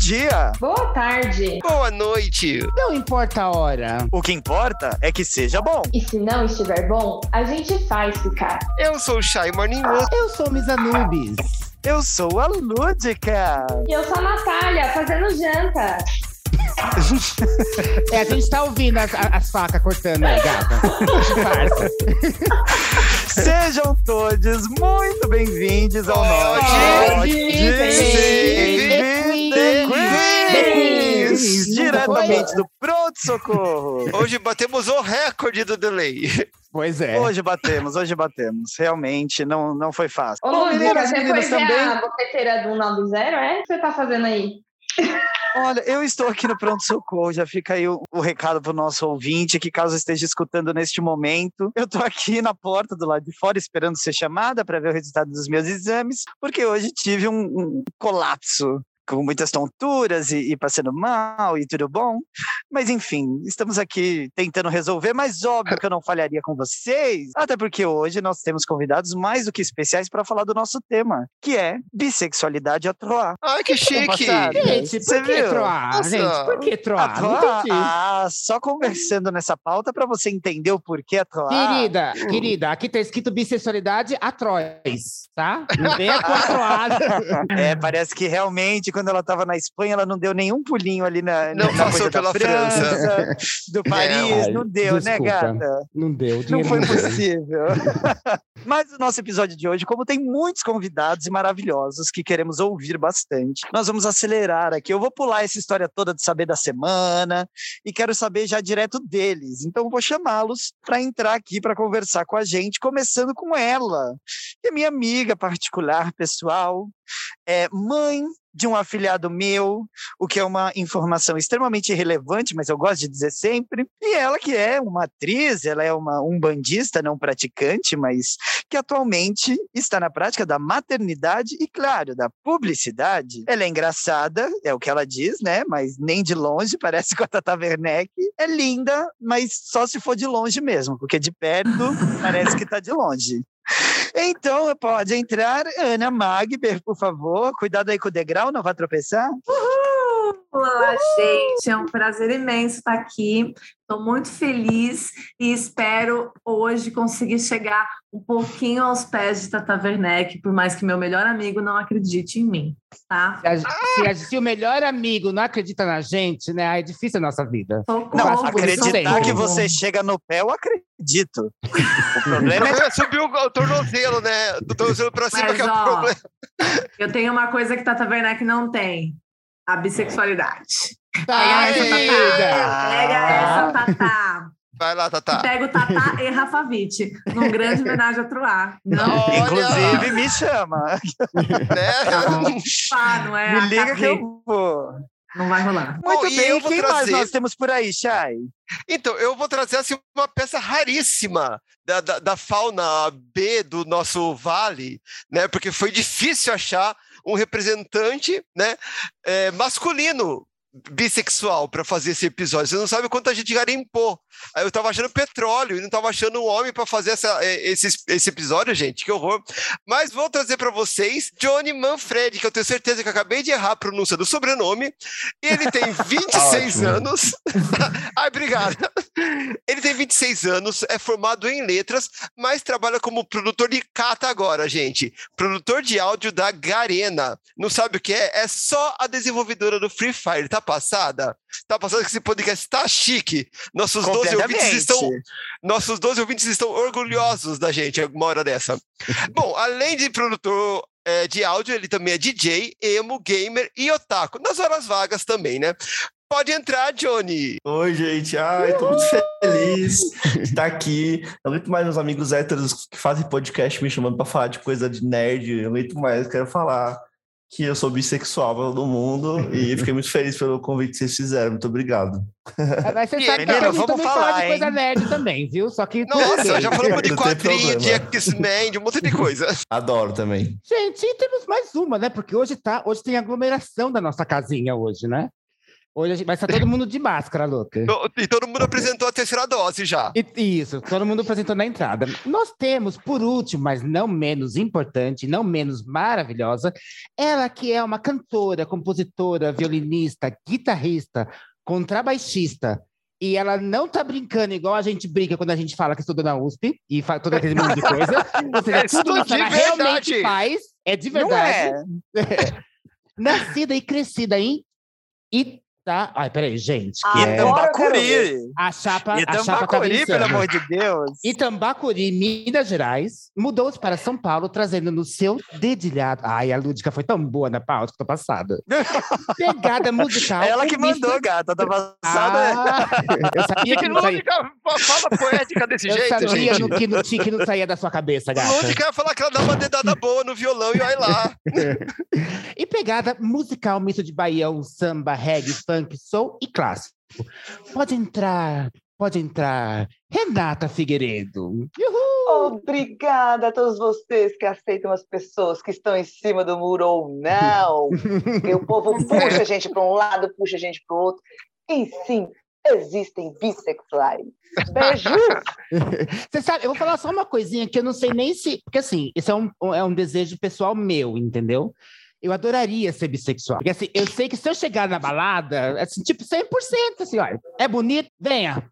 dia. 0.00 0.52
Boa 0.58 0.86
tarde. 0.94 1.58
Boa 1.62 1.90
noite. 1.90 2.66
Não 2.74 2.94
importa 2.94 3.42
a 3.42 3.50
hora. 3.50 3.98
O 4.10 4.22
que 4.22 4.32
importa 4.32 4.98
é 5.02 5.12
que 5.12 5.22
seja 5.24 5.60
bom. 5.60 5.82
E 5.92 6.00
se 6.00 6.18
não 6.18 6.46
estiver 6.46 6.88
bom, 6.88 7.20
a 7.30 7.44
gente 7.44 7.86
faz 7.86 8.16
ficar. 8.18 8.58
Eu 8.78 8.98
sou 8.98 9.18
o 9.18 9.22
Shy 9.22 9.52
Morningwood. 9.54 10.06
Eu 10.12 10.30
sou 10.30 10.50
Miss 10.50 10.66
Anubis. 10.68 11.36
Eu 11.84 12.02
sou 12.02 12.40
a 12.40 12.46
Lúdica. 12.46 13.66
E 13.86 13.92
eu 13.92 14.02
sou 14.04 14.16
a 14.16 14.22
Natália, 14.22 14.88
fazendo 14.92 15.28
janta. 15.36 15.98
É, 18.12 18.20
a 18.20 18.24
gente 18.24 18.48
tá 18.50 18.64
ouvindo 18.64 18.98
as, 18.98 19.10
as 19.14 19.50
facas 19.50 19.80
cortando 19.82 20.24
aí, 20.24 20.40
gata. 20.42 20.80
Farsa. 21.42 21.90
Sejam 23.42 23.96
todos 24.04 24.66
muito 24.68 25.28
bem-vindos 25.28 26.08
ao 26.08 26.24
nosso 26.24 27.26
diretamente 31.90 32.54
do 32.54 32.66
Pronto 32.78 33.18
Socorro. 33.18 34.04
Hoje 34.14 34.38
batemos 34.38 34.88
o 34.88 35.00
recorde 35.00 35.64
do 35.64 35.76
delay. 35.76 36.22
Pois 36.72 37.00
é. 37.00 37.18
Hoje 37.18 37.42
batemos, 37.42 37.96
hoje 37.96 38.14
batemos. 38.14 38.74
Realmente 38.78 39.44
não, 39.44 39.74
não 39.74 39.92
foi 39.92 40.08
fácil. 40.08 40.38
Ô, 40.44 40.50
Bom, 40.52 40.66
meninas, 40.66 41.10
você 41.10 41.26
foi 41.26 41.40
ver 41.40 41.50
também. 41.50 41.80
a 41.80 42.00
boqueteira 42.00 42.62
do 42.62 42.76
90, 42.76 43.18
é? 43.18 43.58
O 43.58 43.62
que 43.62 43.66
você 43.66 43.78
tá 43.80 43.92
fazendo 43.92 44.26
aí? 44.26 44.60
Olha, 45.56 45.80
eu 45.80 46.02
estou 46.04 46.28
aqui 46.28 46.46
no 46.46 46.56
Pronto 46.56 46.82
Socorro, 46.84 47.32
já 47.32 47.44
fica 47.44 47.74
aí 47.74 47.88
o, 47.88 48.00
o 48.12 48.20
recado 48.20 48.62
para 48.62 48.70
o 48.70 48.74
nosso 48.74 49.04
ouvinte, 49.08 49.58
que 49.58 49.70
caso 49.70 49.96
esteja 49.96 50.24
escutando 50.24 50.72
neste 50.72 51.00
momento, 51.00 51.72
eu 51.74 51.84
estou 51.84 52.02
aqui 52.02 52.40
na 52.40 52.54
porta 52.54 52.94
do 52.94 53.06
lado 53.06 53.24
de 53.24 53.36
fora 53.36 53.58
esperando 53.58 53.98
ser 53.98 54.12
chamada 54.12 54.64
para 54.64 54.78
ver 54.78 54.90
o 54.90 54.92
resultado 54.92 55.28
dos 55.28 55.48
meus 55.48 55.66
exames, 55.66 56.22
porque 56.40 56.64
hoje 56.64 56.90
tive 56.92 57.26
um, 57.26 57.40
um 57.42 57.82
colapso 57.98 58.80
com 59.10 59.24
muitas 59.24 59.50
tonturas 59.50 60.30
e, 60.30 60.52
e 60.52 60.56
passando 60.56 60.92
mal 60.92 61.58
e 61.58 61.66
tudo 61.66 61.88
bom. 61.88 62.20
Mas 62.70 62.88
enfim, 62.88 63.42
estamos 63.44 63.78
aqui 63.78 64.30
tentando 64.36 64.68
resolver, 64.68 65.12
mas 65.12 65.44
óbvio 65.44 65.76
que 65.76 65.84
eu 65.84 65.90
não 65.90 66.00
falharia 66.00 66.40
com 66.42 66.54
vocês, 66.54 67.30
até 67.34 67.56
porque 67.56 67.84
hoje 67.84 68.20
nós 68.20 68.38
temos 68.38 68.64
convidados 68.64 69.12
mais 69.14 69.46
do 69.46 69.52
que 69.52 69.60
especiais 69.60 70.08
para 70.08 70.24
falar 70.24 70.44
do 70.44 70.54
nosso 70.54 70.80
tema, 70.88 71.26
que 71.42 71.56
é 71.56 71.78
bissexualidade 71.92 72.88
à 72.88 72.94
Troá. 72.94 73.34
Ai, 73.42 73.64
que 73.64 73.76
chique. 73.76 74.26
Gente, 74.26 75.02
Você 75.02 75.20
por 75.20 75.26
que 75.26 75.42
troar? 75.42 76.04
Gente, 76.04 76.44
por 76.44 76.60
que 76.60 76.70
A 76.70 76.78
troar? 76.78 77.18
Entendi. 77.18 77.68
ah, 77.70 78.28
só 78.30 78.60
conversando 78.60 79.32
nessa 79.32 79.56
pauta 79.56 79.92
para 79.92 80.06
você 80.06 80.30
entender 80.30 80.70
o 80.70 80.78
porquê 80.80 81.18
a 81.18 81.24
Troá. 81.24 81.48
Querida, 81.48 82.12
querida, 82.12 82.70
aqui 82.70 82.88
tá 82.88 83.00
escrito 83.00 83.30
bissexualidade 83.30 84.16
a 84.20 84.30
Trois, 84.30 85.28
tá? 85.34 85.66
Não 85.78 85.96
com 86.22 86.32
a 86.32 86.42
troada. 86.42 86.98
É, 87.50 87.74
parece 87.74 88.14
que 88.14 88.28
realmente, 88.28 88.92
quando 89.00 89.08
ela 89.08 89.20
estava 89.20 89.46
na 89.46 89.56
Espanha, 89.56 89.94
ela 89.94 90.04
não 90.04 90.18
deu 90.18 90.34
nenhum 90.34 90.62
pulinho 90.62 91.06
ali 91.06 91.22
na, 91.22 91.54
Não 91.54 91.72
na 91.72 91.84
passou 91.84 92.10
pela 92.10 92.32
França. 92.32 93.34
do 93.72 93.82
Paris, 93.88 94.46
Ai, 94.46 94.52
não 94.52 94.66
deu, 94.66 94.94
né, 94.94 95.18
desculpa. 95.18 95.32
gata? 95.32 95.86
Não 95.94 96.12
deu. 96.12 96.44
Não 96.50 96.62
foi 96.62 96.80
deu. 96.80 96.88
possível. 96.88 97.64
Mas 98.66 98.92
o 98.92 98.98
nosso 98.98 99.18
episódio 99.18 99.56
de 99.56 99.66
hoje, 99.66 99.86
como 99.86 100.04
tem 100.04 100.18
muitos 100.18 100.62
convidados 100.62 101.24
e 101.24 101.30
maravilhosos 101.30 102.10
que 102.10 102.22
queremos 102.22 102.60
ouvir 102.60 102.98
bastante, 102.98 103.62
nós 103.72 103.86
vamos 103.86 104.04
acelerar 104.04 104.74
aqui. 104.74 104.92
Eu 104.92 105.00
vou 105.00 105.10
pular 105.10 105.42
essa 105.42 105.58
história 105.58 105.88
toda 105.88 106.12
de 106.12 106.22
saber 106.22 106.44
da 106.44 106.56
semana 106.56 107.48
e 107.84 107.90
quero 107.90 108.14
saber 108.14 108.46
já 108.46 108.60
direto 108.60 109.00
deles. 109.00 109.64
Então 109.64 109.88
vou 109.88 110.02
chamá-los 110.02 110.74
para 110.84 111.00
entrar 111.00 111.32
aqui 111.34 111.58
para 111.58 111.74
conversar 111.74 112.26
com 112.26 112.36
a 112.36 112.44
gente, 112.44 112.78
começando 112.78 113.32
com 113.34 113.56
ela, 113.56 114.14
que 114.62 114.68
é 114.68 114.70
minha 114.70 114.88
amiga 114.88 115.34
particular, 115.34 116.12
pessoal, 116.12 116.86
é 117.46 117.66
mãe 117.72 118.22
de 118.52 118.66
um 118.66 118.74
afilhado 118.74 119.30
meu, 119.30 119.84
o 120.18 120.26
que 120.26 120.40
é 120.40 120.44
uma 120.44 120.72
informação 120.74 121.36
extremamente 121.36 121.92
relevante, 121.92 122.54
mas 122.54 122.68
eu 122.68 122.76
gosto 122.76 123.00
de 123.00 123.08
dizer 123.08 123.30
sempre. 123.30 123.86
E 124.00 124.14
ela 124.14 124.38
que 124.38 124.56
é 124.56 124.80
uma 124.80 125.04
atriz, 125.04 125.64
ela 125.64 125.84
é 125.84 125.92
uma 125.92 126.20
um 126.22 126.38
bandista 126.38 127.02
não 127.02 127.18
praticante, 127.18 127.96
mas 127.96 128.36
que 128.68 128.76
atualmente 128.76 129.56
está 129.74 129.98
na 129.98 130.10
prática 130.10 130.46
da 130.46 130.58
maternidade 130.58 131.56
e, 131.60 131.66
claro, 131.66 132.14
da 132.14 132.30
publicidade. 132.44 133.44
Ela 133.46 133.64
é 133.64 133.68
engraçada, 133.68 134.48
é 134.64 134.72
o 134.72 134.78
que 134.78 134.90
ela 134.90 135.06
diz, 135.06 135.40
né? 135.42 135.62
Mas 135.68 135.98
nem 135.98 136.22
de 136.22 136.34
longe, 136.34 136.76
parece 136.80 137.16
com 137.16 137.24
a 137.24 137.28
Tata 137.28 137.56
Werneck. 137.56 138.10
É 138.38 138.46
linda, 138.46 139.06
mas 139.20 139.52
só 139.64 139.86
se 139.86 140.00
for 140.00 140.16
de 140.16 140.26
longe 140.26 140.60
mesmo, 140.60 140.98
porque 140.98 141.18
de 141.18 141.32
perto 141.32 141.70
parece 142.22 142.56
que 142.56 142.64
está 142.64 142.80
de 142.80 142.92
longe. 142.92 143.42
Então, 144.14 144.74
pode 144.76 145.14
entrar, 145.14 145.64
Ana 145.78 146.10
Magber, 146.10 146.82
por 146.82 146.96
favor. 146.96 147.52
Cuidado 147.58 147.90
aí 147.90 147.98
com 147.98 148.08
o 148.08 148.12
degrau, 148.12 148.50
não 148.52 148.62
vai 148.62 148.74
tropeçar. 148.74 149.30
Olá, 150.52 150.96
gente. 151.16 151.70
É 151.70 151.76
um 151.76 151.86
prazer 151.86 152.28
imenso 152.30 152.78
estar 152.78 152.94
aqui. 152.94 153.54
Estou 153.82 154.04
muito 154.04 154.28
feliz 154.28 155.10
e 155.38 155.52
espero 155.52 156.32
hoje 156.44 156.90
conseguir 156.90 157.38
chegar 157.38 157.86
um 158.12 158.18
pouquinho 158.20 158.82
aos 158.82 159.04
pés 159.04 159.42
de 159.42 159.50
Tata 159.50 159.80
Werneck, 159.82 160.40
por 160.40 160.52
mais 160.52 160.74
que 160.74 160.84
meu 160.84 160.98
melhor 160.98 161.24
amigo 161.24 161.60
não 161.60 161.76
acredite 161.76 162.40
em 162.40 162.44
mim, 162.44 162.76
tá? 163.08 163.38
Se, 163.40 163.46
a- 163.46 163.58
se 163.58 164.06
a- 164.08 164.14
se 164.14 164.38
o 164.38 164.42
melhor 164.42 164.82
amigo 164.82 165.32
não 165.32 165.42
acredita 165.44 165.86
na 165.86 166.00
gente, 166.00 166.52
né? 166.52 166.80
É 166.80 166.82
difícil 166.82 167.18
a 167.18 167.22
nossa 167.22 167.44
vida. 167.44 167.84
Socorro, 167.88 168.16
Não, 168.16 168.44
acreditar 168.46 169.20
que 169.22 169.32
você 169.32 169.68
chega 169.68 170.02
no 170.02 170.18
pé, 170.18 170.40
eu 170.40 170.50
acredito. 170.50 171.52
O 171.64 172.22
problema 172.24 172.68
é 172.68 172.90
subir 172.90 173.20
o, 173.20 173.26
o 173.26 173.50
tornozelo, 173.50 174.20
né? 174.20 174.52
Do 174.62 174.74
tornozelo 174.74 175.12
pra 175.12 175.30
cima 175.30 175.44
Mas, 175.44 175.56
que 175.56 175.62
é 175.62 175.64
o 175.64 175.68
ó, 175.68 175.84
problema. 175.84 176.16
Eu 176.98 177.12
tenho 177.12 177.32
uma 177.32 177.46
coisa 177.48 177.76
que 177.76 177.84
Tata 177.84 178.08
Werneck 178.08 178.42
não 178.44 178.70
tem: 178.70 179.14
a 179.72 179.76
bissexualidade. 179.76 180.98
Pega 181.26 181.66
essa! 181.68 182.12
Tatá. 182.12 182.88
Pega 182.90 183.14
essa, 183.14 183.72
Tatá. 183.72 184.50
Vai 184.78 184.94
lá, 184.94 185.10
Tatá. 185.10 185.38
Pega 185.40 185.64
o 185.66 185.68
Tatá 185.68 186.22
e 186.22 186.30
Rafa 186.30 186.62
Witt, 186.62 187.12
num 187.34 187.50
grande 187.50 187.82
homenagem 187.82 188.22
a 188.22 188.24
Troar. 188.24 188.78
Não 188.84 189.18
Olha! 189.18 189.38
Inclusive, 189.40 190.10
me 190.12 190.30
chama. 190.30 190.84
Né? 191.34 191.92
pá, 192.90 193.18
não 193.24 193.36
é? 193.36 193.60
Me 193.60 193.68
liga 193.68 193.94
que 193.94 194.04
eu 194.04 194.42
vou. 194.46 194.92
Não 195.36 195.48
vai 195.48 195.62
rolar. 195.62 196.00
Muito 196.04 196.22
Bom, 196.22 196.22
bem, 196.22 196.40
eu 196.48 196.60
vou 196.60 196.70
quem 196.70 196.82
mais 196.82 196.92
trazer- 196.94 197.12
nós 197.12 197.30
temos 197.30 197.54
por 197.54 197.70
aí, 197.70 197.92
Chay? 197.92 198.36
Então, 198.88 199.14
eu 199.16 199.36
vou 199.36 199.46
trazer 199.48 199.76
assim, 199.76 199.96
uma 200.16 200.26
peça 200.26 200.58
raríssima 200.58 201.60
da, 201.84 202.00
da, 202.00 202.18
da 202.18 202.36
fauna 202.36 202.82
B 203.34 203.62
do 203.62 203.84
nosso 203.84 204.34
vale, 204.34 205.00
né? 205.30 205.46
Porque 205.46 205.70
foi 205.70 205.92
difícil 205.92 206.52
achar 206.52 206.96
um 207.24 207.34
representante 207.34 208.44
né, 208.54 208.76
é, 209.24 209.50
masculino 209.52 210.46
bissexual 210.90 211.68
para 211.68 211.84
fazer 211.84 212.12
esse 212.12 212.26
episódio. 212.26 212.68
Você 212.68 212.76
não 212.76 212.86
sabe 212.86 213.08
quanta 213.08 213.34
gente 213.34 213.52
garimpou. 213.52 214.20
Aí 214.54 214.64
eu 214.64 214.70
tava 214.70 214.88
achando 214.88 215.10
petróleo 215.10 215.76
e 215.76 215.80
não 215.80 215.90
tava 215.90 216.08
achando 216.08 216.40
um 216.40 216.46
homem 216.46 216.72
para 216.72 216.86
fazer 216.86 217.10
essa, 217.10 217.44
é, 217.44 217.68
esse, 217.68 217.88
esse 218.08 218.30
episódio, 218.30 218.74
gente. 218.74 219.04
Que 219.04 219.10
horror. 219.10 219.42
Mas 219.86 220.12
vou 220.12 220.30
trazer 220.30 220.56
para 220.56 220.70
vocês 220.70 221.32
Johnny 221.38 221.72
Manfred, 221.72 222.38
que 222.38 222.46
eu 222.46 222.52
tenho 222.52 222.64
certeza 222.64 223.02
que 223.02 223.08
acabei 223.08 223.42
de 223.42 223.50
errar 223.50 223.72
a 223.72 223.76
pronúncia 223.76 224.16
do 224.16 224.24
sobrenome. 224.24 224.94
Ele 225.42 225.70
tem 225.70 225.92
26 226.06 226.76
Ótimo. 226.76 226.88
anos. 226.88 227.34
Ai, 228.16 228.28
obrigado. 228.28 228.76
Ele 229.66 229.80
tem 229.80 229.94
26 229.94 230.44
anos, 230.46 230.84
é 230.88 230.98
formado 230.98 231.48
em 231.48 231.66
letras, 231.66 232.08
mas 232.36 232.62
trabalha 232.62 233.00
como 233.00 233.24
produtor 233.24 233.68
de 233.68 233.82
cata 233.92 234.28
agora, 234.28 234.68
gente. 234.68 235.12
Produtor 235.36 235.82
de 235.82 235.98
áudio 235.98 236.30
da 236.30 236.50
Garena. 236.50 237.38
Não 237.56 237.68
sabe 237.68 237.98
o 237.98 238.00
que 238.00 238.12
é? 238.12 238.42
É 238.42 238.48
só 238.48 238.94
a 238.98 239.06
desenvolvedora 239.06 239.80
do 239.80 239.90
Free 239.90 240.12
Fire. 240.12 240.48
Tá 240.48 240.59
passada? 240.60 241.36
Tá 241.66 241.78
passada 241.78 242.02
que 242.02 242.08
esse 242.08 242.20
podcast 242.20 242.68
tá 242.68 242.86
chique. 242.86 243.48
Nossos 243.74 244.04
12 244.04 244.36
ouvintes 244.36 244.72
estão 244.72 245.10
nossos 245.62 245.98
12 245.98 246.20
ouvintes 246.20 246.46
estão 246.46 246.70
orgulhosos 246.70 247.58
da 247.58 247.72
gente 247.72 248.00
alguma 248.00 248.26
hora 248.26 248.44
dessa. 248.44 248.80
Bom, 249.32 249.54
além 249.56 249.96
de 249.96 250.10
produtor 250.10 250.84
eh, 251.04 251.26
de 251.28 251.44
áudio, 251.44 251.74
ele 251.74 251.88
também 251.88 252.14
é 252.14 252.18
DJ, 252.18 252.74
emo, 252.80 253.20
gamer 253.20 253.70
e 253.76 253.90
otaku. 253.90 254.40
Nas 254.42 254.58
horas 254.58 254.86
vagas 254.86 255.24
também, 255.24 255.58
né? 255.58 255.74
Pode 256.32 256.52
entrar, 256.52 256.92
Johnny. 256.92 257.56
Oi, 257.66 257.92
gente. 257.92 258.38
Ai, 258.38 258.78
tô 258.78 258.88
muito 258.90 259.02
feliz 259.42 259.98
de 260.32 260.42
estar 260.42 260.64
aqui. 260.64 261.22
Eu 261.44 261.50
aguento 261.50 261.68
mais 261.68 261.84
meus 261.84 261.98
amigos 261.98 262.32
héteros 262.32 262.86
que 262.86 262.96
fazem 262.96 263.28
podcast 263.28 263.82
me 263.82 263.90
chamando 263.90 264.16
pra 264.16 264.24
falar 264.24 264.46
de 264.46 264.60
coisa 264.60 264.88
de 264.88 265.04
nerd. 265.04 265.50
Eu 265.50 265.70
aguento 265.70 265.94
mais, 265.94 266.28
quero 266.28 266.46
falar 266.46 266.96
que 267.50 267.64
eu 267.64 267.74
sou 267.74 267.90
bissexual 267.90 268.54
pra 268.54 268.64
todo 268.66 268.86
mundo 268.86 269.52
e 269.52 269.74
fiquei 269.76 269.92
muito 269.92 270.08
feliz 270.08 270.38
pelo 270.38 270.60
convite 270.60 270.92
que 270.92 270.98
vocês 270.98 271.16
fizeram. 271.16 271.50
Muito 271.50 271.66
obrigado. 271.66 272.24
Mas 272.94 273.10
você 273.10 273.20
sabe 273.20 273.44
que 273.44 273.52
menina, 273.52 273.68
a 273.68 273.72
gente 273.72 273.86
vamos 273.86 274.02
falar, 274.02 274.40
de 274.40 274.46
coisa 274.46 274.66
hein? 274.66 274.72
nerd 274.72 275.08
também, 275.08 275.48
viu? 275.48 275.68
Só 275.68 275.84
que. 275.84 276.04
Nossa, 276.06 276.60
já 276.60 276.70
falamos 276.70 277.02
de 277.02 277.14
quadrinho, 277.14 277.76
de. 277.76 277.90
X-Men, 277.90 278.70
de 278.70 278.78
um 278.78 278.82
monte 278.82 279.00
de 279.00 279.10
coisa. 279.10 279.46
Adoro 279.68 280.12
também. 280.12 280.58
Gente, 280.64 281.04
e 281.04 281.14
temos 281.16 281.44
mais 281.46 281.74
uma, 281.74 281.98
né? 281.98 282.08
Porque 282.08 282.36
hoje 282.36 282.54
tá, 282.54 282.82
hoje 282.86 283.02
tem 283.02 283.16
aglomeração 283.16 283.90
da 283.90 284.00
nossa 284.00 284.24
casinha 284.24 284.76
hoje, 284.76 285.08
né? 285.08 285.28
Hoje 285.92 286.14
gente 286.16 286.26
vai 286.26 286.34
estar 286.34 286.46
todo 286.46 286.66
mundo 286.66 286.86
de 286.86 286.98
máscara, 286.98 287.44
louca. 287.46 287.84
To- 287.84 288.10
E 288.16 288.26
todo 288.28 288.46
mundo 288.46 288.62
apresentou 288.62 289.08
a 289.08 289.12
terceira 289.12 289.46
dose 289.46 289.84
já. 289.84 290.12
E- 290.14 290.58
Isso, 290.60 290.80
todo 290.80 291.04
mundo 291.04 291.22
apresentou 291.22 291.56
na 291.56 291.66
entrada. 291.66 292.06
Nós 292.24 292.52
temos, 292.56 292.96
por 292.96 293.20
último, 293.22 293.64
mas 293.64 293.82
não 293.82 294.06
menos 294.06 294.54
importante, 294.56 295.26
não 295.26 295.42
menos 295.42 295.84
maravilhosa, 295.84 296.72
ela 297.18 297.48
que 297.48 297.72
é 297.72 297.82
uma 297.82 297.98
cantora, 297.98 298.64
compositora, 298.64 299.50
violinista, 299.52 300.34
guitarrista, 300.48 301.28
contrabaixista. 301.64 302.80
E 303.22 303.36
ela 303.36 303.58
não 303.58 303.86
tá 303.86 304.02
brincando 304.02 304.54
igual 304.54 304.74
a 304.74 304.80
gente 304.82 305.06
brinca 305.06 305.36
quando 305.36 305.50
a 305.50 305.56
gente 305.56 305.76
fala 305.76 305.94
que 305.94 306.00
estudou 306.00 306.24
na 306.24 306.34
USP 306.36 306.80
e 306.88 307.02
faz 307.02 307.20
todo 307.22 307.34
aquele 307.34 307.54
mundo 307.54 307.74
de 307.74 307.82
coisa. 307.82 308.26
Ou 308.54 308.62
seja, 308.62 308.78
É 308.80 308.84
tudo 308.86 309.22
de 309.24 309.34
ela 309.34 309.48
realmente 309.48 310.12
verdade. 310.12 310.22
faz, 310.22 310.60
é 310.86 310.96
de 310.96 311.10
Não 311.10 311.20
verdade. 311.28 311.74
é. 312.16 312.62
Nascida 313.18 313.74
e 313.74 313.82
crescida 313.82 314.38
em 314.38 314.64
Ita... 315.90 316.12
Ai, 316.14 316.30
peraí, 316.30 316.56
gente. 316.56 317.00
Ah, 317.04 317.12
que 317.12 317.18
é- 317.18 317.38
Agora 317.40 317.66
eu 317.66 317.72
quero 317.72 317.96
Itambacuri. 317.96 318.50
A 318.58 318.72
chapa, 318.72 319.14
a 319.14 319.18
chapa 319.18 319.66
tá 319.66 319.76
Itambacuri, 319.78 320.06
pelo 320.06 320.24
amor 320.24 320.46
de 320.46 320.60
Deus. 320.68 321.10
Itambacuri, 321.24 322.12
Minas 322.12 322.68
Gerais, 322.68 323.30
mudou-se 323.36 323.78
para 323.78 323.96
São 323.96 324.16
Paulo, 324.16 324.48
trazendo 324.48 324.90
no 324.92 325.04
seu 325.04 325.38
dedilhado. 325.54 326.22
Ai, 326.24 326.52
a 326.52 326.56
Lúdica 326.58 326.90
foi 326.90 327.02
tão 327.02 327.22
boa 327.24 327.50
na 327.50 327.60
pauta 327.60 327.92
que 327.92 327.98
tô 327.98 328.04
passada. 328.04 328.62
Pegada 329.36 329.90
musical. 329.92 330.42
Ela 330.42 330.66
que 330.66 330.76
com 330.76 330.86
vista- 330.86 331.06
mandou, 331.06 331.20
gata. 331.20 331.54
Tá 331.56 331.66
passada. 331.66 331.98
Ah, 332.04 332.88
eu 333.34 333.42
sabia 333.56 333.76
que 333.76 333.80
Que 333.82 333.88
não 333.88 334.00
saía, 334.00 334.18
Lúdica 334.18 334.52
fala 334.78 335.18
poética 335.18 335.66
desse 335.66 335.88
eu 335.88 335.94
jeito, 335.96 336.08
sabia 336.08 336.54
gente. 336.54 336.60
no, 336.60 336.76
que, 336.76 336.86
não 336.86 337.02
tinha- 337.02 337.24
que 337.24 337.30
não 337.30 337.44
saía 337.44 337.66
da 337.66 337.76
sua 337.76 337.90
cabeça, 337.90 338.32
gata. 338.32 338.52
Lúdica 338.52 338.84
ia 338.84 338.92
falar 338.92 339.14
que 339.14 339.22
ela 339.22 339.30
dá 339.30 339.40
uma 339.40 339.56
dedada 339.56 339.94
boa 339.96 340.22
no 340.24 340.34
violão 340.34 340.72
e 340.74 340.80
olha 340.80 340.98
lá. 340.98 341.32
E 342.56 342.66
pegada 342.66 343.16
musical, 343.18 343.80
misto 343.80 344.02
de 344.02 344.12
baião, 344.12 344.62
samba, 344.62 345.14
reggae, 345.14 345.50
funk, 345.52 345.79
soul 345.94 346.38
e 346.42 346.46
clássico. 346.46 346.96
Pode 347.72 347.94
entrar, 347.94 348.70
pode 348.98 349.18
entrar. 349.18 349.88
Renata 350.10 350.68
Figueiredo. 350.68 351.48
Uhul! 351.48 352.10
Obrigada 352.30 353.48
a 353.48 353.52
todos 353.52 353.78
vocês 353.78 354.36
que 354.36 354.46
aceitam 354.46 354.92
as 354.92 355.02
pessoas 355.02 355.60
que 355.60 355.70
estão 355.70 355.96
em 355.96 356.04
cima 356.04 356.44
do 356.44 356.56
muro 356.56 356.86
ou 356.86 357.08
não. 357.08 357.90
E 358.48 358.54
o 358.54 358.64
povo 358.64 358.92
puxa 359.06 359.42
a 359.42 359.44
gente 359.44 359.68
para 359.68 359.82
um 359.82 359.92
lado, 359.92 360.32
puxa 360.36 360.56
a 360.56 360.60
gente 360.60 360.82
para 360.86 360.96
o 360.96 361.00
outro. 361.00 361.22
E 361.68 361.86
sim, 362.06 362.28
existem 362.66 363.34
bissexuais. 363.40 364.26
Beijo! 364.72 365.08
Você 366.30 366.42
sabe, 366.42 366.64
eu 366.64 366.70
vou 366.70 366.78
falar 366.78 366.96
só 366.96 367.10
uma 367.10 367.24
coisinha 367.24 367.68
que 367.68 367.78
eu 367.78 367.84
não 367.84 367.92
sei 367.92 368.10
nem 368.10 368.34
se. 368.34 368.60
Porque 368.64 368.78
assim, 368.78 369.10
isso 369.16 369.30
é 369.30 369.34
um, 369.34 369.74
é 369.74 369.82
um 369.82 369.94
desejo 369.94 370.38
pessoal 370.38 370.74
meu, 370.74 371.16
entendeu? 371.16 371.72
Eu 372.22 372.32
adoraria 372.32 372.92
ser 372.92 373.08
bissexual. 373.08 373.58
Porque 373.58 373.70
assim, 373.70 373.88
eu 373.94 374.06
sei 374.06 374.28
que 374.28 374.36
se 374.36 374.48
eu 374.48 374.54
chegar 374.54 374.88
na 374.88 374.98
balada, 374.98 375.80
assim, 375.80 376.02
tipo, 376.02 376.22
100%, 376.22 377.00
assim, 377.00 377.18
olha, 377.18 377.40
é 377.58 377.66
bonito, 377.66 378.10
venha. 378.20 378.62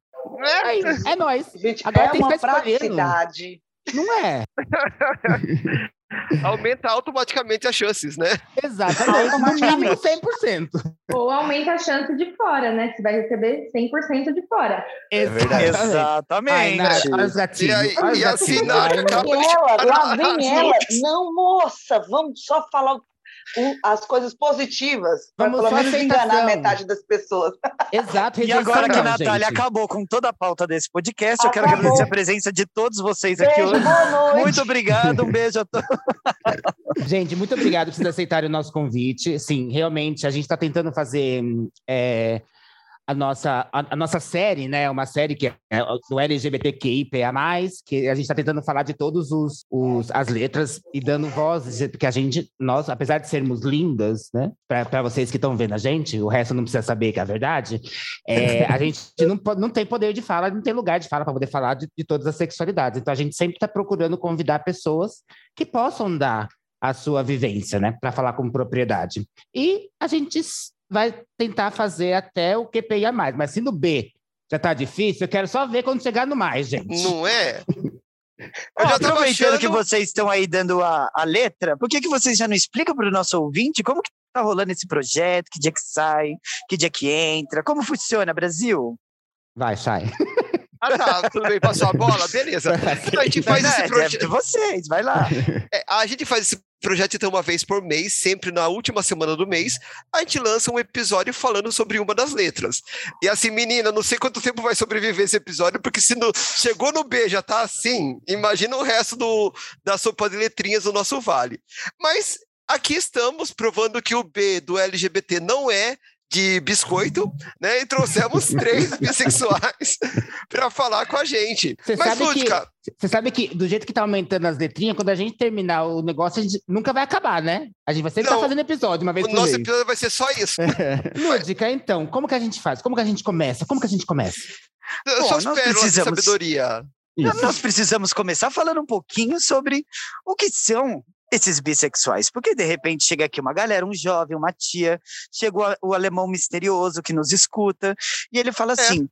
Aí, 0.65 0.83
é 1.07 1.17
nóis. 1.17 1.47
Gente, 1.55 1.87
Agora 1.87 2.07
é 2.07 2.11
tem 2.11 2.21
que 2.21 2.27
uma 2.27 2.33
ficar 2.33 2.59
escolhendo. 2.59 2.79
praticidade. 2.97 3.63
Não 3.95 4.13
é? 4.25 4.45
Aumenta 6.43 6.89
automaticamente 6.89 7.67
as 7.69 7.75
chances, 7.75 8.17
né? 8.17 8.29
Exatamente. 8.63 9.39
No 9.39 9.55
mínimo 9.55 9.95
100%. 9.97 10.69
Ou 11.13 11.31
aumenta 11.31 11.73
a 11.73 11.79
chance 11.79 12.15
de 12.17 12.35
fora, 12.35 12.73
né? 12.73 12.93
Você 12.97 13.03
vai 13.03 13.21
receber 13.21 13.71
100% 13.75 14.33
de 14.33 14.47
fora. 14.47 14.85
É. 15.13 15.25
Ai, 15.51 15.69
Exatamente. 15.69 16.77
Gatinhos. 16.79 17.61
E 17.61 17.73
aí- 17.73 17.95
e 18.21 18.25
assim, 18.25 18.71
Ai, 18.71 18.99
acaba- 19.01 19.29
ela, 19.29 19.85
lá 19.85 20.17
vem 20.17 20.49
ela. 20.57 20.73
Não, 21.03 21.35
moça, 21.35 21.99
vamos 22.09 22.43
só 22.45 22.67
falar 22.73 22.95
o- 22.97 23.03
as 23.85 24.05
coisas 24.05 24.35
positivas. 24.35 25.33
Para 25.37 25.51
Vamos 25.51 25.61
pelo 25.69 25.71
só 25.77 25.83
menos 25.83 26.01
enganar 26.01 26.45
metade 26.45 26.85
das 26.87 27.03
pessoas. 27.03 27.55
Exato, 27.93 28.43
E 28.43 28.53
agora 28.53 28.89
que 28.89 28.99
a 28.99 29.03
Natália 29.03 29.47
gente. 29.49 29.59
acabou 29.59 29.89
com 29.89 30.05
toda 30.05 30.29
a 30.29 30.33
pauta 30.33 30.67
desse 30.67 30.91
podcast, 30.91 31.45
eu 31.45 31.51
quero 31.51 31.67
Acabou. 31.67 31.81
agradecer 31.87 32.03
a 32.05 32.09
presença 32.09 32.53
de 32.53 32.67
todos 32.67 32.99
vocês 32.99 33.41
aqui 33.41 33.57
Beijo, 33.57 33.73
hoje. 33.73 33.83
boa 33.85 34.11
noite. 34.11 34.43
Muito 34.43 34.61
obrigado, 34.63 35.23
um 35.25 35.31
beijo 35.33 35.61
a 35.61 35.65
todos. 35.65 35.89
Gente, 37.07 37.35
muito 37.37 37.55
obrigado 37.55 37.87
por 37.89 37.95
vocês 37.95 38.07
aceitarem 38.09 38.49
o 38.49 38.53
nosso 38.53 38.73
convite. 38.73 39.39
Sim, 39.39 39.71
realmente, 39.73 40.27
a 40.27 40.31
gente 40.31 40.43
está 40.43 40.57
tentando 40.57 40.93
fazer 40.93 41.43
é, 41.89 42.43
a, 43.09 43.15
nossa, 43.15 43.67
a, 43.73 43.87
a 43.95 43.97
nossa 43.97 44.21
série, 44.21 44.69
né? 44.69 44.89
Uma 44.91 45.07
série 45.07 45.35
que 45.35 45.47
é 45.47 45.81
do 46.11 46.21
LGBTQIPA+, 46.21 47.17
que 47.87 48.07
a 48.07 48.15
gente 48.15 48.25
está 48.25 48.35
tentando 48.35 48.63
falar 48.63 48.83
de 48.83 48.93
todos 48.93 49.33
os, 49.33 49.65
os 49.71 50.11
as 50.11 50.29
letras 50.29 50.79
e 50.93 51.01
dando 51.01 51.27
voz, 51.29 51.81
porque 51.89 52.05
a 52.05 52.11
gente, 52.11 52.51
nós, 52.61 52.91
apesar 52.91 53.17
de 53.17 53.27
sermos 53.27 53.63
lindas, 53.63 54.29
né? 54.35 54.53
Para 54.69 55.01
vocês 55.01 55.31
que 55.31 55.39
estão 55.39 55.57
vendo 55.57 55.73
a 55.73 55.79
gente, 55.79 56.21
o 56.21 56.29
resto 56.29 56.53
não 56.53 56.65
precisa 56.65 56.83
saber 56.83 57.13
que 57.13 57.19
é 57.19 57.23
a 57.23 57.25
verdade, 57.25 57.81
é, 58.29 58.67
a 58.67 58.77
gente 58.79 59.01
não, 59.21 59.41
não 59.57 59.71
tem 59.71 59.87
poder 59.87 60.13
de 60.13 60.21
fala, 60.21 60.51
não 60.51 60.61
tem 60.61 60.75
lugar 60.75 61.01
de 61.01 61.09
fala 61.09 61.25
para 61.25 61.33
poder 61.33 61.47
falar 61.47 61.75
de, 61.75 61.89
de 61.97 62.05
todas 62.05 62.27
as 62.27 62.37
sexualidades. 62.37 63.01
Então, 63.01 63.13
a 63.13 63.17
gente 63.17 63.35
sempre 63.35 63.57
está 63.57 63.67
procurando 63.67 64.19
convidar 64.19 64.59
pessoas 64.59 65.23
que 65.57 65.65
possam 65.65 66.15
dar 66.15 66.47
a 66.79 66.93
sua 66.93 67.23
vivência, 67.23 67.81
né, 67.81 67.97
para 68.01 68.13
falar 68.13 68.35
com 68.35 68.51
propriedade. 68.51 69.27
E 69.55 69.89
a 69.99 70.07
gente 70.07 70.41
vai 70.91 71.23
tentar 71.37 71.71
fazer 71.71 72.15
até 72.15 72.57
o 72.57 72.67
QPI 72.67 73.07
a 73.07 73.13
mais, 73.13 73.37
mas 73.37 73.51
se 73.51 73.61
no 73.61 73.73
B 73.73 74.13
já 74.51 74.59
tá 74.59 74.73
difícil, 74.73 75.25
eu 75.25 75.29
quero 75.29 75.47
só 75.47 75.67
ver 75.67 75.83
quando 75.83 76.03
chegar 76.03 76.27
no 76.27 76.35
mais, 76.35 76.69
gente. 76.69 77.03
Não 77.03 77.27
é? 77.27 77.63
Eu 78.39 78.89
já 78.89 78.99
tava 78.99 79.15
aproveitando 79.15 79.49
achando... 79.49 79.61
que 79.61 79.69
vocês 79.69 80.05
estão 80.05 80.31
aí 80.31 80.47
dando 80.47 80.83
a, 80.83 81.11
a 81.13 81.25
letra, 81.25 81.77
por 81.77 81.89
que, 81.89 82.01
que 82.01 82.09
vocês 82.09 82.39
já 82.39 82.49
não 82.49 82.55
explicam 82.55 82.95
para 82.95 83.09
o 83.09 83.11
nosso 83.11 83.39
ouvinte 83.41 83.83
como 83.83 84.01
que 84.01 84.11
tá 84.33 84.41
rolando 84.41 84.73
esse 84.73 84.87
projeto, 84.87 85.49
que 85.51 85.59
dia 85.59 85.73
que 85.73 85.81
sai, 85.81 86.35
que 86.69 86.77
dia 86.77 86.89
que 86.89 87.11
entra, 87.11 87.63
como 87.63 87.83
funciona, 87.83 88.33
Brasil? 88.33 88.97
Vai, 89.55 89.77
sai. 89.77 90.05
Ah, 90.81 90.97
tá, 90.99 91.31
tudo 91.31 91.49
bem, 91.49 91.59
passou 91.61 91.89
a 91.89 91.93
bola, 91.93 92.27
beleza. 92.29 92.73
Então, 93.07 93.21
a 93.21 93.25
gente 93.25 93.43
faz 93.43 93.63
Não, 93.63 93.71
esse 93.71 93.81
é, 93.81 93.85
é 93.85 93.89
projeto. 93.89 94.21
de 94.21 94.27
vocês, 94.27 94.87
vai 94.89 95.03
lá. 95.03 95.29
É, 95.73 95.85
a 95.87 96.07
gente 96.07 96.25
faz 96.25 96.43
esse 96.43 96.59
projeto 96.81 97.15
então 97.15 97.29
uma 97.29 97.43
vez 97.43 97.65
por 97.65 97.83
mês, 97.83 98.15
sempre 98.15 98.51
na 98.53 98.69
última 98.69 99.03
semana 99.03 99.35
do 99.37 99.47
mês, 99.47 99.79
a 100.15 100.21
gente 100.21 100.39
lança 100.39 100.73
um 100.73 100.79
episódio 100.79 101.35
falando 101.35 101.71
sobre 101.73 101.99
uma 101.99 102.15
das 102.15 102.33
letras. 102.33 102.81
E 103.23 103.29
assim, 103.29 103.51
menina, 103.51 103.91
não 103.93 104.03
sei 104.03 104.17
quanto 104.19 104.41
tempo 104.41 104.63
vai 104.63 104.75
sobreviver 104.75 105.25
esse 105.25 105.37
episódio, 105.37 105.81
porque 105.81 106.01
se 106.01 106.15
no- 106.15 106.33
chegou 106.35 106.93
no 106.93 107.05
B 107.05 107.29
já 107.29 107.43
tá 107.43 107.61
assim, 107.63 108.19
imagina 108.29 108.77
o 108.77 108.83
resto 108.83 109.17
do, 109.17 109.53
da 109.85 109.99
sopa 109.99 110.31
de 110.31 110.37
letrinhas 110.37 110.85
do 110.85 110.93
nosso 110.93 111.21
vale. 111.21 111.61
Mas 112.01 112.39
aqui 112.69 112.95
estamos 112.95 113.53
provando 113.53 114.01
que 114.01 114.15
o 114.15 114.23
B 114.23 114.61
do 114.61 114.79
LGBT 114.79 115.41
não 115.41 115.71
é 115.71 115.97
de 116.31 116.61
biscoito, 116.61 117.33
né? 117.61 117.81
E 117.81 117.87
trouxemos 117.87 118.47
três 118.53 118.91
bissexuais 118.99 119.99
para 120.49 120.69
falar 120.71 121.07
com 121.07 121.17
a 121.17 121.25
gente. 121.25 121.77
Você 121.83 121.97
Mas, 121.97 122.09
sabe 122.09 122.19
que- 122.21 122.25
Lúdica, 122.39 122.69
Você 122.99 123.09
sabe 123.09 123.31
que 123.31 123.55
do 123.55 123.67
jeito 123.67 123.87
que 123.87 123.93
tá 123.93 124.03
aumentando 124.03 124.47
as 124.47 124.59
letrinhas, 124.59 124.95
quando 124.97 125.09
a 125.09 125.15
gente 125.15 125.37
terminar 125.37 125.85
o 125.85 126.03
negócio, 126.03 126.41
a 126.41 126.43
gente 126.43 126.63
nunca 126.69 126.93
vai 126.93 127.03
acabar, 127.03 127.43
né? 127.43 127.69
A 127.87 127.93
gente 127.93 128.03
vai 128.03 128.11
sempre 128.11 128.25
estar 128.25 128.35
Não, 128.35 128.43
fazendo 128.43 128.61
episódio 128.61 129.03
uma 129.05 129.13
vez 129.13 129.27
o 129.27 129.31
por 129.31 129.37
nosso 129.37 129.47
mês. 129.53 129.59
episódio 129.61 129.87
vai 129.87 129.97
ser 129.97 130.11
só 130.11 130.31
isso. 130.33 130.57
Lúdica, 131.17 131.71
então, 131.71 132.07
como 132.07 132.29
que 132.29 132.35
a 132.35 132.41
gente 132.41 132.61
faz? 132.61 132.83
Como 132.83 132.95
que 132.95 133.03
a 133.03 133.05
gente 133.07 133.23
começa? 133.25 133.65
Como 133.67 133.81
que 133.81 133.87
a 133.87 133.91
gente 133.91 134.05
começa? 134.07 134.39
Só 135.07 135.31
nós 135.41 135.45
pérolas 135.45 135.65
de 135.65 135.73
precisamos- 135.81 136.25
sabedoria. 136.25 136.83
Isso. 137.17 137.43
Nós 137.43 137.59
precisamos 137.59 138.13
começar 138.13 138.49
falando 138.49 138.81
um 138.81 138.87
pouquinho 138.87 139.41
sobre 139.41 139.85
o 140.25 140.37
que 140.37 140.49
são 140.51 141.03
esses 141.31 141.61
bissexuais, 141.61 142.31
porque 142.31 142.55
de 142.55 142.65
repente 142.65 143.05
chega 143.05 143.25
aqui 143.25 143.41
uma 143.41 143.53
galera, 143.53 143.85
um 143.85 143.95
jovem, 143.95 144.37
uma 144.37 144.53
tia, 144.53 145.01
chegou 145.33 145.65
o 145.83 145.95
alemão 145.95 146.27
misterioso 146.27 147.03
que 147.03 147.13
nos 147.13 147.33
escuta, 147.33 147.95
e 148.33 148.39
ele 148.39 148.53
fala 148.53 148.73
assim, 148.73 149.09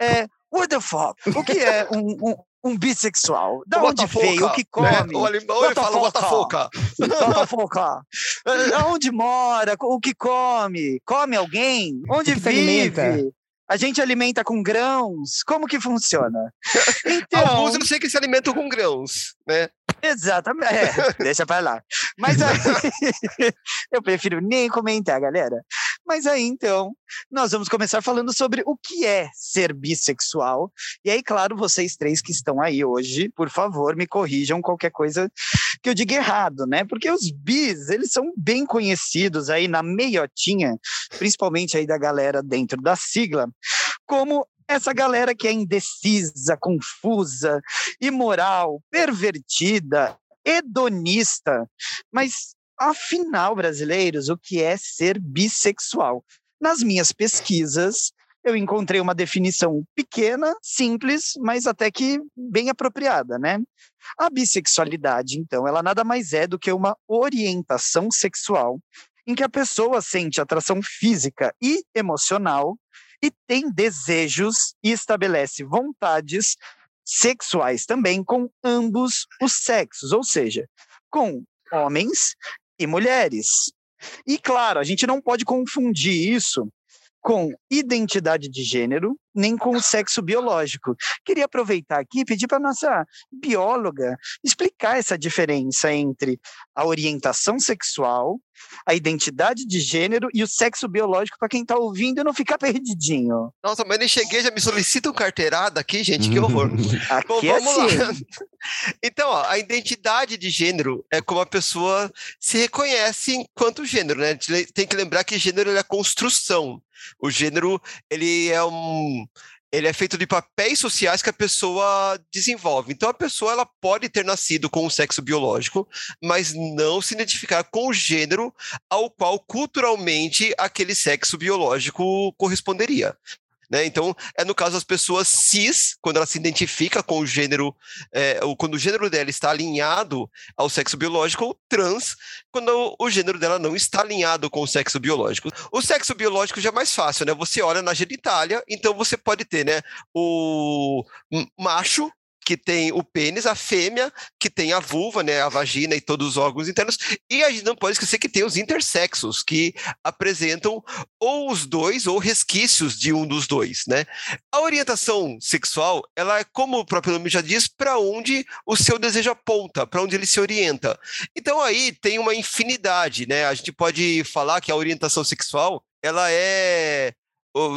é, 0.00 0.26
what 0.52 0.68
the 0.68 0.80
fuck, 0.80 1.14
o 1.34 1.44
que 1.44 1.58
é 1.58 1.86
um, 1.92 2.30
um, 2.30 2.36
um 2.64 2.78
bissexual? 2.78 3.62
Da 3.66 3.82
O 3.82 3.86
onde 3.86 4.02
Botafoca, 4.02 4.26
veio? 4.26 4.46
O 4.46 4.52
que 4.52 4.60
né? 4.60 4.66
come? 4.70 5.16
O 5.16 5.26
alemão 5.26 5.60
Botafoca. 5.60 5.98
Botafoca. 5.98 6.70
Botafoca. 6.98 8.02
É, 8.46 8.74
Aonde 8.74 9.10
mora? 9.10 9.74
O 9.80 10.00
que 10.00 10.14
come? 10.14 11.00
Come 11.04 11.36
alguém? 11.36 12.02
Onde 12.08 12.34
vive? 12.34 13.32
A 13.68 13.76
gente 13.76 14.02
alimenta 14.02 14.44
com 14.44 14.62
grãos? 14.62 15.42
Como 15.46 15.66
que 15.66 15.80
funciona? 15.80 16.52
Então, 17.06 17.46
Alguns 17.46 17.74
eu 17.74 17.86
sei 17.86 17.98
que 17.98 18.08
se 18.08 18.16
alimentam 18.16 18.52
com 18.54 18.68
grãos, 18.68 19.34
né? 19.46 19.68
Exatamente. 20.02 20.72
É, 20.72 21.12
deixa 21.22 21.46
pra 21.46 21.60
lá. 21.60 21.82
Mas 22.18 22.40
aí, 22.42 22.56
eu 23.92 24.02
prefiro 24.02 24.40
nem 24.40 24.68
comentar, 24.68 25.20
galera. 25.20 25.64
Mas 26.04 26.26
aí, 26.26 26.42
então, 26.42 26.92
nós 27.30 27.52
vamos 27.52 27.68
começar 27.68 28.02
falando 28.02 28.32
sobre 28.36 28.62
o 28.66 28.76
que 28.76 29.06
é 29.06 29.28
ser 29.32 29.72
bissexual. 29.72 30.72
E 31.04 31.10
aí, 31.10 31.22
claro, 31.22 31.56
vocês 31.56 31.96
três 31.96 32.20
que 32.20 32.32
estão 32.32 32.60
aí 32.60 32.84
hoje, 32.84 33.28
por 33.28 33.48
favor, 33.48 33.94
me 33.94 34.06
corrijam 34.06 34.60
qualquer 34.60 34.90
coisa 34.90 35.30
que 35.80 35.88
eu 35.88 35.94
diga 35.94 36.16
errado, 36.16 36.66
né? 36.66 36.84
Porque 36.84 37.10
os 37.10 37.30
bis, 37.30 37.88
eles 37.88 38.10
são 38.10 38.32
bem 38.36 38.66
conhecidos 38.66 39.48
aí 39.50 39.68
na 39.68 39.82
meiotinha, 39.82 40.76
principalmente 41.18 41.76
aí 41.76 41.86
da 41.86 41.96
galera 41.96 42.42
dentro 42.42 42.80
da 42.82 42.96
sigla, 42.96 43.48
como 44.06 44.46
essa 44.72 44.92
galera 44.92 45.34
que 45.34 45.46
é 45.46 45.52
indecisa, 45.52 46.56
confusa, 46.60 47.60
imoral, 48.00 48.82
pervertida, 48.90 50.16
hedonista. 50.44 51.68
Mas, 52.10 52.54
afinal, 52.78 53.54
brasileiros, 53.54 54.28
o 54.28 54.36
que 54.36 54.60
é 54.62 54.76
ser 54.76 55.18
bissexual? 55.20 56.24
Nas 56.60 56.80
minhas 56.80 57.12
pesquisas, 57.12 58.12
eu 58.44 58.56
encontrei 58.56 59.00
uma 59.00 59.14
definição 59.14 59.84
pequena, 59.94 60.54
simples, 60.60 61.34
mas 61.38 61.66
até 61.66 61.90
que 61.90 62.20
bem 62.36 62.70
apropriada, 62.70 63.38
né? 63.38 63.60
A 64.18 64.28
bissexualidade, 64.28 65.38
então, 65.38 65.66
ela 65.66 65.82
nada 65.82 66.02
mais 66.02 66.32
é 66.32 66.46
do 66.46 66.58
que 66.58 66.72
uma 66.72 66.96
orientação 67.06 68.10
sexual 68.10 68.80
em 69.26 69.34
que 69.34 69.42
a 69.44 69.48
pessoa 69.48 70.02
sente 70.02 70.40
atração 70.40 70.80
física 70.82 71.54
e 71.62 71.84
emocional 71.94 72.76
e 73.22 73.30
tem 73.46 73.70
desejos 73.70 74.74
e 74.82 74.90
estabelece 74.90 75.64
vontades 75.64 76.56
sexuais 77.04 77.84
também 77.86 78.22
com 78.24 78.50
ambos 78.64 79.26
os 79.40 79.52
sexos, 79.62 80.12
ou 80.12 80.24
seja, 80.24 80.68
com 81.10 81.44
homens 81.72 82.34
e 82.78 82.86
mulheres. 82.86 83.72
E 84.26 84.38
claro, 84.38 84.80
a 84.80 84.84
gente 84.84 85.06
não 85.06 85.20
pode 85.20 85.44
confundir 85.44 86.32
isso 86.32 86.68
com 87.22 87.54
identidade 87.70 88.48
de 88.48 88.64
gênero, 88.64 89.16
nem 89.32 89.56
com 89.56 89.70
o 89.70 89.80
sexo 89.80 90.20
biológico. 90.20 90.94
Queria 91.24 91.44
aproveitar 91.44 92.00
aqui 92.00 92.20
e 92.20 92.24
pedir 92.24 92.48
para 92.48 92.58
a 92.58 92.60
nossa 92.60 93.06
bióloga 93.30 94.16
explicar 94.44 94.98
essa 94.98 95.16
diferença 95.16 95.92
entre 95.92 96.38
a 96.74 96.84
orientação 96.84 97.58
sexual, 97.60 98.40
a 98.84 98.94
identidade 98.94 99.64
de 99.64 99.80
gênero 99.80 100.28
e 100.34 100.42
o 100.42 100.48
sexo 100.48 100.88
biológico 100.88 101.38
para 101.38 101.48
quem 101.48 101.62
está 101.62 101.76
ouvindo 101.76 102.20
e 102.20 102.24
não 102.24 102.34
ficar 102.34 102.58
perdidinho. 102.58 103.52
Nossa, 103.62 103.84
mas 103.84 103.98
nem 103.98 104.08
cheguei, 104.08 104.42
já 104.42 104.50
me 104.50 104.60
solicitam 104.60 105.12
carteirada 105.12 105.80
aqui, 105.80 106.02
gente, 106.02 106.28
que 106.28 106.38
horror. 106.40 106.70
Bom, 107.28 107.40
é 107.40 107.60
vamos 107.60 107.76
lá. 107.76 108.10
assim. 108.10 108.24
Então, 109.02 109.28
ó, 109.28 109.44
a 109.48 109.58
identidade 109.58 110.36
de 110.36 110.48
gênero 110.48 111.04
é 111.10 111.20
como 111.20 111.40
a 111.40 111.46
pessoa 111.46 112.12
se 112.38 112.58
reconhece 112.58 113.34
enquanto 113.34 113.84
gênero, 113.84 114.20
né? 114.20 114.28
A 114.28 114.32
gente 114.32 114.72
tem 114.72 114.86
que 114.86 114.94
lembrar 114.94 115.24
que 115.24 115.36
gênero 115.36 115.70
é 115.70 115.78
a 115.80 115.84
construção. 115.84 116.80
O 117.18 117.30
gênero, 117.30 117.80
ele 118.10 118.50
é 118.50 118.62
um 118.64 119.26
ele 119.72 119.88
é 119.88 119.92
feito 119.92 120.18
de 120.18 120.26
papéis 120.26 120.78
sociais 120.78 121.22
que 121.22 121.30
a 121.30 121.32
pessoa 121.32 122.20
desenvolve. 122.30 122.92
Então 122.92 123.08
a 123.08 123.14
pessoa 123.14 123.52
ela 123.52 123.66
pode 123.80 124.06
ter 124.10 124.22
nascido 124.22 124.68
com 124.68 124.84
o 124.84 124.90
sexo 124.90 125.22
biológico, 125.22 125.88
mas 126.22 126.52
não 126.52 127.00
se 127.00 127.14
identificar 127.14 127.64
com 127.64 127.88
o 127.88 127.92
gênero 127.92 128.54
ao 128.90 129.10
qual 129.10 129.40
culturalmente 129.40 130.52
aquele 130.58 130.94
sexo 130.94 131.38
biológico 131.38 132.34
corresponderia. 132.34 133.16
Né? 133.72 133.86
Então, 133.86 134.14
é 134.36 134.44
no 134.44 134.54
caso 134.54 134.74
das 134.74 134.84
pessoas 134.84 135.26
cis, 135.26 135.96
quando 136.02 136.18
ela 136.18 136.26
se 136.26 136.36
identifica 136.36 137.02
com 137.02 137.20
o 137.20 137.26
gênero, 137.26 137.74
é, 138.12 138.38
ou 138.42 138.54
quando 138.54 138.74
o 138.74 138.78
gênero 138.78 139.08
dela 139.08 139.30
está 139.30 139.48
alinhado 139.48 140.30
ao 140.54 140.68
sexo 140.68 140.94
biológico, 140.94 141.46
ou 141.46 141.58
trans, 141.70 142.14
quando 142.50 142.94
o, 142.98 143.10
gênero 143.10 143.38
dela 143.38 143.58
não 143.58 143.74
está 143.74 144.02
alinhado 144.02 144.50
com 144.50 144.60
o 144.60 144.66
sexo 144.66 145.00
biológico. 145.00 145.48
O 145.72 145.80
sexo 145.80 146.14
biológico 146.14 146.60
já 146.60 146.68
é 146.68 146.72
mais 146.72 146.94
fácil, 146.94 147.24
né? 147.24 147.32
Você 147.32 147.62
olha 147.62 147.80
na 147.80 147.94
genitália, 147.94 148.62
então 148.68 148.92
você 148.92 149.16
pode 149.16 149.46
ter, 149.46 149.64
né, 149.64 149.80
o 150.14 151.02
macho, 151.58 152.12
que 152.44 152.56
tem 152.56 152.92
o 152.92 153.02
pênis, 153.02 153.46
a 153.46 153.54
fêmea, 153.54 154.12
que 154.38 154.50
tem 154.50 154.72
a 154.72 154.80
vulva, 154.80 155.22
né, 155.22 155.40
a 155.40 155.48
vagina 155.48 155.94
e 155.94 156.00
todos 156.00 156.26
os 156.28 156.36
órgãos 156.36 156.68
internos, 156.68 156.98
e 157.30 157.42
a 157.42 157.50
gente 157.50 157.64
não 157.64 157.76
pode 157.76 157.92
esquecer 157.92 158.18
que 158.18 158.28
tem 158.28 158.44
os 158.44 158.56
intersexos, 158.56 159.42
que 159.42 159.74
apresentam 160.02 160.82
ou 161.20 161.50
os 161.50 161.66
dois 161.66 162.06
ou 162.06 162.18
resquícios 162.18 162.98
de 162.98 163.12
um 163.12 163.26
dos 163.26 163.46
dois, 163.46 163.84
né? 163.86 164.04
A 164.52 164.60
orientação 164.60 165.38
sexual, 165.40 166.02
ela 166.16 166.38
é 166.38 166.44
como 166.44 166.78
o 166.78 166.84
próprio 166.84 167.12
nome 167.14 167.30
já 167.30 167.40
diz, 167.40 167.68
para 167.68 167.98
onde 167.98 168.44
o 168.66 168.76
seu 168.76 168.98
desejo 168.98 169.30
aponta, 169.30 169.86
para 169.86 170.02
onde 170.02 170.14
ele 170.14 170.26
se 170.26 170.40
orienta. 170.40 170.98
Então 171.36 171.60
aí 171.60 171.92
tem 171.92 172.18
uma 172.18 172.34
infinidade, 172.34 173.26
né? 173.26 173.46
A 173.46 173.54
gente 173.54 173.72
pode 173.72 174.24
falar 174.24 174.60
que 174.60 174.70
a 174.70 174.76
orientação 174.76 175.24
sexual, 175.24 175.84
ela 176.02 176.30
é 176.30 177.12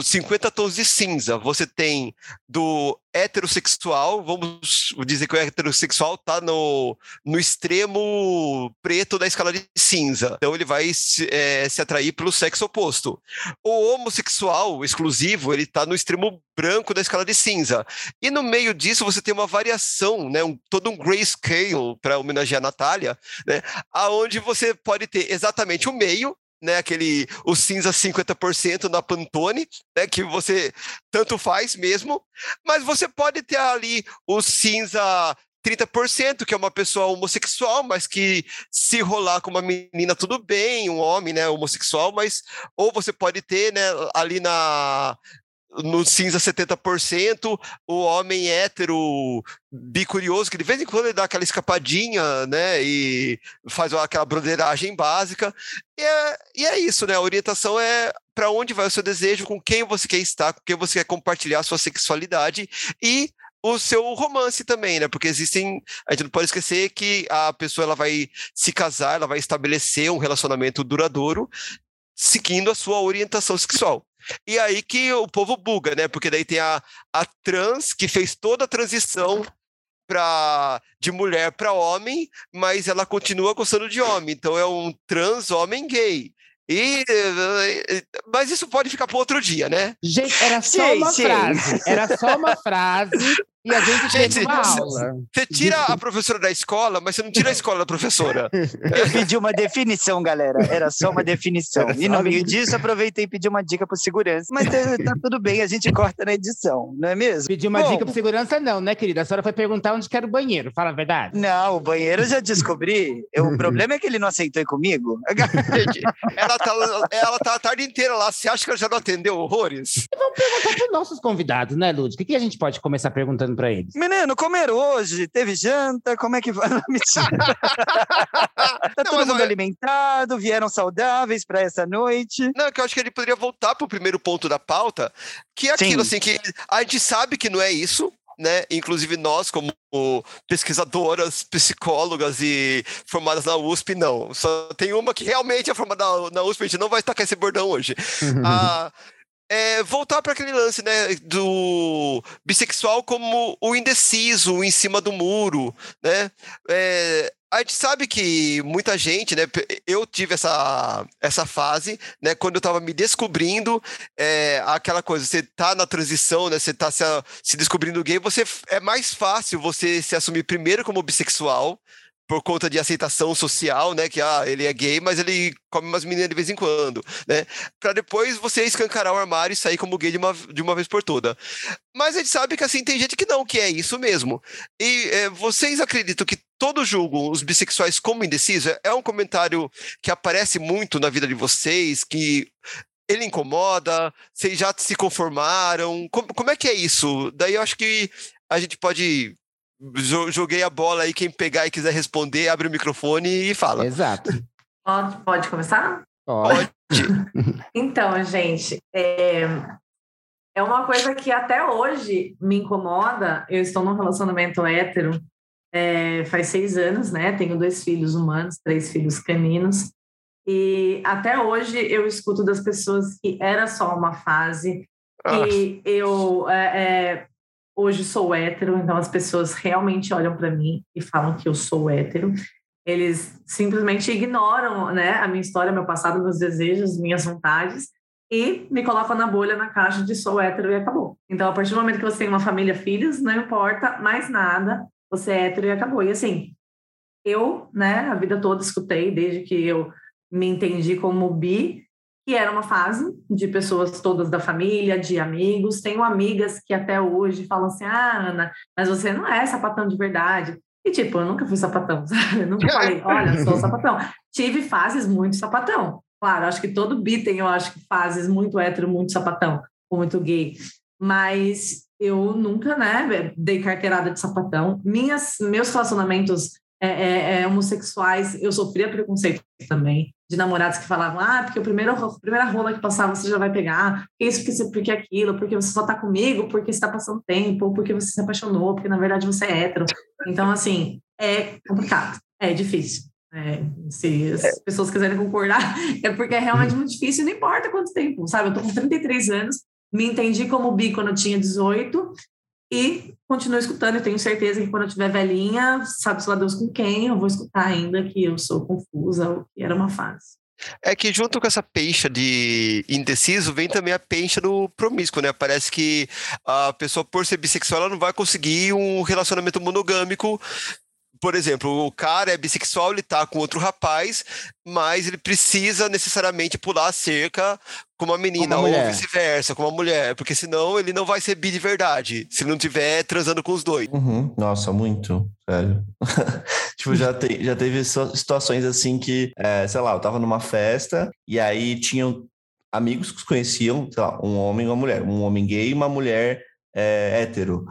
50 0.04 0.50
tons 0.52 0.76
de 0.76 0.86
cinza. 0.86 1.38
Você 1.38 1.68
tem 1.68 2.16
do 2.48 2.98
heterossexual, 3.14 4.24
vamos 4.24 4.94
dizer 5.06 5.28
que 5.28 5.36
o 5.36 5.40
heterossexual 5.40 6.16
está 6.16 6.42
no, 6.42 6.98
no 7.26 7.40
extremo 7.40 8.74
preto 8.82 9.18
da 9.18 9.28
escala 9.28 9.54
de 9.54 9.66
cinza. 9.76 10.36
Então 10.38 10.54
ele 10.54 10.66
vai 10.66 10.94
se, 10.94 11.28
eh, 11.32 11.68
se 11.70 11.82
atrair 11.82 12.12
pelo 12.14 12.32
sexo 12.32 12.66
oposto. 12.66 13.22
O 13.64 13.94
homossexual 13.94 14.84
exclusivo, 14.84 15.54
ele 15.54 15.64
está 15.64 15.86
no 15.86 15.96
extremo 15.96 16.42
branco 16.58 16.94
da 16.94 17.02
escala 17.02 17.26
de 17.26 17.34
cinza. 17.34 17.86
E 18.22 18.32
no 18.32 18.44
meio 18.44 18.74
disso 18.74 19.06
você 19.06 19.22
tem 19.22 19.34
uma 19.34 19.48
variação, 19.48 20.30
né, 20.30 20.44
um, 20.44 20.58
todo 20.70 20.90
um 20.90 20.98
grayscale 20.98 21.98
para 22.02 22.18
homenagear 22.18 22.60
a 22.60 22.64
Natália, 22.64 23.18
né, 23.46 23.62
aonde 23.92 24.40
você 24.40 24.74
pode 24.74 25.08
ter 25.08 25.32
exatamente 25.32 25.90
o 25.90 25.94
meio, 25.94 26.36
né, 26.62 26.78
aquele 26.78 27.28
o 27.46 27.56
cinza 27.56 27.92
50% 27.92 28.90
na 28.90 29.02
Pantone, 29.02 29.68
né, 29.96 30.08
que 30.08 30.24
você 30.24 30.74
tanto 31.12 31.38
faz 31.38 31.76
mesmo, 31.76 32.22
mas 32.66 32.84
você 32.84 33.08
pode 33.08 33.42
ter 33.44 33.58
ali 33.58 34.04
o 34.28 34.42
cinza 34.42 35.02
30%, 35.66 36.46
que 36.46 36.54
é 36.54 36.58
uma 36.58 36.70
pessoa 36.70 37.08
homossexual, 37.08 37.82
mas 37.82 38.06
que 38.06 38.46
se 38.72 39.02
rolar 39.02 39.42
com 39.42 39.50
uma 39.50 39.64
menina 39.64 40.16
tudo 40.16 40.38
bem, 40.38 40.90
um 40.92 41.00
homem, 41.00 41.34
né, 41.34 41.48
homossexual, 41.50 42.12
mas 42.12 42.44
ou 42.78 42.92
você 42.92 43.12
pode 43.12 43.42
ter, 43.42 43.74
né, 43.74 43.82
ali 44.14 44.40
na 44.40 45.18
no 45.84 46.06
cinza 46.06 46.38
70%, 46.38 47.60
o 47.88 48.00
homem 48.02 48.50
hétero 48.50 49.44
bicurioso, 49.72 50.50
que 50.50 50.58
de 50.58 50.64
vez 50.64 50.82
em 50.82 50.86
quando 50.86 51.06
ele 51.06 51.14
dá 51.14 51.26
aquela 51.26 51.44
escapadinha, 51.44 52.46
né, 52.48 52.82
e 52.82 53.40
faz 53.70 53.94
aquela 53.94 54.26
broderagem 54.26 54.96
básica. 54.96 55.54
E 55.98 56.02
é, 56.02 56.38
e 56.56 56.66
é 56.66 56.80
isso, 56.80 57.06
né? 57.06 57.16
A 57.16 57.22
orientação 57.22 57.80
é 57.80 58.12
para 58.34 58.50
onde 58.50 58.74
vai 58.74 58.88
o 58.88 58.92
seu 58.92 59.04
desejo, 59.04 59.46
com 59.46 59.60
quem 59.62 59.84
você 59.84 60.08
quer 60.08 60.18
estar, 60.18 60.54
com 60.54 60.62
quem 60.66 60.76
você 60.76 61.00
quer 61.00 61.06
compartilhar 61.06 61.60
a 61.60 61.64
sua 61.64 61.78
sexualidade 61.78 62.70
e 63.02 63.30
o 63.64 63.80
seu 63.80 64.14
romance 64.14 64.64
também, 64.64 65.00
né? 65.00 65.08
Porque 65.08 65.28
existem, 65.28 65.82
a 66.08 66.14
gente 66.14 66.24
não 66.24 66.30
pode 66.30 66.46
esquecer 66.46 66.90
que 66.90 67.26
a 67.30 67.52
pessoa 67.52 67.84
ela 67.84 67.96
vai 67.96 68.30
se 68.54 68.72
casar, 68.72 69.16
ela 69.16 69.28
vai 69.28 69.40
estabelecer 69.40 70.12
um 70.12 70.20
relacionamento 70.20 70.84
duradouro 70.84 71.50
seguindo 72.16 72.70
a 72.72 72.76
sua 72.76 73.02
orientação 73.02 73.58
sexual. 73.58 74.06
E 74.48 74.58
aí 74.60 74.82
que 74.82 75.12
o 75.14 75.28
povo 75.28 75.58
buga, 75.58 75.96
né? 75.96 76.08
Porque 76.08 76.30
daí 76.30 76.46
tem 76.46 76.60
a, 76.60 76.82
a 77.14 77.26
trans 77.44 77.94
que 77.94 78.08
fez 78.08 78.36
toda 78.36 78.66
a 78.66 78.68
transição 78.68 79.46
pra, 80.08 80.82
de 81.00 81.12
mulher 81.12 81.52
para 81.52 81.74
homem, 81.74 82.30
mas 82.54 82.88
ela 82.88 83.06
continua 83.06 83.54
gostando 83.54 83.90
de 83.90 84.02
homem. 84.02 84.34
Então 84.34 84.58
é 84.58 84.66
um 84.66 84.94
trans 85.08 85.52
homem 85.52 85.88
gay. 85.88 86.32
E, 86.68 87.06
mas 88.34 88.50
isso 88.50 88.68
pode 88.68 88.90
ficar 88.90 89.06
para 89.06 89.18
outro 89.18 89.40
dia, 89.40 89.70
né? 89.70 89.96
Gente, 90.02 90.44
era 90.44 90.62
só 90.62 90.90
Sim, 90.90 90.98
uma 90.98 91.12
sim. 91.12 91.24
frase. 91.24 91.82
Era 91.86 92.18
só 92.18 92.38
uma 92.38 92.56
frase 92.56 93.36
e 93.66 93.74
a 93.74 93.82
gente 93.82 94.10
Gente, 94.10 94.40
uma 94.46 94.64
cê- 94.64 94.80
aula. 94.80 95.16
Você 95.34 95.46
tira 95.48 95.82
a 95.84 95.98
professora 95.98 96.40
da 96.40 96.52
escola, 96.52 97.02
mas 97.02 97.16
você 97.16 97.24
não 97.24 97.32
tira 97.32 97.50
a 97.50 97.52
escola 97.52 97.80
da 97.80 97.86
professora. 97.86 98.50
Eu 98.54 99.10
pedi 99.12 99.36
uma 99.36 99.52
definição, 99.52 100.22
galera. 100.22 100.60
Era 100.70 100.90
só 100.92 101.10
uma 101.10 101.24
definição. 101.24 101.90
E 101.98 102.08
no 102.08 102.22
meio 102.22 102.44
disso, 102.44 102.76
aproveitei 102.76 103.26
e 103.26 103.28
pedi 103.28 103.48
uma 103.50 103.62
dica 103.64 103.86
para 103.88 103.98
segurança. 103.98 104.48
Mas 104.52 104.66
tá, 104.66 105.04
tá 105.04 105.14
tudo 105.22 105.40
bem, 105.40 105.62
a 105.62 105.68
gente 105.68 105.92
corta 105.92 106.24
na 106.26 106.34
edição, 106.34 106.94
não 106.98 107.10
é 107.10 107.16
mesmo? 107.16 107.48
Pedir 107.48 107.68
uma 107.68 107.82
Bom, 107.82 107.92
dica 107.92 108.06
para 108.06 108.14
segurança, 108.14 108.60
não, 108.60 108.80
né, 108.80 108.94
querida? 108.96 109.22
A 109.22 109.26
senhora 109.26 109.42
foi 109.44 109.52
perguntar 109.54 109.94
onde 109.94 110.08
que 110.08 110.16
era 110.16 110.26
o 110.26 110.30
banheiro, 110.30 110.72
fala 110.76 110.92
a 110.92 110.94
verdade. 110.94 111.38
Não, 111.38 111.78
o 111.78 111.80
banheiro 111.80 112.22
eu 112.22 112.28
já 112.28 112.40
descobri. 112.40 113.24
Eu- 113.34 113.46
o 113.48 113.58
problema 113.58 113.94
é 113.96 114.00
que 114.00 114.06
ele 114.08 114.20
não 114.20 114.28
aceitou 114.28 114.62
ir 114.62 114.66
comigo. 114.66 115.20
Gente, 115.74 116.02
ela 116.38 116.58
tá, 116.58 117.08
ela 117.12 117.40
tá 117.40 117.56
a 117.56 117.60
tarde 117.60 117.84
inteira 117.84 118.16
lá. 118.16 118.32
Você 118.32 118.48
acha 118.48 118.64
que 118.64 118.70
ela 118.70 118.78
já 118.78 118.88
não 118.90 118.98
atendeu 118.98 119.38
horrores? 119.38 120.08
Perguntar 120.36 120.76
para 120.78 120.86
os 120.86 120.92
nossos 120.92 121.20
convidados, 121.20 121.76
né, 121.78 121.92
Lúdica? 121.92 122.22
O 122.24 122.26
que 122.26 122.36
a 122.36 122.40
gente 122.40 122.58
pode 122.58 122.80
começar 122.80 123.10
perguntando 123.12 123.55
para 123.56 123.72
eles? 123.72 123.94
Menino, 123.96 124.36
comeram 124.36 124.76
hoje? 124.76 125.28
Teve 125.28 125.56
janta? 125.56 126.16
Como 126.18 126.36
é 126.36 126.42
que 126.42 126.52
vai? 126.52 126.68
Não, 126.70 126.82
Mentira. 126.90 127.38
tá 128.56 128.92
Não, 128.98 129.04
todo 129.06 129.16
mas 129.18 129.28
mundo 129.28 129.36
olha- 129.36 129.46
alimentado? 129.46 130.38
Vieram 130.38 130.70
saudáveis 130.70 131.46
para 131.46 131.62
essa 131.62 131.86
noite? 131.86 132.52
Não, 132.56 132.72
que 132.72 132.80
eu 132.82 132.86
acho 132.86 132.94
que 132.94 133.00
ele 133.00 133.12
poderia 133.12 133.36
voltar 133.36 133.76
para 133.76 133.86
o 133.86 133.90
primeiro 133.90 134.20
ponto 134.20 134.48
da 134.50 134.60
pauta, 134.60 135.12
que 135.56 135.70
é 135.70 135.74
aquilo 135.74 136.04
Sim. 136.04 136.18
assim 136.18 136.20
que 136.20 136.40
a 136.70 136.82
gente 136.82 137.00
sabe 137.00 137.38
que 137.38 137.50
não 137.50 137.62
é 137.62 137.72
isso, 137.72 138.12
né? 138.38 138.64
Inclusive 138.70 139.16
nós, 139.18 139.50
como 139.50 139.72
pesquisadoras, 140.48 141.44
psicólogas 141.44 142.42
e 142.42 142.84
formadas 143.06 143.46
na 143.46 143.56
USP, 143.56 143.96
não. 143.96 144.34
Só 144.34 144.70
tem 144.78 144.94
uma 144.94 145.14
que 145.14 145.24
realmente 145.24 145.70
é 145.70 145.74
formada 145.74 146.04
na, 146.04 146.30
na 146.32 146.44
USP, 146.44 146.64
a 146.64 146.68
gente 146.68 146.80
não 146.80 146.90
vai 146.90 147.02
tacar 147.02 147.24
esse 147.24 147.36
bordão 147.36 147.70
hoje. 147.70 147.96
Ah, 148.44 148.92
é, 149.50 149.84
voltar 149.84 150.22
para 150.22 150.34
aquele 150.34 150.52
lance, 150.52 150.82
né, 150.84 151.16
do 151.24 152.24
bissexual 152.46 153.04
como 153.04 153.58
o 153.62 153.76
indeciso, 153.76 154.56
o 154.56 154.64
em 154.64 154.72
cima 154.72 155.00
do 155.00 155.12
muro, 155.12 155.74
né? 156.04 156.32
É, 156.70 157.32
a 157.52 157.60
gente 157.60 157.74
sabe 157.74 158.06
que 158.08 158.62
muita 158.64 158.98
gente, 158.98 159.36
né? 159.36 159.44
Eu 159.88 160.06
tive 160.06 160.34
essa, 160.34 161.06
essa 161.22 161.46
fase, 161.46 161.98
né? 162.22 162.36
Quando 162.36 162.56
eu 162.56 162.60
estava 162.60 162.82
me 162.82 162.92
descobrindo, 162.92 163.82
é, 164.18 164.62
aquela 164.66 165.02
coisa, 165.02 165.26
você 165.26 165.42
tá 165.42 165.74
na 165.74 165.86
transição, 165.86 166.50
né? 166.50 166.60
Você 166.60 166.74
tá 166.74 166.92
se, 166.92 167.04
se 167.42 167.56
descobrindo 167.56 168.04
gay, 168.04 168.20
você 168.20 168.44
é 168.68 168.80
mais 168.80 169.14
fácil 169.14 169.60
você 169.60 170.02
se 170.02 170.16
assumir 170.16 170.44
primeiro 170.44 170.84
como 170.84 171.02
bissexual 171.02 171.80
por 172.28 172.42
conta 172.42 172.70
de 172.70 172.80
aceitação 172.80 173.36
social, 173.36 173.94
né? 173.94 174.10
Que 174.10 174.22
ah, 174.22 174.44
ele 174.46 174.66
é 174.66 174.74
gay, 174.74 175.00
mas 175.00 175.20
ele 175.20 175.54
come 175.70 175.88
umas 175.88 176.04
meninas 176.04 176.30
de 176.30 176.36
vez 176.36 176.50
em 176.50 176.56
quando, 176.56 177.04
né? 177.28 177.46
Para 177.80 177.94
depois 177.94 178.38
você 178.38 178.64
escancarar 178.64 179.14
o 179.14 179.18
armário 179.18 179.54
e 179.54 179.58
sair 179.58 179.78
como 179.78 179.98
gay 179.98 180.12
de 180.12 180.18
uma, 180.18 180.34
de 180.34 180.62
uma 180.62 180.76
vez 180.76 180.88
por 180.88 181.04
toda. 181.04 181.38
Mas 181.96 182.16
a 182.16 182.20
gente 182.20 182.30
sabe 182.30 182.58
que 182.58 182.64
assim 182.64 182.84
tem 182.84 183.00
gente 183.00 183.16
que 183.16 183.26
não, 183.26 183.46
que 183.46 183.60
é 183.60 183.70
isso 183.70 184.00
mesmo. 184.00 184.42
E 184.82 185.10
é, 185.12 185.30
vocês 185.30 185.80
acreditam 185.80 186.26
que 186.26 186.40
todos 186.58 186.88
julgam 186.88 187.30
os 187.30 187.44
bissexuais 187.44 188.00
como 188.00 188.24
indecisos? 188.24 188.76
É 188.84 188.94
um 188.94 189.02
comentário 189.02 189.70
que 190.02 190.10
aparece 190.10 190.58
muito 190.60 191.00
na 191.00 191.10
vida 191.10 191.28
de 191.28 191.34
vocês, 191.34 192.04
que 192.04 192.48
ele 193.08 193.26
incomoda? 193.26 194.14
Vocês 194.34 194.58
já 194.58 194.74
se 194.76 194.96
conformaram? 194.96 196.08
Como, 196.12 196.28
como 196.34 196.50
é 196.50 196.56
que 196.56 196.68
é 196.68 196.74
isso? 196.74 197.32
Daí 197.36 197.54
eu 197.54 197.62
acho 197.62 197.78
que 197.78 198.10
a 198.50 198.60
gente 198.60 198.78
pode 198.78 199.36
joguei 200.32 200.64
a 200.64 200.70
bola 200.70 201.04
aí, 201.04 201.14
quem 201.14 201.30
pegar 201.30 201.66
e 201.66 201.72
quiser 201.72 201.92
responder, 201.92 202.50
abre 202.50 202.68
o 202.68 202.72
microfone 202.72 203.30
e 203.30 203.54
fala. 203.54 203.86
Exato. 203.86 204.32
Pode, 204.86 205.18
pode 205.24 205.50
começar? 205.50 206.04
Pode. 206.28 206.70
então, 207.74 208.24
gente, 208.24 208.78
é, 208.94 209.42
é 210.56 210.62
uma 210.62 210.86
coisa 210.86 211.16
que 211.16 211.32
até 211.32 211.66
hoje 211.66 212.38
me 212.40 212.58
incomoda. 212.58 213.48
Eu 213.50 213.64
estou 213.64 213.84
num 213.84 213.96
relacionamento 213.96 214.64
hétero 214.64 215.20
é, 215.74 216.24
faz 216.26 216.48
seis 216.48 216.78
anos, 216.78 217.12
né? 217.12 217.34
Tenho 217.34 217.58
dois 217.58 217.84
filhos 217.84 218.16
humanos, 218.16 218.60
três 218.64 218.92
filhos 218.92 219.20
caninos. 219.20 219.92
E 220.48 221.02
até 221.04 221.38
hoje 221.38 221.78
eu 221.78 222.06
escuto 222.06 222.46
das 222.46 222.62
pessoas 222.62 223.18
que 223.22 223.38
era 223.42 223.68
só 223.68 223.96
uma 223.98 224.14
fase, 224.14 224.88
ah. 225.26 225.48
que 225.48 225.82
eu 225.84 226.48
é, 226.48 226.84
é 226.84 227.28
hoje 227.76 228.04
sou 228.04 228.34
hétero, 228.34 228.78
então 228.78 228.96
as 228.96 229.08
pessoas 229.08 229.54
realmente 229.54 230.14
olham 230.14 230.36
para 230.36 230.50
mim 230.50 230.84
e 230.96 231.02
falam 231.02 231.36
que 231.36 231.48
eu 231.48 231.54
sou 231.54 231.90
hétero. 231.90 232.34
Eles 232.86 233.42
simplesmente 233.46 234.12
ignoram 234.12 234.94
né, 234.94 235.14
a 235.14 235.28
minha 235.28 235.42
história, 235.42 235.72
meu 235.72 235.86
passado, 235.86 236.22
meus 236.22 236.40
desejos, 236.40 237.00
minhas 237.00 237.26
vontades 237.26 237.90
e 238.32 238.68
me 238.72 238.84
colocam 238.84 239.16
na 239.16 239.28
bolha, 239.28 239.56
na 239.56 239.70
caixa 239.70 240.04
de 240.04 240.16
sou 240.16 240.40
hétero 240.40 240.72
e 240.72 240.76
acabou. 240.76 241.18
Então, 241.30 241.50
a 241.50 241.54
partir 241.54 241.72
do 241.72 241.80
momento 241.80 242.00
que 242.00 242.06
você 242.06 242.20
tem 242.20 242.28
uma 242.28 242.40
família, 242.40 242.74
filhos, 242.74 243.22
não 243.22 243.36
importa 243.36 243.98
mais 244.00 244.30
nada, 244.30 244.88
você 245.10 245.32
é 245.32 245.48
hétero 245.48 245.68
e 245.68 245.72
acabou. 245.72 246.02
E 246.02 246.12
assim, 246.12 246.56
eu, 247.24 247.70
né, 247.74 248.00
a 248.10 248.16
vida 248.16 248.40
toda 248.40 248.62
escutei, 248.62 249.12
desde 249.12 249.42
que 249.42 249.56
eu 249.66 249.92
me 250.32 250.48
entendi 250.48 250.96
como 250.96 251.30
bi, 251.30 251.85
que 252.26 252.36
era 252.36 252.52
uma 252.52 252.64
fase 252.64 253.06
de 253.30 253.48
pessoas 253.48 254.02
todas 254.02 254.30
da 254.30 254.40
família, 254.40 255.00
de 255.00 255.20
amigos. 255.20 255.82
Tenho 255.82 256.04
amigas 256.04 256.60
que 256.66 256.74
até 256.74 257.00
hoje 257.00 257.46
falam 257.46 257.68
assim: 257.68 257.86
ah, 257.86 258.30
Ana, 258.30 258.52
mas 258.76 258.90
você 258.90 259.14
não 259.14 259.28
é 259.28 259.46
sapatão 259.46 259.88
de 259.88 259.96
verdade. 259.96 260.58
E, 260.84 260.92
tipo, 260.92 261.20
eu 261.20 261.26
nunca 261.26 261.46
fui 261.46 261.58
sapatão, 261.58 262.06
sabe? 262.08 262.42
Eu 262.42 262.48
nunca 262.48 262.68
falei, 262.70 263.02
olha, 263.06 263.44
sou 263.44 263.58
sapatão. 263.58 263.98
Tive 264.34 264.62
fases 264.62 265.08
muito 265.08 265.36
sapatão. 265.36 266.02
Claro, 266.20 266.46
acho 266.46 266.62
que 266.62 266.70
todo 266.70 267.02
bi 267.02 267.24
tem, 267.24 267.38
eu 267.38 267.48
acho 267.48 267.74
que 267.74 267.86
fases 267.88 268.28
muito 268.28 268.60
hétero, 268.60 268.88
muito 268.88 269.12
sapatão, 269.12 269.62
ou 269.90 270.00
muito 270.00 270.20
gay. 270.20 270.56
Mas 271.00 271.86
eu 272.00 272.34
nunca, 272.34 272.76
né, 272.78 273.34
dei 273.38 273.62
carteirada 273.62 274.12
de 274.12 274.20
sapatão. 274.20 274.82
Minhas, 274.84 275.36
meus 275.40 275.72
relacionamentos 275.72 276.60
é, 276.82 276.88
é, 276.88 277.42
é, 277.42 277.48
homossexuais, 277.48 278.42
eu 278.42 278.52
sofria 278.52 278.90
preconceito 278.90 279.44
também, 279.68 280.14
de 280.30 280.36
namorados 280.36 280.80
que 280.80 280.88
falavam, 280.88 281.20
ah, 281.20 281.44
porque 281.44 281.60
o 281.60 281.64
primeiro, 281.64 281.92
a 281.92 282.20
primeira 282.20 282.46
rola 282.46 282.74
que 282.74 282.82
passar 282.82 283.08
você 283.08 283.30
já 283.30 283.38
vai 283.38 283.52
pegar, 283.52 284.08
porque 284.10 284.26
isso, 284.26 284.44
porque, 284.44 284.72
porque 284.72 284.92
aquilo, 284.92 285.38
porque 285.38 285.56
você 285.56 285.72
só 285.72 285.86
tá 285.86 285.96
comigo, 285.96 286.48
porque 286.48 286.74
você 286.74 286.80
tá 286.80 286.88
passando 286.90 287.24
tempo, 287.26 287.74
porque 287.74 287.94
você 287.94 288.08
se 288.08 288.22
apaixonou, 288.22 288.74
porque 288.74 288.90
na 288.90 288.98
verdade 288.98 289.28
você 289.28 289.46
é 289.46 289.64
hétero. 289.66 289.86
Então, 290.28 290.50
assim, 290.50 291.00
é 291.20 291.60
complicado, 291.68 292.20
é 292.40 292.54
difícil. 292.54 293.04
É, 293.34 293.62
se 293.90 294.32
as 294.32 294.44
é. 294.46 294.52
pessoas 294.64 294.90
quiserem 294.90 295.18
concordar, 295.18 295.60
é 296.04 296.10
porque 296.12 296.36
é 296.36 296.40
realmente 296.40 296.74
muito 296.74 296.92
difícil, 296.92 297.26
não 297.26 297.34
importa 297.34 297.70
quanto 297.70 297.94
tempo, 297.94 298.28
sabe? 298.28 298.50
Eu 298.50 298.54
tô 298.54 298.62
com 298.62 298.74
33 298.74 299.30
anos, 299.30 299.58
me 299.94 300.06
entendi 300.06 300.48
como 300.48 300.72
bi 300.72 300.92
quando 300.92 301.10
eu 301.10 301.16
tinha 301.16 301.38
18, 301.38 302.14
e 302.72 303.14
continuo 303.28 303.60
escutando, 303.60 303.98
e 303.98 304.02
tenho 304.02 304.20
certeza 304.20 304.62
que 304.62 304.68
quando 304.68 304.84
eu 304.84 304.90
tiver 304.90 305.12
velhinha, 305.12 305.84
sabe-se 305.86 306.30
lá 306.30 306.36
Deus 306.36 306.56
com 306.56 306.68
quem, 306.72 307.08
eu 307.08 307.18
vou 307.18 307.28
escutar 307.28 307.68
ainda 307.68 308.04
que 308.04 308.24
eu 308.24 308.38
sou 308.38 308.66
confusa 308.66 309.30
ou 309.30 309.46
que 309.56 309.64
era 309.64 309.76
uma 309.76 309.90
fase. 309.90 310.38
É 310.82 310.96
que 310.96 311.12
junto 311.12 311.40
com 311.40 311.48
essa 311.48 311.62
peixa 311.62 312.10
de 312.10 312.86
indeciso, 312.88 313.54
vem 313.54 313.68
também 313.68 313.94
a 313.94 314.00
peixa 314.00 314.40
do 314.40 314.70
promíscuo, 314.70 315.22
né? 315.22 315.34
Parece 315.34 315.70
que 315.70 316.08
a 316.46 316.72
pessoa, 316.74 317.04
por 317.04 317.26
ser 317.26 317.38
bissexual, 317.38 317.82
ela 317.82 317.90
não 317.90 318.00
vai 318.00 318.14
conseguir 318.14 318.74
um 318.74 319.02
relacionamento 319.02 319.60
monogâmico 319.60 320.40
por 321.22 321.36
exemplo, 321.36 321.86
o 321.86 321.92
cara 321.92 322.32
é 322.32 322.38
bissexual, 322.38 322.92
ele 322.92 323.02
tá 323.02 323.26
com 323.26 323.40
outro 323.40 323.60
rapaz, 323.60 324.24
mas 324.66 325.08
ele 325.08 325.18
precisa 325.18 325.88
necessariamente 325.90 326.58
pular 326.58 326.88
a 326.88 326.92
cerca 326.92 327.60
com 327.98 328.06
uma 328.06 328.18
menina, 328.18 328.58
uma 328.58 328.68
ou 328.68 328.88
vice-versa, 328.88 329.56
com 329.56 329.64
uma 329.64 329.72
mulher, 329.72 330.16
porque 330.16 330.36
senão 330.36 330.78
ele 330.78 330.92
não 330.92 331.06
vai 331.06 331.22
ser 331.22 331.36
bi 331.36 331.50
de 331.50 331.60
verdade, 331.60 332.28
se 332.30 332.44
não 332.44 332.58
tiver 332.58 333.04
transando 333.04 333.42
com 333.42 333.54
os 333.54 333.64
dois. 333.64 333.88
Uhum. 333.92 334.34
Nossa, 334.38 334.74
muito, 334.74 335.30
sério. 335.50 335.84
tipo, 336.78 336.96
já, 336.96 337.14
te, 337.14 337.44
já 337.44 337.56
teve 337.56 337.84
situações 337.84 338.66
assim 338.66 339.00
que, 339.00 339.32
é, 339.38 339.68
sei 339.68 339.80
lá, 339.82 339.94
eu 339.94 340.00
tava 340.00 340.20
numa 340.20 340.40
festa 340.40 341.10
e 341.28 341.40
aí 341.40 341.80
tinham 341.80 342.26
amigos 342.72 343.12
que 343.12 343.26
conheciam, 343.26 343.90
sei 343.92 344.04
lá, 344.04 344.20
um 344.22 344.38
homem 344.38 344.66
e 344.66 344.70
uma 344.70 344.76
mulher, 344.76 345.02
um 345.02 345.22
homem 345.22 345.46
gay 345.46 345.70
e 345.70 345.74
uma 345.74 345.88
mulher 345.88 346.44
é, 346.76 347.22
hétero. 347.22 347.66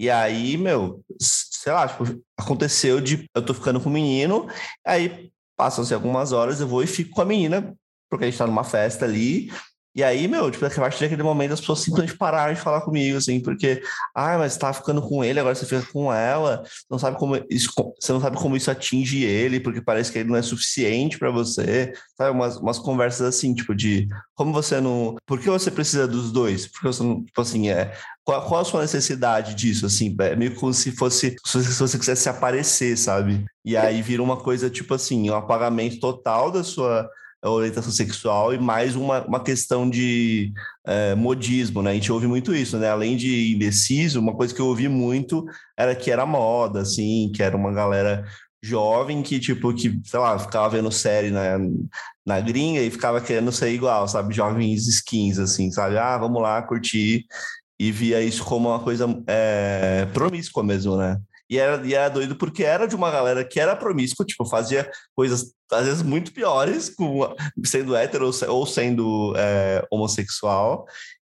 E 0.00 0.08
aí, 0.08 0.56
meu, 0.56 1.04
sei 1.20 1.74
lá, 1.74 1.86
tipo, 1.86 2.04
aconteceu 2.34 3.02
de 3.02 3.28
eu 3.34 3.44
tô 3.44 3.52
ficando 3.52 3.78
com 3.78 3.90
o 3.90 3.92
menino, 3.92 4.48
aí 4.82 5.30
passam-se 5.54 5.92
algumas 5.92 6.32
horas, 6.32 6.58
eu 6.58 6.66
vou 6.66 6.82
e 6.82 6.86
fico 6.86 7.10
com 7.10 7.20
a 7.20 7.24
menina, 7.26 7.76
porque 8.08 8.24
a 8.24 8.30
gente 8.30 8.38
tá 8.38 8.46
numa 8.46 8.64
festa 8.64 9.04
ali, 9.04 9.52
e 9.94 10.04
aí, 10.04 10.28
meu, 10.28 10.50
tipo, 10.50 10.64
a 10.64 10.70
partir 10.70 11.00
daquele 11.00 11.22
momento 11.22 11.52
as 11.52 11.60
pessoas 11.60 11.80
simplesmente 11.80 12.16
pararam 12.16 12.54
de 12.54 12.60
falar 12.60 12.80
comigo, 12.82 13.18
assim, 13.18 13.40
porque, 13.40 13.82
ah, 14.14 14.38
mas 14.38 14.56
tá 14.56 14.72
ficando 14.72 15.02
com 15.02 15.24
ele, 15.24 15.40
agora 15.40 15.54
você 15.54 15.66
fica 15.66 15.84
com 15.92 16.12
ela, 16.12 16.62
não 16.88 16.96
sabe 16.98 17.18
como 17.18 17.36
isso, 17.50 17.72
você 17.98 18.12
não 18.12 18.20
sabe 18.20 18.36
como 18.36 18.56
isso 18.56 18.70
atinge 18.70 19.24
ele, 19.24 19.58
porque 19.58 19.82
parece 19.82 20.12
que 20.12 20.18
ele 20.18 20.28
não 20.28 20.36
é 20.36 20.42
suficiente 20.42 21.18
para 21.18 21.30
você, 21.32 21.92
sabe? 22.16 22.30
Umas, 22.30 22.56
umas 22.56 22.78
conversas 22.78 23.22
assim, 23.22 23.52
tipo, 23.52 23.74
de 23.74 24.08
como 24.34 24.52
você 24.52 24.80
não. 24.80 25.16
Por 25.26 25.40
que 25.40 25.50
você 25.50 25.70
precisa 25.70 26.06
dos 26.06 26.30
dois? 26.30 26.66
Porque 26.68 26.86
você 26.86 27.02
não, 27.02 27.24
tipo 27.24 27.40
assim, 27.40 27.68
é. 27.68 27.92
Qual, 28.22 28.46
qual 28.46 28.60
a 28.60 28.64
sua 28.64 28.82
necessidade 28.82 29.54
disso, 29.56 29.86
assim? 29.86 30.14
É 30.20 30.36
meio 30.36 30.54
como 30.54 30.72
se 30.72 30.92
fosse, 30.92 31.34
se 31.44 31.58
você 31.78 31.98
quisesse 31.98 32.28
aparecer, 32.28 32.96
sabe? 32.96 33.44
E 33.64 33.76
aí 33.76 34.00
vira 34.02 34.22
uma 34.22 34.36
coisa, 34.36 34.70
tipo 34.70 34.94
assim, 34.94 35.30
um 35.30 35.34
apagamento 35.34 35.98
total 35.98 36.50
da 36.50 36.62
sua 36.62 37.10
orientação 37.42 37.90
sexual 37.90 38.52
e 38.52 38.58
mais 38.58 38.94
uma, 38.96 39.24
uma 39.24 39.42
questão 39.42 39.88
de 39.88 40.52
é, 40.86 41.14
modismo, 41.14 41.82
né? 41.82 41.92
A 41.92 41.94
gente 41.94 42.12
ouve 42.12 42.26
muito 42.26 42.54
isso, 42.54 42.78
né? 42.78 42.90
Além 42.90 43.16
de 43.16 43.54
indeciso, 43.54 44.20
uma 44.20 44.34
coisa 44.34 44.54
que 44.54 44.60
eu 44.60 44.66
ouvi 44.66 44.88
muito 44.88 45.44
era 45.76 45.94
que 45.94 46.10
era 46.10 46.26
moda, 46.26 46.80
assim, 46.82 47.30
que 47.34 47.42
era 47.42 47.56
uma 47.56 47.72
galera 47.72 48.26
jovem 48.62 49.22
que, 49.22 49.40
tipo, 49.40 49.72
que, 49.72 50.00
sei 50.04 50.20
lá, 50.20 50.38
ficava 50.38 50.68
vendo 50.68 50.92
série 50.92 51.30
na, 51.30 51.58
na 52.26 52.40
gringa 52.40 52.80
e 52.80 52.90
ficava 52.90 53.20
querendo 53.20 53.50
ser 53.52 53.72
igual, 53.72 54.06
sabe? 54.06 54.34
Jovens 54.34 54.86
skins, 54.86 55.38
assim, 55.38 55.70
sabe? 55.70 55.96
Ah, 55.96 56.18
vamos 56.18 56.42
lá 56.42 56.60
curtir. 56.62 57.24
E 57.78 57.90
via 57.90 58.20
isso 58.22 58.44
como 58.44 58.68
uma 58.68 58.80
coisa 58.80 59.06
é, 59.26 60.06
promíscua 60.12 60.62
mesmo, 60.62 60.96
né? 60.96 61.18
E 61.50 61.58
era, 61.58 61.84
e 61.84 61.92
era 61.92 62.08
doido 62.08 62.36
porque 62.36 62.62
era 62.62 62.86
de 62.86 62.94
uma 62.94 63.10
galera 63.10 63.44
que 63.44 63.58
era 63.58 63.74
promíscua, 63.74 64.24
tipo, 64.24 64.46
fazia 64.46 64.88
coisas 65.16 65.52
às 65.72 65.84
vezes 65.84 66.02
muito 66.02 66.32
piores, 66.32 66.88
com, 66.88 67.34
sendo 67.64 67.96
hétero 67.96 68.30
ou 68.48 68.66
sendo 68.66 69.34
é, 69.36 69.84
homossexual. 69.90 70.86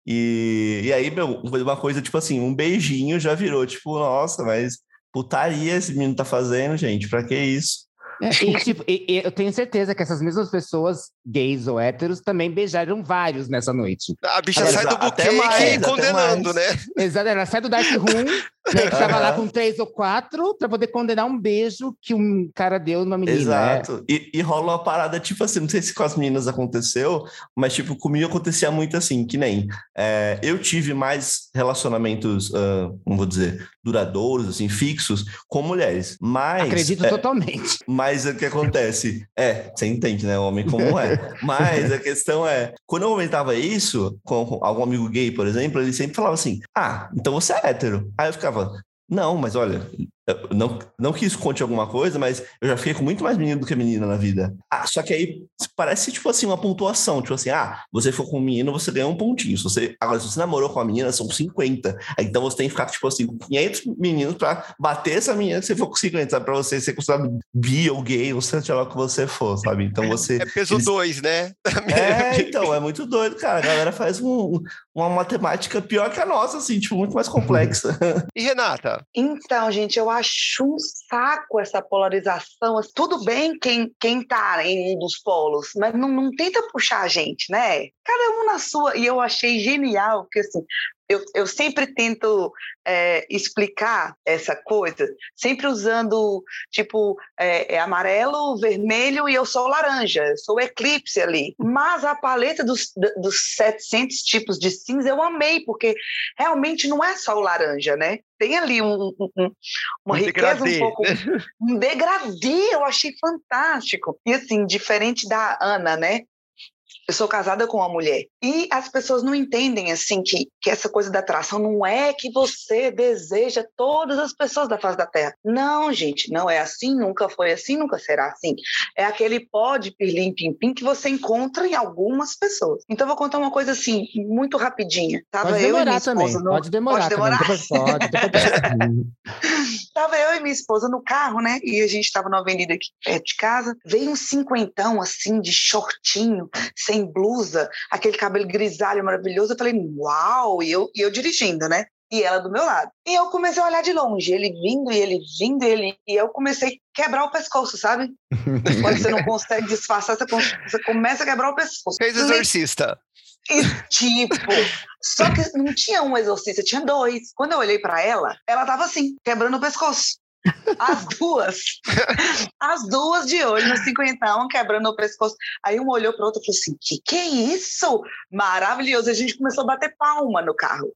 E, 0.05 0.81
e 0.83 0.93
aí, 0.93 1.09
meu, 1.09 1.41
uma 1.41 1.77
coisa 1.77 2.01
tipo 2.01 2.17
assim, 2.17 2.39
um 2.39 2.53
beijinho 2.53 3.19
já 3.19 3.33
virou, 3.33 3.65
tipo, 3.65 3.97
nossa, 3.97 4.43
mas 4.43 4.79
putaria 5.13 5.75
esse 5.75 5.93
menino 5.93 6.15
tá 6.15 6.25
fazendo, 6.25 6.75
gente, 6.75 7.07
pra 7.07 7.23
que 7.23 7.35
isso? 7.35 7.89
É, 8.21 8.29
e, 8.43 8.53
tipo, 8.59 8.83
e, 8.85 9.05
e 9.07 9.21
eu 9.23 9.31
tenho 9.31 9.51
certeza 9.53 9.95
que 9.95 10.03
essas 10.03 10.21
mesmas 10.21 10.51
pessoas, 10.51 11.09
gays 11.25 11.67
ou 11.67 11.79
héteros, 11.79 12.19
também 12.19 12.51
beijaram 12.51 13.01
vários 13.01 13.47
nessa 13.47 13.71
noite. 13.71 14.13
A 14.23 14.41
bicha 14.41 14.65
sai 14.65 14.85
do 14.85 14.97
buquê 14.97 15.31
mais, 15.31 15.81
condenando, 15.81 16.53
né? 16.53 16.67
Exato, 16.97 17.29
ela 17.29 17.45
sai 17.45 17.61
do 17.61 17.69
Dark 17.69 17.87
Room, 17.87 18.25
né, 18.73 18.83
que 18.83 18.91
tava 18.91 19.19
lá 19.19 19.33
com 19.33 19.47
três 19.47 19.79
ou 19.79 19.87
quatro, 19.87 20.55
para 20.57 20.69
poder 20.69 20.87
condenar 20.87 21.25
um 21.25 21.39
beijo 21.39 21.95
que 22.01 22.13
um 22.13 22.49
cara 22.53 22.77
deu 22.77 23.03
numa 23.03 23.17
menina. 23.17 23.39
Exato. 23.39 24.05
É. 24.09 24.13
E, 24.13 24.31
e 24.35 24.41
rola 24.41 24.73
uma 24.73 24.83
parada, 24.83 25.19
tipo 25.19 25.43
assim, 25.43 25.59
não 25.59 25.69
sei 25.69 25.81
se 25.81 25.93
com 25.93 26.03
as 26.03 26.15
meninas 26.15 26.47
aconteceu, 26.47 27.23
mas, 27.55 27.73
tipo, 27.73 27.95
comigo 27.95 28.27
acontecia 28.27 28.71
muito 28.71 28.97
assim, 28.97 29.25
que 29.25 29.37
nem 29.37 29.67
é, 29.97 30.39
eu 30.41 30.59
tive 30.59 30.93
mais 30.93 31.49
relacionamentos, 31.53 32.49
uh, 32.49 32.99
como 33.03 33.17
vou 33.17 33.25
dizer, 33.25 33.67
duradouros, 33.83 34.47
assim, 34.47 34.69
fixos, 34.69 35.25
com 35.47 35.61
mulheres. 35.61 36.17
Mas. 36.21 36.63
Acredito 36.63 37.05
é, 37.05 37.09
totalmente. 37.09 37.79
Mas 37.87 38.25
o 38.25 38.35
que 38.35 38.45
acontece? 38.45 39.25
É, 39.37 39.71
você 39.75 39.87
entende, 39.87 40.25
né? 40.25 40.37
O 40.37 40.43
homem 40.43 40.65
como 40.65 40.99
é. 40.99 41.33
Mas 41.41 41.91
a 41.91 41.97
questão 41.97 42.45
é, 42.45 42.73
quando 42.85 43.03
eu 43.03 43.09
comentava 43.09 43.55
isso 43.55 44.17
com 44.23 44.59
algum 44.61 44.83
amigo 44.83 45.09
gay, 45.09 45.31
por 45.31 45.47
exemplo, 45.47 45.81
ele 45.81 45.93
sempre 45.93 46.15
falava 46.15 46.33
assim: 46.33 46.59
Ah, 46.75 47.09
então 47.15 47.33
você 47.33 47.53
é 47.53 47.69
hétero. 47.69 48.11
Aí 48.17 48.29
eu 48.29 48.33
ficava, 48.33 48.58
não, 49.09 49.37
mas 49.37 49.55
olha, 49.55 49.81
Não, 50.53 50.79
não 50.99 51.13
que 51.13 51.25
isso 51.25 51.37
conte 51.39 51.61
alguma 51.61 51.87
coisa, 51.87 52.17
mas 52.19 52.43
eu 52.61 52.67
já 52.67 52.77
fiquei 52.77 52.93
com 52.93 53.03
muito 53.03 53.23
mais 53.23 53.37
menino 53.37 53.59
do 53.61 53.65
que 53.65 53.75
menina 53.75 54.05
na 54.05 54.15
vida. 54.17 54.53
Ah, 54.71 54.85
só 54.85 55.01
que 55.01 55.13
aí 55.13 55.43
parece, 55.75 56.11
tipo 56.11 56.29
assim, 56.29 56.45
uma 56.45 56.57
pontuação. 56.57 57.21
Tipo 57.21 57.33
assim, 57.33 57.49
ah, 57.49 57.81
você 57.91 58.11
for 58.11 58.29
com 58.29 58.37
um 58.37 58.41
menino, 58.41 58.71
você 58.71 58.91
ganha 58.91 59.07
um 59.07 59.15
pontinho. 59.15 59.57
Se 59.57 59.63
você, 59.63 59.95
agora, 59.99 60.19
se 60.19 60.27
você 60.31 60.39
namorou 60.39 60.69
com 60.69 60.79
a 60.79 60.85
menina, 60.85 61.11
são 61.11 61.29
50. 61.29 61.97
Aí, 62.17 62.25
Então 62.25 62.41
você 62.41 62.57
tem 62.57 62.67
que 62.67 62.71
ficar, 62.71 62.85
tipo 62.87 63.07
assim, 63.07 63.25
com 63.25 63.37
500 63.37 63.81
meninos 63.97 64.35
pra 64.35 64.73
bater 64.79 65.17
essa 65.17 65.33
menina 65.33 65.59
que 65.59 65.65
você 65.65 65.75
for 65.75 65.87
com 65.87 65.95
50, 65.95 66.29
sabe? 66.31 66.45
Pra 66.45 66.53
você 66.55 66.79
ser 66.79 66.93
considerado 66.93 67.39
bi 67.53 67.89
ou 67.89 68.01
gay, 68.01 68.33
ou 68.33 68.41
seja 68.41 68.75
lá 68.75 68.83
o 68.83 68.89
que 68.89 68.95
você 68.95 69.25
for, 69.27 69.57
sabe? 69.57 69.85
Então 69.85 70.07
você... 70.07 70.37
É 70.41 70.45
peso 70.45 70.75
eles- 70.75 70.85
2, 70.85 71.21
né? 71.21 71.51
É, 71.89 72.41
então, 72.41 72.73
é 72.73 72.79
muito 72.79 73.05
doido, 73.05 73.35
cara. 73.35 73.59
A 73.59 73.61
galera 73.61 73.91
faz 73.91 74.19
um- 74.21 74.61
uma 74.93 75.09
matemática 75.09 75.81
pior 75.81 76.09
que 76.11 76.19
a 76.19 76.25
nossa, 76.25 76.57
assim, 76.57 76.79
tipo, 76.79 76.95
muito 76.95 77.13
mais 77.13 77.27
complexa. 77.27 77.97
E 78.35 78.41
Renata? 78.41 79.03
Então, 79.15 79.71
gente, 79.71 79.97
eu 79.97 80.09
acho 80.09 80.18
um 80.61 80.77
saco 80.79 81.59
essa 81.59 81.81
polarização. 81.81 82.79
Tudo 82.93 83.23
bem 83.23 83.57
quem, 83.57 83.93
quem 83.99 84.25
tá 84.25 84.65
em 84.65 84.95
um 84.95 84.99
dos 84.99 85.17
polos, 85.17 85.69
mas 85.75 85.93
não, 85.93 86.09
não 86.09 86.31
tenta 86.31 86.61
puxar 86.71 87.01
a 87.01 87.07
gente, 87.07 87.51
né? 87.51 87.87
Cada 88.03 88.41
um 88.41 88.45
na 88.45 88.59
sua. 88.59 88.97
E 88.97 89.05
eu 89.05 89.19
achei 89.19 89.59
genial, 89.59 90.23
porque 90.23 90.39
assim, 90.39 90.63
eu, 91.09 91.25
eu 91.33 91.47
sempre 91.47 91.87
tento 91.87 92.53
é, 92.85 93.25
explicar 93.29 94.15
essa 94.23 94.55
coisa, 94.55 95.07
sempre 95.35 95.65
usando, 95.65 96.43
tipo, 96.69 97.17
é, 97.37 97.75
é 97.75 97.79
amarelo, 97.79 98.57
vermelho 98.59 99.27
e 99.27 99.33
eu 99.33 99.43
sou 99.43 99.67
laranja, 99.67 100.23
eu 100.23 100.37
sou 100.37 100.57
o 100.57 100.59
eclipse 100.59 101.19
ali. 101.19 101.55
Mas 101.57 102.05
a 102.05 102.13
paleta 102.13 102.63
dos, 102.63 102.91
dos 103.17 103.55
700 103.55 104.17
tipos 104.17 104.59
de 104.59 104.69
cinza 104.69 105.09
eu 105.09 105.21
amei, 105.21 105.61
porque 105.65 105.95
realmente 106.37 106.87
não 106.87 107.03
é 107.03 107.15
só 107.17 107.35
o 107.35 107.41
laranja, 107.41 107.95
né? 107.95 108.19
Tem 108.37 108.55
ali 108.57 108.79
um, 108.81 108.93
um- 108.93 109.29
um- 109.35 109.51
uma 110.05 110.15
Um 110.15 110.17
riqueza 110.19 110.63
degradê, 110.63 110.75
um 110.75 110.79
pouco. 110.79 111.03
Um 111.59 111.75
degradê, 111.79 112.73
eu 112.73 112.85
achei 112.85 113.13
fantástico. 113.19 114.19
E 114.25 114.33
assim, 114.33 114.65
diferente 114.65 115.27
da 115.27 115.57
Ana, 115.59 115.97
né? 115.97 116.21
Eu 117.09 117.13
sou 117.13 117.27
casada 117.27 117.65
com 117.65 117.77
uma 117.77 117.89
mulher. 117.89 118.25
E 118.39 118.67
as 118.71 118.87
pessoas 118.87 119.23
não 119.23 119.33
entendem, 119.33 119.91
assim, 119.91 120.21
que, 120.21 120.47
que 120.61 120.69
essa 120.69 120.87
coisa 120.87 121.09
da 121.09 121.17
atração 121.17 121.57
não 121.57 121.83
é 121.83 122.13
que 122.13 122.31
você 122.31 122.91
deseja 122.91 123.65
todas 123.75 124.19
as 124.19 124.31
pessoas 124.31 124.67
da 124.69 124.77
face 124.77 124.95
da 124.95 125.07
Terra. 125.07 125.33
Não, 125.43 125.91
gente, 125.91 126.31
não 126.31 126.47
é 126.47 126.59
assim, 126.59 126.93
nunca 126.95 127.27
foi 127.27 127.51
assim, 127.51 127.77
nunca 127.77 127.97
será 127.97 128.27
assim. 128.27 128.53
É 128.95 129.05
aquele 129.05 129.39
pó 129.39 129.77
de 129.77 129.89
pirlim 129.89 130.35
pim 130.35 130.53
pim 130.53 130.71
que 130.71 130.83
você 130.83 131.09
encontra 131.09 131.65
em 131.67 131.73
algumas 131.73 132.37
pessoas. 132.37 132.83
Então, 132.87 133.05
eu 133.05 133.09
vou 133.09 133.17
contar 133.17 133.39
uma 133.39 133.49
coisa, 133.49 133.71
assim, 133.71 134.05
muito 134.27 134.55
rapidinha. 134.55 135.23
Tava 135.31 135.49
Pode 135.49 135.63
demorar 135.63 135.99
também. 136.01 136.31
no- 136.31 136.43
Pode 136.43 136.69
demorar 136.69 137.09
Pode 137.09 137.15
também. 137.15 137.31
demorar? 137.31 137.39
Depois 137.39 137.67
pode, 137.67 138.09
depois- 138.11 139.09
Tava 139.95 140.15
eu 140.17 140.35
e 140.35 140.39
minha 140.41 140.53
esposa 140.53 140.87
no 140.87 141.01
carro, 141.01 141.41
né? 141.41 141.59
E 141.63 141.81
a 141.81 141.87
gente 141.87 142.11
tava 142.11 142.29
numa 142.29 142.39
avenida 142.41 142.73
aqui 142.75 142.87
perto 143.03 143.25
de 143.25 143.35
casa. 143.35 143.75
Veio 143.85 144.11
um 144.11 144.15
cinquentão, 144.15 145.01
assim, 145.01 145.41
de 145.41 145.51
shortinho, 145.51 146.47
sem 146.75 146.98
blusa, 147.05 147.69
aquele 147.91 148.17
cabelo 148.17 148.47
grisalho 148.47 149.03
maravilhoso. 149.03 149.53
Eu 149.53 149.57
falei, 149.57 149.73
uau! 149.97 150.63
E 150.63 150.71
eu, 150.71 150.89
e 150.95 151.01
eu 151.01 151.11
dirigindo, 151.11 151.67
né? 151.67 151.85
E 152.11 152.23
ela 152.23 152.39
do 152.39 152.51
meu 152.51 152.65
lado. 152.65 152.89
E 153.07 153.13
eu 153.13 153.27
comecei 153.27 153.61
a 153.61 153.67
olhar 153.67 153.83
de 153.83 153.93
longe, 153.93 154.33
ele 154.33 154.51
vindo, 154.51 154.91
e 154.91 154.97
ele 154.97 155.19
vindo, 155.39 155.63
e 155.63 155.67
ele. 155.67 155.97
E 156.07 156.15
eu 156.15 156.29
comecei 156.29 156.69
a 156.69 157.03
quebrar 157.03 157.23
o 157.25 157.31
pescoço, 157.31 157.77
sabe? 157.77 158.09
Quando 158.81 158.97
você 158.97 159.09
não 159.09 159.23
consegue 159.23 159.67
disfarçar, 159.67 160.17
você, 160.17 160.25
você 160.25 160.83
começa 160.83 161.23
a 161.23 161.25
quebrar 161.25 161.51
o 161.51 161.55
pescoço. 161.55 161.97
Fez 161.99 162.17
exorcista. 162.17 162.99
E, 163.49 163.63
tipo, 163.89 164.35
só 165.01 165.25
que 165.33 165.57
não 165.57 165.73
tinha 165.73 166.03
um 166.03 166.17
exorcista, 166.17 166.63
tinha 166.63 166.81
dois. 166.81 167.31
Quando 167.35 167.53
eu 167.53 167.59
olhei 167.59 167.79
pra 167.79 168.01
ela, 168.01 168.35
ela 168.47 168.65
tava 168.65 168.85
assim, 168.85 169.15
quebrando 169.23 169.57
o 169.57 169.61
pescoço. 169.61 170.18
As 170.77 171.05
duas. 171.17 171.57
As 172.59 172.87
duas 172.87 173.27
de 173.27 173.43
olho 173.43 173.67
no 173.67 173.77
cinquentão, 173.77 174.47
quebrando 174.47 174.87
o 174.87 174.95
pescoço. 174.95 175.35
Aí 175.63 175.79
uma 175.79 175.93
olhou 175.93 176.13
para 176.13 176.25
outra 176.25 176.41
e 176.41 176.45
falou 176.45 176.57
assim: 176.57 176.77
que 176.79 177.01
que 177.03 177.15
é 177.15 177.27
isso? 177.27 178.01
Maravilhoso. 178.31 179.09
A 179.09 179.13
gente 179.13 179.37
começou 179.37 179.63
a 179.63 179.67
bater 179.67 179.95
palma 179.97 180.41
no 180.41 180.55
carro. 180.55 180.93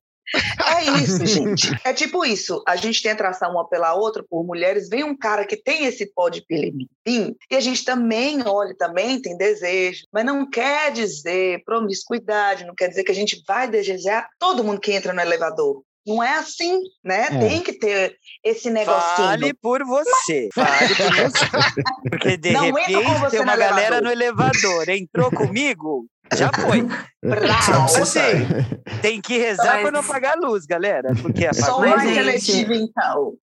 É 0.78 0.84
isso, 1.02 1.26
gente. 1.28 1.70
É 1.84 1.94
tipo 1.94 2.26
isso. 2.26 2.64
A 2.68 2.76
gente 2.76 3.02
tem 3.02 3.12
atração 3.12 3.52
uma 3.52 3.68
pela 3.68 3.94
outra 3.94 4.24
por 4.28 4.44
mulheres. 4.46 4.90
Vem 4.90 5.04
um 5.04 5.18
cara 5.18 5.46
que 5.46 5.58
tem 5.58 5.86
esse 5.86 6.06
pó 6.06 6.30
de 6.30 6.42
pilimim 6.46 6.88
e 7.06 7.36
a 7.56 7.60
gente 7.60 7.84
também 7.84 8.42
olha, 8.46 8.76
também 8.76 9.22
tem 9.22 9.38
desejo, 9.38 10.06
mas 10.12 10.26
não 10.26 10.50
quer 10.50 10.92
dizer 10.92 11.62
promiscuidade, 11.66 12.66
não 12.66 12.74
quer 12.74 12.88
dizer 12.88 13.04
que 13.04 13.12
a 13.12 13.16
gente 13.16 13.44
vai 13.46 13.68
desejar 13.68 14.28
todo 14.40 14.64
mundo 14.64 14.80
que 14.80 14.94
entra 14.94 15.14
no 15.14 15.22
elevador. 15.22 15.84
Não 16.06 16.22
é 16.24 16.36
assim, 16.38 16.80
né? 17.04 17.28
É. 17.32 17.40
Tem 17.40 17.62
que 17.62 17.74
ter 17.74 18.16
esse 18.44 18.70
negocinho. 18.70 19.28
Vale 19.28 19.54
por 19.54 19.84
você. 19.86 20.50
Vale 20.56 20.96
por 20.96 21.16
você. 21.16 21.46
Porque 22.10 22.38
de 22.38 22.52
Não 22.52 22.66
entra 22.68 22.84
com 22.84 22.90
repente 23.00 23.20
você 23.22 23.30
tem 23.38 23.40
no 23.40 23.44
uma 23.46 23.56
galera 23.58 23.98
elevador. 23.98 24.02
no 24.04 24.12
elevador. 24.12 24.90
Entrou 24.90 25.32
comigo? 25.32 26.06
Já 26.36 26.50
foi. 26.52 26.82
Brau. 27.24 27.88
Você 27.90 28.20
Assim, 28.20 28.48
tem 29.02 29.22
que 29.22 29.38
rezar 29.38 29.74
Mas- 29.74 29.82
para 29.84 29.92
não 29.92 30.00
apagar 30.00 30.36
a 30.36 30.40
luz, 30.48 30.66
galera. 30.66 31.14
Porque 31.22 31.54
Só 31.54 31.78
a 31.78 31.80
mais 31.82 32.04
luz. 32.04 32.16
gente- 32.16 32.42
seletivo, 32.42 32.74
então. 32.74 33.34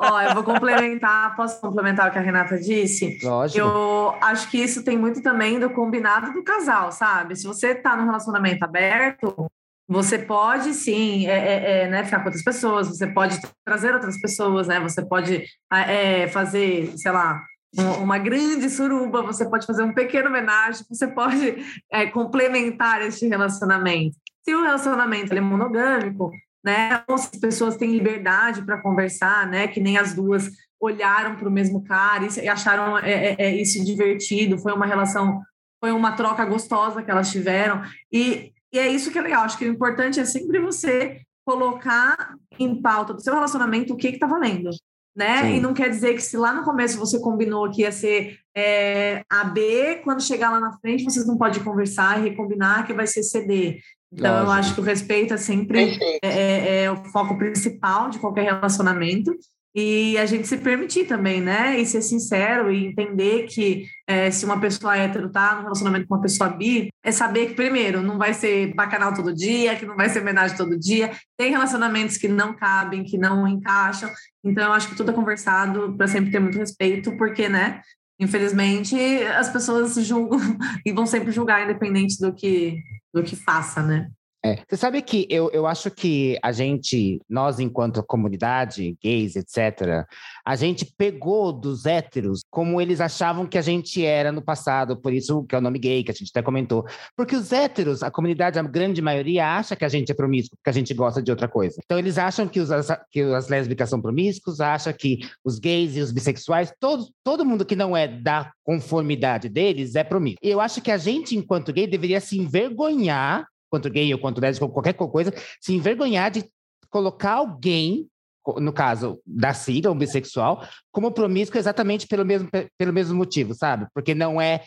Ó, 0.00 0.20
eu 0.22 0.34
vou 0.34 0.42
complementar, 0.42 1.36
posso 1.36 1.60
complementar 1.60 2.08
o 2.08 2.12
que 2.12 2.18
a 2.18 2.22
Renata 2.22 2.58
disse? 2.58 3.18
Lógico. 3.22 3.58
Eu 3.60 4.14
acho 4.20 4.50
que 4.50 4.58
isso 4.58 4.82
tem 4.82 4.98
muito 4.98 5.22
também 5.22 5.60
do 5.60 5.70
combinado 5.70 6.32
do 6.32 6.42
casal, 6.42 6.90
sabe? 6.90 7.36
Se 7.36 7.46
você 7.46 7.74
tá 7.74 7.96
num 7.96 8.06
relacionamento 8.06 8.64
aberto, 8.64 9.46
você 9.88 10.18
pode 10.18 10.72
sim 10.72 11.26
é, 11.26 11.32
é, 11.32 11.82
é, 11.82 11.88
né, 11.88 12.04
ficar 12.04 12.20
com 12.20 12.26
outras 12.26 12.42
pessoas, 12.44 12.88
você 12.88 13.06
pode 13.06 13.38
trazer 13.64 13.92
outras 13.94 14.20
pessoas, 14.20 14.66
né? 14.66 14.80
Você 14.80 15.04
pode 15.04 15.44
é, 15.72 16.26
fazer, 16.28 16.92
sei 16.96 17.12
lá, 17.12 17.42
um- 17.78 18.02
uma 18.04 18.18
grande 18.18 18.70
suruba, 18.70 19.22
você 19.22 19.48
pode 19.48 19.66
fazer 19.66 19.82
um 19.82 19.92
pequeno 19.92 20.28
homenagem, 20.28 20.84
você 20.88 21.06
pode 21.06 21.56
é, 21.92 22.06
complementar 22.06 23.02
este 23.02 23.26
relacionamento. 23.26 24.16
Se 24.42 24.54
o 24.54 24.62
relacionamento 24.62 25.34
é 25.34 25.40
monogâmico, 25.40 26.30
né? 26.64 27.02
Ou 27.06 27.18
se 27.18 27.28
as 27.34 27.40
pessoas 27.40 27.76
têm 27.76 27.92
liberdade 27.92 28.62
para 28.62 28.80
conversar, 28.80 29.46
né? 29.48 29.68
Que 29.68 29.80
nem 29.80 29.98
as 29.98 30.14
duas 30.14 30.50
olharam 30.80 31.36
para 31.36 31.48
o 31.48 31.52
mesmo 31.52 31.84
cara 31.84 32.26
e 32.42 32.48
acharam 32.48 32.98
é, 32.98 33.54
isso 33.54 33.82
divertido, 33.84 34.58
foi 34.58 34.72
uma 34.72 34.86
relação, 34.86 35.42
foi 35.80 35.92
uma 35.92 36.12
troca 36.12 36.44
gostosa 36.44 37.02
que 37.02 37.10
elas 37.10 37.30
tiveram. 37.30 37.82
E, 38.12 38.52
e 38.74 38.78
é 38.78 38.88
isso 38.88 39.10
que 39.10 39.18
é 39.18 39.22
legal. 39.22 39.44
Acho 39.44 39.56
que 39.56 39.64
o 39.64 39.72
importante 39.72 40.18
é 40.18 40.24
sempre 40.24 40.58
você 40.58 41.20
colocar 41.46 42.34
em 42.58 42.82
pauta 42.82 43.14
do 43.14 43.22
seu 43.22 43.32
relacionamento 43.32 43.92
o 43.92 43.96
que 43.96 44.08
está 44.08 44.26
valendo. 44.26 44.70
Né? 45.16 45.42
Sim. 45.42 45.54
E 45.54 45.60
não 45.60 45.72
quer 45.72 45.88
dizer 45.88 46.14
que 46.14 46.20
se 46.20 46.36
lá 46.36 46.52
no 46.52 46.64
começo 46.64 46.98
você 46.98 47.20
combinou 47.20 47.70
que 47.70 47.82
ia 47.82 47.92
ser 47.92 48.36
é, 48.52 49.22
A 49.30 49.44
B, 49.44 50.00
quando 50.02 50.20
chegar 50.20 50.50
lá 50.50 50.58
na 50.58 50.72
frente 50.78 51.04
vocês 51.04 51.24
não 51.24 51.38
podem 51.38 51.62
conversar 51.62 52.18
e 52.18 52.30
recombinar 52.30 52.84
que 52.84 52.92
vai 52.92 53.06
ser 53.06 53.22
CD. 53.22 53.78
Então 54.12 54.38
eu 54.38 54.44
Lógico. 54.44 54.52
acho 54.58 54.74
que 54.74 54.80
o 54.80 54.84
respeito 54.84 55.34
é 55.34 55.36
sempre 55.36 55.96
é, 56.20 56.28
é- 56.28 56.82
é 56.84 56.90
o 56.90 56.96
foco 57.12 57.38
principal 57.38 58.10
de 58.10 58.18
qualquer 58.18 58.44
relacionamento. 58.44 59.32
E 59.74 60.16
a 60.18 60.24
gente 60.24 60.46
se 60.46 60.56
permitir 60.58 61.04
também, 61.04 61.40
né? 61.40 61.80
E 61.80 61.84
ser 61.84 62.00
sincero 62.00 62.70
e 62.70 62.86
entender 62.86 63.46
que 63.46 63.86
é, 64.06 64.30
se 64.30 64.44
uma 64.44 64.60
pessoa 64.60 64.96
hétero 64.96 65.28
tá 65.28 65.56
no 65.56 65.62
relacionamento 65.62 66.06
com 66.06 66.14
uma 66.14 66.22
pessoa 66.22 66.48
bi, 66.48 66.90
é 67.02 67.10
saber 67.10 67.48
que, 67.48 67.54
primeiro, 67.54 68.00
não 68.00 68.16
vai 68.16 68.32
ser 68.32 68.72
bacanal 68.72 69.12
todo 69.12 69.34
dia, 69.34 69.74
que 69.74 69.84
não 69.84 69.96
vai 69.96 70.08
ser 70.08 70.20
homenagem 70.20 70.56
todo 70.56 70.78
dia. 70.78 71.10
Tem 71.36 71.50
relacionamentos 71.50 72.16
que 72.16 72.28
não 72.28 72.54
cabem, 72.54 73.02
que 73.02 73.18
não 73.18 73.48
encaixam. 73.48 74.08
Então, 74.44 74.64
eu 74.64 74.72
acho 74.72 74.88
que 74.88 74.96
tudo 74.96 75.10
é 75.10 75.14
conversado 75.14 75.92
para 75.96 76.06
sempre 76.06 76.30
ter 76.30 76.38
muito 76.38 76.56
respeito, 76.58 77.16
porque, 77.16 77.48
né? 77.48 77.80
Infelizmente, 78.20 78.96
as 79.36 79.48
pessoas 79.48 79.94
julgam 80.06 80.38
e 80.86 80.92
vão 80.92 81.04
sempre 81.04 81.32
julgar, 81.32 81.64
independente 81.64 82.20
do 82.20 82.32
que, 82.32 82.80
do 83.12 83.24
que 83.24 83.34
faça, 83.34 83.82
né? 83.82 84.08
É. 84.44 84.58
Você 84.68 84.76
sabe 84.76 85.00
que 85.00 85.26
eu, 85.30 85.50
eu 85.52 85.66
acho 85.66 85.90
que 85.90 86.38
a 86.42 86.52
gente, 86.52 87.18
nós 87.26 87.58
enquanto 87.58 88.02
comunidade, 88.02 88.94
gays, 89.02 89.36
etc., 89.36 90.06
a 90.44 90.54
gente 90.54 90.84
pegou 90.84 91.50
dos 91.50 91.86
héteros 91.86 92.42
como 92.50 92.78
eles 92.78 93.00
achavam 93.00 93.46
que 93.46 93.56
a 93.56 93.62
gente 93.62 94.04
era 94.04 94.30
no 94.30 94.42
passado, 94.42 94.98
por 94.98 95.14
isso 95.14 95.44
que 95.44 95.54
é 95.54 95.58
o 95.58 95.62
nome 95.62 95.78
gay, 95.78 96.04
que 96.04 96.10
a 96.10 96.14
gente 96.14 96.28
até 96.28 96.42
comentou. 96.42 96.84
Porque 97.16 97.34
os 97.34 97.52
héteros, 97.52 98.02
a 98.02 98.10
comunidade, 98.10 98.58
a 98.58 98.62
grande 98.62 99.00
maioria, 99.00 99.56
acha 99.56 99.74
que 99.74 99.84
a 99.84 99.88
gente 99.88 100.12
é 100.12 100.14
promíscuo, 100.14 100.58
que 100.62 100.68
a 100.68 100.74
gente 100.74 100.92
gosta 100.92 101.22
de 101.22 101.30
outra 101.30 101.48
coisa. 101.48 101.80
Então 101.82 101.98
eles 101.98 102.18
acham 102.18 102.46
que, 102.46 102.60
os, 102.60 102.68
que 103.10 103.22
as 103.22 103.48
lésbicas 103.48 103.88
são 103.88 104.02
promíscuos, 104.02 104.60
acham 104.60 104.92
que 104.92 105.20
os 105.42 105.58
gays 105.58 105.96
e 105.96 106.00
os 106.00 106.12
bissexuais, 106.12 106.70
todo, 106.78 107.08
todo 107.24 107.46
mundo 107.46 107.64
que 107.64 107.74
não 107.74 107.96
é 107.96 108.06
da 108.06 108.52
conformidade 108.62 109.48
deles 109.48 109.94
é 109.94 110.04
promíscuo. 110.04 110.38
Eu 110.42 110.60
acho 110.60 110.82
que 110.82 110.90
a 110.90 110.98
gente, 110.98 111.34
enquanto 111.34 111.72
gay, 111.72 111.86
deveria 111.86 112.20
se 112.20 112.38
envergonhar 112.38 113.46
quanto 113.74 113.90
gay 113.90 114.12
ou 114.12 114.20
quanto 114.20 114.40
lésbico, 114.40 114.68
qualquer 114.68 114.92
coisa, 114.94 115.34
se 115.60 115.74
envergonhar 115.74 116.30
de 116.30 116.44
colocar 116.88 117.32
alguém, 117.32 118.08
no 118.58 118.72
caso 118.72 119.20
da 119.26 119.52
sigla, 119.52 119.90
um 119.90 119.98
bissexual, 119.98 120.64
como 120.92 121.10
promíscuo 121.10 121.58
exatamente 121.58 122.06
pelo 122.06 122.24
mesmo, 122.24 122.48
pelo 122.78 122.92
mesmo 122.92 123.16
motivo, 123.16 123.52
sabe? 123.52 123.88
Porque 123.92 124.14
não 124.14 124.40
é. 124.40 124.62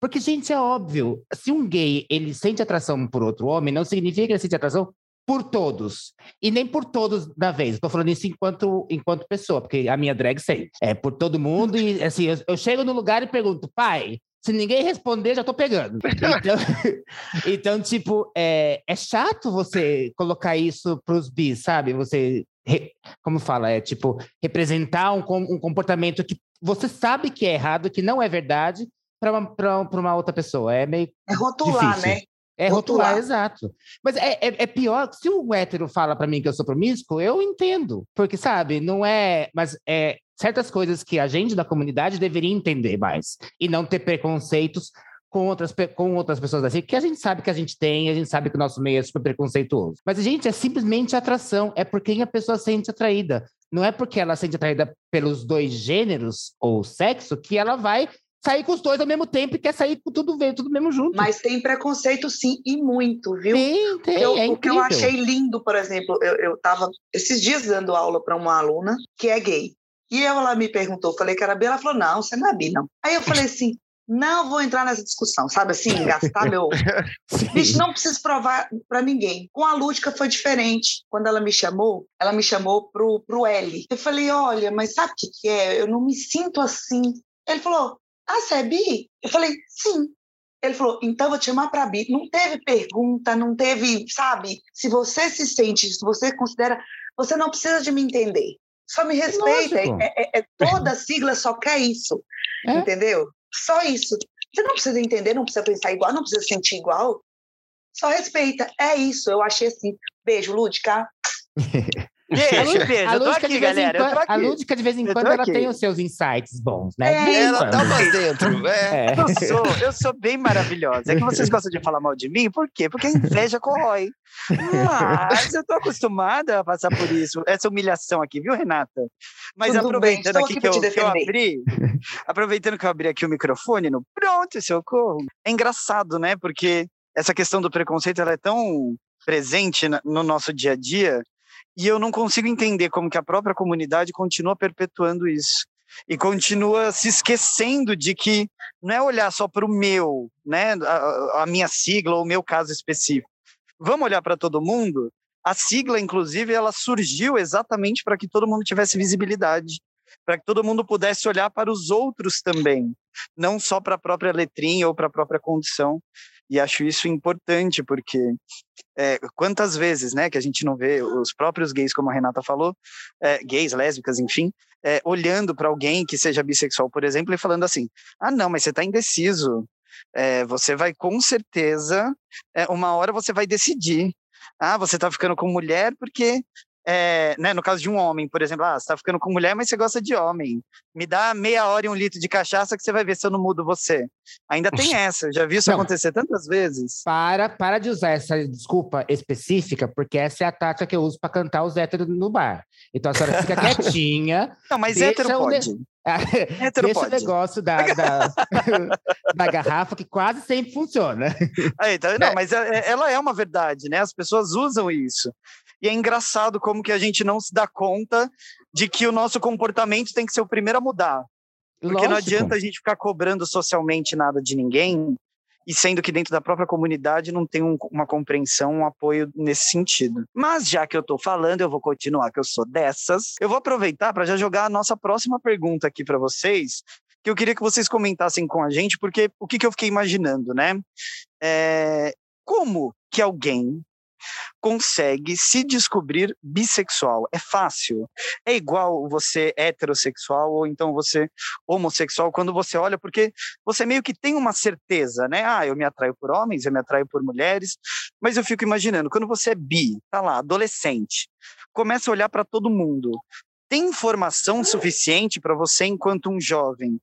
Porque, 0.00 0.18
gente, 0.18 0.52
é 0.52 0.60
óbvio, 0.60 1.22
se 1.32 1.52
um 1.52 1.68
gay 1.68 2.04
ele 2.10 2.34
sente 2.34 2.60
atração 2.60 3.06
por 3.06 3.22
outro 3.22 3.46
homem, 3.46 3.72
não 3.72 3.84
significa 3.84 4.26
que 4.26 4.32
ele 4.32 4.38
sente 4.40 4.56
atração 4.56 4.92
por 5.24 5.44
todos. 5.44 6.14
E 6.42 6.50
nem 6.50 6.66
por 6.66 6.84
todos 6.84 7.32
da 7.36 7.52
vez. 7.52 7.74
Estou 7.74 7.90
falando 7.90 8.08
isso 8.08 8.26
enquanto, 8.26 8.86
enquanto 8.90 9.26
pessoa, 9.28 9.60
porque 9.60 9.86
a 9.88 9.96
minha 9.96 10.14
drag 10.14 10.40
sei. 10.40 10.70
É 10.80 10.94
por 10.94 11.12
todo 11.12 11.38
mundo. 11.38 11.76
E 11.76 12.02
assim, 12.02 12.24
eu, 12.24 12.36
eu 12.48 12.56
chego 12.56 12.82
no 12.82 12.92
lugar 12.92 13.22
e 13.22 13.26
pergunto, 13.26 13.70
pai, 13.74 14.18
se 14.48 14.52
ninguém 14.52 14.82
responder, 14.82 15.34
já 15.34 15.44
tô 15.44 15.52
pegando. 15.52 15.98
Então, 16.38 16.56
então 17.46 17.82
tipo, 17.82 18.30
é, 18.34 18.82
é 18.86 18.96
chato 18.96 19.52
você 19.52 20.10
colocar 20.16 20.56
isso 20.56 21.00
pros 21.04 21.28
bis, 21.28 21.62
sabe? 21.62 21.92
Você, 21.92 22.46
re, 22.66 22.92
como 23.22 23.38
fala, 23.38 23.70
é 23.70 23.80
tipo, 23.80 24.18
representar 24.42 25.12
um, 25.12 25.22
um 25.28 25.60
comportamento 25.60 26.24
que 26.24 26.40
você 26.60 26.88
sabe 26.88 27.30
que 27.30 27.46
é 27.46 27.54
errado, 27.54 27.90
que 27.90 28.00
não 28.00 28.22
é 28.22 28.28
verdade, 28.28 28.88
para 29.20 29.32
uma, 29.32 29.88
uma 29.92 30.16
outra 30.16 30.32
pessoa. 30.32 30.74
É 30.74 30.86
meio. 30.86 31.10
É 31.28 31.34
rotular, 31.34 31.96
difícil. 31.96 32.08
né? 32.08 32.20
É 32.56 32.68
rotular, 32.68 33.08
rotular 33.08 33.18
exato. 33.18 33.74
Mas 34.02 34.16
é, 34.16 34.32
é, 34.40 34.62
é, 34.62 34.66
pior, 34.66 35.10
se 35.12 35.28
um 35.28 35.52
hétero 35.52 35.86
fala 35.88 36.16
para 36.16 36.26
mim 36.26 36.40
que 36.40 36.48
eu 36.48 36.52
sou 36.52 36.64
promíscuo, 36.64 37.20
eu 37.20 37.42
entendo. 37.42 38.04
Porque, 38.14 38.36
sabe, 38.36 38.80
não 38.80 39.04
é. 39.04 39.50
Mas 39.54 39.76
é 39.86 40.18
certas 40.38 40.70
coisas 40.70 41.02
que 41.02 41.18
a 41.18 41.26
gente 41.26 41.54
da 41.54 41.64
comunidade 41.64 42.18
deveria 42.18 42.52
entender 42.52 42.96
mais. 42.96 43.36
E 43.60 43.68
não 43.68 43.84
ter 43.84 43.98
preconceitos 44.00 44.92
com 45.28 45.46
outras, 45.46 45.74
com 45.94 46.14
outras 46.14 46.40
pessoas 46.40 46.64
assim, 46.64 46.80
que 46.80 46.96
a 46.96 47.00
gente 47.00 47.20
sabe 47.20 47.42
que 47.42 47.50
a 47.50 47.54
gente 47.54 47.78
tem, 47.78 48.08
a 48.08 48.14
gente 48.14 48.30
sabe 48.30 48.48
que 48.48 48.56
o 48.56 48.58
nosso 48.58 48.80
meio 48.80 48.98
é 48.98 49.02
super 49.02 49.20
preconceituoso. 49.20 50.00
Mas, 50.04 50.22
gente, 50.22 50.48
é 50.48 50.52
simplesmente 50.52 51.14
atração, 51.14 51.72
é 51.76 51.84
por 51.84 52.00
quem 52.00 52.22
a 52.22 52.26
pessoa 52.26 52.56
sente 52.56 52.90
atraída. 52.90 53.44
Não 53.70 53.84
é 53.84 53.92
porque 53.92 54.18
ela 54.18 54.36
sente 54.36 54.56
atraída 54.56 54.96
pelos 55.10 55.44
dois 55.44 55.72
gêneros 55.72 56.54
ou 56.58 56.82
sexo 56.82 57.36
que 57.36 57.58
ela 57.58 57.76
vai 57.76 58.08
sair 58.42 58.64
com 58.64 58.72
os 58.72 58.80
dois 58.80 59.00
ao 59.00 59.06
mesmo 59.06 59.26
tempo 59.26 59.56
e 59.56 59.58
quer 59.58 59.74
sair 59.74 60.00
com 60.02 60.10
tudo 60.10 60.38
ver, 60.38 60.54
tudo 60.54 60.70
mesmo 60.70 60.90
junto. 60.90 61.16
Mas 61.16 61.40
tem 61.40 61.60
preconceito 61.60 62.30
sim, 62.30 62.56
e 62.64 62.76
muito, 62.76 63.34
viu? 63.34 63.54
Tem, 63.54 63.98
tem, 63.98 64.20
eu, 64.20 64.38
é 64.38 64.48
o 64.48 64.56
que 64.56 64.70
eu 64.70 64.78
achei 64.78 65.10
lindo, 65.10 65.62
por 65.62 65.74
exemplo, 65.74 66.18
eu, 66.22 66.36
eu 66.36 66.56
tava 66.56 66.88
esses 67.12 67.42
dias 67.42 67.66
dando 67.66 67.94
aula 67.94 68.22
para 68.22 68.36
uma 68.36 68.56
aluna 68.56 68.96
que 69.18 69.28
é 69.28 69.38
gay. 69.38 69.74
E 70.10 70.24
ela 70.24 70.54
me 70.54 70.68
perguntou, 70.68 71.16
falei 71.16 71.34
que 71.34 71.44
era 71.44 71.54
bi, 71.54 71.66
ela 71.66 71.78
falou, 71.78 71.98
não, 71.98 72.22
você 72.22 72.36
não 72.36 72.48
é 72.48 72.54
bi, 72.54 72.70
não. 72.70 72.86
Aí 73.04 73.14
eu 73.14 73.22
falei 73.22 73.44
assim, 73.44 73.76
não 74.08 74.48
vou 74.48 74.62
entrar 74.62 74.86
nessa 74.86 75.04
discussão, 75.04 75.48
sabe 75.50 75.72
assim, 75.72 76.04
gastar 76.06 76.48
meu... 76.48 76.68
Bicho, 77.52 77.76
não 77.76 77.92
preciso 77.92 78.22
provar 78.22 78.70
para 78.88 79.02
ninguém. 79.02 79.50
Com 79.52 79.64
a 79.64 79.74
Lúdica 79.74 80.10
foi 80.10 80.28
diferente. 80.28 81.04
Quando 81.10 81.26
ela 81.26 81.40
me 81.40 81.52
chamou, 81.52 82.06
ela 82.18 82.32
me 82.32 82.42
chamou 82.42 82.88
pro, 82.90 83.20
pro 83.20 83.44
L. 83.44 83.84
Eu 83.90 83.98
falei, 83.98 84.30
olha, 84.30 84.70
mas 84.70 84.94
sabe 84.94 85.12
o 85.12 85.14
que, 85.14 85.28
que 85.40 85.48
é? 85.48 85.80
Eu 85.80 85.86
não 85.86 86.00
me 86.00 86.14
sinto 86.14 86.58
assim. 86.58 87.02
Ele 87.46 87.60
falou, 87.60 88.00
ah, 88.26 88.40
você 88.40 88.54
é 88.54 88.62
bi? 88.62 89.10
Eu 89.22 89.28
falei, 89.28 89.54
sim. 89.68 90.08
Ele 90.62 90.74
falou, 90.74 90.98
então 91.02 91.28
vou 91.28 91.38
te 91.38 91.46
chamar 91.46 91.68
para 91.68 91.86
bi. 91.86 92.06
Não 92.10 92.28
teve 92.30 92.62
pergunta, 92.64 93.36
não 93.36 93.54
teve, 93.54 94.06
sabe? 94.08 94.60
Se 94.72 94.88
você 94.88 95.28
se 95.28 95.46
sente, 95.46 95.86
se 95.92 96.00
você 96.00 96.34
considera, 96.34 96.82
você 97.16 97.36
não 97.36 97.50
precisa 97.50 97.82
de 97.82 97.92
me 97.92 98.02
entender. 98.02 98.56
Só 98.88 99.04
me 99.04 99.14
respeita. 99.14 99.78
É, 100.00 100.38
é, 100.38 100.38
é, 100.38 100.44
toda 100.56 100.94
sigla 100.94 101.34
só 101.34 101.54
quer 101.54 101.78
isso. 101.78 102.22
É? 102.66 102.78
Entendeu? 102.78 103.28
Só 103.52 103.82
isso. 103.82 104.16
Você 104.54 104.62
não 104.62 104.72
precisa 104.72 104.98
entender, 104.98 105.34
não 105.34 105.44
precisa 105.44 105.64
pensar 105.64 105.92
igual, 105.92 106.12
não 106.12 106.22
precisa 106.22 106.42
sentir 106.42 106.76
igual. 106.76 107.22
Só 107.92 108.08
respeita. 108.08 108.70
É 108.80 108.96
isso. 108.96 109.30
Eu 109.30 109.42
achei 109.42 109.68
assim. 109.68 109.96
Beijo, 110.24 110.54
Lúdica. 110.54 111.08
Beijo, 112.30 112.78
beijo. 112.86 113.12
Eu 113.12 113.20
tô 113.20 113.30
aqui, 113.30 113.58
galera. 113.58 113.98
Quando, 113.98 114.24
a 114.28 114.36
Lúdica, 114.36 114.76
de 114.76 114.82
vez 114.82 114.98
em 114.98 115.06
quando, 115.06 115.26
ela 115.26 115.44
tem 115.44 115.66
os 115.66 115.78
seus 115.78 115.98
insights 115.98 116.60
bons, 116.60 116.94
né? 116.98 117.14
É, 117.14 117.42
ela 117.44 117.70
tá 117.70 117.84
mais 117.84 118.12
dentro. 118.12 118.48
É. 118.68 119.06
é. 119.06 119.14
Eu, 119.16 119.48
sou, 119.48 119.66
eu 119.82 119.92
sou 119.92 120.12
bem 120.18 120.36
maravilhosa. 120.36 121.12
É 121.12 121.16
que 121.16 121.22
vocês 121.22 121.48
gostam 121.48 121.70
de 121.70 121.80
falar 121.82 122.00
mal 122.00 122.14
de 122.14 122.28
mim, 122.28 122.50
por 122.50 122.68
quê? 122.72 122.88
Porque 122.88 123.06
a 123.06 123.10
inveja 123.10 123.58
corrói. 123.58 124.10
Mas 124.50 125.54
eu 125.54 125.64
tô 125.64 125.74
acostumada 125.74 126.60
a 126.60 126.64
passar 126.64 126.90
por 126.90 127.10
isso, 127.10 127.42
essa 127.46 127.68
humilhação 127.68 128.20
aqui, 128.20 128.40
viu, 128.40 128.54
Renata? 128.54 129.06
Mas 129.56 129.72
Tudo 129.72 129.86
aproveitando 129.86 130.34
bem, 130.34 130.44
aqui, 130.44 130.58
aqui 130.58 130.60
que, 130.60 130.66
eu, 130.66 130.92
que 130.92 131.00
eu 131.00 131.06
abri, 131.06 131.62
aproveitando 132.26 132.78
que 132.78 132.84
eu 132.84 132.90
abri 132.90 133.08
aqui 133.08 133.24
o 133.24 133.28
microfone, 133.28 133.90
no 133.90 134.02
pronto, 134.14 134.60
socorro. 134.60 135.18
É 135.44 135.50
engraçado, 135.50 136.18
né? 136.18 136.36
Porque 136.36 136.86
essa 137.16 137.32
questão 137.32 137.60
do 137.60 137.70
preconceito 137.70 138.20
ela 138.20 138.32
é 138.32 138.36
tão 138.36 138.94
presente 139.24 139.88
no 140.04 140.22
nosso 140.22 140.52
dia 140.52 140.72
a 140.72 140.76
dia 140.76 141.22
e 141.78 141.86
eu 141.86 141.96
não 142.00 142.10
consigo 142.10 142.48
entender 142.48 142.90
como 142.90 143.08
que 143.08 143.16
a 143.16 143.22
própria 143.22 143.54
comunidade 143.54 144.10
continua 144.10 144.56
perpetuando 144.56 145.28
isso 145.28 145.64
e 146.08 146.18
continua 146.18 146.90
se 146.90 147.06
esquecendo 147.06 147.94
de 147.94 148.16
que 148.16 148.50
não 148.82 148.92
é 148.92 149.00
olhar 149.00 149.30
só 149.30 149.46
para 149.46 149.64
o 149.64 149.68
meu, 149.68 150.28
né, 150.44 150.72
a, 150.72 151.42
a, 151.42 151.46
minha 151.46 151.68
sigla 151.68 152.16
ou 152.16 152.22
o 152.22 152.26
meu 152.26 152.42
caso 152.42 152.72
específico. 152.72 153.30
Vamos 153.78 154.06
olhar 154.06 154.20
para 154.20 154.36
todo 154.36 154.60
mundo. 154.60 155.12
A 155.44 155.54
sigla, 155.54 156.00
inclusive, 156.00 156.52
ela 156.52 156.72
surgiu 156.72 157.38
exatamente 157.38 158.02
para 158.02 158.18
que 158.18 158.26
todo 158.26 158.46
mundo 158.46 158.64
tivesse 158.64 158.98
visibilidade, 158.98 159.80
para 160.26 160.36
que 160.36 160.44
todo 160.44 160.64
mundo 160.64 160.84
pudesse 160.84 161.28
olhar 161.28 161.48
para 161.48 161.70
os 161.70 161.90
outros 161.90 162.42
também, 162.42 162.92
não 163.36 163.58
só 163.60 163.80
para 163.80 163.94
a 163.94 163.98
própria 163.98 164.32
letrinha 164.32 164.88
ou 164.88 164.94
para 164.96 165.06
a 165.06 165.10
própria 165.10 165.38
condição. 165.38 166.02
E 166.50 166.58
acho 166.58 166.84
isso 166.84 167.06
importante, 167.08 167.82
porque 167.82 168.18
é, 168.96 169.18
quantas 169.34 169.76
vezes 169.76 170.14
né, 170.14 170.30
que 170.30 170.38
a 170.38 170.40
gente 170.40 170.64
não 170.64 170.76
vê 170.76 171.02
os 171.02 171.32
próprios 171.32 171.72
gays, 171.72 171.92
como 171.92 172.10
a 172.10 172.12
Renata 172.12 172.42
falou, 172.42 172.74
é, 173.22 173.38
gays, 173.44 173.72
lésbicas, 173.72 174.18
enfim, 174.18 174.50
é, 174.82 175.00
olhando 175.04 175.54
para 175.54 175.68
alguém 175.68 176.04
que 176.06 176.16
seja 176.16 176.42
bissexual, 176.42 176.90
por 176.90 177.04
exemplo, 177.04 177.34
e 177.34 177.38
falando 177.38 177.64
assim: 177.64 177.88
ah, 178.20 178.30
não, 178.30 178.48
mas 178.48 178.62
você 178.62 178.70
está 178.70 178.84
indeciso. 178.84 179.68
É, 180.14 180.44
você 180.44 180.76
vai 180.76 180.94
com 180.94 181.20
certeza, 181.20 182.14
é, 182.54 182.66
uma 182.66 182.94
hora 182.94 183.12
você 183.12 183.32
vai 183.32 183.46
decidir. 183.46 184.12
Ah, 184.58 184.76
você 184.76 184.96
está 184.96 185.10
ficando 185.10 185.36
com 185.36 185.48
mulher 185.48 185.92
porque 185.98 186.42
é, 186.90 187.34
né, 187.38 187.52
no 187.52 187.60
caso 187.60 187.82
de 187.82 187.90
um 187.90 187.96
homem, 187.96 188.26
por 188.26 188.40
exemplo, 188.40 188.64
ah, 188.64 188.80
você 188.80 188.86
tá 188.86 188.96
ficando 188.96 189.18
com 189.18 189.30
mulher, 189.30 189.54
mas 189.54 189.68
você 189.68 189.76
gosta 189.76 190.00
de 190.00 190.14
homem. 190.14 190.62
Me 190.94 191.06
dá 191.06 191.34
meia 191.34 191.66
hora 191.66 191.84
e 191.84 191.88
um 191.90 191.94
litro 191.94 192.18
de 192.18 192.26
cachaça 192.26 192.78
que 192.78 192.82
você 192.82 192.90
vai 192.90 193.04
ver 193.04 193.14
se 193.14 193.26
eu 193.26 193.30
não 193.30 193.38
mudo 193.38 193.62
você. 193.62 194.06
Ainda 194.48 194.70
tem 194.70 194.94
essa, 194.94 195.26
eu 195.26 195.32
já 195.34 195.44
vi 195.44 195.56
isso 195.56 195.68
não, 195.68 195.76
acontecer 195.76 196.12
tantas 196.12 196.46
vezes. 196.46 197.02
Para, 197.04 197.46
para 197.46 197.78
de 197.78 197.90
usar 197.90 198.12
essa 198.12 198.42
desculpa 198.48 199.04
específica, 199.06 199.86
porque 199.86 200.16
essa 200.16 200.44
é 200.44 200.46
a 200.46 200.52
tática 200.52 200.86
que 200.86 200.96
eu 200.96 201.02
uso 201.02 201.18
para 201.20 201.28
cantar 201.28 201.62
os 201.62 201.76
héteros 201.76 202.08
no 202.08 202.30
bar. 202.30 202.64
Então 202.94 203.10
a 203.10 203.14
senhora 203.14 203.42
fica 203.42 203.54
quietinha. 203.60 204.56
Não, 204.70 204.78
mas 204.78 204.98
hétero 204.98 205.28
pode. 205.28 205.76
Hétero 206.60 206.86
Deixa 206.86 207.00
pode. 207.00 207.14
o 207.14 207.18
negócio 207.18 207.62
da, 207.62 207.94
da, 207.94 208.28
da, 209.34 209.46
garrafa 209.50 209.96
que 209.96 210.04
quase 210.04 210.40
sempre 210.42 210.72
funciona. 210.72 211.34
Aí, 211.78 211.98
tá, 211.98 212.18
não, 212.18 212.32
mas 212.34 212.52
é, 212.52 212.78
é, 212.78 212.90
ela 212.90 213.10
é 213.10 213.18
uma 213.18 213.34
verdade, 213.34 213.88
né? 213.88 213.98
As 213.98 214.12
pessoas 214.12 214.52
usam 214.52 214.90
isso. 214.90 215.32
E 215.80 215.88
é 215.88 215.92
engraçado 215.92 216.58
como 216.58 216.82
que 216.82 216.92
a 216.92 216.98
gente 216.98 217.22
não 217.22 217.40
se 217.40 217.52
dá 217.52 217.66
conta 217.66 218.30
de 218.72 218.88
que 218.88 219.06
o 219.06 219.12
nosso 219.12 219.38
comportamento 219.38 220.12
tem 220.12 220.26
que 220.26 220.32
ser 220.32 220.40
o 220.40 220.48
primeiro 220.48 220.78
a 220.78 220.82
mudar. 220.82 221.24
Porque 221.80 221.94
Lógico. 221.94 222.10
não 222.10 222.16
adianta 222.16 222.54
a 222.56 222.58
gente 222.58 222.78
ficar 222.78 222.96
cobrando 222.96 223.46
socialmente 223.46 224.16
nada 224.16 224.42
de 224.42 224.56
ninguém, 224.56 225.16
e 225.68 225.74
sendo 225.74 226.00
que 226.00 226.10
dentro 226.10 226.32
da 226.32 226.40
própria 226.40 226.66
comunidade 226.66 227.30
não 227.30 227.46
tem 227.46 227.62
um, 227.62 227.76
uma 227.92 228.06
compreensão, 228.06 228.72
um 228.72 228.86
apoio 228.86 229.30
nesse 229.36 229.68
sentido. 229.68 230.24
Mas 230.32 230.66
já 230.66 230.86
que 230.86 230.96
eu 230.96 231.02
estou 231.02 231.18
falando, 231.22 231.60
eu 231.60 231.68
vou 231.68 231.78
continuar, 231.78 232.32
que 232.32 232.40
eu 232.40 232.44
sou 232.44 232.64
dessas. 232.66 233.34
Eu 233.38 233.50
vou 233.50 233.58
aproveitar 233.58 234.14
para 234.14 234.24
já 234.24 234.34
jogar 234.34 234.64
a 234.64 234.70
nossa 234.70 234.96
próxima 234.96 235.38
pergunta 235.38 235.86
aqui 235.86 236.02
para 236.02 236.16
vocês, 236.16 236.82
que 237.22 237.28
eu 237.28 237.34
queria 237.34 237.54
que 237.54 237.60
vocês 237.60 237.86
comentassem 237.86 238.46
com 238.46 238.62
a 238.62 238.70
gente, 238.70 238.96
porque 238.98 239.28
o 239.38 239.46
que, 239.46 239.58
que 239.58 239.66
eu 239.66 239.70
fiquei 239.70 239.88
imaginando, 239.88 240.54
né? 240.54 240.80
É, 241.42 242.14
como 242.46 242.94
que 243.10 243.20
alguém 243.20 243.82
consegue 244.60 245.36
se 245.36 245.64
descobrir 245.64 246.36
bissexual. 246.42 247.28
É 247.32 247.38
fácil. 247.38 248.08
É 248.44 248.54
igual 248.54 249.08
você 249.08 249.52
heterossexual 249.56 250.52
ou 250.52 250.66
então 250.66 250.92
você 250.92 251.28
homossexual 251.66 252.32
quando 252.32 252.52
você 252.52 252.76
olha, 252.76 252.98
porque 252.98 253.32
você 253.64 253.84
meio 253.86 254.02
que 254.02 254.14
tem 254.14 254.34
uma 254.34 254.52
certeza, 254.52 255.28
né? 255.28 255.44
Ah, 255.44 255.66
eu 255.66 255.76
me 255.76 255.84
atraio 255.84 256.14
por 256.18 256.30
homens, 256.30 256.64
eu 256.64 256.72
me 256.72 256.80
atraio 256.80 257.06
por 257.06 257.22
mulheres, 257.22 257.76
mas 258.20 258.36
eu 258.36 258.44
fico 258.44 258.64
imaginando, 258.64 259.10
quando 259.10 259.26
você 259.26 259.50
é 259.50 259.54
bi, 259.54 259.98
tá 260.10 260.20
lá, 260.20 260.38
adolescente, 260.38 261.28
começa 261.72 262.10
a 262.10 262.12
olhar 262.12 262.28
para 262.28 262.44
todo 262.44 262.70
mundo. 262.70 263.10
Tem 263.68 263.88
informação 263.88 264.64
suficiente 264.64 265.40
para 265.40 265.54
você, 265.54 265.84
enquanto 265.84 266.30
um 266.30 266.40
jovem, 266.40 266.98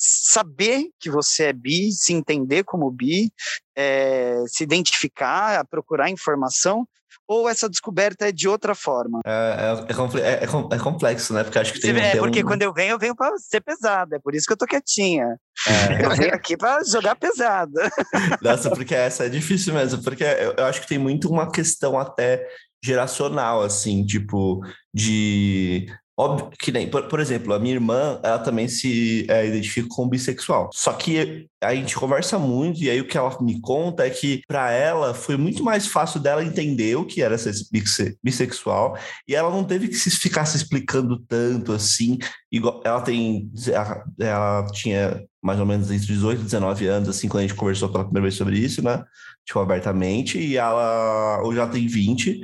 saber 0.00 0.88
que 0.98 1.10
você 1.10 1.44
é 1.44 1.52
bi, 1.52 1.92
se 1.92 2.14
entender 2.14 2.64
como 2.64 2.90
bi, 2.90 3.30
é, 3.76 4.42
se 4.46 4.64
identificar, 4.64 5.66
procurar 5.66 6.08
informação, 6.08 6.86
ou 7.28 7.48
essa 7.48 7.68
descoberta 7.68 8.28
é 8.28 8.32
de 8.32 8.48
outra 8.48 8.74
forma? 8.74 9.20
É, 9.24 9.76
é, 9.88 10.42
é, 10.42 10.44
é 10.44 10.78
complexo, 10.78 11.32
né? 11.32 11.44
Porque 11.44 11.58
acho 11.60 11.72
que 11.74 11.80
tem, 11.80 11.96
é, 11.96 12.16
porque 12.16 12.42
um... 12.42 12.46
quando 12.46 12.62
eu 12.62 12.72
venho, 12.72 12.92
eu 12.92 12.98
venho 12.98 13.14
para 13.14 13.36
ser 13.38 13.60
pesado, 13.60 14.16
é 14.16 14.18
por 14.18 14.34
isso 14.34 14.46
que 14.46 14.52
eu 14.52 14.56
tô 14.56 14.66
quietinha. 14.66 15.36
É. 15.68 15.70
Eu 16.06 16.16
venho 16.16 16.34
aqui 16.34 16.56
para 16.56 16.82
jogar 16.84 17.14
pesado. 17.16 17.72
Nossa, 18.40 18.70
porque 18.70 18.94
essa 18.94 19.26
é 19.26 19.28
difícil 19.28 19.74
mesmo, 19.74 20.02
porque 20.02 20.24
eu, 20.24 20.54
eu 20.56 20.64
acho 20.64 20.80
que 20.80 20.88
tem 20.88 20.98
muito 20.98 21.28
uma 21.28 21.52
questão 21.52 21.98
até 21.98 22.48
geracional, 22.82 23.60
assim, 23.62 24.04
tipo, 24.06 24.60
de 24.92 25.86
Óbvio 26.16 26.50
que 26.58 26.70
nem, 26.70 26.88
por, 26.90 27.04
por 27.08 27.18
exemplo, 27.18 27.54
a 27.54 27.58
minha 27.58 27.74
irmã, 27.74 28.20
ela 28.22 28.38
também 28.38 28.68
se 28.68 29.26
é, 29.30 29.46
identifica 29.46 29.88
como 29.90 30.10
bissexual. 30.10 30.68
Só 30.72 30.92
que 30.92 31.46
a 31.62 31.74
gente 31.74 31.94
conversa 31.96 32.38
muito, 32.38 32.82
e 32.82 32.90
aí 32.90 33.00
o 33.00 33.06
que 33.06 33.16
ela 33.16 33.34
me 33.40 33.58
conta 33.60 34.06
é 34.06 34.10
que 34.10 34.42
para 34.46 34.70
ela 34.70 35.14
foi 35.14 35.38
muito 35.38 35.64
mais 35.64 35.86
fácil 35.86 36.20
dela 36.20 36.44
entender 36.44 36.94
o 36.96 37.06
que 37.06 37.22
era 37.22 37.38
ser 37.38 37.54
bisse- 37.72 38.18
bissexual, 38.22 38.98
e 39.26 39.34
ela 39.34 39.50
não 39.50 39.64
teve 39.64 39.88
que 39.88 39.94
se 39.94 40.10
ficar 40.10 40.44
se 40.44 40.58
explicando 40.58 41.18
tanto 41.26 41.72
assim. 41.72 42.18
Igual, 42.52 42.82
ela 42.84 43.00
tem. 43.00 43.50
Ela, 43.68 44.04
ela 44.18 44.66
tinha 44.72 45.22
mais 45.42 45.58
ou 45.58 45.64
menos 45.64 45.90
entre 45.90 46.06
18 46.06 46.40
e 46.40 46.44
19 46.44 46.86
anos, 46.86 47.08
assim, 47.08 47.28
quando 47.28 47.44
a 47.44 47.46
gente 47.46 47.56
conversou 47.56 47.88
pela 47.88 48.04
primeira 48.04 48.24
vez 48.24 48.34
sobre 48.34 48.58
isso, 48.58 48.82
né? 48.82 49.02
Tipo, 49.46 49.60
abertamente, 49.60 50.38
e 50.38 50.56
ela 50.58 51.40
hoje 51.42 51.56
já 51.56 51.66
tem 51.66 51.86
20. 51.86 52.40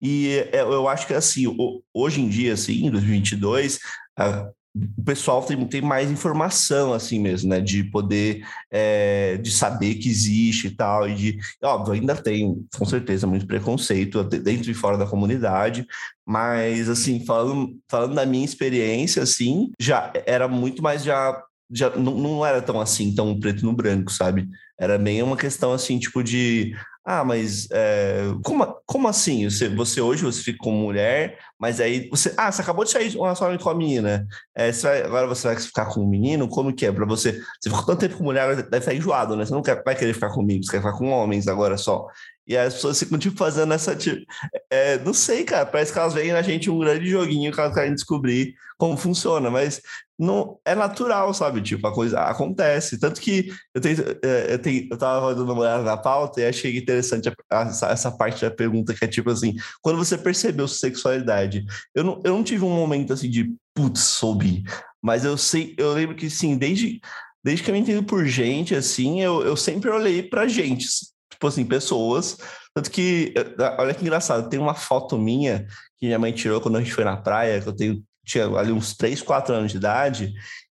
E 0.00 0.48
é, 0.52 0.60
eu 0.62 0.88
acho 0.88 1.06
que, 1.06 1.14
assim, 1.14 1.46
ho- 1.46 1.82
hoje 1.94 2.20
em 2.20 2.28
dia, 2.28 2.52
assim, 2.54 2.86
em 2.86 2.90
2022, 2.90 3.78
a- 4.18 4.50
o 4.98 5.02
pessoal 5.02 5.42
tem, 5.42 5.66
tem 5.66 5.80
mais 5.80 6.10
informação, 6.10 6.92
assim 6.92 7.18
mesmo, 7.18 7.48
né? 7.48 7.60
De 7.60 7.82
poder, 7.84 8.42
é, 8.70 9.38
de 9.38 9.50
saber 9.50 9.94
que 9.94 10.06
existe 10.08 10.66
e 10.66 10.70
tal, 10.70 11.08
e 11.08 11.14
de... 11.14 11.38
Óbvio, 11.64 11.94
ainda 11.94 12.14
tem, 12.14 12.62
com 12.76 12.84
certeza, 12.84 13.26
muito 13.26 13.46
preconceito 13.46 14.22
dentro 14.22 14.70
e 14.70 14.74
fora 14.74 14.98
da 14.98 15.06
comunidade, 15.06 15.86
mas, 16.26 16.90
assim, 16.90 17.24
falando, 17.24 17.78
falando 17.90 18.14
da 18.14 18.26
minha 18.26 18.44
experiência, 18.44 19.22
assim, 19.22 19.70
já 19.80 20.12
era 20.26 20.46
muito 20.46 20.82
mais 20.82 21.02
já... 21.02 21.42
Já 21.72 21.90
não, 21.96 22.14
não 22.16 22.46
era 22.46 22.62
tão 22.62 22.80
assim, 22.80 23.12
tão 23.12 23.40
preto 23.40 23.64
no 23.64 23.72
branco, 23.72 24.12
sabe? 24.12 24.48
Era 24.78 24.96
meio 24.98 25.24
uma 25.26 25.36
questão 25.36 25.72
assim, 25.72 25.98
tipo 25.98 26.22
de 26.22 26.76
ah, 27.08 27.24
mas 27.24 27.68
é, 27.70 28.22
como, 28.44 28.66
como 28.84 29.06
assim? 29.06 29.48
Você, 29.48 29.68
você 29.68 30.00
hoje 30.00 30.24
você 30.24 30.42
fica 30.42 30.58
com 30.58 30.72
mulher, 30.72 31.38
mas 31.58 31.80
aí 31.80 32.08
você. 32.10 32.34
Ah, 32.36 32.50
você 32.50 32.62
acabou 32.62 32.84
de 32.84 32.90
sair 32.90 33.08
de 33.10 33.16
um 33.16 33.22
relacionamento 33.22 33.62
com 33.62 33.70
a 33.70 33.74
menina. 33.76 34.26
É, 34.56 34.72
você 34.72 34.82
vai- 34.88 35.02
agora 35.02 35.26
você 35.28 35.46
vai 35.46 35.56
ficar 35.56 35.86
com 35.86 36.00
um 36.00 36.08
menino? 36.08 36.48
Como 36.48 36.74
que 36.74 36.84
é? 36.84 36.90
Pra 36.90 37.06
você. 37.06 37.32
Você 37.60 37.70
ficou 37.70 37.86
tanto 37.86 38.00
tempo 38.00 38.16
com 38.18 38.24
mulher, 38.24 38.56
deve 38.56 38.78
estar 38.78 38.92
enjoado, 38.94 39.36
né? 39.36 39.46
Você 39.46 39.52
não 39.54 39.62
quer, 39.62 39.82
vai 39.84 39.94
querer 39.94 40.14
ficar 40.14 40.30
comigo, 40.30 40.64
você 40.64 40.72
quer 40.72 40.78
ficar 40.78 40.98
com 40.98 41.08
homens 41.10 41.46
agora 41.46 41.76
só. 41.76 42.06
E 42.46 42.56
as 42.56 42.74
pessoas 42.74 42.98
ficam, 42.98 43.18
tipo, 43.18 43.36
fazendo 43.36 43.72
essa. 43.72 43.94
Tipo, 43.94 44.24
é, 44.70 44.98
não 44.98 45.14
sei, 45.14 45.44
cara. 45.44 45.64
Parece 45.66 45.92
que 45.92 45.98
elas 45.98 46.14
veem 46.14 46.32
na 46.32 46.42
gente 46.42 46.68
um 46.70 46.78
grande 46.78 47.06
joguinho 47.08 47.52
que 47.52 47.60
elas 47.60 47.74
querem 47.74 47.94
descobrir 47.94 48.54
como 48.78 48.96
funciona, 48.96 49.50
mas 49.50 49.80
não 50.18 50.58
é 50.64 50.74
natural, 50.74 51.32
sabe? 51.32 51.62
Tipo, 51.62 51.86
a 51.86 51.94
coisa 51.94 52.20
acontece. 52.20 52.98
Tanto 52.98 53.20
que 53.20 53.50
eu 53.74 53.80
tenho, 53.80 53.96
é, 54.22 54.54
eu, 54.54 54.58
tenho, 54.58 54.88
eu 54.90 54.98
tava 54.98 55.34
dando 55.34 55.52
uma 55.52 55.62
olhada 55.62 55.82
na 55.82 55.96
pauta 55.96 56.40
e 56.40 56.46
achei 56.46 56.76
interessante 56.76 57.30
essa, 57.50 57.88
essa 57.88 58.10
parte 58.10 58.42
da 58.42 58.50
pergunta 58.50 58.94
que 58.94 59.04
é 59.04 59.08
tipo 59.08 59.30
assim: 59.30 59.54
quando 59.80 59.98
você 59.98 60.16
percebeu 60.18 60.68
sua 60.68 60.78
sexualidade, 60.78 61.64
eu 61.94 62.04
não, 62.04 62.20
eu 62.24 62.34
não 62.34 62.44
tive 62.44 62.64
um 62.64 62.74
momento 62.74 63.12
assim 63.12 63.30
de 63.30 63.54
putz, 63.74 64.00
soube. 64.00 64.64
Mas 65.02 65.24
eu 65.24 65.36
sei, 65.36 65.74
eu 65.78 65.92
lembro 65.92 66.16
que 66.16 66.28
sim, 66.28 66.56
desde, 66.56 67.00
desde 67.44 67.62
que 67.62 67.70
eu 67.70 67.74
me 67.74 67.80
entendo 67.80 68.04
por 68.04 68.26
gente, 68.26 68.74
assim, 68.74 69.22
eu, 69.22 69.42
eu 69.42 69.56
sempre 69.56 69.90
olhei 69.90 70.22
pra 70.22 70.48
gente, 70.48 70.86
tipo 71.30 71.46
assim, 71.46 71.64
pessoas. 71.64 72.36
Tanto 72.74 72.90
que, 72.90 73.32
olha 73.78 73.94
que 73.94 74.02
engraçado, 74.02 74.48
tem 74.48 74.58
uma 74.58 74.74
foto 74.74 75.16
minha 75.16 75.66
que 75.98 76.06
minha 76.06 76.18
mãe 76.18 76.32
tirou 76.32 76.60
quando 76.60 76.76
a 76.76 76.80
gente 76.80 76.92
foi 76.92 77.04
na 77.04 77.16
praia, 77.16 77.60
que 77.60 77.68
eu 77.68 77.72
tenho, 77.72 78.02
tinha 78.26 78.46
ali 78.48 78.72
uns 78.72 78.96
3, 78.96 79.22
4 79.22 79.54
anos 79.54 79.72
de 79.72 79.78
idade. 79.78 80.34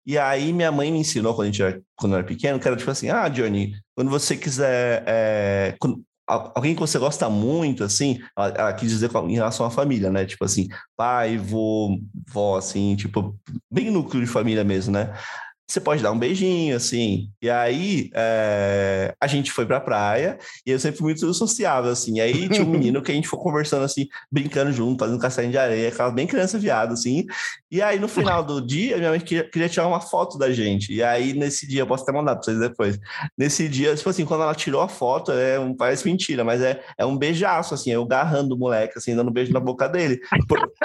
E 0.04 0.16
aí 0.18 0.52
minha 0.52 0.70
mãe 0.70 0.92
me 0.92 0.98
ensinou 0.98 1.34
quando, 1.34 1.48
a 1.48 1.50
gente 1.50 1.62
era, 1.62 1.80
quando 1.96 2.12
eu 2.12 2.18
era 2.18 2.26
pequeno, 2.26 2.60
que 2.60 2.68
era 2.68 2.76
tipo 2.76 2.90
assim, 2.90 3.08
ah, 3.10 3.28
Johnny, 3.28 3.74
quando 3.94 4.10
você 4.10 4.36
quiser. 4.36 5.02
é, 5.06 5.74
quando- 5.80 6.02
al- 6.28 6.52
alguém 6.56 6.74
que 6.74 6.80
você 6.80 6.98
gosta 6.98 7.28
muito, 7.30 7.82
assim, 7.84 8.18
ela, 8.36 8.48
ela 8.50 8.72
quis 8.72 8.90
dizer 8.90 9.10
em 9.28 9.34
relação 9.34 9.64
à 9.66 9.70
família, 9.70 10.10
né? 10.10 10.24
Tipo 10.26 10.44
assim, 10.44 10.68
pai, 10.96 11.36
vô, 11.38 11.98
vó, 12.28 12.56
assim, 12.56 12.96
tipo, 12.96 13.36
bem 13.70 13.90
núcleo 13.90 14.24
de 14.24 14.30
família 14.30 14.64
mesmo, 14.64 14.92
né? 14.92 15.12
Você 15.68 15.80
pode 15.80 16.02
dar 16.02 16.12
um 16.12 16.18
beijinho, 16.18 16.76
assim. 16.76 17.28
E 17.42 17.50
aí, 17.50 18.10
é, 18.14 19.14
a 19.20 19.26
gente 19.26 19.50
foi 19.50 19.66
pra 19.66 19.80
praia, 19.80 20.38
e 20.64 20.70
eu 20.70 20.78
sempre 20.78 20.98
fui 20.98 21.06
muito 21.06 21.34
sociável, 21.34 21.90
assim. 21.90 22.18
E 22.18 22.20
aí 22.20 22.48
tinha 22.48 22.64
um 22.64 22.70
menino 22.70 23.02
que 23.02 23.10
a 23.10 23.14
gente 23.14 23.26
foi 23.26 23.38
conversando, 23.40 23.84
assim, 23.84 24.06
brincando 24.30 24.72
junto, 24.72 25.00
fazendo 25.00 25.18
castanha 25.20 25.50
de 25.50 25.58
areia, 25.58 25.88
aquela 25.88 26.10
bem 26.10 26.26
criança 26.26 26.56
viado, 26.56 26.92
assim. 26.92 27.26
E 27.70 27.82
aí, 27.82 27.98
no 27.98 28.06
final 28.06 28.44
do 28.44 28.64
dia, 28.64 28.96
minha 28.96 29.10
mãe 29.10 29.20
queria, 29.20 29.68
tirar 29.68 29.88
uma 29.88 30.00
foto 30.00 30.38
da 30.38 30.52
gente. 30.52 30.92
E 30.92 31.02
aí, 31.02 31.32
nesse 31.32 31.66
dia, 31.66 31.80
eu 31.80 31.86
posso 31.86 32.04
até 32.04 32.12
mandar 32.12 32.36
pra 32.36 32.44
vocês 32.44 32.58
depois. 32.58 32.98
Nesse 33.36 33.68
dia, 33.68 33.94
tipo 33.96 34.08
assim, 34.08 34.24
quando 34.24 34.44
ela 34.44 34.54
tirou 34.54 34.80
a 34.80 34.88
foto, 34.88 35.32
é 35.32 35.58
um, 35.58 35.74
parece 35.74 36.06
mentira, 36.06 36.44
mas 36.44 36.62
é, 36.62 36.80
é 36.96 37.04
um 37.04 37.16
beijaço, 37.16 37.74
assim, 37.74 37.90
eu 37.90 38.06
garrando 38.06 38.54
o 38.54 38.58
moleque, 38.58 38.96
assim, 38.96 39.16
dando 39.16 39.30
um 39.30 39.32
beijo 39.32 39.52
na 39.52 39.60
boca 39.60 39.88
dele. 39.88 40.20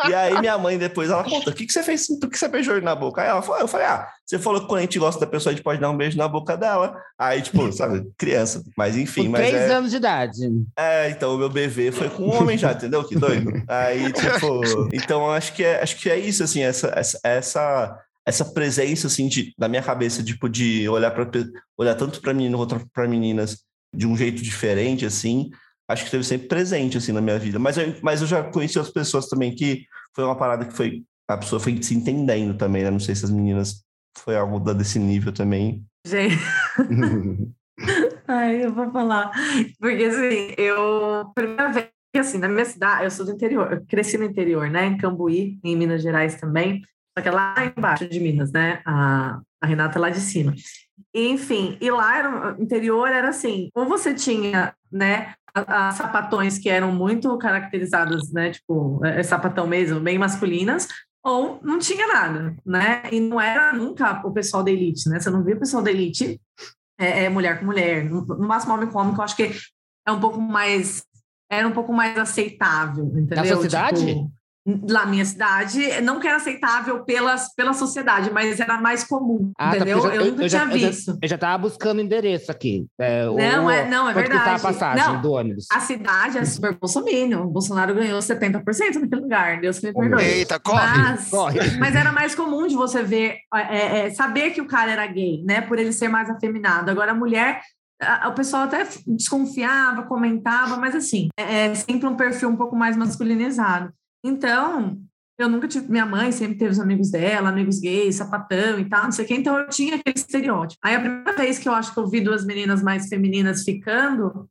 E 0.10 0.14
aí, 0.14 0.40
minha 0.40 0.58
mãe 0.58 0.78
depois, 0.78 1.10
ela 1.10 1.24
conta, 1.24 1.52
o 1.52 1.54
que, 1.54 1.68
que 1.68 1.72
você 1.74 1.84
fez? 1.84 2.08
Por 2.20 2.30
que 2.30 2.38
você 2.38 2.48
beijou 2.48 2.76
ele 2.76 2.86
na 2.86 2.96
boca? 2.96 3.22
Aí 3.22 3.28
ela 3.28 3.42
falou, 3.42 3.62
eu 3.62 3.68
falei, 3.68 3.86
ah, 3.86 4.08
você 4.32 4.40
falou 4.40 4.62
que 4.62 4.68
quando 4.68 4.80
a 4.80 4.84
gente 4.84 4.98
gosta 4.98 5.20
da 5.20 5.28
pessoa, 5.28 5.52
a 5.52 5.54
gente 5.54 5.64
pode 5.64 5.82
dar 5.82 5.90
um 5.90 5.98
beijo 5.98 6.18
na 6.18 6.26
boca 6.26 6.56
dela. 6.56 6.96
Aí, 7.20 7.42
tipo, 7.42 7.70
sabe, 7.74 8.10
criança. 8.18 8.64
Mas 8.78 8.96
enfim, 8.96 9.26
Com 9.26 9.32
mas 9.32 9.48
três 9.50 9.70
é... 9.70 9.74
anos 9.74 9.92
de 9.92 9.98
idade. 9.98 10.40
É, 10.78 11.10
então 11.10 11.36
o 11.36 11.38
meu 11.38 11.50
bebê 11.50 11.92
foi 11.92 12.10
com 12.10 12.24
um 12.24 12.34
homem 12.34 12.58
já, 12.58 12.72
entendeu? 12.72 13.04
Que 13.04 13.16
doido. 13.16 13.52
Aí, 13.68 14.12
tipo, 14.14 14.62
então 14.94 15.30
acho 15.30 15.54
que 15.54 15.64
é, 15.64 15.84
acho 15.84 15.98
que 15.98 16.10
é 16.10 16.18
isso, 16.18 16.44
assim, 16.44 16.64
essa, 16.72 16.88
essa, 16.96 17.20
essa, 17.24 18.00
essa 18.26 18.46
presença, 18.54 19.08
assim, 19.08 19.28
de, 19.28 19.54
na 19.58 19.68
minha 19.68 19.84
cabeça, 19.84 20.24
tipo, 20.24 20.50
de 20.50 20.88
olhar 20.90 21.12
para 21.12 21.30
olhar 21.78 21.96
tanto 21.96 22.20
para 22.22 22.34
menino 22.34 22.58
quanto 22.58 22.90
para 22.92 23.08
meninas 23.08 23.60
de 23.94 24.08
um 24.08 24.16
jeito 24.18 24.42
diferente, 24.42 25.06
assim, 25.06 25.50
acho 25.90 26.04
que 26.04 26.08
esteve 26.08 26.24
sempre 26.24 26.48
presente, 26.48 26.98
assim, 26.98 27.12
na 27.12 27.22
minha 27.22 27.38
vida. 27.38 27.60
Mas 27.60 27.78
eu, 27.78 27.96
mas 28.02 28.22
eu 28.22 28.28
já 28.28 28.44
conheci 28.44 28.78
outras 28.78 28.94
pessoas 28.94 29.28
também 29.28 29.54
que 29.54 29.86
foi 30.16 30.24
uma 30.24 30.38
parada 30.38 30.66
que 30.66 30.74
foi, 30.74 31.04
a 31.28 31.38
pessoa 31.38 31.60
foi 31.60 31.82
se 31.84 31.94
entendendo 31.94 32.58
também, 32.58 32.84
né? 32.84 32.92
Não 32.92 33.00
sei 33.00 33.14
se 33.16 33.26
as 33.26 33.32
meninas 33.32 33.84
foi 34.18 34.36
algo 34.36 34.60
da- 34.60 34.74
desse 34.74 35.00
nível 35.00 35.32
também. 35.32 35.84
Gente, 36.06 36.36
ai, 38.28 38.66
eu 38.66 38.74
vou 38.74 38.92
falar. 38.92 39.32
Porque 39.80 40.04
assim, 40.04 40.54
eu. 40.58 41.32
Primeira 41.36 41.72
vez, 41.72 41.88
assim, 42.20 42.38
na 42.38 42.48
minha 42.48 42.66
cidade, 42.66 43.04
eu 43.04 43.12
sou 43.12 43.26
do 43.26 43.32
interior, 43.32 43.72
eu 43.72 43.86
cresci 43.86 44.18
no 44.18 44.26
interior, 44.26 44.70
né? 44.70 44.86
Em 44.86 44.98
Cambuí, 44.98 45.60
em 45.64 45.76
Minas 45.76 46.02
Gerais 46.02 46.36
também. 46.36 46.82
Só 47.18 47.22
que 47.22 47.30
é 47.30 47.32
lá 47.32 47.56
embaixo 47.78 48.08
de 48.08 48.20
Minas, 48.20 48.52
né? 48.52 48.82
A, 48.86 49.40
a 49.62 49.68
Renata 49.68 49.98
é 49.98 50.02
lá 50.02 50.10
de 50.10 50.20
cima. 50.20 50.54
E, 51.14 51.28
enfim, 51.28 51.78
e 51.82 51.92
lá 51.92 52.18
era, 52.18 52.56
interior 52.60 53.08
era 53.08 53.30
assim, 53.30 53.70
ou 53.74 53.86
você 53.86 54.14
tinha, 54.14 54.74
né, 54.92 55.34
as 55.54 55.96
sapatões 55.96 56.58
que 56.58 56.70
eram 56.70 56.94
muito 56.94 57.38
caracterizadas, 57.38 58.32
né, 58.32 58.52
tipo, 58.52 59.04
é, 59.06 59.22
sapatão 59.22 59.68
mesmo, 59.68 60.00
bem 60.00 60.18
masculinas, 60.18 60.88
ou 61.24 61.60
não 61.64 61.78
tinha 61.78 62.08
nada, 62.08 62.56
né? 62.66 63.04
E 63.12 63.20
não 63.20 63.40
era 63.40 63.74
nunca 63.74 64.26
o 64.26 64.32
pessoal 64.32 64.64
da 64.64 64.72
elite, 64.72 65.08
né? 65.08 65.20
Você 65.20 65.30
não 65.30 65.44
via 65.44 65.56
o 65.56 65.60
pessoal 65.60 65.84
da 65.84 65.92
elite 65.92 66.42
é, 67.00 67.26
é 67.26 67.30
mulher 67.30 67.60
com 67.60 67.66
mulher, 67.66 68.10
no 68.10 68.48
máximo 68.48 68.74
homem 68.74 68.90
com 68.90 68.98
homem, 68.98 69.14
que 69.14 69.20
eu 69.20 69.24
acho 69.24 69.36
que 69.36 69.52
é 70.08 70.12
um 70.12 70.20
pouco 70.20 70.42
mais 70.42 71.04
era 71.52 71.68
um 71.68 71.72
pouco 71.72 71.92
mais 71.92 72.18
aceitável, 72.18 73.06
entendeu? 73.16 73.46
sua 73.46 73.62
cidade? 73.64 74.06
Tipo, 74.06 74.32
na 74.64 75.08
minha 75.08 75.26
cidade, 75.26 76.00
não 76.02 76.20
que 76.20 76.28
era 76.28 76.38
aceitável 76.38 77.04
pelas, 77.04 77.52
pela 77.56 77.74
sociedade, 77.74 78.30
mas 78.32 78.60
era 78.60 78.80
mais 78.80 79.04
comum, 79.04 79.52
Ah, 79.58 79.72
tá, 79.72 79.76
entendeu? 79.78 80.00
porque 80.00 80.18
eu, 80.18 80.26
nunca 80.26 80.48
já- 80.48 80.68
tinha 80.68 80.80
já- 80.80 80.88
visto. 80.88 81.18
Eu 81.20 81.28
já 81.28 81.36
tava 81.36 81.58
buscando 81.64 81.98
o 81.98 82.02
endereço 82.02 82.52
aqui. 82.52 82.86
É, 83.00 83.28
o- 83.28 83.36
Não, 83.38 83.70
é- 83.72 83.90
não, 83.90 84.08
é 84.08 84.14
verdade. 84.14 84.50
a 84.50 84.60
passagem 84.60 85.04
Não. 85.04 85.20
do 85.20 85.32
ônibus? 85.32 85.66
A 85.74 85.80
cidade 85.80 86.38
é 86.38 86.46
super 86.46 86.78
bolsominion. 86.78 87.42
O 87.42 87.50
Bolsonaro 87.50 87.96
ganhou 87.96 88.22
70% 88.22 89.00
naquele 89.00 89.22
lugar. 89.22 89.60
Deus 89.60 89.80
que 89.80 89.88
me 89.88 89.94
perdoe. 89.94 90.24
Eita, 90.24 90.60
corre! 90.60 90.98
Mas, 91.00 91.30
Corre. 91.32 91.60
mas 91.80 91.96
era 91.96 92.12
mais 92.12 92.36
comum 92.36 92.68
de 92.68 92.76
você 92.76 93.02
ver, 93.02 93.38
é, 93.56 94.06
é, 94.06 94.10
saber 94.12 94.52
que 94.52 94.62
o 94.62 94.68
cara 94.68 94.92
era 94.92 95.08
gay, 95.08 95.44
né? 95.44 95.62
Por 95.62 95.80
ele 95.80 95.92
ser 95.92 96.08
mais 96.08 96.30
afeminado. 96.30 96.92
Agora, 96.92 97.14
a 97.14 97.16
mulher, 97.16 97.62
o 98.28 98.34
pessoal 98.34 98.64
até 98.64 98.88
desconfiava, 99.08 100.04
comentava, 100.04 100.78
mas 100.78 100.96
assim, 100.96 101.30
é, 101.38 101.68
é 101.68 101.76
sempre 101.76 102.08
um 102.08 102.16
perfil 102.16 102.50
um 102.50 102.56
pouco 102.56 102.76
mais 102.76 102.98
masculinizado. 102.98 103.94
Então, 104.24 105.00
eu 105.38 105.50
nunca 105.50 105.68
tive. 105.68 105.90
Minha 105.90 106.06
mãe 106.06 106.32
sempre 106.32 106.58
teve 106.58 106.72
os 106.72 106.80
amigos 106.80 107.10
dela, 107.10 107.50
amigos 107.50 107.80
gays, 107.80 108.16
sapatão 108.16 108.80
e 108.80 108.86
tal, 108.86 109.06
não 109.06 109.12
sei 109.12 109.26
o 109.26 109.28
quê, 109.28 109.36
então 109.36 109.58
eu 109.58 109.68
tinha 109.68 109.96
aquele 109.96 110.18
estereótipo. 110.18 110.80
Aí 110.84 110.96
a 110.96 111.00
primeira 111.00 111.34
vez 111.34 111.58
que 111.58 111.68
eu 111.68 111.74
acho 111.74 111.94
que 111.94 112.00
eu 112.00 112.08
vi 112.08 112.22
duas 112.22 112.46
meninas 112.46 112.82
mais 112.82 113.08
femininas 113.08 113.64
ficando, 113.64 114.48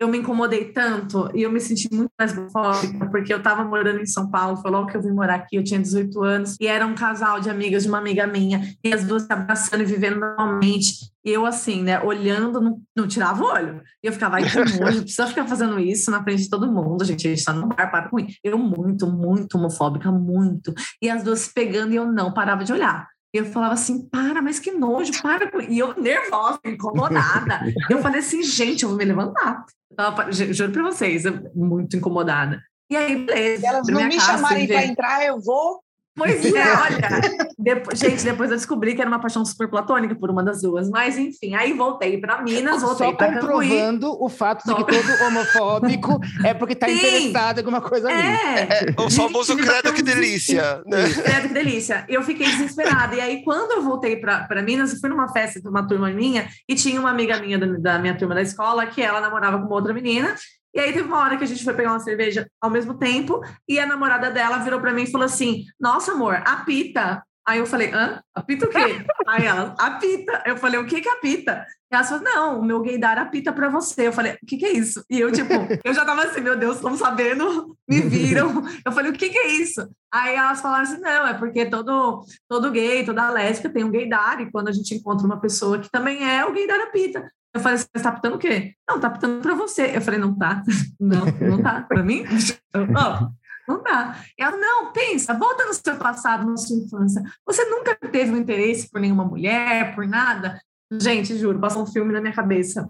eu 0.00 0.08
me 0.08 0.16
incomodei 0.16 0.64
tanto 0.72 1.30
e 1.34 1.42
eu 1.42 1.52
me 1.52 1.60
senti 1.60 1.86
muito 1.92 2.10
mais 2.18 2.32
fóbica, 2.50 3.06
porque 3.10 3.32
eu 3.32 3.36
estava 3.36 3.62
morando 3.62 4.00
em 4.00 4.06
São 4.06 4.30
Paulo, 4.30 4.56
foi 4.56 4.70
logo 4.70 4.86
que 4.86 4.96
eu 4.96 5.02
vim 5.02 5.10
morar 5.10 5.34
aqui, 5.34 5.56
eu 5.56 5.62
tinha 5.62 5.78
18 5.78 6.24
anos, 6.24 6.56
e 6.58 6.66
era 6.66 6.86
um 6.86 6.94
casal 6.94 7.38
de 7.38 7.50
amigas 7.50 7.82
de 7.82 7.90
uma 7.90 7.98
amiga 7.98 8.26
minha, 8.26 8.74
e 8.82 8.94
as 8.94 9.04
duas 9.04 9.24
se 9.24 9.32
abraçando 9.32 9.82
e 9.82 9.84
vivendo 9.86 10.18
normalmente. 10.18 11.10
E 11.22 11.30
eu, 11.30 11.44
assim, 11.44 11.82
né, 11.82 12.00
olhando, 12.02 12.62
não, 12.62 12.80
não 12.96 13.06
tirava 13.06 13.44
o 13.44 13.46
olho. 13.46 13.82
E 14.02 14.06
eu 14.06 14.12
ficava, 14.14 14.36
ai, 14.36 14.44
que 14.48 14.80
nojo, 14.80 15.02
precisa 15.02 15.26
ficar 15.26 15.46
fazendo 15.46 15.78
isso 15.78 16.10
na 16.10 16.22
frente 16.22 16.44
de 16.44 16.48
todo 16.48 16.72
mundo, 16.72 17.04
gente, 17.04 17.28
a 17.28 17.30
gente 17.30 17.44
tá 17.44 17.52
no 17.52 17.66
bar, 17.66 17.90
para 17.90 18.08
com 18.08 18.18
isso. 18.18 18.38
Eu 18.42 18.56
muito, 18.56 19.06
muito 19.06 19.58
homofóbica, 19.58 20.10
muito. 20.10 20.72
E 21.02 21.10
as 21.10 21.22
duas 21.22 21.40
se 21.40 21.52
pegando 21.52 21.92
e 21.92 21.96
eu 21.96 22.10
não 22.10 22.32
parava 22.32 22.64
de 22.64 22.72
olhar. 22.72 23.06
E 23.34 23.38
eu 23.38 23.44
falava 23.44 23.74
assim, 23.74 24.08
para, 24.08 24.42
mas 24.42 24.58
que 24.58 24.72
nojo, 24.72 25.12
para 25.22 25.48
E 25.68 25.78
eu 25.78 25.94
nervosa, 26.00 26.58
incomodada. 26.64 27.60
eu 27.88 27.98
falei 28.02 28.18
assim, 28.20 28.42
gente, 28.42 28.82
eu 28.82 28.88
vou 28.88 28.98
me 28.98 29.04
levantar. 29.04 29.64
Tava, 29.96 30.30
ju- 30.32 30.52
juro 30.52 30.72
pra 30.72 30.82
vocês, 30.82 31.24
muito 31.54 31.96
incomodada. 31.96 32.60
E 32.90 32.96
aí, 32.96 33.24
beleza. 33.24 33.60
Se 33.60 33.66
elas 33.66 33.86
não 33.86 34.02
me 34.04 34.16
casa, 34.16 34.32
chamarem 34.32 34.66
para 34.66 34.84
entrar, 34.84 35.24
eu 35.26 35.40
vou 35.40 35.80
Pois 36.20 36.44
é, 36.54 36.72
olha. 36.76 37.48
Depois, 37.58 37.98
gente, 37.98 38.22
depois 38.22 38.50
eu 38.50 38.56
descobri 38.58 38.94
que 38.94 39.00
era 39.00 39.08
uma 39.08 39.18
paixão 39.18 39.42
super 39.42 39.68
platônica 39.68 40.14
por 40.14 40.30
uma 40.30 40.42
das 40.42 40.60
duas. 40.60 40.90
Mas, 40.90 41.16
enfim, 41.16 41.54
aí 41.54 41.72
voltei 41.72 42.18
para 42.18 42.42
Minas, 42.42 42.82
voltei 42.82 43.06
Só 43.08 43.14
para 43.14 43.40
Cambuí. 43.40 43.68
comprovando 43.68 44.22
o 44.22 44.28
fato 44.28 44.66
de 44.66 44.74
que 44.74 44.84
todo 44.84 45.24
homofóbico 45.26 46.20
é 46.44 46.52
porque 46.52 46.74
tá 46.74 46.86
Sim. 46.86 46.94
interessado 46.94 47.56
em 47.56 47.60
alguma 47.60 47.80
coisa 47.80 48.08
ali. 48.08 48.18
É, 48.18 48.94
O 48.98 49.10
famoso 49.10 49.54
Gente, 49.56 49.66
credo 49.66 49.94
que 49.94 50.02
então, 50.02 50.14
delícia, 50.14 50.82
né? 50.86 51.08
Credo, 51.08 51.48
que 51.48 51.54
delícia. 51.54 52.04
Eu 52.06 52.22
fiquei 52.22 52.46
desesperada. 52.46 53.14
E 53.14 53.20
aí, 53.20 53.42
quando 53.42 53.72
eu 53.72 53.82
voltei 53.82 54.16
para 54.16 54.62
Minas, 54.62 54.92
eu 54.92 55.00
fui 55.00 55.08
numa 55.08 55.32
festa 55.32 55.58
de 55.58 55.68
uma 55.68 55.86
turma 55.86 56.10
minha 56.10 56.48
e 56.68 56.74
tinha 56.74 57.00
uma 57.00 57.10
amiga 57.10 57.40
minha 57.40 57.58
da, 57.58 57.66
da 57.66 57.98
minha 57.98 58.16
turma 58.16 58.34
da 58.34 58.42
escola 58.42 58.84
que 58.86 59.00
ela 59.00 59.22
namorava 59.22 59.58
com 59.58 59.64
uma 59.64 59.74
outra 59.74 59.94
menina. 59.94 60.34
E 60.74 60.80
aí 60.80 60.92
teve 60.92 61.06
uma 61.06 61.18
hora 61.18 61.36
que 61.36 61.44
a 61.44 61.46
gente 61.46 61.64
foi 61.64 61.74
pegar 61.74 61.90
uma 61.90 62.00
cerveja 62.00 62.46
ao 62.60 62.70
mesmo 62.70 62.94
tempo 62.94 63.40
e 63.68 63.78
a 63.78 63.86
namorada 63.86 64.30
dela 64.30 64.58
virou 64.58 64.80
para 64.80 64.92
mim 64.92 65.02
e 65.02 65.10
falou 65.10 65.24
assim: 65.24 65.64
Nossa, 65.78 66.12
amor, 66.12 66.42
apita. 66.46 67.22
Aí 67.46 67.58
eu 67.58 67.66
falei, 67.66 67.90
hã? 67.92 68.22
Apita 68.34 68.66
o 68.66 68.68
quê? 68.68 68.78
Aí 69.26 69.44
ela, 69.44 69.74
apita. 69.78 70.42
Eu 70.46 70.56
falei, 70.56 70.78
o 70.78 70.86
que 70.86 71.00
que 71.00 71.08
apita? 71.08 71.66
E 71.90 71.96
ela 71.96 72.04
falou, 72.04 72.22
não, 72.22 72.60
o 72.60 72.64
meu 72.64 72.80
gaydar 72.80 73.18
apita 73.18 73.52
pra 73.52 73.68
você. 73.68 74.06
Eu 74.06 74.12
falei, 74.12 74.34
o 74.40 74.46
que 74.46 74.56
que 74.56 74.66
é 74.66 74.72
isso? 74.72 75.04
E 75.10 75.18
eu, 75.18 75.32
tipo, 75.32 75.52
eu 75.82 75.92
já 75.92 76.04
tava 76.04 76.22
assim, 76.22 76.40
meu 76.40 76.56
Deus, 76.56 76.76
estão 76.76 76.96
sabendo, 76.96 77.76
me 77.88 78.02
viram. 78.02 78.62
Eu 78.84 78.92
falei, 78.92 79.10
o 79.10 79.14
que 79.14 79.30
que 79.30 79.38
é 79.38 79.48
isso? 79.48 79.88
Aí 80.12 80.36
elas 80.36 80.60
falaram 80.60 80.84
assim, 80.84 81.00
não, 81.00 81.26
é 81.26 81.34
porque 81.34 81.66
todo, 81.66 82.24
todo 82.48 82.70
gay, 82.70 83.04
toda 83.04 83.30
lésbica 83.30 83.72
tem 83.72 83.84
um 83.84 83.90
gaydar, 83.90 84.40
e 84.40 84.50
quando 84.50 84.68
a 84.68 84.72
gente 84.72 84.94
encontra 84.94 85.26
uma 85.26 85.40
pessoa 85.40 85.78
que 85.78 85.90
também 85.90 86.22
é, 86.28 86.44
o 86.44 86.52
gaydar 86.52 86.80
apita. 86.80 87.28
Eu 87.54 87.60
falei, 87.60 87.78
você 87.78 87.88
tá 88.02 88.10
apitando 88.10 88.34
o 88.36 88.38
quê? 88.38 88.74
Não, 88.88 89.00
tá 89.00 89.08
apitando 89.08 89.42
pra 89.42 89.54
você. 89.54 89.96
Eu 89.96 90.00
falei, 90.00 90.20
não 90.20 90.36
tá. 90.36 90.62
Não, 91.00 91.26
não 91.40 91.62
tá. 91.62 91.82
Pra 91.82 92.02
mim? 92.02 92.24
Eu, 92.72 92.82
"Ó, 92.94 93.28
não. 93.68 94.14
E 94.38 94.42
ela, 94.42 94.56
não, 94.56 94.92
pensa, 94.92 95.34
volta 95.34 95.64
no 95.64 95.74
seu 95.74 95.96
passado, 95.96 96.48
na 96.48 96.56
sua 96.56 96.76
infância. 96.76 97.22
Você 97.46 97.64
nunca 97.64 97.94
teve 97.96 98.32
um 98.32 98.36
interesse 98.36 98.90
por 98.90 99.00
nenhuma 99.00 99.24
mulher, 99.24 99.94
por 99.94 100.06
nada? 100.06 100.60
Gente, 100.92 101.36
juro, 101.36 101.58
passou 101.60 101.82
um 101.82 101.86
filme 101.86 102.12
na 102.12 102.20
minha 102.20 102.34
cabeça. 102.34 102.88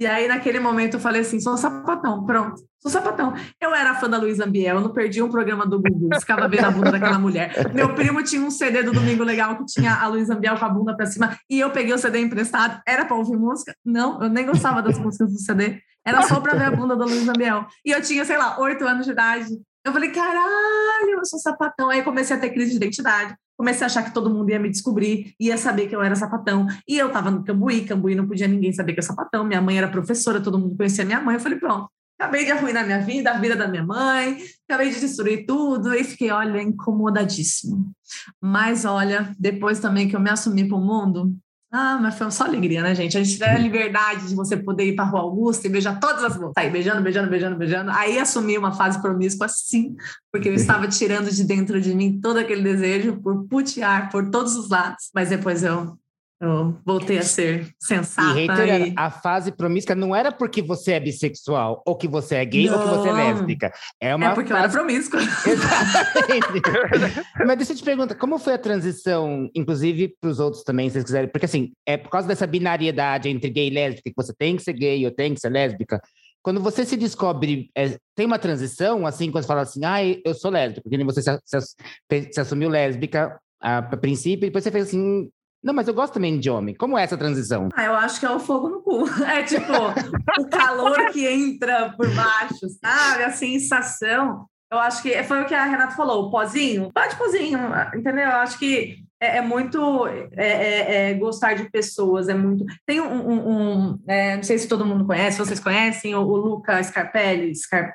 E 0.00 0.06
aí, 0.06 0.26
naquele 0.26 0.58
momento, 0.58 0.94
eu 0.94 1.00
falei 1.00 1.20
assim: 1.20 1.40
sou 1.40 1.56
sapatão, 1.56 2.24
pronto, 2.24 2.62
sou 2.84 2.90
sapatão. 2.90 3.32
Eu 3.60 3.74
era 3.74 3.94
fã 3.94 4.08
da 4.08 4.18
Luísa 4.18 4.44
Ambiel, 4.44 4.76
eu 4.76 4.82
não 4.82 4.92
perdi 4.92 5.22
um 5.22 5.30
programa 5.30 5.66
do 5.66 5.80
Gugu, 5.80 6.10
ficava 6.20 6.46
vendo 6.46 6.66
a 6.66 6.70
bunda 6.70 6.92
daquela 6.92 7.18
mulher. 7.18 7.72
Meu 7.72 7.94
primo 7.94 8.22
tinha 8.22 8.42
um 8.42 8.50
CD 8.50 8.82
do 8.82 8.92
Domingo 8.92 9.24
Legal 9.24 9.56
que 9.56 9.64
tinha 9.64 9.94
a 9.94 10.06
Luísa 10.06 10.34
Ambiel 10.34 10.58
com 10.58 10.64
a 10.66 10.68
bunda 10.68 10.94
pra 10.94 11.06
cima, 11.06 11.36
e 11.48 11.58
eu 11.60 11.70
peguei 11.70 11.94
o 11.94 11.98
CD 11.98 12.20
emprestado. 12.20 12.80
Era 12.86 13.06
pra 13.06 13.16
ouvir 13.16 13.36
música? 13.36 13.74
Não, 13.84 14.22
eu 14.22 14.28
nem 14.28 14.44
gostava 14.44 14.82
das 14.82 14.98
músicas 14.98 15.32
do 15.32 15.38
CD. 15.38 15.80
Era 16.06 16.20
só 16.22 16.38
pra 16.38 16.52
ver 16.52 16.64
a 16.64 16.70
bunda 16.70 16.94
da 16.94 17.06
Luísa 17.06 17.32
Ambiel. 17.32 17.66
E 17.84 17.90
eu 17.90 18.02
tinha, 18.02 18.24
sei 18.26 18.36
lá, 18.36 18.60
oito 18.60 18.86
anos 18.86 19.06
de 19.06 19.12
idade. 19.12 19.48
Eu 19.86 19.92
falei, 19.92 20.10
caralho, 20.10 21.18
eu 21.18 21.24
sou 21.24 21.38
sapatão. 21.38 21.88
Aí 21.88 22.02
comecei 22.02 22.36
a 22.36 22.38
ter 22.38 22.50
crise 22.50 22.72
de 22.72 22.76
identidade. 22.76 23.34
Comecei 23.56 23.84
a 23.84 23.86
achar 23.86 24.02
que 24.02 24.12
todo 24.12 24.28
mundo 24.28 24.50
ia 24.50 24.58
me 24.58 24.68
descobrir, 24.68 25.32
ia 25.38 25.56
saber 25.56 25.86
que 25.86 25.94
eu 25.94 26.02
era 26.02 26.14
sapatão. 26.16 26.66
E 26.86 26.98
eu 26.98 27.10
tava 27.10 27.30
no 27.30 27.44
Cambuí, 27.44 27.86
Cambuí 27.86 28.14
não 28.14 28.26
podia 28.26 28.48
ninguém 28.48 28.72
saber 28.72 28.92
que 28.92 28.98
eu 28.98 29.02
era 29.02 29.08
sapatão. 29.08 29.44
Minha 29.44 29.62
mãe 29.62 29.78
era 29.78 29.88
professora, 29.88 30.40
todo 30.40 30.58
mundo 30.58 30.76
conhecia 30.76 31.04
minha 31.04 31.20
mãe. 31.20 31.36
Eu 31.36 31.40
falei, 31.40 31.58
pronto, 31.58 31.88
acabei 32.24 32.44
de 32.46 32.52
arruinar 32.52 32.86
minha 32.86 33.00
vida, 33.00 33.30
a 33.30 33.38
vida 33.38 33.54
da 33.54 33.68
minha 33.68 33.84
mãe, 33.84 34.38
acabei 34.66 34.90
de 34.90 34.98
destruir 34.98 35.44
tudo. 35.46 35.94
E 35.94 36.02
fiquei, 36.02 36.30
olha, 36.30 36.62
incomodadíssimo. 36.62 37.92
Mas 38.40 38.84
olha, 38.84 39.34
depois 39.38 39.78
também 39.78 40.08
que 40.08 40.16
eu 40.16 40.20
me 40.20 40.30
assumi 40.30 40.66
para 40.66 40.76
o 40.76 40.80
mundo, 40.80 41.36
ah, 41.70 41.98
mas 42.00 42.16
foi 42.16 42.30
só 42.30 42.44
alegria, 42.44 42.82
né, 42.82 42.94
gente? 42.94 43.18
A 43.18 43.22
gente 43.22 43.38
tem 43.38 43.48
a 43.48 43.58
liberdade 43.58 44.28
de 44.28 44.34
você 44.34 44.56
poder 44.56 44.86
ir 44.86 44.94
para 44.94 45.04
a 45.04 45.08
Rua 45.08 45.22
Augusta 45.22 45.66
e 45.66 45.70
beijar 45.70 45.98
todas 45.98 46.22
as 46.22 46.36
moças. 46.36 46.52
Sair 46.56 46.70
beijando, 46.70 47.02
beijando, 47.02 47.28
beijando, 47.28 47.56
beijando. 47.56 47.90
Aí 47.90 48.16
assumi 48.18 48.56
uma 48.56 48.72
fase 48.72 49.02
promíscua, 49.02 49.48
sim, 49.48 49.96
porque 50.32 50.48
eu 50.48 50.54
estava 50.54 50.86
tirando 50.86 51.30
de 51.30 51.42
dentro 51.42 51.80
de 51.80 51.92
mim 51.92 52.20
todo 52.20 52.38
aquele 52.38 52.62
desejo 52.62 53.20
por 53.20 53.48
putear 53.48 54.08
por 54.10 54.30
todos 54.30 54.54
os 54.54 54.70
lados. 54.70 55.10
Mas 55.12 55.30
depois 55.30 55.64
eu, 55.64 55.98
eu 56.40 56.78
voltei 56.84 57.18
a 57.18 57.22
ser 57.22 57.62
E 57.62 57.72
sensata. 57.78 58.34
reiterando, 58.34 58.86
e- 58.86 58.94
a 58.96 59.10
fase 59.10 59.52
promíscua 59.52 59.94
não 59.94 60.14
era 60.14 60.30
porque 60.32 60.60
você 60.60 60.92
é 60.92 61.00
bissexual, 61.00 61.82
ou 61.86 61.96
que 61.96 62.06
você 62.08 62.36
é 62.36 62.44
gay, 62.44 62.68
ou 62.70 62.78
que 62.78 62.86
você 62.86 63.08
é 63.08 63.12
Não. 63.12 63.18
lésbica. 63.18 63.72
É 64.00 64.14
uma 64.14 64.26
É 64.26 64.34
porque 64.34 64.52
eu 64.52 64.56
era 64.56 64.68
fase 64.68 64.76
promíscua. 64.78 65.20
Exatamente. 66.28 67.20
Mas 67.46 67.56
deixa 67.56 67.72
eu 67.72 67.76
te 67.76 67.82
perguntar, 67.84 68.14
como 68.16 68.38
foi 68.38 68.54
a 68.54 68.58
transição, 68.58 69.48
inclusive 69.54 70.14
para 70.20 70.30
os 70.30 70.38
outros 70.40 70.62
também, 70.62 70.88
se 70.88 70.94
vocês 70.94 71.04
quiserem? 71.04 71.28
Porque 71.30 71.46
assim, 71.46 71.72
é 71.86 71.96
por 71.96 72.10
causa 72.10 72.26
dessa 72.28 72.46
binariedade 72.46 73.28
entre 73.28 73.50
gay 73.50 73.68
e 73.68 73.70
lésbica, 73.70 74.10
que 74.10 74.16
você 74.16 74.32
tem 74.36 74.56
que 74.56 74.62
ser 74.62 74.72
gay 74.74 75.04
ou 75.04 75.10
tem 75.12 75.34
que 75.34 75.40
ser 75.40 75.50
lésbica. 75.50 76.00
Quando 76.42 76.60
você 76.60 76.84
se 76.84 76.96
descobre, 76.96 77.70
é, 77.74 77.96
tem 78.14 78.26
uma 78.26 78.38
transição, 78.38 79.06
assim, 79.06 79.30
quando 79.30 79.44
você 79.44 79.48
fala 79.48 79.62
assim, 79.62 79.80
ah, 79.84 79.98
eu 80.04 80.34
sou 80.34 80.50
lésbica, 80.50 80.82
porque 80.82 81.02
você 81.04 81.22
se, 81.22 81.38
se- 81.46 82.32
se 82.32 82.40
assumiu 82.40 82.68
lésbica 82.68 83.38
a, 83.60 83.78
a 83.78 83.96
princípio, 83.96 84.44
e 84.44 84.48
depois 84.50 84.62
você 84.62 84.70
fez 84.70 84.88
assim, 84.88 85.30
não, 85.64 85.74
mas 85.74 85.88
eu 85.88 85.94
gosto 85.94 86.14
também 86.14 86.38
de 86.38 86.50
homem. 86.50 86.74
Como 86.74 86.96
é 86.98 87.02
essa 87.02 87.16
transição? 87.16 87.68
Ah, 87.74 87.84
eu 87.84 87.94
acho 87.94 88.20
que 88.20 88.26
é 88.26 88.30
o 88.30 88.38
fogo 88.38 88.68
no 88.68 88.82
cu. 88.82 89.04
É 89.26 89.42
tipo 89.42 89.72
o 90.38 90.48
calor 90.48 91.10
que 91.10 91.26
entra 91.26 91.92
por 91.96 92.08
baixo, 92.14 92.68
sabe? 92.84 93.24
A 93.24 93.30
sensação. 93.32 94.46
Eu 94.70 94.78
acho 94.78 95.02
que 95.02 95.22
foi 95.24 95.42
o 95.42 95.46
que 95.46 95.54
a 95.54 95.64
Renata 95.64 95.94
falou, 95.94 96.24
o 96.26 96.30
pozinho. 96.30 96.90
Bate 96.94 97.16
pozinho, 97.16 97.58
entendeu? 97.94 98.24
Eu 98.24 98.36
acho 98.38 98.58
que 98.58 98.96
é, 99.20 99.38
é 99.38 99.40
muito 99.40 100.06
é, 100.08 100.30
é- 100.36 101.10
é 101.10 101.14
gostar 101.14 101.54
de 101.54 101.70
pessoas, 101.70 102.28
é 102.28 102.34
muito. 102.34 102.64
Tem 102.86 103.00
um. 103.00 103.06
um- 103.30 103.48
um, 103.92 103.98
é, 104.06 104.36
não 104.36 104.42
sei 104.42 104.58
se 104.58 104.66
todo 104.68 104.84
mundo 104.84 105.06
conhece, 105.06 105.38
vocês 105.38 105.60
conhecem 105.60 106.14
o, 106.14 106.20
o 106.22 106.36
Luca 106.36 106.82
Scarpelli, 106.82 107.54
Scar, 107.54 107.94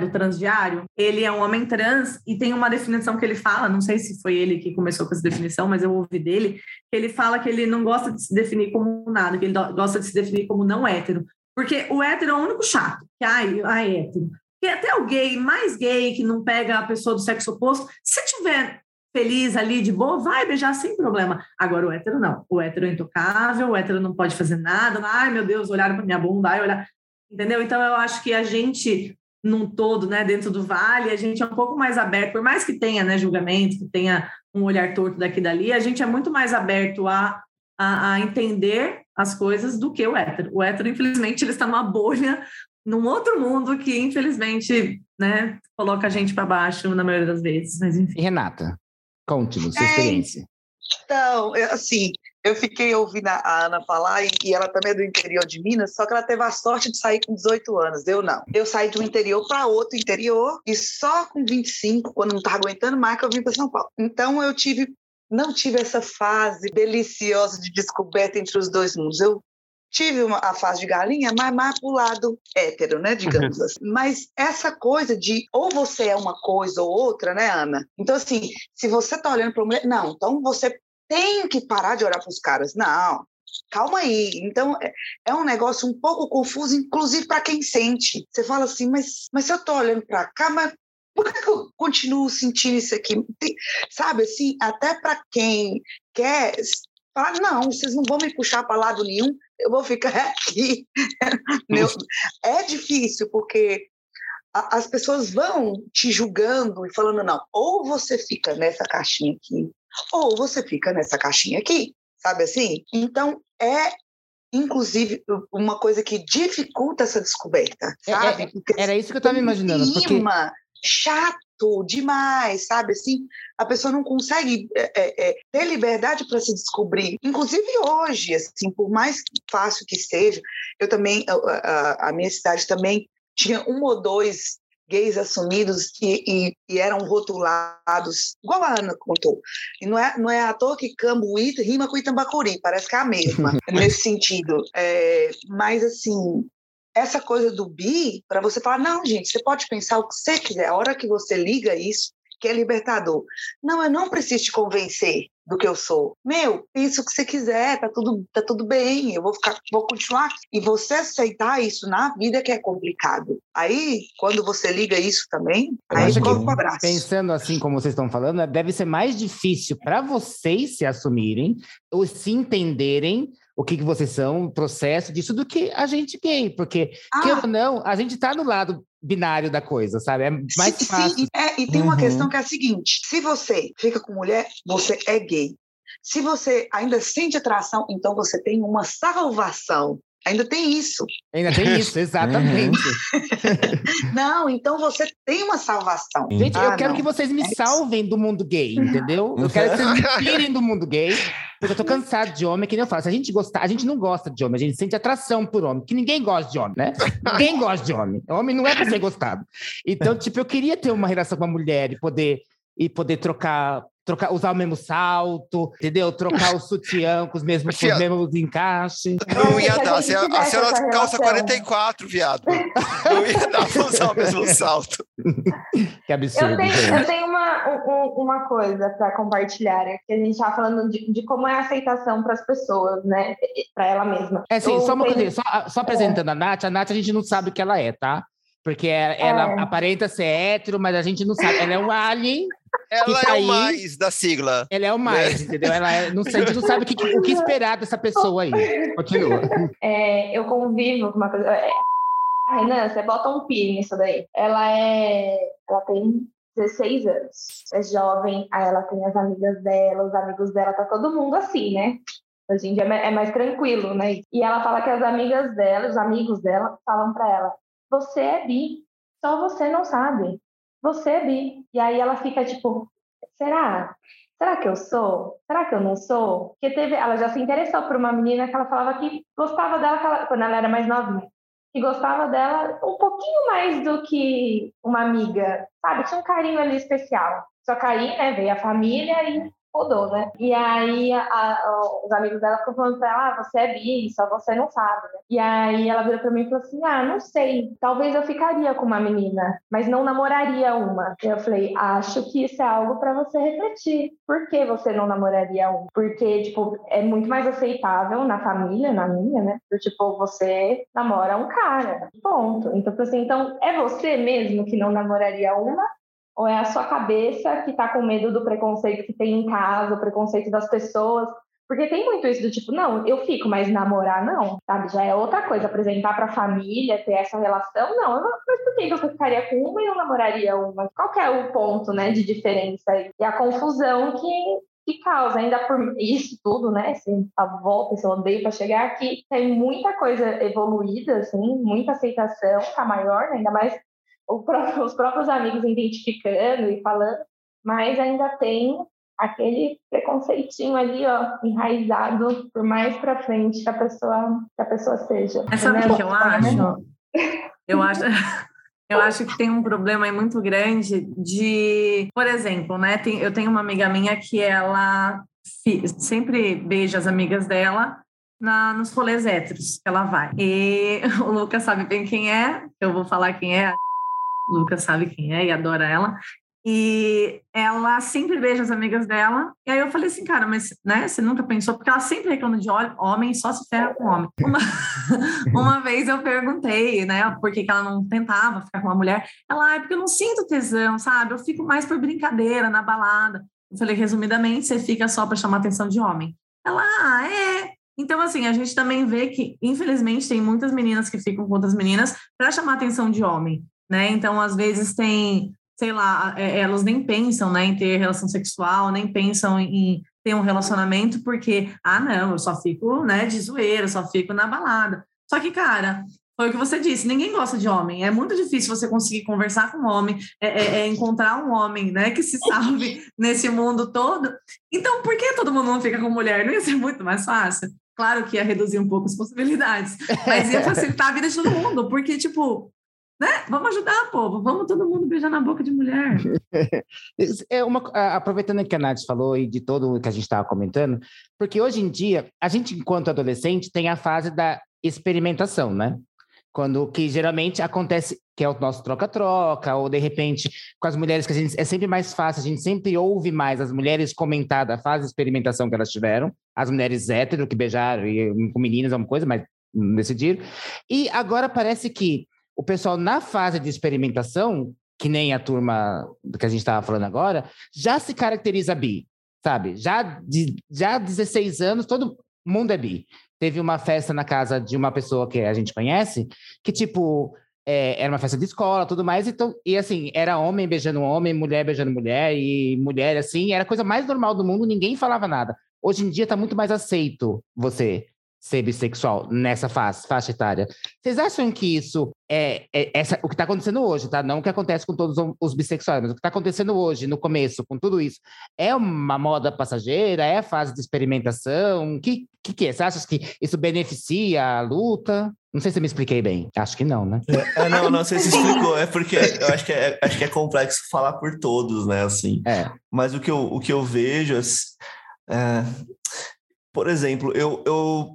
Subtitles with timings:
[0.00, 0.84] do Transdiário.
[0.96, 4.20] Ele é um homem trans e tem uma definição que ele fala, não sei se
[4.20, 6.60] foi ele que começou com essa definição, mas eu ouvi dele,
[6.90, 10.00] que ele fala que ele não gosta de se definir como nada, que ele gosta
[10.00, 11.24] de se definir como não hétero.
[11.54, 14.30] Porque o hétero é o único chato, que ai, ai, hétero.
[14.60, 18.20] Porque até o gay, mais gay, que não pega a pessoa do sexo oposto, se
[18.26, 18.82] tiver
[19.14, 21.44] feliz ali, de boa, vai beijar sem problema.
[21.58, 22.44] Agora o hétero não.
[22.48, 25.00] O hétero é intocável, o hétero não pode fazer nada.
[25.02, 26.86] Ai, meu Deus, olharam para minha bunda, ai, olhar.
[27.30, 27.62] Entendeu?
[27.62, 31.46] Então eu acho que a gente, num todo, né, dentro do vale, a gente é
[31.46, 35.18] um pouco mais aberto, por mais que tenha né, julgamento, que tenha um olhar torto
[35.18, 37.42] daqui e dali, a gente é muito mais aberto a,
[37.78, 40.50] a, a entender as coisas do que o hétero.
[40.52, 42.44] O hétero, infelizmente, ele está numa bolha,
[42.84, 47.78] num outro mundo que, infelizmente, né, coloca a gente para baixo na maioria das vezes.
[47.78, 48.20] Mas enfim.
[48.20, 48.78] Renata,
[49.26, 50.44] conte-nos sua É, experiência.
[51.04, 52.12] Então, eu, assim,
[52.42, 56.06] eu fiquei ouvindo a Ana falar, e, ela também é do interior de Minas, só
[56.06, 58.42] que ela teve a sorte de sair com 18 anos, eu não.
[58.52, 62.56] Eu saí de um interior para outro interior, e só com 25, quando não estava
[62.56, 63.90] aguentando mais, que eu vim para São Paulo.
[63.98, 64.88] Então, eu tive,
[65.30, 69.20] não tive essa fase deliciosa de descoberta entre os dois mundos.
[69.20, 69.42] Eu
[69.90, 73.80] tive uma, a fase de galinha, mas mais pro lado hétero, né, digamos assim.
[73.82, 77.86] Mas essa coisa de ou você é uma coisa ou outra, né, Ana?
[77.98, 80.78] Então, assim, se você tá olhando para mulher, não, então você
[81.10, 82.72] tem que parar de olhar para os caras.
[82.76, 83.26] Não,
[83.72, 84.30] calma aí.
[84.44, 84.92] Então, é,
[85.26, 88.24] é um negócio um pouco confuso, inclusive para quem sente.
[88.30, 90.72] Você fala assim, mas, mas se eu tô olhando para cá, mas
[91.12, 93.16] por que, que eu continuo sentindo isso aqui?
[93.40, 93.56] Tem-
[93.90, 95.82] sabe, assim, até para quem
[96.14, 96.54] quer
[97.12, 100.86] falar, não, vocês não vão me puxar para lado nenhum, eu vou ficar aqui.
[101.68, 101.88] Meu,
[102.44, 103.88] é difícil, porque
[104.54, 109.72] a- as pessoas vão te julgando e falando, não, ou você fica nessa caixinha aqui,
[110.12, 112.84] ou você fica nessa caixinha aqui, sabe assim?
[112.92, 113.90] Então, é,
[114.52, 115.22] inclusive,
[115.52, 118.42] uma coisa que dificulta essa descoberta, É, sabe?
[118.42, 122.92] é, Porque Era isso que eu estava imaginando, porque clima chato, aberto demais, sabe?
[122.92, 123.26] Assim,
[123.58, 127.18] a pessoa não consegue é, é, é ter liberdade para se descobrir.
[127.22, 130.40] Inclusive hoje, assim, por mais fácil que seja,
[130.78, 134.58] eu também, a, a, a minha cidade também tinha um ou dois
[134.90, 139.40] gays assumidos e, e, e, eram rotulados, igual a Ana contou.
[139.80, 142.98] E não é, não é à toa que Cambuí rima com Itambacuri, parece que é
[142.98, 144.62] a mesma, nesse sentido.
[144.74, 146.44] É, mas, assim,
[146.94, 150.38] essa coisa do bi, para você falar, não, gente, você pode pensar o que você
[150.38, 153.24] quiser, a hora que você liga isso, que é libertador.
[153.62, 156.16] Não, eu não preciso te convencer do que eu sou.
[156.24, 159.84] Meu, pensa o que você quiser, tá tudo, tá tudo bem, eu vou ficar, vou
[159.84, 160.28] continuar.
[160.52, 163.40] E você aceitar isso na vida que é complicado.
[163.52, 166.78] Aí, quando você liga isso também, eu aí coloca um abraço.
[166.80, 171.56] Pensando assim como vocês estão falando, né, deve ser mais difícil para vocês se assumirem
[171.90, 176.18] ou se entenderem o que, que vocês são, o processo disso, do que a gente
[176.22, 177.20] gay, porque, ah.
[177.20, 180.24] que ou não, a gente está no lado binário da coisa, sabe?
[180.24, 181.18] É mais sim, fácil.
[181.18, 181.88] Sim, é, e tem uhum.
[181.88, 185.56] uma questão que é a seguinte: se você fica com mulher, você é gay.
[186.02, 189.98] Se você ainda sente atração, então você tem uma salvação.
[190.26, 191.04] Ainda tem isso.
[191.34, 192.78] Ainda tem isso, exatamente.
[194.14, 196.28] não, então você tem uma salvação.
[196.30, 196.96] Gente, ah, eu quero não.
[196.96, 199.34] que vocês me é salvem do mundo gay, entendeu?
[199.38, 201.14] Eu quero que vocês me tirem do mundo gay,
[201.58, 203.02] porque eu tô cansado de homem, que nem eu falo.
[203.02, 205.64] Se a gente gostar, a gente não gosta de homem, a gente sente atração por
[205.64, 206.92] homem, que ninguém gosta de homem, né?
[207.32, 208.22] Ninguém gosta de homem.
[208.28, 209.44] Homem não é pra ser gostado.
[209.86, 212.42] Então, tipo, eu queria ter uma relação com uma mulher e poder
[212.76, 216.10] e poder trocar trocar, usar o mesmo salto, entendeu?
[216.12, 219.16] Trocar o sutiã com os mesmos, com os mesmos encaixes.
[219.32, 219.94] Não ia dar.
[219.94, 222.42] A, a senhora calça 44, viado.
[223.04, 225.04] Não ia dar pra usar o mesmo salto.
[226.06, 226.52] Que absurdo.
[226.52, 230.56] Eu tenho, eu tenho uma, um, uma coisa para compartilhar, é que a gente estava
[230.56, 233.36] falando de, de, como é a aceitação para as pessoas, né?
[233.74, 234.44] Para ela mesma.
[234.50, 236.32] É, sim, só uma coisa, só, só apresentando é.
[236.32, 238.24] a Nath, a Nath a gente não sabe o que ela é, tá?
[238.62, 239.60] Porque ela é.
[239.60, 241.58] aparenta ser hétero, mas a gente não sabe.
[241.58, 242.46] Ela é um alien
[242.90, 244.66] ela tá é o mais da sigla.
[244.70, 245.44] Ela é o mais, é.
[245.44, 245.72] entendeu?
[245.72, 248.94] Ela é, não, a gente não sabe o que, o que esperar dessa pessoa aí.
[248.96, 249.40] Continua.
[249.80, 251.48] É, eu convivo com uma coisa.
[251.50, 251.70] É,
[252.50, 254.26] Renan, você bota um pi nisso daí.
[254.34, 255.38] Ela é.
[255.68, 257.64] Ela tem 16 anos.
[257.72, 261.74] É jovem, aí ela tem as amigas dela, os amigos dela, tá todo mundo assim,
[261.74, 261.98] né?
[262.50, 264.20] Hoje em dia é mais tranquilo, né?
[264.32, 267.54] E ela fala que as amigas dela, os amigos dela, falam para ela:
[267.90, 268.84] você é bi,
[269.20, 270.40] só você não sabe
[270.82, 271.64] você é bi.
[271.72, 272.90] E aí ela fica tipo,
[273.36, 273.94] será?
[274.38, 275.38] Será que eu sou?
[275.46, 276.50] Será que eu não sou?
[276.50, 280.00] Porque teve, ela já se interessou por uma menina que ela falava que gostava dela
[280.02, 281.28] ela, quando ela era mais novinha.
[281.72, 286.04] Que gostava dela um pouquinho mais do que uma amiga, sabe?
[286.04, 287.44] Tinha um carinho ali especial.
[287.64, 290.30] Só que aí, né, veio a família e rodou, né?
[290.38, 294.10] E aí a, a, os amigos dela ficam falando pra ela, ah, você é bi,
[294.10, 295.20] só você não sabe, né?
[295.30, 298.74] E aí ela virou pra mim e falou assim, ah, não sei, talvez eu ficaria
[298.74, 301.14] com uma menina, mas não namoraria uma.
[301.22, 304.10] E eu falei, acho que isso é algo para você refletir.
[304.26, 305.86] Por que você não namoraria uma?
[305.94, 309.58] Porque, tipo, é muito mais aceitável na família, na minha, né?
[309.80, 312.70] tipo, você namora um cara, ponto.
[312.74, 315.86] Então, assim, então, é você mesmo que não namoraria uma
[316.40, 319.94] ou é a sua cabeça que está com medo do preconceito que tem em casa,
[319.94, 321.28] o preconceito das pessoas?
[321.68, 324.90] Porque tem muito isso do tipo, não, eu fico, mas namorar não, sabe?
[324.90, 328.22] Já é outra coisa, apresentar para a família, ter essa relação, não.
[328.48, 330.88] Mas por que você ficaria com uma e não namoraria uma?
[330.96, 333.10] Qual é o ponto, né, de diferença aí?
[333.20, 336.92] E a confusão que, que causa, ainda por isso tudo, né?
[336.92, 342.60] Assim, a volta, esse odeio para chegar aqui, tem muita coisa evoluída, assim, muita aceitação,
[342.74, 343.36] tá maior, né?
[343.36, 343.78] ainda mais
[344.38, 347.18] próprio, os próprios amigos identificando e falando,
[347.64, 348.78] mas ainda tem
[349.18, 354.96] aquele preconceitinho ali, ó, enraizado por mais para frente que a pessoa que a pessoa
[354.96, 355.44] seja.
[355.52, 356.86] É sabe o que eu acho?
[357.68, 358.00] Eu acho
[358.90, 362.98] eu acho que tem um problema aí muito grande de, por exemplo, né?
[362.98, 365.22] Tem, eu tenho uma amiga minha que ela
[365.98, 368.02] sempre beija as amigas dela
[368.40, 370.30] na, nos rolês héteros que ela vai.
[370.36, 373.72] E o Lucas sabe bem quem é, eu vou falar quem é.
[374.50, 376.18] Lucas sabe quem é e adora ela.
[376.64, 379.52] E ela sempre beija as amigas dela.
[379.66, 381.74] E aí eu falei assim, cara, mas né, você nunca pensou?
[381.74, 384.28] Porque ela sempre reclama de homem, só se ferra com homem.
[384.42, 384.58] Uma,
[385.58, 389.26] uma vez eu perguntei, né, por que, que ela não tentava ficar com uma mulher.
[389.50, 391.32] Ela, é porque eu não sinto tesão, sabe?
[391.32, 393.42] Eu fico mais por brincadeira, na balada.
[393.70, 396.36] Eu falei, resumidamente, você fica só para chamar atenção de homem.
[396.66, 397.70] Ela, ah, é.
[397.96, 401.74] Então, assim, a gente também vê que, infelizmente, tem muitas meninas que ficam com outras
[401.74, 404.10] meninas para chamar atenção de homem né?
[404.10, 408.92] Então, às vezes tem, sei lá, é, elas nem pensam, né, em ter relação sexual,
[408.92, 413.88] nem pensam em ter um relacionamento porque, ah, não, eu só fico, né, de zoeira,
[413.88, 415.04] só fico na balada.
[415.28, 416.04] Só que, cara,
[416.40, 418.04] foi o que você disse, ninguém gosta de homem.
[418.04, 421.90] É muito difícil você conseguir conversar com um homem, é, é, é encontrar um homem,
[421.90, 424.32] né, que se salve nesse mundo todo.
[424.72, 426.46] Então, por que todo mundo não fica com mulher?
[426.46, 427.68] Não ia ser muito mais fácil?
[427.96, 431.50] Claro que ia reduzir um pouco as possibilidades, mas ia facilitar a vida de todo
[431.50, 432.72] mundo, porque, tipo,
[433.20, 433.44] né?
[433.50, 434.42] Vamos ajudar, povo.
[434.42, 436.16] Vamos todo mundo beijar na boca de mulher.
[437.50, 437.80] é uma,
[438.16, 440.98] aproveitando que a Nath falou e de todo o que a gente estava comentando,
[441.38, 445.98] porque hoje em dia, a gente, enquanto adolescente, tem a fase da experimentação, né?
[446.52, 450.50] Quando que geralmente acontece, que é o nosso troca-troca, ou de repente
[450.80, 453.60] com as mulheres que a gente é sempre mais fácil, a gente sempre ouve mais
[453.60, 458.06] as mulheres comentar da fase de experimentação que elas tiveram, as mulheres hétero que beijaram
[458.06, 460.42] e com meninas alguma coisa, mas não decidiram.
[460.90, 462.26] E agora parece que
[462.60, 466.06] o pessoal na fase de experimentação, que nem a turma
[466.38, 469.08] que a gente estava falando agora, já se caracteriza bi,
[469.42, 469.76] sabe?
[469.76, 473.06] Já de já 16 anos, todo mundo é bi
[473.38, 476.28] teve uma festa na casa de uma pessoa que a gente conhece,
[476.62, 477.34] que, tipo,
[477.64, 481.32] é, era uma festa de escola, tudo mais, então, e assim, era homem beijando homem,
[481.32, 485.26] mulher beijando mulher, e mulher, assim, era a coisa mais normal do mundo, ninguém falava
[485.26, 485.56] nada.
[485.82, 488.09] Hoje em dia tá muito mais aceito você
[488.40, 490.66] ser bissexual nessa fase, faixa etária.
[491.02, 494.22] Vocês acham que isso é, é essa, o que está acontecendo hoje, tá?
[494.22, 497.18] Não o que acontece com todos os bissexuais, mas o que está acontecendo hoje, no
[497.18, 498.18] começo, com tudo isso,
[498.56, 500.24] é uma moda passageira?
[500.24, 501.96] É a fase de experimentação?
[501.96, 502.72] O que, que, que é?
[502.72, 505.30] Você acha que isso beneficia a luta?
[505.52, 506.48] Não sei se eu me expliquei bem.
[506.56, 507.20] Acho que não, né?
[507.56, 508.78] É, não, não sei se explicou.
[508.78, 512.04] É porque eu acho que é, acho que é complexo falar por todos, né?
[512.04, 512.40] Assim.
[512.46, 512.70] É.
[512.90, 514.34] Mas o que eu, o que eu vejo
[515.28, 515.64] é,
[516.72, 518.14] por exemplo, eu, eu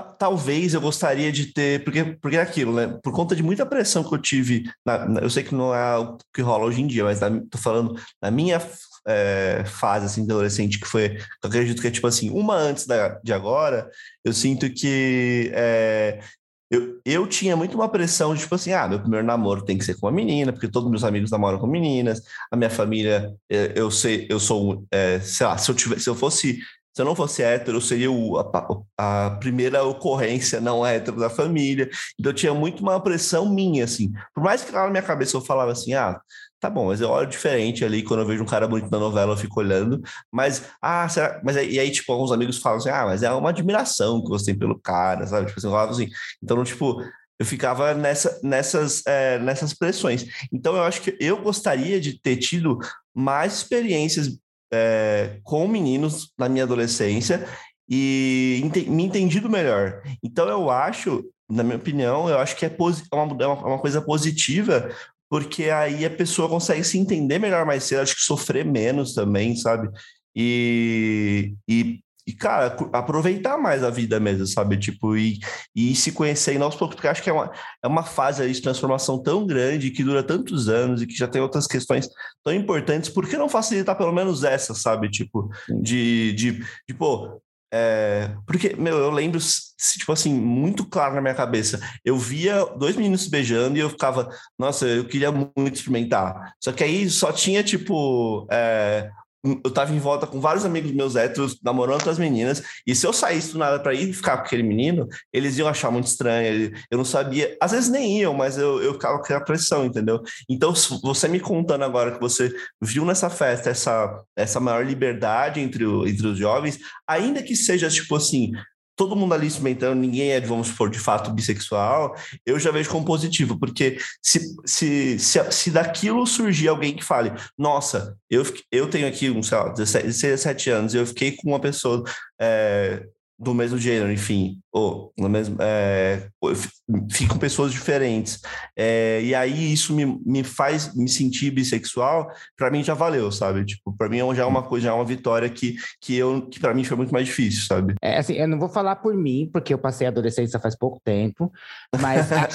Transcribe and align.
talvez 0.00 0.74
eu 0.74 0.80
gostaria 0.80 1.30
de 1.32 1.46
ter, 1.46 1.84
porque, 1.84 2.04
porque 2.20 2.36
é 2.36 2.40
aquilo, 2.40 2.74
né? 2.74 2.98
Por 3.02 3.12
conta 3.12 3.34
de 3.34 3.42
muita 3.42 3.66
pressão 3.66 4.04
que 4.04 4.14
eu 4.14 4.18
tive, 4.18 4.70
na, 4.84 5.06
na, 5.06 5.20
eu 5.20 5.30
sei 5.30 5.42
que 5.42 5.54
não 5.54 5.74
é 5.74 5.98
o 5.98 6.18
que 6.32 6.42
rola 6.42 6.64
hoje 6.64 6.80
em 6.80 6.86
dia, 6.86 7.04
mas 7.04 7.20
na, 7.20 7.30
tô 7.50 7.58
falando 7.58 7.94
na 8.22 8.30
minha 8.30 8.60
é, 9.06 9.64
fase 9.66 10.06
assim, 10.06 10.22
adolescente, 10.22 10.78
que 10.78 10.86
foi, 10.86 11.16
eu 11.16 11.48
acredito 11.48 11.80
que 11.80 11.88
é 11.88 11.90
tipo 11.90 12.06
assim, 12.06 12.30
uma 12.30 12.56
antes 12.56 12.86
da, 12.86 13.20
de 13.22 13.32
agora, 13.32 13.90
eu 14.24 14.32
sinto 14.32 14.70
que 14.70 15.50
é, 15.54 16.20
eu, 16.70 17.00
eu 17.04 17.26
tinha 17.26 17.56
muito 17.56 17.74
uma 17.74 17.88
pressão 17.88 18.34
de 18.34 18.40
tipo 18.40 18.54
assim, 18.54 18.72
ah, 18.72 18.88
meu 18.88 19.00
primeiro 19.00 19.26
namoro 19.26 19.64
tem 19.64 19.78
que 19.78 19.84
ser 19.84 19.94
com 19.94 20.06
uma 20.06 20.12
menina, 20.12 20.52
porque 20.52 20.68
todos 20.68 20.90
meus 20.90 21.04
amigos 21.04 21.30
namoram 21.30 21.58
com 21.58 21.66
meninas, 21.66 22.22
a 22.50 22.56
minha 22.56 22.70
família, 22.70 23.32
é, 23.50 23.72
eu 23.76 23.90
sei, 23.90 24.26
eu 24.30 24.40
sou, 24.40 24.84
é, 24.90 25.20
sei 25.20 25.46
lá, 25.46 25.58
se 25.58 25.70
eu, 25.70 25.74
tivesse, 25.74 26.04
se 26.04 26.10
eu 26.10 26.14
fosse 26.14 26.58
se 26.94 27.02
eu 27.02 27.04
não 27.04 27.16
fosse 27.16 27.42
hétero, 27.42 27.78
eu 27.78 27.80
seria 27.80 28.10
o, 28.10 28.38
a, 28.38 29.26
a, 29.26 29.30
primeira 29.30 29.82
ocorrência 29.82 30.60
não 30.60 30.86
hétero 30.86 31.18
da 31.18 31.28
família. 31.28 31.90
Então 32.18 32.30
eu 32.30 32.36
tinha 32.36 32.54
muito 32.54 32.80
uma 32.82 33.00
pressão 33.00 33.52
minha, 33.52 33.84
assim. 33.84 34.12
Por 34.32 34.44
mais 34.44 34.62
que 34.62 34.70
lá 34.70 34.84
na 34.84 34.90
minha 34.90 35.02
cabeça 35.02 35.36
eu 35.36 35.40
falava 35.40 35.72
assim, 35.72 35.92
ah, 35.92 36.20
tá 36.60 36.70
bom, 36.70 36.86
mas 36.86 37.00
eu 37.00 37.10
olho 37.10 37.28
diferente 37.28 37.84
ali, 37.84 38.04
quando 38.04 38.20
eu 38.20 38.26
vejo 38.26 38.44
um 38.44 38.46
cara 38.46 38.68
bonito 38.68 38.90
na 38.92 38.98
novela, 38.98 39.32
eu 39.32 39.36
fico 39.36 39.58
olhando. 39.58 40.00
Mas, 40.30 40.62
ah, 40.80 41.08
será? 41.08 41.40
Mas 41.44 41.56
aí, 41.56 41.72
e 41.72 41.80
aí, 41.80 41.90
tipo, 41.90 42.12
alguns 42.12 42.30
amigos 42.30 42.58
falam 42.58 42.78
assim, 42.78 42.90
ah, 42.90 43.04
mas 43.06 43.24
é 43.24 43.30
uma 43.32 43.50
admiração 43.50 44.22
que 44.22 44.28
você 44.28 44.46
tem 44.46 44.58
pelo 44.58 44.78
cara, 44.78 45.26
sabe? 45.26 45.48
Tipo 45.48 45.58
assim, 45.58 46.04
assim. 46.04 46.10
Então, 46.40 46.62
tipo, 46.62 47.02
eu 47.40 47.44
ficava 47.44 47.92
nessa, 47.92 48.38
nessas, 48.42 49.04
é, 49.04 49.38
nessas 49.40 49.74
pressões. 49.74 50.26
Então, 50.52 50.76
eu 50.76 50.84
acho 50.84 51.02
que 51.02 51.16
eu 51.18 51.42
gostaria 51.42 52.00
de 52.00 52.20
ter 52.20 52.36
tido 52.36 52.78
mais 53.12 53.54
experiências 53.54 54.38
é, 54.72 55.38
com 55.42 55.66
meninos 55.68 56.32
na 56.38 56.48
minha 56.48 56.64
adolescência 56.64 57.46
e 57.88 58.70
me 58.88 59.04
entendido 59.04 59.48
melhor. 59.48 60.02
Então 60.22 60.48
eu 60.48 60.70
acho, 60.70 61.24
na 61.50 61.62
minha 61.62 61.76
opinião, 61.76 62.28
eu 62.28 62.38
acho 62.38 62.56
que 62.56 62.64
é, 62.64 62.68
é, 62.68 62.72
é, 62.72 63.16
uma, 63.16 63.42
é 63.42 63.46
uma 63.46 63.78
coisa 63.78 64.00
positiva, 64.00 64.90
porque 65.28 65.64
aí 65.70 66.04
a 66.04 66.10
pessoa 66.10 66.48
consegue 66.48 66.84
se 66.84 66.98
entender 66.98 67.38
melhor 67.38 67.66
mais 67.66 67.84
cedo, 67.84 68.02
acho 68.02 68.14
que 68.14 68.22
sofrer 68.22 68.64
menos 68.64 69.14
também, 69.14 69.56
sabe? 69.56 69.88
E, 70.36 71.54
e 71.68 72.00
e, 72.26 72.32
cara, 72.32 72.76
aproveitar 72.92 73.58
mais 73.58 73.84
a 73.84 73.90
vida 73.90 74.18
mesmo, 74.18 74.46
sabe? 74.46 74.78
Tipo, 74.78 75.16
e, 75.16 75.38
e 75.74 75.94
se 75.94 76.10
conhecer 76.12 76.60
aos 76.60 76.74
poucos, 76.74 76.96
porque 76.96 77.08
acho 77.08 77.22
que 77.22 77.28
é 77.28 77.32
uma, 77.32 77.50
é 77.82 77.86
uma 77.86 78.02
fase 78.02 78.42
aí 78.42 78.50
de 78.50 78.62
transformação 78.62 79.22
tão 79.22 79.46
grande, 79.46 79.90
que 79.90 80.02
dura 80.02 80.22
tantos 80.22 80.68
anos 80.68 81.02
e 81.02 81.06
que 81.06 81.14
já 81.14 81.28
tem 81.28 81.42
outras 81.42 81.66
questões 81.66 82.08
tão 82.42 82.54
importantes, 82.54 83.10
por 83.10 83.28
que 83.28 83.36
não 83.36 83.48
facilitar 83.48 83.96
pelo 83.96 84.12
menos 84.12 84.42
essa, 84.42 84.74
sabe? 84.74 85.10
Tipo, 85.10 85.50
de, 85.82 86.32
de, 86.32 86.64
de 86.88 86.94
pô, 86.96 87.42
é, 87.76 88.30
porque, 88.46 88.76
meu, 88.76 88.96
eu 88.98 89.10
lembro, 89.10 89.40
tipo 89.98 90.12
assim, 90.12 90.32
muito 90.32 90.84
claro 90.86 91.16
na 91.16 91.20
minha 91.20 91.34
cabeça. 91.34 91.80
Eu 92.04 92.16
via 92.16 92.64
dois 92.76 92.94
meninos 92.94 93.22
se 93.22 93.30
beijando 93.30 93.76
e 93.76 93.80
eu 93.80 93.90
ficava, 93.90 94.28
nossa, 94.56 94.86
eu 94.86 95.04
queria 95.04 95.32
muito 95.32 95.74
experimentar. 95.74 96.54
Só 96.62 96.70
que 96.70 96.84
aí 96.84 97.10
só 97.10 97.32
tinha, 97.32 97.64
tipo, 97.64 98.46
é, 98.48 99.10
eu 99.44 99.70
tava 99.70 99.94
em 99.94 99.98
volta 99.98 100.26
com 100.26 100.40
vários 100.40 100.64
amigos 100.64 100.90
meus 100.92 101.16
héteros, 101.16 101.58
namorando 101.62 101.94
outras 101.94 102.18
meninas, 102.18 102.62
e 102.86 102.94
se 102.94 103.06
eu 103.06 103.12
saísse 103.12 103.52
do 103.52 103.58
nada 103.58 103.78
para 103.78 103.92
ir 103.92 104.12
ficar 104.12 104.38
com 104.38 104.44
aquele 104.44 104.62
menino, 104.62 105.06
eles 105.32 105.58
iam 105.58 105.68
achar 105.68 105.90
muito 105.90 106.06
estranho, 106.06 106.72
eu 106.90 106.96
não 106.96 107.04
sabia, 107.04 107.56
às 107.60 107.72
vezes 107.72 107.90
nem 107.90 108.20
iam, 108.20 108.32
mas 108.32 108.56
eu, 108.56 108.82
eu 108.82 108.94
ficava 108.94 109.18
com 109.18 109.24
aquela 109.24 109.40
pressão, 109.40 109.84
entendeu? 109.84 110.22
Então, 110.48 110.72
você 111.02 111.28
me 111.28 111.40
contando 111.40 111.84
agora 111.84 112.12
que 112.12 112.20
você 112.20 112.52
viu 112.80 113.04
nessa 113.04 113.28
festa 113.28 113.70
essa, 113.70 114.22
essa 114.36 114.58
maior 114.58 114.84
liberdade 114.84 115.60
entre, 115.60 115.84
o, 115.84 116.06
entre 116.06 116.26
os 116.26 116.38
jovens, 116.38 116.78
ainda 117.06 117.42
que 117.42 117.54
seja, 117.54 117.88
tipo 117.88 118.16
assim, 118.16 118.52
todo 118.96 119.16
mundo 119.16 119.34
ali 119.34 119.46
experimentando, 119.46 120.00
ninguém 120.00 120.30
é, 120.30 120.40
vamos 120.40 120.68
supor, 120.68 120.90
de 120.90 120.98
fato 120.98 121.32
bissexual, 121.32 122.14
eu 122.46 122.58
já 122.58 122.70
vejo 122.70 122.90
como 122.90 123.04
positivo, 123.04 123.58
porque 123.58 123.98
se, 124.22 124.40
se, 124.64 125.18
se, 125.18 125.52
se 125.52 125.70
daquilo 125.70 126.26
surgir 126.26 126.68
alguém 126.68 126.94
que 126.94 127.04
fale, 127.04 127.32
nossa, 127.58 128.16
eu, 128.30 128.42
eu 128.70 128.88
tenho 128.88 129.06
aqui, 129.08 129.26
sei 129.42 129.58
lá, 129.58 129.68
16, 129.70 130.20
17 130.20 130.70
anos, 130.70 130.94
eu 130.94 131.06
fiquei 131.06 131.32
com 131.32 131.48
uma 131.48 131.60
pessoa 131.60 132.02
é, 132.40 133.06
do 133.38 133.52
mesmo 133.52 133.78
gênero, 133.78 134.12
enfim, 134.12 134.60
ou 134.72 135.12
no 135.18 135.28
mesmo, 135.28 135.56
é, 135.60 136.28
ficam 137.10 137.36
pessoas 137.36 137.72
diferentes. 137.72 138.40
É, 138.76 139.20
e 139.22 139.34
aí 139.34 139.72
isso 139.72 139.94
me, 139.94 140.20
me 140.24 140.44
faz 140.44 140.94
me 140.94 141.08
sentir 141.08 141.50
bissexual, 141.50 142.30
para 142.56 142.70
mim 142.70 142.82
já 142.82 142.94
valeu, 142.94 143.30
sabe? 143.32 143.64
Tipo, 143.64 143.92
para 143.96 144.08
mim 144.08 144.18
já 144.34 144.42
é 144.42 144.46
uma 144.46 144.62
coisa, 144.62 144.86
já 144.86 144.90
é 144.90 144.94
uma 144.94 145.04
vitória 145.04 145.48
que, 145.48 145.76
que, 146.00 146.16
eu, 146.16 146.46
que 146.48 146.60
para 146.60 146.74
mim 146.74 146.84
foi 146.84 146.96
muito 146.96 147.12
mais 147.12 147.26
difícil, 147.26 147.66
sabe? 147.66 147.94
É 148.00 148.18
assim, 148.18 148.34
eu 148.34 148.46
não 148.46 148.58
vou 148.58 148.68
falar 148.68 148.96
por 148.96 149.14
mim, 149.14 149.48
porque 149.52 149.74
eu 149.74 149.78
passei 149.78 150.06
a 150.06 150.10
adolescência 150.10 150.60
faz 150.60 150.76
pouco 150.76 151.00
tempo, 151.04 151.52
mas 152.00 152.30
a, 152.32 152.48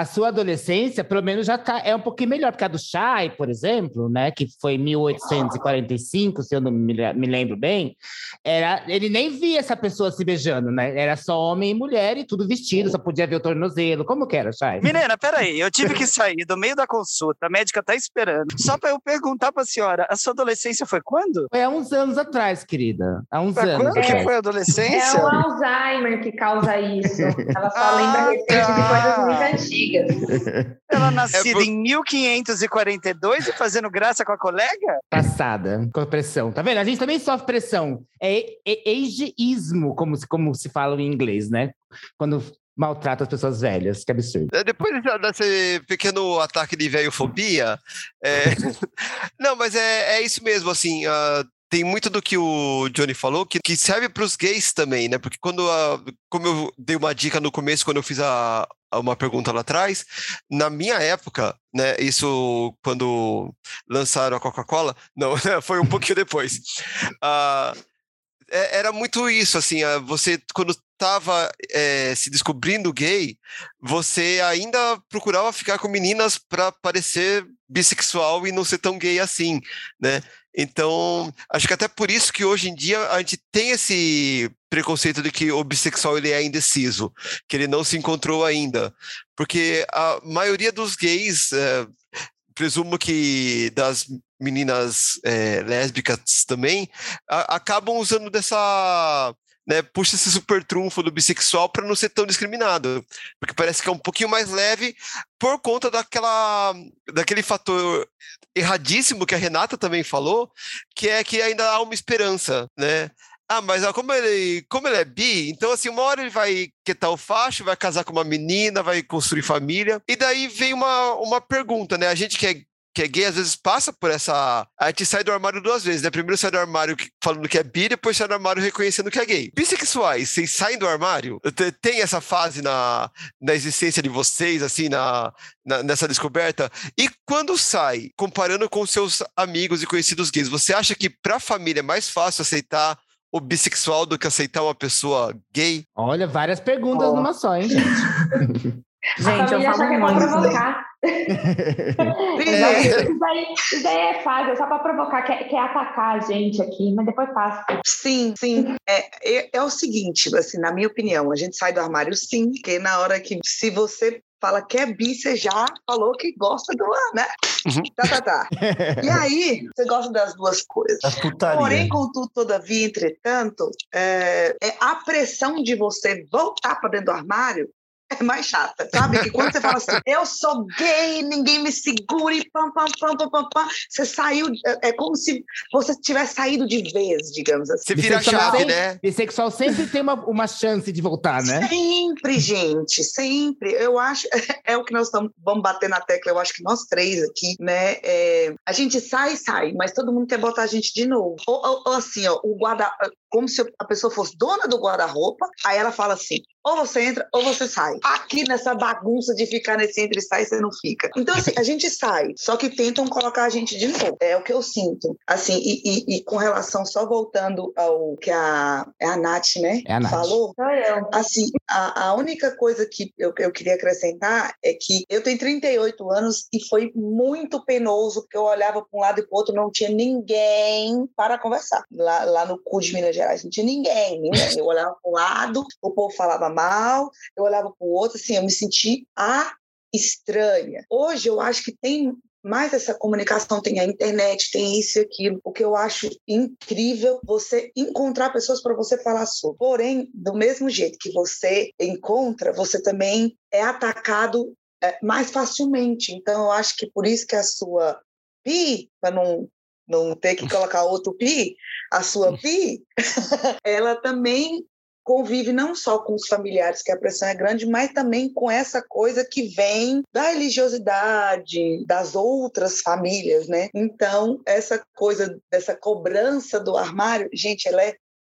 a, 0.00 0.04
sua 0.04 0.28
adolescência, 0.28 1.04
pelo 1.04 1.22
menos, 1.22 1.46
já 1.46 1.56
tá, 1.56 1.80
é 1.84 1.94
um 1.94 2.00
pouquinho 2.00 2.30
melhor, 2.30 2.50
porque 2.50 2.64
a 2.64 2.68
do 2.68 2.78
Chay, 2.78 3.30
por 3.30 3.48
exemplo, 3.48 4.08
né, 4.08 4.30
que 4.30 4.48
foi 4.60 4.76
1845, 4.78 6.42
se 6.42 6.54
eu 6.54 6.60
não 6.60 6.72
me, 6.72 6.94
me 7.14 7.26
lembro 7.26 7.56
bem, 7.56 7.96
era, 8.44 8.82
ele 8.88 9.08
nem 9.08 9.30
via 9.30 9.60
essa 9.60 9.76
pessoa 9.76 10.10
se 10.10 10.23
beijando, 10.24 10.70
né? 10.70 10.96
Era 10.98 11.16
só 11.16 11.38
homem 11.38 11.70
e 11.70 11.74
mulher 11.74 12.16
e 12.16 12.24
tudo 12.24 12.46
vestido, 12.46 12.90
só 12.90 12.98
podia 12.98 13.26
ver 13.26 13.36
o 13.36 13.40
tornozelo. 13.40 14.04
Como 14.04 14.26
que 14.26 14.36
era, 14.36 14.52
Chay? 14.52 14.80
Menina, 14.80 15.16
peraí, 15.16 15.60
eu 15.60 15.70
tive 15.70 15.94
que 15.94 16.06
sair 16.06 16.44
do 16.46 16.56
meio 16.56 16.74
da 16.74 16.86
consulta, 16.86 17.46
a 17.46 17.50
médica 17.50 17.82
tá 17.82 17.94
esperando, 17.94 18.48
só 18.58 18.78
para 18.78 18.90
eu 18.90 19.00
perguntar 19.00 19.52
pra 19.52 19.64
senhora, 19.64 20.06
a 20.10 20.16
sua 20.16 20.32
adolescência 20.32 20.86
foi 20.86 21.00
quando? 21.02 21.46
Foi 21.50 21.62
há 21.62 21.68
uns 21.68 21.92
anos 21.92 22.18
atrás, 22.18 22.64
querida. 22.64 23.22
Há 23.30 23.40
uns 23.40 23.54
pra 23.54 23.64
anos. 23.64 23.92
Quando 23.92 24.04
que 24.04 24.22
foi 24.22 24.34
a 24.34 24.38
adolescência? 24.38 25.18
É 25.18 25.22
o 25.22 25.26
Alzheimer 25.26 26.22
que 26.22 26.32
causa 26.32 26.78
isso. 26.78 27.22
Ela 27.22 27.70
só 27.70 27.78
ah, 27.78 27.94
lembra 27.96 28.30
recente 28.30 28.66
tá. 28.66 28.74
de 28.74 28.88
coisas 28.88 29.24
muito 29.24 29.54
antigas. 29.54 30.74
Ela 30.90 31.10
nascida 31.12 31.48
é 31.48 31.52
por... 31.52 31.62
em 31.62 31.82
1542 31.82 33.48
e 33.48 33.52
fazendo 33.52 33.90
graça 33.90 34.24
com 34.24 34.32
a 34.32 34.38
colega? 34.38 34.98
Passada, 35.10 35.88
com 35.92 36.04
pressão. 36.06 36.52
Tá 36.52 36.62
vendo? 36.62 36.78
A 36.78 36.84
gente 36.84 36.98
também 36.98 37.18
sofre 37.18 37.46
pressão. 37.46 38.04
É 38.20 38.44
ageísmo, 38.86 39.94
como, 39.94 40.13
como 40.28 40.54
se 40.54 40.68
fala 40.68 41.00
em 41.00 41.06
inglês, 41.06 41.50
né? 41.50 41.72
Quando 42.16 42.42
maltrata 42.76 43.24
as 43.24 43.30
pessoas 43.30 43.60
velhas. 43.60 44.04
Que 44.04 44.12
absurdo. 44.12 44.48
É, 44.52 44.64
Depois 44.64 44.92
desse- 45.20 45.80
pequeno 45.86 46.40
ataque 46.40 46.76
de 46.76 46.88
velhofobia, 46.88 47.78
é... 48.22 48.44
não, 49.38 49.56
mas 49.56 49.74
é, 49.74 50.16
é 50.16 50.22
isso 50.22 50.42
mesmo, 50.42 50.70
assim, 50.70 51.06
ah, 51.06 51.44
tem 51.70 51.82
muito 51.84 52.10
do 52.10 52.22
que 52.22 52.36
o 52.36 52.88
Johnny 52.90 53.14
falou 53.14 53.44
que, 53.46 53.58
que 53.58 53.76
serve 53.76 54.08
para 54.08 54.22
os 54.24 54.36
gays 54.36 54.72
também, 54.72 55.08
né? 55.08 55.18
Porque 55.18 55.38
quando, 55.40 55.68
ah, 55.70 56.00
como 56.28 56.46
eu 56.46 56.72
dei 56.78 56.96
uma 56.96 57.14
dica 57.14 57.40
no 57.40 57.50
começo, 57.50 57.84
quando 57.84 57.96
eu 57.96 58.02
fiz 58.02 58.20
a, 58.20 58.66
a 58.90 58.98
uma 59.00 59.16
pergunta 59.16 59.50
lá 59.52 59.60
atrás, 59.62 60.04
na 60.50 60.70
minha 60.70 60.94
época, 60.94 61.56
né? 61.72 61.96
Isso 61.98 62.76
quando 62.82 63.52
lançaram 63.88 64.36
a 64.36 64.40
Coca-Cola, 64.40 64.94
não, 65.16 65.34
foi 65.62 65.80
um 65.80 65.86
pouquinho 65.86 66.16
depois. 66.16 66.60
Ah, 67.22 67.72
é- 68.54 68.78
era 68.78 68.92
muito 68.92 69.28
isso, 69.28 69.58
assim, 69.58 69.80
você 70.06 70.40
quando 70.54 70.70
estava 70.70 71.50
se 72.16 72.30
descobrindo 72.30 72.92
gay, 72.92 73.36
você 73.80 74.40
ainda 74.44 74.78
procurava 75.08 75.52
ficar 75.52 75.78
com 75.78 75.88
meninas 75.88 76.38
para 76.38 76.70
parecer 76.72 77.44
bissexual 77.68 78.46
e 78.46 78.52
não 78.52 78.64
ser 78.64 78.78
tão 78.78 78.96
gay 78.98 79.18
assim, 79.18 79.60
né? 80.00 80.22
Então, 80.56 81.34
acho 81.52 81.66
que 81.66 81.74
até 81.74 81.88
por 81.88 82.10
isso 82.10 82.32
que 82.32 82.44
hoje 82.44 82.68
em 82.68 82.74
dia 82.74 83.08
a 83.10 83.18
gente 83.18 83.38
tem 83.50 83.70
esse 83.70 84.48
preconceito 84.70 85.20
de 85.20 85.32
que 85.32 85.50
o 85.50 85.64
bissexual 85.64 86.16
ele 86.16 86.30
é 86.30 86.42
indeciso, 86.44 87.12
que 87.48 87.56
ele 87.56 87.66
não 87.66 87.82
se 87.82 87.96
encontrou 87.98 88.44
ainda, 88.44 88.94
porque 89.36 89.84
a 89.92 90.20
maioria 90.24 90.70
dos 90.70 90.94
gays, 90.94 91.52
eh, 91.52 91.86
presumo 92.54 92.96
que 92.98 93.70
das 93.74 94.06
meninas 94.44 95.18
eh, 95.24 95.62
lésbicas 95.66 96.44
também, 96.46 96.88
a- 97.28 97.56
acabam 97.56 97.96
usando 97.96 98.30
dessa 98.30 99.34
né, 99.66 99.82
puxa 99.82 100.14
esse 100.14 100.30
super 100.30 100.62
trunfo 100.62 101.02
do 101.02 101.10
bissexual 101.10 101.68
para 101.68 101.86
não 101.86 101.96
ser 101.96 102.10
tão 102.10 102.26
discriminado, 102.26 103.04
porque 103.40 103.54
parece 103.54 103.82
que 103.82 103.88
é 103.88 103.92
um 103.92 103.98
pouquinho 103.98 104.28
mais 104.28 104.50
leve 104.50 104.94
por 105.38 105.58
conta 105.60 105.90
daquela 105.90 106.74
daquele 107.12 107.42
fator 107.42 108.06
erradíssimo 108.54 109.26
que 109.26 109.34
a 109.34 109.38
Renata 109.38 109.76
também 109.78 110.02
falou, 110.04 110.50
que 110.94 111.08
é 111.08 111.24
que 111.24 111.40
ainda 111.42 111.68
há 111.70 111.80
uma 111.80 111.94
esperança, 111.94 112.68
né? 112.78 113.10
Ah, 113.48 113.60
mas 113.60 113.84
ah, 113.84 113.92
como 113.92 114.12
ele, 114.12 114.64
como 114.70 114.88
ele 114.88 114.96
é 114.96 115.04
bi, 115.04 115.50
então 115.50 115.70
assim, 115.72 115.88
uma 115.90 116.02
hora 116.02 116.22
ele 116.22 116.30
vai 116.30 116.68
quietar 116.84 117.10
o 117.10 117.16
facho, 117.16 117.64
vai 117.64 117.76
casar 117.76 118.02
com 118.04 118.12
uma 118.12 118.24
menina, 118.24 118.82
vai 118.82 119.02
construir 119.02 119.42
família, 119.42 120.02
e 120.08 120.16
daí 120.16 120.48
vem 120.48 120.72
uma, 120.72 121.14
uma 121.16 121.40
pergunta, 121.40 121.98
né? 121.98 122.08
A 122.08 122.14
gente 122.14 122.38
que 122.38 122.46
é 122.46 122.62
que 122.94 123.02
é 123.02 123.08
gay, 123.08 123.24
às 123.24 123.34
vezes 123.34 123.56
passa 123.56 123.92
por 123.92 124.10
essa. 124.10 124.66
A 124.78 124.86
gente 124.86 125.04
sai 125.04 125.24
do 125.24 125.32
armário 125.32 125.60
duas 125.60 125.82
vezes, 125.84 126.02
né? 126.02 126.10
Primeiro 126.10 126.36
sai 126.38 126.50
do 126.50 126.58
armário 126.58 126.96
falando 127.22 127.48
que 127.48 127.58
é 127.58 127.62
bi, 127.64 127.88
depois 127.88 128.16
sai 128.16 128.28
do 128.28 128.34
armário 128.34 128.62
reconhecendo 128.62 129.10
que 129.10 129.18
é 129.18 129.26
gay. 129.26 129.50
Bissexuais, 129.54 130.30
vocês 130.30 130.50
saem 130.52 130.78
do 130.78 130.86
armário? 130.86 131.40
Te- 131.54 131.72
Tem 131.72 132.00
essa 132.00 132.20
fase 132.20 132.62
na, 132.62 133.10
na 133.40 133.52
existência 133.54 134.02
de 134.02 134.08
vocês, 134.08 134.62
assim, 134.62 134.88
na, 134.88 135.32
na- 135.66 135.82
nessa 135.82 136.06
descoberta? 136.06 136.70
E 136.96 137.10
quando 137.26 137.58
sai, 137.58 138.10
comparando 138.16 138.68
com 138.70 138.86
seus 138.86 139.22
amigos 139.36 139.82
e 139.82 139.86
conhecidos 139.86 140.30
gays, 140.30 140.48
você 140.48 140.72
acha 140.72 140.94
que 140.94 141.10
pra 141.10 141.40
família 141.40 141.80
é 141.80 141.82
mais 141.82 142.08
fácil 142.08 142.42
aceitar 142.42 142.96
o 143.32 143.40
bissexual 143.40 144.06
do 144.06 144.16
que 144.16 144.28
aceitar 144.28 144.62
uma 144.62 144.74
pessoa 144.76 145.34
gay? 145.52 145.84
Olha, 145.96 146.24
várias 146.28 146.60
perguntas 146.60 147.08
Ó. 147.08 147.16
numa 147.16 147.32
só, 147.34 147.56
hein, 147.56 147.68
gente? 147.68 148.84
Gente, 149.18 149.52
eu 149.52 149.62
falo 149.62 149.88
que 149.88 149.94
é 149.94 149.98
muito. 149.98 150.18
provocar. 150.18 150.84
É. 151.04 152.80
Isso, 152.80 153.18
daí, 153.18 153.54
isso 153.54 153.82
daí 153.82 153.98
é 153.98 154.22
fácil, 154.22 154.52
é 154.52 154.56
só 154.56 154.66
pra 154.66 154.78
provocar, 154.78 155.22
quer, 155.22 155.46
quer 155.48 155.58
atacar 155.58 156.16
a 156.16 156.18
gente 156.20 156.62
aqui, 156.62 156.94
mas 156.94 157.04
depois 157.04 157.30
passa. 157.34 157.64
Sim, 157.84 158.34
sim. 158.38 158.74
É, 158.88 159.10
é, 159.22 159.50
é 159.52 159.62
o 159.62 159.68
seguinte, 159.68 160.34
assim, 160.34 160.58
na 160.58 160.72
minha 160.72 160.88
opinião, 160.88 161.30
a 161.30 161.36
gente 161.36 161.56
sai 161.56 161.74
do 161.74 161.80
armário 161.80 162.14
sim, 162.14 162.52
porque 162.52 162.78
na 162.78 163.00
hora 163.00 163.20
que, 163.20 163.38
se 163.44 163.70
você 163.70 164.22
fala 164.40 164.62
que 164.62 164.78
é 164.78 164.86
bi, 164.86 165.14
você 165.14 165.36
já 165.36 165.66
falou 165.86 166.12
que 166.12 166.34
gosta 166.36 166.74
do, 166.74 166.86
né? 167.14 167.26
Uhum. 167.66 167.82
Tá, 167.96 168.08
tá, 168.08 168.20
tá. 168.20 168.48
E 169.02 169.08
aí, 169.08 169.66
você 169.74 169.86
gosta 169.86 170.12
das 170.12 170.34
duas 170.34 170.62
coisas. 170.62 171.00
Putaria. 171.20 171.58
Porém, 171.58 171.88
contudo, 171.88 172.30
todavia, 172.34 172.86
entretanto, 172.86 173.70
é, 173.92 174.54
é 174.62 174.74
a 174.80 174.96
pressão 174.96 175.62
de 175.62 175.74
você 175.74 176.24
voltar 176.30 176.76
para 176.76 176.90
dentro 176.90 177.06
do 177.06 177.12
armário 177.12 177.68
é 178.20 178.24
mais 178.24 178.46
chata, 178.46 178.88
sabe? 178.94 179.20
Que 179.22 179.30
quando 179.30 179.52
você 179.52 179.60
fala 179.60 179.76
assim, 179.76 179.98
eu 180.06 180.24
sou 180.26 180.64
gay, 180.78 181.22
ninguém 181.22 181.58
me 181.62 181.72
segura 181.72 182.34
e 182.34 182.48
pam, 182.50 182.70
pam, 182.72 182.86
pam, 183.00 183.16
pam, 183.16 183.30
pam, 183.30 183.48
pam, 183.52 183.68
você 183.88 184.04
saiu, 184.04 184.46
é, 184.66 184.88
é 184.88 184.92
como 184.92 185.16
se 185.16 185.44
você 185.72 185.94
tivesse 186.00 186.34
saído 186.34 186.66
de 186.66 186.82
vez, 186.92 187.30
digamos 187.32 187.70
assim. 187.70 187.84
Você 187.86 187.94
vira 187.94 188.20
chave, 188.22 188.58
sempre- 188.58 188.74
né? 188.74 188.98
Bissexual 189.02 189.50
sempre 189.50 189.86
tem 189.86 190.00
uma, 190.02 190.14
uma 190.26 190.46
chance 190.46 190.90
de 190.92 191.00
voltar, 191.02 191.42
né? 191.42 191.66
Sempre, 191.68 192.38
gente, 192.38 193.02
sempre. 193.04 193.72
Eu 193.72 193.98
acho, 193.98 194.26
é 194.64 194.76
o 194.76 194.84
que 194.84 194.92
nós 194.92 195.06
estamos, 195.08 195.30
vamos 195.44 195.62
bater 195.62 195.88
na 195.88 196.00
tecla, 196.00 196.32
eu 196.32 196.38
acho 196.38 196.52
que 196.54 196.62
nós 196.62 196.84
três 196.84 197.22
aqui, 197.22 197.56
né? 197.60 197.94
é, 198.02 198.54
a 198.66 198.72
gente 198.72 199.00
sai, 199.00 199.36
sai, 199.36 199.72
mas 199.72 199.92
todo 199.92 200.12
mundo 200.12 200.26
quer 200.26 200.38
botar 200.38 200.62
a 200.62 200.66
gente 200.66 200.92
de 200.92 201.06
novo. 201.06 201.36
Ou, 201.46 201.54
ou- 201.66 201.82
ou 201.86 201.92
assim, 201.94 202.26
ó, 202.26 202.38
o 202.44 202.54
guarda, 202.56 202.90
como 203.34 203.48
se 203.48 203.60
a 203.80 203.84
pessoa 203.84 204.12
fosse 204.12 204.36
dona 204.38 204.68
do 204.68 204.78
guarda-roupa, 204.78 205.44
aí 205.66 205.76
ela 205.76 205.90
fala 205.90 206.14
assim: 206.14 206.38
ou 206.64 206.76
você 206.76 207.02
entra 207.02 207.28
ou 207.32 207.42
você 207.42 207.66
sai. 207.66 207.98
Aqui 208.04 208.46
nessa 208.48 208.76
bagunça 208.76 209.34
de 209.34 209.44
ficar 209.44 209.76
nesse 209.76 210.00
entra 210.00 210.20
e 210.20 210.22
sai, 210.22 210.44
você 210.44 210.60
não 210.60 210.70
fica. 210.72 211.10
Então, 211.16 211.34
assim, 211.34 211.50
a 211.58 211.64
gente 211.64 211.90
sai, 211.90 212.32
só 212.36 212.56
que 212.56 212.70
tentam 212.70 213.08
colocar 213.08 213.44
a 213.44 213.48
gente 213.48 213.76
de 213.76 213.88
novo. 213.88 214.16
É 214.20 214.36
o 214.36 214.42
que 214.42 214.52
eu 214.52 214.62
sinto. 214.62 215.18
Assim, 215.26 215.58
e, 215.58 215.82
e- 215.84 216.16
e 216.16 216.22
com 216.22 216.36
relação, 216.36 216.86
só 216.86 217.04
voltando 217.06 217.72
ao 217.76 218.16
que 218.18 218.30
a, 218.30 218.86
é 219.00 219.06
a 219.06 219.16
Nath, 219.16 219.56
né? 219.56 219.82
É 219.84 219.94
a 219.94 220.00
Nath. 220.00 220.10
Falou, 220.12 220.54
Sou 220.54 220.70
eu. 220.70 221.08
Assim, 221.12 221.50
a, 221.68 222.08
a 222.08 222.14
única 222.14 222.54
coisa 222.56 222.86
que 222.86 223.12
eu, 223.18 223.32
eu 223.38 223.50
queria 223.50 223.74
acrescentar 223.74 224.54
é 224.62 224.74
que 224.74 225.04
eu 225.08 225.22
tenho 225.22 225.38
38 225.38 226.10
anos 226.10 226.46
e 226.52 226.62
foi 226.68 226.92
muito 226.94 227.64
penoso, 227.64 228.22
porque 228.22 228.36
eu 228.36 228.42
olhava 228.42 228.82
para 228.82 228.98
um 228.98 229.00
lado 229.00 229.20
e 229.20 229.22
para 229.22 229.34
o 229.34 229.38
outro, 229.38 229.54
não 229.54 229.70
tinha 229.70 229.90
ninguém 229.90 231.06
para 231.16 231.38
conversar. 231.38 231.84
Lá, 231.90 232.24
lá 232.24 232.46
no 232.46 232.58
cu 232.62 232.80
de 232.80 232.92
Minas 232.92 233.14
Gerais, 233.14 233.42
não 233.42 233.50
tinha 233.50 233.64
ninguém, 233.64 234.20
ninguém. 234.20 234.58
Eu 234.58 234.66
olhava 234.66 234.96
para 235.02 235.10
um 235.10 235.14
lado, 235.14 235.64
o 235.82 235.90
povo 235.90 236.14
falava 236.14 236.48
mal, 236.48 237.10
eu 237.36 237.44
olhava 237.44 237.70
para 237.70 237.86
o 237.86 237.92
outro, 237.92 238.18
assim, 238.18 238.36
eu 238.36 238.42
me 238.42 238.50
senti 238.50 239.06
a 239.16 239.54
estranha. 239.92 240.84
Hoje 240.90 241.28
eu 241.28 241.40
acho 241.40 241.64
que 241.64 241.72
tem 241.72 242.12
mais 242.44 242.74
essa 242.74 242.94
comunicação, 242.94 243.62
tem 243.62 243.80
a 243.80 243.84
internet, 243.84 244.50
tem 244.52 244.78
isso 244.78 244.98
e 244.98 245.02
aquilo. 245.02 245.40
O 245.42 245.50
que 245.50 245.64
eu 245.64 245.74
acho 245.74 246.10
incrível 246.28 247.18
você 247.24 247.72
encontrar 247.74 248.30
pessoas 248.30 248.62
para 248.62 248.74
você 248.74 249.02
falar 249.02 249.24
sobre. 249.26 249.58
Porém, 249.58 250.10
do 250.12 250.34
mesmo 250.34 250.68
jeito 250.68 250.98
que 251.00 251.10
você 251.10 251.70
encontra, 251.80 252.52
você 252.52 252.82
também 252.82 253.34
é 253.50 253.62
atacado 253.62 254.54
é, 254.82 254.98
mais 255.02 255.30
facilmente. 255.30 256.12
Então, 256.12 256.44
eu 256.44 256.50
acho 256.50 256.76
que 256.76 256.90
por 256.90 257.06
isso 257.06 257.26
que 257.26 257.36
a 257.36 257.42
sua 257.42 257.98
pi, 258.42 258.90
para 259.00 259.14
não 259.14 259.48
não 259.86 260.16
ter 260.16 260.34
que 260.34 260.48
colocar 260.48 260.84
outro 260.84 261.12
pi, 261.12 261.54
a 261.92 262.02
sua 262.02 262.36
pi, 262.40 262.82
ela 263.62 263.94
também 263.96 264.64
convive 265.04 265.52
não 265.52 265.74
só 265.74 265.98
com 265.98 266.14
os 266.14 266.26
familiares, 266.26 266.82
que 266.82 266.90
a 266.90 266.98
pressão 266.98 267.28
é 267.28 267.34
grande, 267.34 267.66
mas 267.66 267.92
também 267.92 268.32
com 268.32 268.50
essa 268.50 268.82
coisa 268.82 269.24
que 269.24 269.48
vem 269.48 270.02
da 270.12 270.30
religiosidade 270.30 271.84
das 271.86 272.14
outras 272.14 272.80
famílias, 272.80 273.46
né? 273.46 273.68
Então, 273.74 274.40
essa 274.46 274.82
coisa 274.96 275.38
dessa 275.50 275.76
cobrança 275.76 276.58
do 276.58 276.76
armário, 276.76 277.28
gente, 277.32 277.68
ela 277.68 277.82
é 277.82 277.94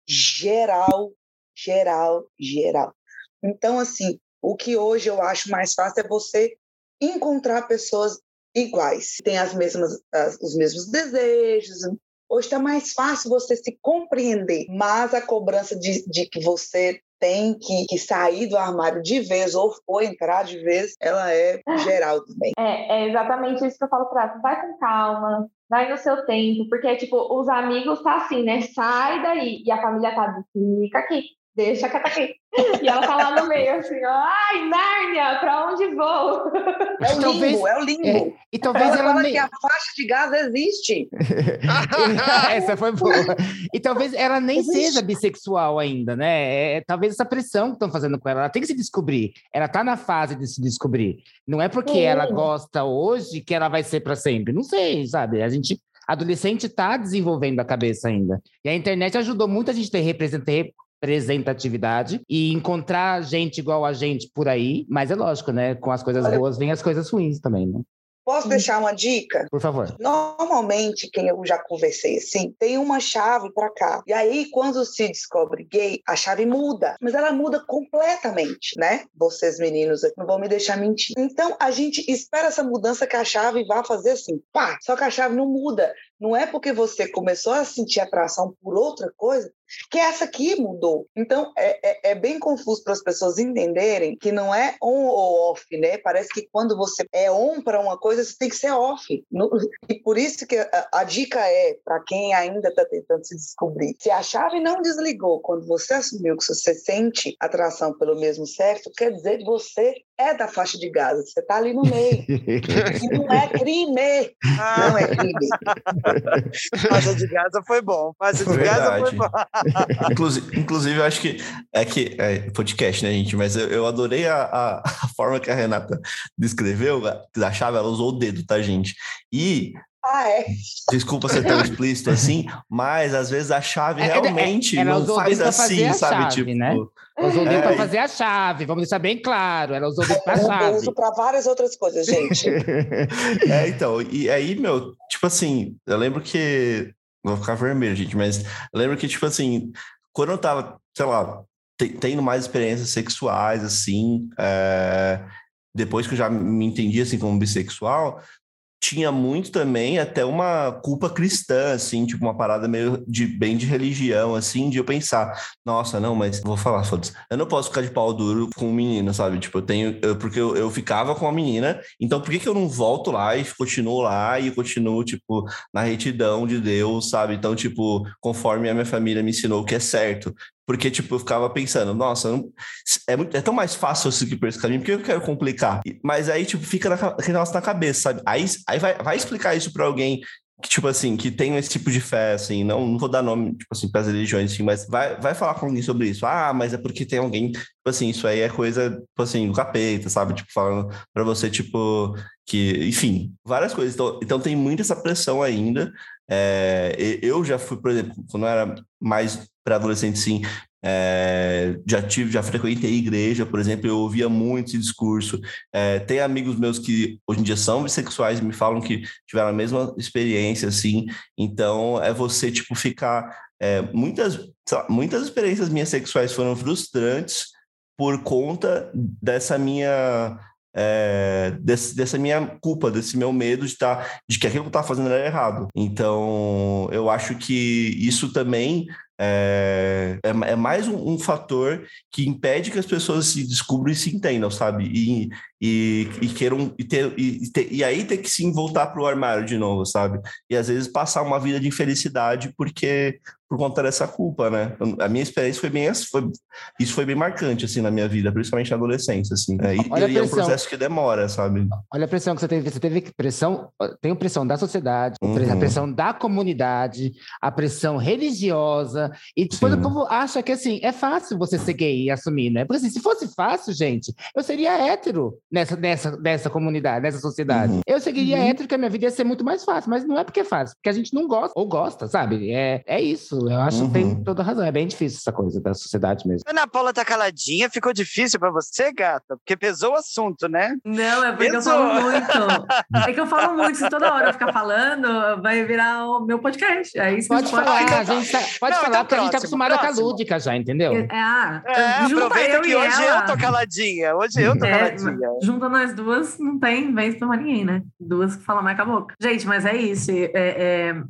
geral, 0.07 1.13
geral, 1.57 2.27
geral. 2.39 2.95
Então, 3.43 3.79
assim, 3.79 4.19
o 4.43 4.57
que 4.57 4.77
hoje 4.77 5.09
eu 5.09 5.23
acho 5.23 5.51
mais 5.51 5.73
fácil 5.73 6.05
é 6.05 6.09
você 6.09 6.57
encontrar 7.01 7.69
pessoas 7.69 8.19
iguais, 8.55 9.19
tem 9.23 9.39
as 9.39 9.55
mesmas, 9.55 10.01
as- 10.13 10.39
os 10.41 10.57
mesmos 10.57 10.91
desejos, 10.91 11.79
Hoje 12.29 12.47
está 12.47 12.59
mais 12.59 12.93
fácil 12.93 13.31
você 13.31 13.57
se 13.57 13.79
compreender, 13.81 14.67
mas 14.69 15.15
a 15.15 15.21
cobrança 15.21 15.79
de, 15.79 16.05
de 16.09 16.29
que 16.29 16.43
você 16.43 17.01
tem 17.19 17.59
que, 17.59 17.87
que 17.89 17.99
sair 17.99 18.47
do 18.47 18.57
armário 18.57 19.03
de 19.03 19.21
vez 19.21 19.55
ou, 19.55 19.73
ou 19.87 20.03
entrar 20.03 20.45
de 20.45 20.59
vez, 20.59 20.95
ela 21.01 21.33
é 21.33 21.61
geral 21.79 22.25
também. 22.25 22.53
É, 22.59 23.01
é 23.01 23.09
exatamente 23.09 23.67
isso 23.67 23.79
que 23.79 23.85
eu 23.85 23.89
falo 23.89 24.07
pra 24.07 24.25
ela. 24.25 24.39
Vai 24.41 24.61
com 24.61 24.79
calma, 24.79 25.49
vai 25.69 25.91
no 25.91 25.97
seu 25.97 26.27
tempo, 26.27 26.69
porque, 26.69 26.97
tipo, 26.97 27.17
os 27.39 27.49
amigos 27.49 28.03
tá 28.03 28.17
assim, 28.17 28.43
né? 28.43 28.61
Sai 28.63 29.23
daí. 29.23 29.63
E 29.65 29.71
a 29.71 29.81
família 29.81 30.15
tá, 30.15 30.43
fica 30.53 30.99
aqui, 30.99 31.23
deixa 31.57 31.89
que 31.89 31.99
tá 31.99 32.09
aqui. 32.09 32.35
E 32.83 32.89
ela 32.89 33.01
tá 33.07 33.17
lá 33.17 33.43
no 33.43 33.49
meio, 33.49 33.79
assim, 33.79 34.03
ó, 34.05 34.11
ai, 34.11 34.69
Nárnia, 34.69 35.41
pra 35.41 35.67
onde 35.71 35.95
vou? 35.95 36.53
É 37.03 37.13
o 37.15 37.21
Talvez- 37.21 37.53
limbo, 37.53 37.67
é 37.69 37.79
o 37.79 37.85
limbo. 37.85 38.37
E 38.53 38.59
talvez 38.59 38.87
Ela 38.91 38.99
ela 39.01 39.09
fala 39.11 39.23
nem... 39.23 39.33
que 39.33 39.39
a 39.39 39.49
faixa 39.61 39.93
de 39.97 40.07
gás 40.07 40.33
existe. 40.33 41.09
essa 42.53 42.77
foi 42.77 42.93
boa. 42.93 43.37
E 43.75 43.81
talvez 43.81 44.15
ela 44.15 44.41
nem 44.41 44.59
Existe. 44.61 44.75
seja 44.87 45.03
bissexual 45.03 45.79
ainda, 45.79 46.17
né? 46.17 46.77
É, 46.77 46.81
talvez 46.87 47.13
essa 47.15 47.25
pressão 47.25 47.69
que 47.69 47.75
estão 47.75 47.91
fazendo 47.91 48.19
com 48.19 48.29
ela, 48.29 48.41
ela 48.41 48.49
tem 48.49 48.63
que 48.63 48.69
se 48.69 48.77
descobrir. 48.77 49.33
Ela 49.53 49.69
tá 49.69 49.83
na 49.85 49.97
fase 49.97 50.35
de 50.35 50.47
se 50.47 50.61
descobrir. 50.61 51.19
Não 51.47 51.61
é 51.61 51.69
porque 51.69 51.93
Sim. 51.93 52.01
ela 52.03 52.31
gosta 52.31 52.85
hoje 52.85 53.41
que 53.41 53.55
ela 53.55 53.69
vai 53.69 53.83
ser 53.83 54.01
para 54.01 54.17
sempre. 54.17 54.53
Não 54.55 54.63
sei, 54.63 55.07
sabe? 55.07 55.43
A 55.43 55.49
gente 55.49 55.79
adolescente 56.07 56.69
tá 56.69 56.97
desenvolvendo 56.97 57.59
a 57.61 57.65
cabeça 57.65 58.09
ainda. 58.09 58.41
E 58.65 58.69
a 58.69 58.75
internet 58.75 59.19
ajudou 59.19 59.49
muito 59.49 59.71
a 59.71 59.75
gente 59.75 59.91
ter 59.91 60.01
representante 60.01 60.73
representatividade 61.03 62.21
e 62.29 62.53
encontrar 62.53 63.23
gente 63.23 63.59
igual 63.59 63.85
a 63.85 63.93
gente 63.93 64.31
por 64.35 64.49
aí, 64.49 64.87
mas 64.89 65.11
é 65.11 65.15
lógico, 65.15 65.53
né? 65.53 65.75
Com 65.75 65.91
as 65.91 66.03
coisas 66.03 66.25
Olha- 66.25 66.39
boas 66.39 66.59
vem 66.59 66.71
as 66.71 66.83
coisas 66.83 67.09
ruins 67.09 67.41
também, 67.41 67.67
né? 67.67 67.81
Posso 68.25 68.49
deixar 68.49 68.81
uma 68.81 68.93
dica? 68.93 69.47
Por 69.49 69.61
favor. 69.61 69.95
Normalmente, 70.01 71.09
quem 71.13 71.29
eu 71.29 71.41
já 71.47 71.63
conversei 71.63 72.17
assim, 72.17 72.53
tem 72.59 72.77
uma 72.77 72.99
chave 72.99 73.53
para 73.53 73.71
cá. 73.71 74.03
E 74.05 74.13
aí, 74.13 74.51
quando 74.51 74.85
se 74.85 75.07
descobre 75.07 75.63
gay, 75.63 76.01
a 76.05 76.17
chave 76.17 76.45
muda. 76.45 76.97
Mas 77.01 77.15
ela 77.15 77.31
muda 77.31 77.63
completamente, 77.65 78.77
né? 78.81 79.05
Vocês 79.15 79.61
meninos 79.61 80.03
aqui 80.03 80.15
não 80.19 80.27
vão 80.27 80.41
me 80.41 80.49
deixar 80.49 80.77
mentir. 80.77 81.15
Então, 81.17 81.57
a 81.61 81.71
gente 81.71 82.05
espera 82.11 82.49
essa 82.49 82.65
mudança 82.65 83.07
que 83.07 83.15
a 83.15 83.25
chave 83.25 83.65
vá 83.65 83.85
fazer 83.85 84.11
assim, 84.11 84.43
pá. 84.53 84.77
Só 84.83 84.97
que 84.97 85.05
a 85.05 85.11
chave 85.11 85.37
não 85.37 85.47
muda. 85.47 85.95
Não 86.21 86.35
é 86.35 86.47
porque 86.47 86.73
você 86.73 87.07
começou 87.07 87.53
a 87.53 87.65
sentir 87.65 88.01
atração 88.01 88.57
por 88.61 88.75
outra 88.77 89.13
coisa 89.17 89.53
que 89.91 89.99
essa 89.99 90.25
aqui 90.25 90.61
mudou. 90.61 91.07
Então, 91.17 91.53
é, 91.57 92.09
é, 92.09 92.11
é 92.13 92.15
bem 92.15 92.39
confuso 92.39 92.83
para 92.85 92.93
as 92.93 93.03
pessoas 93.03 93.39
entenderem 93.39 94.17
que 94.17 94.33
não 94.33 94.55
é 94.55 94.77
on 94.83 95.07
ou 95.07 95.51
off, 95.51 95.65
né? 95.77 95.99
Parece 95.99 96.29
que 96.33 96.49
quando 96.51 96.77
você 96.77 97.07
é 97.13 97.31
on 97.31 97.63
para 97.63 97.81
uma 97.81 97.99
coisa, 97.99 98.25
você 98.25 98.37
tem 98.39 98.49
que 98.49 98.57
ser 98.57 98.73
off. 98.73 99.05
E 99.89 99.95
por 100.01 100.19
isso 100.19 100.47
que 100.47 100.57
a, 100.57 100.89
a 100.93 101.05
dica 101.05 101.41
é, 101.41 101.77
para 101.85 102.01
quem 102.01 102.35
ainda 102.35 102.69
está 102.69 102.85
tentando 102.85 103.25
se 103.25 103.37
descobrir, 103.37 103.97
se 103.99 104.11
a 104.11 104.23
chave 104.23 104.61
não 104.61 104.83
desligou 104.83 105.41
quando 105.41 105.67
você 105.67 105.95
assumiu 105.95 106.37
que 106.37 106.45
você 106.45 106.75
sente 106.75 107.37
atração 107.41 107.97
pelo 107.97 108.19
mesmo 108.19 108.47
sexo, 108.47 108.91
quer 108.97 109.13
dizer 109.13 109.39
que 109.39 109.45
você 109.45 109.95
é 110.19 110.35
da 110.35 110.49
faixa 110.49 110.79
de 110.79 110.91
Gaza, 110.91 111.23
você 111.23 111.41
está 111.41 111.57
ali 111.57 111.75
no 111.75 111.83
meio. 111.83 112.25
E 112.97 113.09
não 113.09 113.31
é 113.31 113.49
crime, 113.49 114.35
não 114.57 114.99
é 114.99 115.07
crime. 115.09 115.33
Faixa 116.89 117.15
de 117.15 117.27
Gaza 117.27 117.63
foi 117.67 117.83
bom. 117.83 118.13
Faixa 118.19 118.45
de 118.45 118.57
Gaza 118.57 118.99
foi 118.99 119.11
Verdade. 119.11 119.17
bom. 119.17 119.29
Inclusive, 120.11 120.61
inclusive, 120.61 120.99
eu 120.99 121.05
acho 121.05 121.21
que 121.21 121.37
é 121.73 121.85
que 121.85 122.17
é 122.19 122.51
podcast, 122.51 123.05
né, 123.05 123.13
gente? 123.13 123.37
Mas 123.37 123.57
eu, 123.57 123.69
eu 123.69 123.87
adorei 123.87 124.27
a, 124.27 124.43
a, 124.43 124.79
a 124.81 125.09
forma 125.17 125.39
que 125.39 125.51
a 125.51 125.55
Renata 125.55 126.01
descreveu 126.37 127.03
da 127.37 127.53
chave, 127.53 127.77
ela 127.77 127.89
usou 127.89 128.11
o 128.11 128.19
dedo, 128.19 128.45
tá, 128.47 128.61
gente? 128.63 128.95
E 129.33 129.75
Ah, 130.09 130.29
é? 130.31 130.47
desculpa 130.91 131.29
ser 131.29 131.45
tão 131.45 131.61
explícito 131.61 132.11
assim, 132.11 132.47
mas 132.71 133.13
às 133.13 133.29
vezes 133.29 133.51
a 133.51 133.61
chave 133.61 134.01
É, 134.03 134.05
é, 134.07 134.13
realmente 134.13 134.79
é, 134.79 134.83
ela 134.83 135.01
não 135.01 135.15
faz 135.17 135.39
dedo 135.39 135.49
assim, 135.49 135.85
a 135.85 135.93
sabe? 135.95 136.23
chave, 136.23 136.35
tipo, 136.35 136.55
né? 136.55 136.77
Ela 137.19 137.29
usou 137.29 137.43
o 137.43 137.45
dedo 137.49 137.57
É. 137.59 137.63
para 137.63 137.77
fazer 137.77 137.99
a 137.99 138.07
chave, 138.09 138.65
vamos 138.67 138.83
deixar 138.85 138.99
bem 139.01 139.21
claro. 139.21 139.75
Ela 139.75 139.89
usou 139.89 140.05
o 140.05 140.09
dedo 140.09 140.23
para 140.23 140.39
Eu 140.41 140.47
chave. 140.47 140.77
uso 140.77 140.93
para 140.95 141.11
várias 141.13 141.47
outras 141.47 141.75
coisas, 141.77 142.07
gente. 142.07 142.47
é, 143.51 143.69
então, 143.69 144.01
e 144.03 144.29
aí, 144.31 144.55
meu, 144.59 144.93
tipo 145.11 145.27
assim, 145.27 145.77
eu 145.87 145.97
lembro 145.97 146.21
que. 146.21 146.93
Vou 147.25 147.37
ficar 147.37 147.55
vermelho, 147.57 147.97
gente, 147.97 148.17
mas 148.17 148.45
eu 148.73 148.79
lembro 148.79 148.97
que, 148.97 149.09
tipo 149.09 149.27
assim, 149.27 149.73
quando 150.13 150.31
eu 150.31 150.39
tava, 150.39 150.79
sei 150.97 151.07
lá, 151.07 151.43
te- 151.77 151.89
tendo 151.89 152.23
mais 152.23 152.43
experiências 152.43 152.91
sexuais, 152.91 153.65
assim, 153.65 154.29
é, 154.39 155.21
depois 155.75 156.07
que 156.07 156.13
eu 156.15 156.19
já 156.19 156.31
me 156.31 156.65
entendi, 156.65 157.01
assim, 157.01 157.19
como 157.19 157.37
bissexual, 157.37 158.23
tinha 158.81 159.11
muito 159.11 159.51
também 159.51 159.99
até 159.99 160.25
uma 160.25 160.71
culpa 160.83 161.11
cristã, 161.11 161.73
assim, 161.73 162.07
tipo, 162.07 162.25
uma 162.25 162.37
parada 162.37 162.69
meio 162.69 163.03
de 163.09 163.27
bem 163.27 163.57
de 163.57 163.67
religião, 163.67 164.35
assim, 164.35 164.71
de 164.71 164.79
eu 164.79 164.85
pensar, 164.85 165.33
nossa, 165.65 165.99
não, 165.99 166.15
mas 166.15 166.41
vou 166.41 166.57
falar, 166.57 166.85
foda-se, 166.85 167.13
eu 167.31 167.37
não 167.37 167.47
posso 167.47 167.69
ficar 167.71 167.83
de 167.83 167.91
pau 167.91 168.13
duro 168.13 168.49
com 168.55 168.67
um 168.69 168.73
menino, 168.73 169.13
sabe? 169.13 169.39
Tipo, 169.39 169.59
eu 169.59 169.63
tenho, 169.63 169.99
eu- 170.03 170.17
porque 170.17 170.39
eu, 170.39 170.57
eu 170.57 170.71
ficava 170.71 171.15
com 171.15 171.27
a 171.27 171.33
menina, 171.33 171.81
então 172.01 172.21
por 172.21 172.31
que 172.31 172.39
que 172.39 172.49
eu 172.49 172.55
não 172.55 172.69
volto 172.69 173.11
lá 173.11 173.37
e 173.37 173.45
continuo 173.57 174.01
lá 174.03 174.39
e 174.39 174.51
continuo, 174.51 175.03
tipo, 175.05 175.45
na 175.73 175.83
retidão 175.83 176.47
de 176.47 176.61
Deus, 176.61 177.11
sabe? 177.11 177.35
Então, 177.35 177.55
tipo, 177.57 178.05
conforme 178.21 178.69
a 178.69 178.75
minha 178.75 178.87
família 178.87 179.23
me 179.23 179.31
ensinou 179.31 179.63
o 179.63 179.65
que 179.65 179.75
é 179.75 179.81
certo. 179.81 180.35
Porque, 180.67 180.91
tipo, 180.91 181.15
eu 181.15 181.19
ficava 181.21 181.49
pensando, 181.49 181.95
nossa, 181.95 182.29
é, 183.09 183.17
muito- 183.17 183.37
é 183.37 183.41
tão 183.41 183.55
mais 183.55 183.75
fácil 183.75 184.09
eu 184.09 184.13
seguir 184.13 184.37
por 184.37 184.49
esse 184.49 184.61
caminho, 184.61 184.81
por 184.81 184.87
que 184.87 184.93
eu 184.93 185.03
quero 185.03 185.21
complicar? 185.21 185.81
Mas 186.03 186.29
aí, 186.29 186.45
tipo, 186.45 186.65
fica 186.65 186.89
na, 186.89 186.97
na 187.55 187.63
cabeça, 187.63 188.01
sabe? 188.01 188.21
Aí, 188.27 188.45
aí 188.69 188.79
vai, 188.79 188.95
vai 188.99 189.17
explicar 189.17 189.55
isso 189.55 189.73
pra 189.73 189.85
alguém 189.87 190.21
que, 190.63 190.69
tipo 190.69 190.89
assim, 190.89 191.17
que 191.17 191.31
tem 191.31 191.57
esse 191.57 191.69
tipo 191.69 191.91
de 191.91 192.01
fé, 192.01 192.33
assim, 192.33 192.65
não, 192.65 192.87
não 192.87 192.99
vou 192.99 193.09
dar 193.09 193.23
nome, 193.23 193.51
tipo 193.53 193.69
assim, 193.73 193.91
para 193.91 194.01
as 194.01 194.07
religiões, 194.07 194.53
assim, 194.53 194.63
mas 194.63 194.87
vai, 194.87 195.21
vai 195.21 195.35
falar 195.35 195.55
com 195.55 195.67
alguém 195.67 195.83
sobre 195.83 196.09
isso. 196.09 196.25
Ah, 196.25 196.53
mas 196.55 196.73
é 196.73 196.79
porque 196.79 197.05
tem 197.05 197.19
alguém, 197.19 197.53
tipo 197.53 197.65
assim, 197.85 198.09
isso 198.09 198.27
aí 198.27 198.41
é 198.41 198.49
coisa, 198.49 198.91
tipo 198.91 199.23
assim, 199.23 199.47
do 199.49 199.53
capeta, 199.53 200.09
sabe? 200.09 200.35
Tipo, 200.35 200.51
falando 200.53 200.89
pra 201.13 201.25
você, 201.25 201.51
tipo, 201.51 202.17
que, 202.47 202.87
enfim, 202.89 203.35
várias 203.45 203.75
coisas. 203.75 203.95
Então, 203.95 204.19
então 204.23 204.41
tem 204.41 204.57
muita 204.57 204.83
essa 204.83 204.97
pressão 204.97 205.43
ainda. 205.43 205.93
É, 206.29 207.19
eu 207.23 207.45
já 207.45 207.59
fui, 207.59 207.77
por 207.77 207.91
exemplo, 207.91 208.15
quando 208.31 208.45
eu 208.45 208.49
era 208.49 208.75
mais 209.01 209.47
pré-adolescente, 209.63 210.19
sim, 210.19 210.43
é, 210.89 211.81
já 211.85 212.01
tive, 212.01 212.31
já 212.31 212.45
frequentei 212.45 212.95
igreja, 212.95 213.45
por 213.45 213.59
exemplo, 213.59 213.89
eu 213.89 213.99
ouvia 213.99 214.29
muito 214.29 214.69
esse 214.69 214.79
discurso. 214.79 215.41
É, 215.73 215.99
tem 215.99 216.21
amigos 216.21 216.57
meus 216.57 216.79
que 216.79 217.19
hoje 217.27 217.41
em 217.41 217.43
dia 217.43 217.57
são 217.57 217.83
bissexuais 217.83 218.39
e 218.39 218.45
me 218.45 218.53
falam 218.53 218.81
que 218.81 219.03
tiveram 219.27 219.49
a 219.49 219.53
mesma 219.53 219.93
experiência, 219.99 220.69
assim. 220.69 221.07
Então, 221.37 222.01
é 222.01 222.13
você, 222.13 222.53
tipo, 222.53 222.77
ficar... 222.77 223.37
é, 223.61 223.83
muitas, 223.93 224.39
lá, 224.71 224.87
muitas 224.89 225.25
experiências 225.25 225.69
minhas 225.69 225.89
sexuais 225.89 226.33
foram 226.33 226.55
frustrantes 226.55 227.47
por 227.99 228.23
conta 228.23 228.89
dessa 228.95 229.59
minha... 229.59 230.39
é, 230.77 231.57
desse- 231.59 231.97
dessa 231.97 232.17
minha 232.19 232.47
culpa, 232.61 232.91
desse 232.91 233.17
meu 233.17 233.33
medo 233.33 233.67
de, 233.67 233.77
tá, 233.77 234.07
de 234.29 234.39
que 234.39 234.47
aquilo 234.47 234.63
que 234.65 234.69
eu 234.69 234.71
estava 234.71 234.87
fazendo 234.87 235.09
era 235.09 235.27
errado. 235.27 235.67
Então, 235.75 236.89
eu 236.93 237.09
acho 237.11 237.35
que 237.37 237.97
isso 237.99 238.33
também 238.33 238.87
é, 239.19 240.21
é 240.23 240.57
mais 240.57 240.89
um, 240.89 241.15
um 241.15 241.19
fator 241.19 241.87
que 242.13 242.29
impede 242.29 242.71
que 242.71 242.79
as 242.79 242.87
pessoas 242.87 243.27
se 243.27 243.47
descubram 243.47 243.93
e 243.93 243.97
se 243.97 244.15
entendam, 244.15 244.51
sabe? 244.51 244.85
E, 244.85 245.29
e, 245.61 246.09
e 246.21 246.29
queiram 246.29 246.73
e, 246.79 246.85
ter, 246.85 247.13
e, 247.19 247.51
ter- 247.51 247.73
e 247.73 247.83
aí 247.83 248.05
ter 248.05 248.19
que 248.19 248.29
sim 248.31 248.53
voltar 248.53 248.87
para 248.89 249.03
o 249.03 249.07
armário 249.07 249.45
de 249.45 249.57
novo, 249.57 249.85
sabe? 249.87 250.21
E 250.51 250.57
às 250.57 250.69
vezes 250.69 250.89
passar 250.89 251.23
uma 251.23 251.41
vida 251.41 251.59
de 251.61 251.69
infelicidade 251.69 252.53
porque 252.57 253.19
por 253.49 253.57
conta 253.59 253.81
dessa 253.81 254.09
culpa, 254.09 254.51
né? 254.51 254.77
A 254.99 255.09
minha 255.09 255.23
experiência 255.23 255.61
foi 255.61 255.71
bem 255.71 255.89
foi, 255.95 256.29
isso 256.81 256.93
foi 256.93 257.05
bem 257.07 257.15
marcante 257.15 257.65
assim 257.65 257.81
na 257.81 257.93
minha 257.93 258.09
vida, 258.09 258.33
principalmente 258.33 258.71
na 258.73 258.77
adolescência, 258.77 259.35
assim. 259.35 259.57
É, 259.63 259.77
e, 259.77 259.81
a 259.93 260.09
e 260.09 260.19
é 260.19 260.23
um 260.23 260.29
processo 260.29 260.69
que 260.69 260.77
demora, 260.77 261.29
sabe? 261.29 261.69
Olha 261.95 262.07
a 262.07 262.09
pressão 262.09 262.35
que 262.35 262.41
você 262.41 262.49
teve. 262.49 262.69
Você 262.69 262.81
teve 262.81 263.05
pressão, 263.17 263.69
tem 264.01 264.11
a 264.11 264.17
pressão 264.17 264.45
da 264.45 264.57
sociedade, 264.57 265.15
a 265.23 265.27
Uhum. 265.27 265.59
pressão 265.61 265.93
da 265.93 266.13
comunidade, 266.13 267.13
a 267.41 267.53
pressão 267.53 267.97
religiosa. 267.97 269.13
E 269.37 269.47
depois 269.49 269.73
Sim. 269.73 269.79
o 269.79 269.83
povo 269.83 270.07
acha 270.11 270.43
que 270.43 270.51
assim, 270.51 270.81
é 270.83 270.91
fácil 270.91 271.39
você 271.39 271.57
ser 271.57 271.75
gay 271.75 272.03
e 272.05 272.11
assumir, 272.11 272.51
né? 272.51 272.65
Porque 272.65 272.79
assim, 272.79 272.91
se 272.91 273.01
fosse 273.01 273.33
fácil, 273.33 273.73
gente, 273.73 274.13
eu 274.37 274.43
seria 274.43 274.77
hétero 274.77 275.35
nessa, 275.51 275.77
nessa, 275.77 276.17
nessa 276.17 276.51
comunidade, 276.51 277.03
nessa 277.03 277.19
sociedade. 277.19 277.73
Uhum. 277.73 277.81
Eu 277.87 278.01
seguiria 278.01 278.37
Uhum. 278.37 278.49
hétero, 278.49 278.69
que 278.69 278.75
a 278.75 278.79
minha 278.79 278.91
vida 278.91 279.05
ia 279.05 279.11
ser 279.11 279.25
muito 279.25 279.45
mais 279.45 279.65
fácil, 279.65 279.91
mas 279.91 280.05
não 280.07 280.19
é 280.19 280.25
porque 280.25 280.41
é 280.41 280.45
fácil, 280.45 280.77
porque 280.77 280.89
a 280.89 280.93
gente 280.93 281.15
não 281.15 281.27
gosta, 281.27 281.53
ou 281.55 281.67
gosta, 281.69 282.07
sabe? 282.09 282.53
É, 282.53 282.83
é 282.87 283.01
isso. 283.01 283.37
Eu 283.49 283.61
acho 283.61 283.87
que 283.87 283.93
tem 283.93 284.05
Uhum. 284.05 284.25
toda 284.25 284.43
razão. 284.43 284.65
É 284.65 284.73
bem 284.73 284.87
difícil 284.87 285.19
essa 285.21 285.33
coisa 285.33 285.61
da 285.61 285.75
sociedade 285.75 286.27
mesmo. 286.27 286.43
Ana 286.49 286.67
Paula 286.67 286.93
tá 286.93 287.05
caladinha, 287.05 287.71
ficou 287.71 287.93
difícil 287.93 288.39
pra 288.41 288.51
você, 288.51 288.93
gata? 288.93 289.37
Porque 289.37 289.57
pesou 289.57 289.93
o 289.93 289.97
assunto, 289.97 290.49
né? 290.49 290.75
Não, 290.85 291.25
é 291.25 291.31
porque 291.33 291.47
eu 291.49 291.53
Pesou. 291.53 291.73
falo 291.73 292.03
muito. 292.03 292.27
É 293.09 293.13
que 293.13 293.21
eu 293.21 293.27
falo 293.27 293.57
muito. 293.57 293.77
Se 293.79 293.89
toda 293.89 294.13
hora 294.13 294.29
eu 294.29 294.33
ficar 294.33 294.53
falando, 294.53 295.41
vai 295.43 295.65
virar 295.65 296.07
o 296.07 296.25
meu 296.25 296.39
podcast. 296.39 296.99
Aí 296.99 297.15
vocês 297.23 297.29
Pode 297.29 297.51
falar, 297.51 297.79
a 298.01 298.05
gente 298.05 298.33
tá- 298.33 298.39
pode 298.61 298.75
Não, 298.75 298.83
falar, 298.83 298.89
então 298.89 299.05
porque 299.05 299.15
a 299.15 299.19
gente 299.19 299.31
tá 299.33 299.39
próximo, 299.39 299.39
acostumado 299.39 299.71
com 299.73 299.77
a 299.77 299.81
próximo. 299.81 300.07
lúdica 300.07 300.39
já, 300.41 300.57
entendeu? 300.57 300.93
É, 300.95 301.07
ah, 301.11 301.63
É, 301.67 302.09
junta 302.09 302.27
aproveita 302.27 302.57
eu 302.57 302.63
que 302.63 302.69
e 302.71 302.77
hoje 302.77 303.03
ela. 303.05 303.21
eu 303.21 303.27
tô 303.27 303.37
caladinha. 303.41 304.17
Hoje 304.17 304.43
eu 304.43 304.59
tô 304.59 304.65
É, 304.65 304.71
caladinha. 304.71 305.29
Junta 305.43 305.69
nós 305.69 305.95
duas, 305.95 306.39
não 306.39 306.59
tem 306.59 306.95
vez 306.95 307.17
pra 307.17 307.37
ninguém, 307.37 307.65
né? 307.65 307.83
Duas 308.01 308.37
que 308.37 308.43
falam 308.45 308.63
mais 308.63 308.77
com 308.77 308.83
a 308.83 308.87
boca. 308.87 309.15
Gente, 309.21 309.47
mas 309.47 309.65
é 309.65 309.77
isso. 309.77 310.11
É, 310.11 310.31
é, 310.35 311.03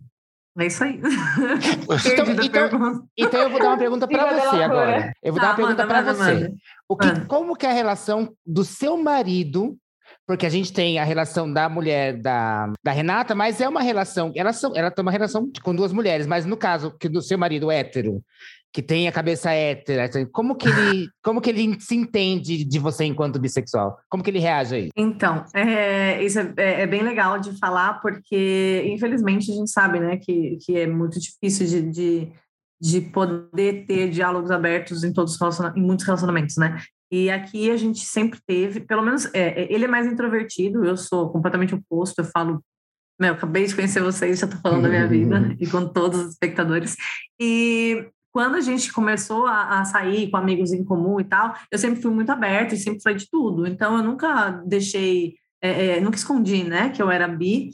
é 0.58 0.66
isso 0.66 0.82
aí. 0.82 1.00
Então- 2.06 2.50
pergunta. 2.50 3.04
Então 3.16 3.42
eu 3.42 3.50
vou 3.50 3.58
dar 3.60 3.68
uma 3.68 3.78
pergunta 3.78 4.08
para 4.08 4.26
você 4.34 4.62
agora. 4.62 5.12
Eu 5.22 5.32
vou 5.32 5.40
Tá, 5.40 5.46
dar 5.46 5.50
uma 5.52 5.56
pergunta 5.56 5.86
manda, 5.86 6.02
para 6.02 6.12
você. 6.14 6.54
O 6.88 6.96
que, 6.96 7.06
Manda. 7.06 7.26
como 7.26 7.56
que 7.56 7.66
é 7.66 7.70
a 7.70 7.74
relação 7.74 8.32
do 8.44 8.64
seu 8.64 8.96
marido? 8.96 9.76
Porque 10.26 10.44
a 10.46 10.50
gente 10.50 10.72
tem 10.72 10.98
a 10.98 11.04
relação 11.04 11.52
da 11.52 11.68
mulher 11.68 12.20
da, 12.20 12.72
da 12.84 12.90
Renata, 12.92 13.34
mas 13.34 13.60
é 13.60 13.68
uma 13.68 13.80
relação. 13.80 14.32
Elas 14.34 14.56
são, 14.56 14.72
ela 14.74 14.90
tem 14.90 15.02
uma 15.02 15.12
relação 15.12 15.48
com 15.62 15.74
duas 15.74 15.92
mulheres, 15.92 16.26
mas 16.26 16.44
no 16.44 16.56
caso 16.56 16.90
que 16.98 17.08
do 17.08 17.22
seu 17.22 17.38
marido 17.38 17.70
hétero, 17.70 18.20
que 18.72 18.82
tem 18.82 19.06
a 19.08 19.12
cabeça 19.12 19.52
hétera, 19.52 20.10
como 20.32 20.56
que 20.56 20.68
ele, 20.68 21.08
como 21.22 21.40
que 21.40 21.48
ele 21.48 21.80
se 21.80 21.94
entende 21.94 22.64
de 22.64 22.78
você 22.78 23.04
enquanto 23.04 23.38
bissexual? 23.38 23.96
Como 24.10 24.22
que 24.22 24.28
ele 24.30 24.40
reage 24.40 24.74
aí? 24.74 24.88
Então, 24.96 25.44
é, 25.54 26.20
isso 26.22 26.40
é, 26.40 26.52
é- 26.56 26.80
é 26.82 26.86
bem 26.86 27.02
legal 27.02 27.38
de 27.38 27.56
falar, 27.58 28.00
porque 28.00 28.82
infelizmente 28.86 29.50
a 29.50 29.54
gente 29.54 29.70
sabe 29.70 30.00
né, 30.00 30.16
que, 30.18 30.58
que 30.60 30.76
é 30.76 30.86
muito 30.86 31.18
difícil 31.20 31.66
de, 31.66 31.82
de, 31.90 32.32
de 32.80 33.00
poder 33.00 33.86
ter 33.86 34.10
diálogos 34.10 34.50
abertos 34.50 35.04
em 35.04 35.12
todos 35.12 35.34
os 35.34 35.40
relaciona- 35.40 35.72
em 35.76 35.80
muitos 35.82 36.04
relacionamentos, 36.04 36.56
né? 36.56 36.76
E 37.10 37.30
aqui 37.30 37.70
a 37.70 37.76
gente 37.76 38.04
sempre 38.04 38.40
teve, 38.46 38.80
pelo 38.80 39.02
menos 39.02 39.26
é, 39.34 39.62
é, 39.62 39.72
ele 39.72 39.84
é 39.84 39.88
mais 39.88 40.06
introvertido, 40.06 40.84
eu 40.84 40.96
sou 40.96 41.30
completamente 41.30 41.74
oposto, 41.74 42.18
eu 42.18 42.24
falo, 42.24 42.62
meu, 43.18 43.32
acabei 43.32 43.64
de 43.64 43.74
conhecer 43.74 44.02
vocês, 44.02 44.40
já 44.40 44.46
tô 44.46 44.56
falando 44.58 44.82
da 44.82 44.88
minha 44.88 45.06
vida, 45.06 45.56
e 45.58 45.66
com 45.66 45.86
todos 45.88 46.20
os 46.20 46.32
espectadores. 46.32 46.96
E 47.40 48.08
quando 48.32 48.56
a 48.56 48.60
gente 48.60 48.92
começou 48.92 49.46
a, 49.46 49.80
a, 49.80 49.84
sair 49.84 50.30
com 50.30 50.36
amigos 50.36 50.72
em 50.72 50.84
comum 50.84 51.18
e 51.18 51.24
tal, 51.24 51.54
eu 51.70 51.78
sempre 51.78 52.02
fui 52.02 52.10
muito 52.10 52.30
aberta 52.30 52.74
e 52.74 52.78
sempre 52.78 53.00
falei 53.00 53.18
de 53.18 53.30
tudo. 53.30 53.66
Então, 53.66 53.96
eu 53.96 54.02
nunca 54.02 54.50
deixei, 54.66 55.36
é, 55.62 55.96
é, 55.96 56.00
nunca 56.00 56.18
escondi, 56.18 56.62
né, 56.62 56.90
que 56.90 57.00
eu 57.00 57.10
era 57.10 57.26
bi. 57.26 57.70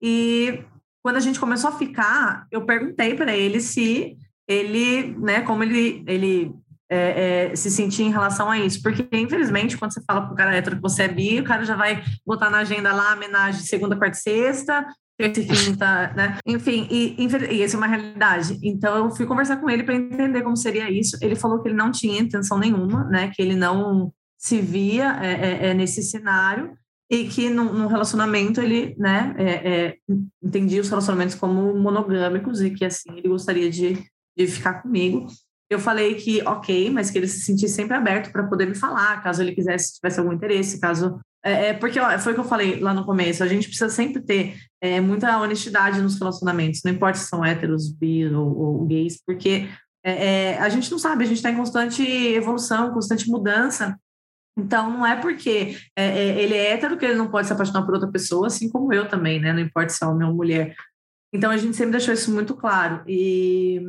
E 0.00 0.64
quando 1.04 1.16
a 1.16 1.20
gente 1.20 1.38
começou 1.38 1.68
a 1.68 1.76
ficar, 1.76 2.46
eu 2.50 2.64
perguntei 2.64 3.14
para 3.14 3.36
ele 3.36 3.60
se 3.60 4.16
ele, 4.48 5.14
né, 5.18 5.42
como 5.42 5.62
ele, 5.62 6.02
ele 6.06 6.54
é, 6.90 7.50
é, 7.50 7.56
se 7.56 7.70
sentir 7.70 8.02
em 8.02 8.10
relação 8.10 8.50
a 8.50 8.58
isso. 8.58 8.82
Porque, 8.82 9.06
infelizmente, 9.12 9.76
quando 9.76 9.92
você 9.92 10.02
fala 10.06 10.22
para 10.22 10.32
o 10.32 10.36
cara 10.36 10.54
hétero 10.54 10.76
que 10.76 10.82
você 10.82 11.04
é 11.04 11.08
bi, 11.08 11.40
o 11.40 11.44
cara 11.44 11.64
já 11.64 11.76
vai 11.76 12.02
botar 12.24 12.50
na 12.50 12.58
agenda 12.58 12.92
lá 12.92 13.14
homenagem 13.14 13.62
segunda, 13.62 13.96
quarta 13.96 14.16
e 14.16 14.20
sexta, 14.20 14.86
terça 15.18 15.40
e 15.40 15.46
quinta, 15.46 16.12
né? 16.14 16.38
Enfim, 16.46 16.86
e, 16.90 17.16
e 17.50 17.62
essa 17.62 17.76
é 17.76 17.78
uma 17.78 17.86
realidade. 17.86 18.58
Então, 18.62 18.96
eu 18.96 19.10
fui 19.10 19.26
conversar 19.26 19.56
com 19.56 19.68
ele 19.70 19.82
para 19.82 19.94
entender 19.94 20.42
como 20.42 20.56
seria 20.56 20.90
isso. 20.90 21.16
Ele 21.22 21.34
falou 21.34 21.60
que 21.60 21.68
ele 21.68 21.76
não 21.76 21.90
tinha 21.90 22.20
intenção 22.20 22.58
nenhuma, 22.58 23.04
né? 23.04 23.30
Que 23.34 23.42
ele 23.42 23.56
não 23.56 24.12
se 24.38 24.60
via 24.60 25.18
é, 25.22 25.32
é, 25.32 25.66
é 25.68 25.74
nesse 25.74 26.02
cenário 26.02 26.76
e 27.10 27.28
que 27.28 27.48
no, 27.48 27.72
no 27.72 27.86
relacionamento 27.86 28.60
ele, 28.60 28.96
né, 28.98 29.34
é, 29.38 29.96
entendia 30.42 30.80
os 30.80 30.88
relacionamentos 30.88 31.36
como 31.36 31.72
monogâmicos 31.74 32.60
e 32.60 32.70
que, 32.70 32.84
assim, 32.84 33.16
ele 33.16 33.28
gostaria 33.28 33.70
de, 33.70 34.04
de 34.36 34.46
ficar 34.46 34.82
comigo. 34.82 35.26
Eu 35.68 35.78
falei 35.80 36.14
que 36.14 36.42
ok, 36.46 36.90
mas 36.90 37.10
que 37.10 37.18
ele 37.18 37.26
se 37.26 37.40
sentisse 37.40 37.74
sempre 37.74 37.96
aberto 37.96 38.30
para 38.30 38.46
poder 38.46 38.66
me 38.66 38.74
falar, 38.74 39.22
caso 39.22 39.42
ele 39.42 39.54
quisesse, 39.54 39.94
tivesse 39.94 40.20
algum 40.20 40.32
interesse, 40.32 40.80
caso. 40.80 41.18
É, 41.44 41.68
é 41.68 41.74
porque 41.74 41.98
ó, 41.98 42.18
foi 42.18 42.32
o 42.32 42.34
que 42.34 42.40
eu 42.40 42.44
falei 42.44 42.78
lá 42.78 42.94
no 42.94 43.04
começo, 43.04 43.42
a 43.42 43.48
gente 43.48 43.66
precisa 43.66 43.88
sempre 43.88 44.22
ter 44.22 44.56
é, 44.80 45.00
muita 45.00 45.40
honestidade 45.40 46.00
nos 46.00 46.18
relacionamentos, 46.18 46.82
não 46.84 46.92
importa 46.92 47.18
se 47.18 47.28
são 47.28 47.44
héteros, 47.44 47.90
bi 47.90 48.26
ou, 48.32 48.56
ou 48.56 48.86
gays, 48.86 49.20
porque 49.24 49.68
é, 50.04 50.52
é 50.52 50.58
a 50.58 50.68
gente 50.68 50.90
não 50.90 50.98
sabe, 50.98 51.24
a 51.24 51.26
gente 51.26 51.38
está 51.38 51.50
em 51.50 51.56
constante 51.56 52.02
evolução, 52.02 52.92
constante 52.92 53.28
mudança. 53.28 53.98
Então, 54.58 54.90
não 54.90 55.06
é 55.06 55.14
porque 55.20 55.76
é, 55.94 56.40
ele 56.40 56.54
é 56.54 56.72
hétero 56.72 56.96
que 56.96 57.04
ele 57.04 57.14
não 57.14 57.30
pode 57.30 57.46
se 57.46 57.52
apaixonar 57.52 57.84
por 57.84 57.94
outra 57.94 58.10
pessoa, 58.10 58.46
assim 58.46 58.70
como 58.70 58.92
eu 58.92 59.06
também, 59.06 59.38
né? 59.38 59.52
Não 59.52 59.60
importa 59.60 59.90
se 59.90 60.02
é 60.02 60.06
homem 60.06 60.26
ou 60.26 60.34
mulher. 60.34 60.74
Então, 61.32 61.50
a 61.50 61.58
gente 61.58 61.76
sempre 61.76 61.92
deixou 61.92 62.14
isso 62.14 62.32
muito 62.32 62.54
claro. 62.54 63.02
E 63.06 63.82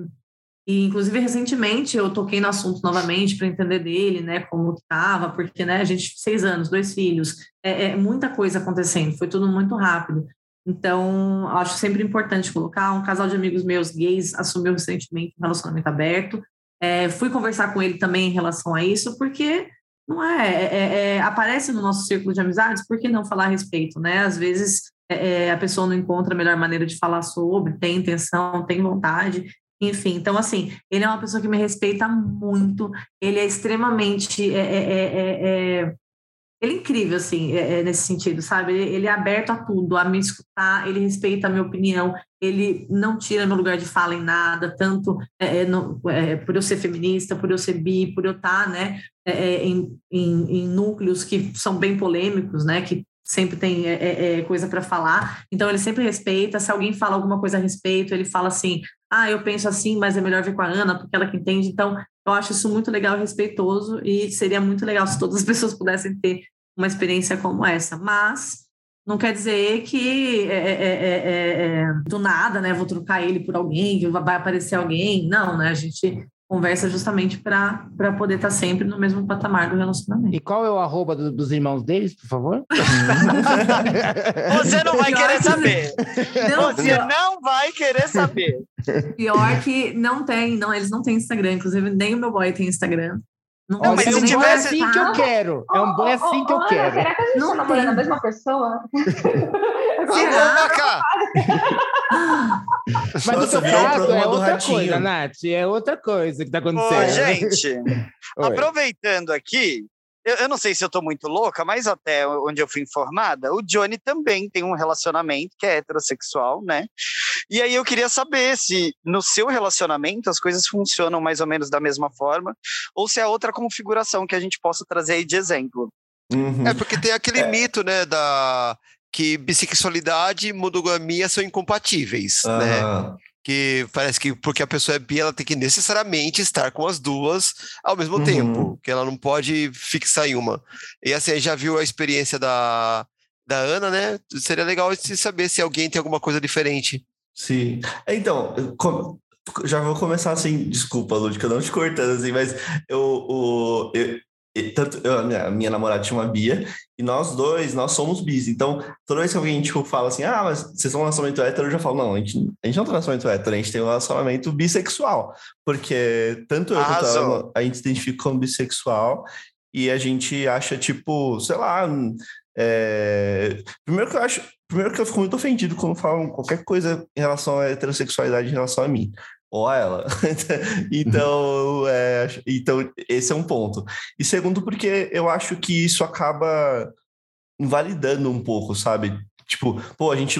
e, 0.68 0.84
inclusive, 0.84 1.18
recentemente 1.18 1.95
eu 1.95 2.11
toquei 2.11 2.41
no 2.41 2.49
assunto 2.49 2.82
novamente 2.84 3.38
para 3.38 3.47
entender 3.47 3.80
dele, 3.80 4.22
né, 4.22 4.41
como 4.41 4.74
estava, 4.74 5.30
porque, 5.30 5.65
né, 5.65 5.78
a 5.78 5.84
gente, 5.86 6.13
seis 6.18 6.43
anos, 6.43 6.70
dois 6.70 6.93
filhos, 6.93 7.38
é, 7.63 7.86
é, 7.86 7.95
muita 7.95 8.28
coisa 8.28 8.59
acontecendo, 8.59 9.18
foi 9.18 9.30
tudo 9.30 9.47
muito 9.47 9.74
rápido. 9.78 10.28
Então, 10.68 11.47
acho 11.47 11.78
sempre 11.78 12.03
importante 12.03 12.51
colocar. 12.51 12.91
Um 12.91 13.01
casal 13.01 13.30
de 13.30 13.36
amigos 13.38 13.63
meus 13.63 13.91
gays 13.91 14.36
assumiu 14.36 14.74
recentemente 14.74 15.34
um 15.39 15.43
relacionamento 15.43 15.88
aberto. 15.88 16.43
É, 16.82 17.07
fui 17.07 17.30
conversar 17.30 17.74
com 17.74 17.82
ele 17.82 17.97
também 17.97 18.28
em 18.28 18.34
relação 18.34 18.76
a 18.76 18.84
isso, 18.84 19.18
porque 19.18 19.70
não 20.05 20.22
é, 20.22 20.47
é, 20.49 20.65
é, 20.65 21.15
é 21.15 21.22
aparece 21.22 21.72
no 21.72 21.82
nosso 21.82 22.05
círculo 22.05 22.34
de 22.34 22.41
amizades, 22.41 22.86
por 22.86 22.99
que 22.99 23.07
não 23.07 23.24
falar 23.24 23.45
a 23.45 23.49
respeito, 23.49 24.01
né? 24.01 24.20
Às 24.26 24.38
vezes 24.38 24.91
é, 25.09 25.49
a 25.49 25.57
pessoa 25.57 25.88
não 25.88 25.93
encontra 25.93 26.34
a 26.34 26.38
melhor 26.38 26.57
maneira 26.57 26.86
de 26.86 26.97
falar 26.97 27.22
sobre, 27.22 27.78
tem 27.78 27.95
intenção, 27.95 28.65
tem 28.65 28.82
vontade, 28.82 29.45
enfim, 29.80 30.15
então, 30.15 30.38
assim, 30.38 30.71
ele 30.89 31.03
é 31.03 31.07
uma 31.07 31.19
pessoa 31.19 31.41
que 31.41 31.47
me 31.47 31.57
respeita 31.57 32.07
muito, 32.07 32.91
ele 33.21 33.39
é 33.39 33.45
extremamente. 33.45 34.53
É, 34.53 34.59
é, 34.59 34.93
é, 34.93 35.82
é 35.82 35.95
ele 36.59 36.73
é 36.73 36.75
incrível, 36.78 37.17
assim, 37.17 37.53
é, 37.53 37.80
é, 37.80 37.84
nesse 37.84 38.01
sentido, 38.07 38.41
sabe? 38.41 38.73
Ele, 38.73 38.95
ele, 38.95 39.07
é 39.07 39.11
aberto 39.11 39.51
a 39.51 39.63
tudo, 39.63 39.95
a 39.95 40.03
me 40.03 40.17
escutar, 40.17 40.88
ele 40.88 41.01
respeita 41.01 41.45
a 41.45 41.49
minha 41.51 41.61
opinião, 41.61 42.15
ele 42.41 42.88
não 42.89 43.15
tira 43.15 43.45
meu 43.45 43.55
lugar 43.55 43.78
de 43.78 43.86
fala 43.86 44.15
em 44.15 44.23
nada, 44.23 44.75
tanto 44.75 45.19
no, 45.69 46.01
por 46.45 46.55
eu 46.55 46.61
ser 46.63 46.78
feminista, 46.78 47.36
por 47.36 47.51
eu 47.51 47.59
ser 47.59 47.73
bi, 47.73 48.11
por 48.11 48.25
eu 48.25 48.32
estar, 48.32 48.67
né, 48.69 48.99
em, 49.28 49.99
em, 50.11 50.61
em 50.61 50.67
núcleos 50.67 51.23
que 51.23 51.51
são 51.53 51.78
bem 51.78 51.95
polêmicos, 51.95 52.65
né, 52.65 52.82
que 52.82 53.05
sempre 53.28 53.57
tem 53.57 53.86
é, 53.86 53.93
é, 53.93 54.39
é 54.39 54.41
coisa 54.43 54.67
para 54.67 54.82
falar, 54.82 55.43
então 55.51 55.67
ele 55.67 55.78
sempre 55.78 56.03
respeita. 56.03 56.59
Se 56.59 56.71
alguém 56.71 56.93
fala 56.93 57.15
alguma 57.15 57.39
coisa 57.39 57.57
a 57.57 57.59
respeito, 57.59 58.13
ele 58.13 58.23
fala 58.23 58.47
assim: 58.47 58.82
ah, 59.10 59.30
eu 59.30 59.41
penso 59.43 59.68
assim, 59.68 59.97
mas 59.97 60.18
é 60.18 60.22
melhor 60.22 60.43
ver 60.43 60.53
com 60.53 60.62
a 60.62 60.68
Ana, 60.68 60.97
porque 60.97 61.16
ela 61.16 61.30
que 61.30 61.38
entende. 61.38 61.68
Então, 61.68 61.97
eu 62.26 62.34
acho 62.34 62.51
isso 62.51 62.70
muito 62.70 62.91
legal 62.91 63.18
respeitoso, 63.18 64.01
e 64.03 64.30
seria 64.32 64.60
muito 64.60 64.86
legal 64.86 65.08
se 65.08 65.18
todas 65.20 65.38
as 65.38 65.43
pessoas 65.45 65.74
pudessem 65.74 66.16
ter 66.20 66.41
uma 66.76 66.88
experiência 66.88 67.38
como 67.38 67.66
essa. 67.66 67.97
Mas 67.97 68.68
não 69.05 69.18
quer 69.18 69.34
dizer 69.34 69.84
que 69.84 70.49
é, 70.49 70.55
é, 70.55 71.82
é, 71.82 71.93
do 72.05 72.20
nada, 72.20 72.60
né? 72.60 72.74
Vou 72.74 72.86
trocar 72.86 73.22
ele 73.22 73.39
por 73.39 73.55
alguém, 73.55 74.10
vai 74.12 74.36
aparecer 74.36 74.76
alguém. 74.76 75.28
Não, 75.28 75.58
né? 75.58 75.70
A 75.70 75.74
gente 75.74 76.28
conversa 76.48 76.89
justamente 76.89 77.38
para 77.38 77.89
poder 78.18 78.36
estar 78.36 78.48
tá 78.48 78.54
sempre 78.54 78.88
no 78.88 78.98
mesmo 78.98 79.28
patamar 79.28 79.70
do 79.70 79.76
relacionamento. 79.76 80.36
E 80.36 80.39
qual 80.39 80.66
é 80.66 80.72
o 80.72 80.80
arroba 80.80 81.16
do, 81.16 81.32
dos 81.32 81.52
irmãos 81.52 81.84
deles, 81.84 82.16
por 82.16 82.28
favor? 82.28 82.66
Você 84.64 84.84
não 84.84 84.95
vai 84.95 85.14
querer 85.14 85.43
saber. 85.43 85.93
Não, 86.50 86.74
Você 86.74 86.84
pior... 86.84 87.08
não 87.08 87.41
vai 87.41 87.72
querer 87.72 88.08
saber. 88.08 88.64
Pior 89.18 89.62
que 89.62 89.93
não 89.93 90.24
tem, 90.24 90.58
não, 90.58 90.74
eles 90.74 90.89
não 90.89 91.02
têm 91.02 91.18
Instagram, 91.18 91.54
inclusive 91.54 91.89
nem 91.89 92.16
o 92.16 92.18
meu 92.18 92.32
boy 92.32 92.52
tem 92.54 92.68
Instagram. 92.68 93.20
Não, 93.70 93.80
não 93.80 93.95
mas 93.95 94.07
é 94.07 94.15
um 94.15 94.24
tivesse... 94.24 94.68
assim 94.68 94.91
que 94.91 94.97
eu 94.97 95.11
quero. 95.11 95.65
É 95.74 95.80
um 95.80 95.93
boy 95.93 96.13
assim 96.13 96.45
que 96.45 96.53
eu 96.53 96.65
quero. 96.68 96.93
Será 96.93 97.15
que 97.15 97.22
a 97.22 97.26
gente 97.26 97.39
não 97.39 97.49
tá 97.49 97.55
namorando 97.55 97.89
a 97.89 97.93
mesma 97.93 98.22
pessoa? 98.22 98.84
Será? 100.13 100.70
cá! 100.70 101.01
Mas 103.13 103.26
Nossa, 103.26 103.39
no 103.39 103.47
seu 103.47 103.61
caso 103.61 104.11
é 104.11 104.26
outra 104.26 104.51
ratinho. 104.53 104.78
coisa, 104.78 104.99
Nath. 104.99 105.43
É 105.45 105.68
outra 105.68 105.97
coisa 105.97 106.45
que 106.45 106.51
tá 106.51 106.59
acontecendo. 106.59 107.01
Ô, 107.01 107.09
gente, 107.09 107.82
aproveitando 108.39 109.32
aqui, 109.32 109.86
eu, 110.28 110.36
eu, 110.36 110.49
não 110.49 110.57
sei 110.57 110.75
se 110.75 110.84
eu 110.84 110.89
tô 110.89 111.01
muito 111.01 111.25
louca, 111.30 111.63
mas 111.63 111.88
até 111.88 112.28
onde 112.28 112.61
eu 112.61 112.67
fui 112.67 112.82
informada, 112.82 113.53
o 113.53 113.61
Johnny 113.61 113.97
também 113.97 114.49
tem 114.49 114.61
um 114.61 114.75
relacionamento 114.75 115.55
que 115.57 115.65
é 115.65 115.78
heterossexual, 115.78 116.61
né? 116.61 116.86
E 117.49 117.61
aí 117.61 117.73
eu 117.73 117.86
queria 117.86 118.09
saber 118.09 118.57
se 118.57 118.93
no 119.05 119.21
seu 119.21 119.47
relacionamento 119.47 120.30
as 120.30 120.38
coisas 120.38 120.67
funcionam 120.67 121.21
mais 121.21 121.39
ou 121.39 121.47
menos 121.47 121.69
da 121.69 121.80
mesma 121.80 122.11
forma, 122.11 122.53
ou 122.93 123.07
se 123.07 123.21
é 123.21 123.25
outra 123.25 123.53
configuração 123.53 124.28
que 124.28 124.36
a 124.36 124.39
gente 124.39 124.59
possa 124.59 124.84
trazer 124.86 125.13
aí 125.13 125.23
de 125.23 125.38
exemplo. 125.38 125.88
Uhum. 126.34 126.67
É 126.67 126.73
porque 126.73 126.99
tem 126.99 127.13
aquele 127.13 127.39
é. 127.39 127.49
mito, 127.49 127.82
né, 127.82 128.05
da 128.05 128.78
que 129.13 129.38
bissexualidade 129.38 130.49
e 130.49 130.53
monogamia 130.53 131.30
são 131.30 131.41
incompatíveis, 131.41 132.43
uhum. 132.43 132.57
né? 132.57 132.82
Que 133.48 133.88
parece 133.93 134.20
que 134.20 134.36
porque 134.36 134.62
a 134.62 134.68
pessoa 134.68 134.98
é 134.98 135.00
bi, 135.00 135.22
ela 135.22 135.32
tem 135.32 135.45
que 135.45 135.56
necessariamente 135.56 136.41
estar 136.41 136.70
com 136.70 136.86
as 136.86 137.00
duas 137.00 137.54
ao 137.82 137.95
mesmo 137.95 138.18
uhum. 138.18 138.24
tempo, 138.26 138.80
que 138.84 138.91
ela 138.91 139.06
não 139.06 139.16
pode 139.16 139.72
fixar 139.74 140.28
em 140.28 140.36
uma. 140.36 140.62
E 141.02 141.14
assim, 141.14 141.39
já 141.39 141.56
viu 141.56 141.78
a 141.78 141.84
experiência 141.84 142.38
da, 142.38 143.08
da 143.48 143.56
Ana, 143.56 143.89
né? 143.89 144.20
Seria 144.38 144.66
legal 144.66 144.91
saber 144.98 145.48
se 145.48 145.62
alguém 145.62 145.89
tem 145.89 145.98
alguma 145.98 146.20
coisa 146.20 146.41
diferente. 146.41 147.06
Sim. 147.34 147.80
Então, 148.06 148.54
já 149.64 149.80
vou 149.80 149.95
começar 149.95 150.34
assim, 150.34 150.68
desculpa, 150.68 151.16
Lúdica, 151.16 151.48
não 151.48 151.62
te 151.62 151.72
cortando 151.72 152.20
assim, 152.20 152.34
mas 152.34 152.54
eu, 152.89 153.00
o, 153.00 153.91
eu, 153.95 154.20
tanto 154.64 154.99
eu, 155.03 155.20
a 155.20 155.24
minha, 155.24 155.51
minha, 155.51 155.70
namorada 155.70 156.01
tinha 156.01 156.20
uma 156.20 156.28
Bia, 156.28 156.68
e 156.97 157.03
nós 157.03 157.36
dois, 157.36 157.74
nós 157.74 157.91
somos 157.91 158.22
bis. 158.22 158.47
Então, 158.47 158.84
toda 159.05 159.22
vez 159.22 159.32
que 159.32 159.38
alguém 159.38 159.62
tipo, 159.62 159.84
fala 159.84 160.08
assim, 160.08 160.24
ah, 160.24 160.43
mas 160.43 160.64
vocês 160.64 160.91
são 160.91 161.01
um 161.01 161.03
relacionamento 161.03 161.41
hétero, 161.41 161.68
eu 161.68 161.72
já 161.72 161.80
falo, 161.80 161.97
não, 161.97 162.16
a 162.16 162.18
gente, 162.18 162.38
a 162.64 162.68
gente 162.68 162.78
não 162.78 162.84
tem 162.84 162.91
um 162.91 162.93
relacionamento 162.93 163.30
hétero, 163.30 163.55
a 163.55 163.58
gente 163.58 163.72
tem 163.72 163.82
um 163.82 163.86
relacionamento 163.86 164.51
bissexual. 164.51 165.34
Porque 165.66 166.45
tanto 166.47 166.74
eu 166.74 166.84
quanto 166.84 167.05
ela, 167.05 167.51
a 167.55 167.62
gente 167.62 167.78
se 167.78 167.82
identifica 167.82 168.24
como 168.24 168.39
bissexual, 168.39 169.24
e 169.74 169.91
a 169.91 169.97
gente 169.97 170.47
acha, 170.47 170.78
tipo, 170.78 171.39
sei 171.39 171.55
lá. 171.55 171.88
É... 172.58 173.62
Primeiro 173.86 174.10
que 174.10 174.18
eu 174.18 174.22
acho. 174.22 174.41
Primeiro 174.68 174.93
que 174.93 174.99
eu 174.99 175.05
fico 175.05 175.20
muito 175.20 175.36
ofendido 175.36 175.76
quando 175.76 175.95
falam 175.95 176.30
qualquer 176.30 176.64
coisa 176.66 177.05
em 177.16 177.22
relação 177.22 177.60
à 177.60 177.70
heterossexualidade 177.70 178.49
em 178.49 178.51
relação 178.51 178.84
a 178.84 178.88
mim 178.88 179.14
ou 179.50 179.68
a 179.68 179.78
ela. 179.78 180.06
então, 180.91 181.88
é, 181.88 182.28
então, 182.45 182.91
esse 183.08 183.32
é 183.32 183.36
um 183.36 183.43
ponto. 183.43 183.84
E 184.20 184.24
segundo, 184.24 184.62
porque 184.62 185.10
eu 185.12 185.30
acho 185.30 185.56
que 185.58 185.86
isso 185.86 186.04
acaba 186.04 186.93
invalidando 187.60 188.30
um 188.30 188.43
pouco, 188.43 188.76
sabe? 188.76 189.18
Tipo, 189.48 189.82
pô, 189.98 190.12
a 190.12 190.16
gente 190.16 190.39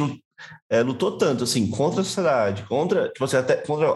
é, 0.70 0.82
lutou 0.82 1.18
tanto, 1.18 1.44
assim, 1.44 1.70
contra 1.70 2.02
a 2.02 2.04
sociedade, 2.04 2.64
contra, 2.64 3.10
tipo 3.10 3.24
assim, 3.24 3.38
até 3.38 3.56
contra 3.56 3.96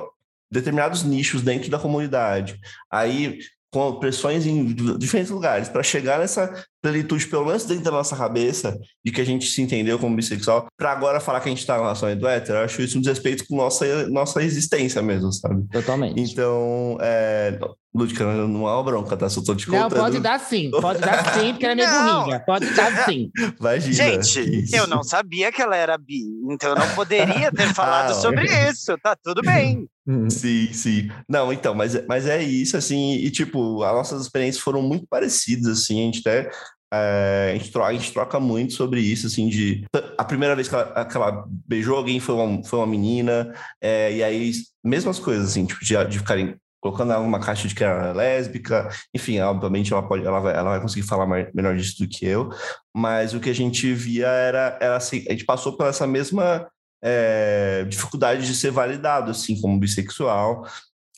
determinados 0.50 1.04
nichos 1.04 1.42
dentro 1.42 1.70
da 1.70 1.80
comunidade. 1.80 2.60
Aí, 2.90 3.40
com 3.72 3.94
pressões 3.96 4.46
em 4.46 4.66
diferentes 4.98 5.32
lugares, 5.32 5.70
para 5.70 5.82
chegar 5.82 6.20
nessa 6.20 6.54
plenitude, 6.82 7.28
pelo 7.28 7.46
menos 7.46 7.64
dentro 7.64 7.86
da 7.86 7.92
nossa 7.92 8.18
cabeça, 8.18 8.78
de 9.04 9.12
que 9.12 9.22
a 9.22 9.26
gente 9.26 9.46
se 9.46 9.62
entendeu 9.62 9.98
como 9.98 10.16
bissexual, 10.16 10.68
para 10.78 10.92
agora 10.92 11.20
falar 11.20 11.40
que 11.40 11.48
a 11.48 11.52
gente 11.52 11.60
está 11.60 11.76
em 11.76 11.80
relação 11.80 12.14
do 12.16 12.28
hétero, 12.28 12.58
eu 12.58 12.66
acho 12.66 12.82
isso 12.82 12.98
um 12.98 13.02
desrespeito 13.02 13.46
com 13.48 13.56
nossa, 13.56 14.10
nossa 14.10 14.44
existência 14.44 15.02
mesmo, 15.02 15.32
sabe? 15.32 15.64
Totalmente. 15.72 16.20
Então, 16.20 16.98
é... 17.00 17.58
Lúdica, 17.94 18.24
não 18.24 18.70
é 18.70 18.74
uma 18.74 18.84
bronca, 18.84 19.18
tá? 19.18 19.30
Só 19.30 19.44
tô 19.44 19.54
te 19.54 19.66
contando. 19.66 19.94
Não, 19.94 20.04
pode 20.04 20.20
dar 20.22 20.40
sim, 20.40 20.72
pode 20.72 21.02
dar 21.02 21.34
sim, 21.34 21.52
porque 21.52 21.66
ela 21.66 21.74
é 21.74 21.76
meio 21.76 21.90
burrinha. 21.90 22.40
Pode 22.40 22.74
dar 22.74 23.04
sim. 23.04 23.30
Imagina. 23.60 23.94
Gente, 23.94 24.62
isso. 24.62 24.76
eu 24.78 24.88
não 24.88 25.04
sabia 25.04 25.52
que 25.52 25.62
ela 25.62 25.76
era 25.76 25.98
bi, 25.98 26.24
então 26.50 26.70
eu 26.70 26.76
não 26.78 26.88
poderia 26.96 27.52
ter 27.52 27.68
falado 27.76 28.12
ah, 28.12 28.14
sobre 28.14 28.46
isso. 28.70 28.98
Tá 29.04 29.14
tudo 29.22 29.42
bem. 29.42 29.90
Sim, 30.30 30.74
sim. 30.74 31.10
Não, 31.30 31.54
então, 31.54 31.76
mas, 31.76 32.06
mas 32.08 32.26
é 32.26 32.42
isso, 32.42 32.76
assim, 32.76 33.14
e 33.14 33.30
tipo, 33.30 33.84
as 33.84 33.94
nossas 33.94 34.22
experiências 34.24 34.64
foram 34.64 34.82
muito 34.82 35.06
parecidas, 35.08 35.68
assim, 35.68 36.02
a 36.02 36.06
gente 36.06 36.20
até 36.20 36.50
é, 36.94 37.52
a, 37.54 37.58
gente 37.58 37.72
troca, 37.72 37.88
a 37.90 37.94
gente 37.94 38.12
troca 38.12 38.40
muito 38.40 38.74
sobre 38.74 39.00
isso, 39.00 39.28
assim, 39.28 39.48
de 39.48 39.86
a 40.18 40.24
primeira 40.26 40.56
vez 40.56 40.68
que 40.68 40.76
ela, 40.76 41.06
que 41.06 41.16
ela 41.16 41.46
beijou 41.68 41.96
alguém 41.96 42.20
foi 42.20 42.36
uma, 42.36 42.64
foi 42.64 42.80
uma 42.80 42.88
menina, 42.88 43.54
é, 43.80 44.12
e 44.14 44.24
aí, 44.24 44.52
mesmas 44.84 45.20
coisas, 45.20 45.52
assim, 45.52 45.66
tipo, 45.66 45.84
de, 45.86 45.96
de 46.06 46.20
ficarem 46.20 46.56
colocando 46.82 47.14
ela 47.14 47.24
numa 47.24 47.40
caixa 47.40 47.68
de 47.68 47.76
que 47.76 47.84
era 47.84 48.12
lésbica, 48.12 48.90
enfim, 49.14 49.40
obviamente 49.40 49.94
ela, 49.94 50.02
pode, 50.06 50.26
ela, 50.26 50.40
vai, 50.40 50.54
ela 50.56 50.72
vai 50.72 50.82
conseguir 50.82 51.08
falar 51.08 51.28
mais, 51.28 51.48
melhor 51.54 51.76
disso 51.78 52.00
do 52.00 52.10
que 52.10 52.26
eu, 52.26 52.50
mas 52.94 53.36
o 53.36 53.40
que 53.40 53.52
a 53.52 53.56
gente 53.56 53.94
via 53.94 54.28
era, 54.28 54.80
era 54.82 54.96
assim, 54.98 55.24
a 55.30 55.32
gente 55.32 55.46
passou 55.46 55.78
por 55.78 55.86
essa 55.86 56.08
mesma 56.08 56.68
é, 57.02 57.86
dificuldade 57.86 58.46
de 58.46 58.56
ser 58.56 58.72
validado, 58.72 59.32
assim, 59.32 59.60
como 59.60 59.80
bissexual. 59.80 60.66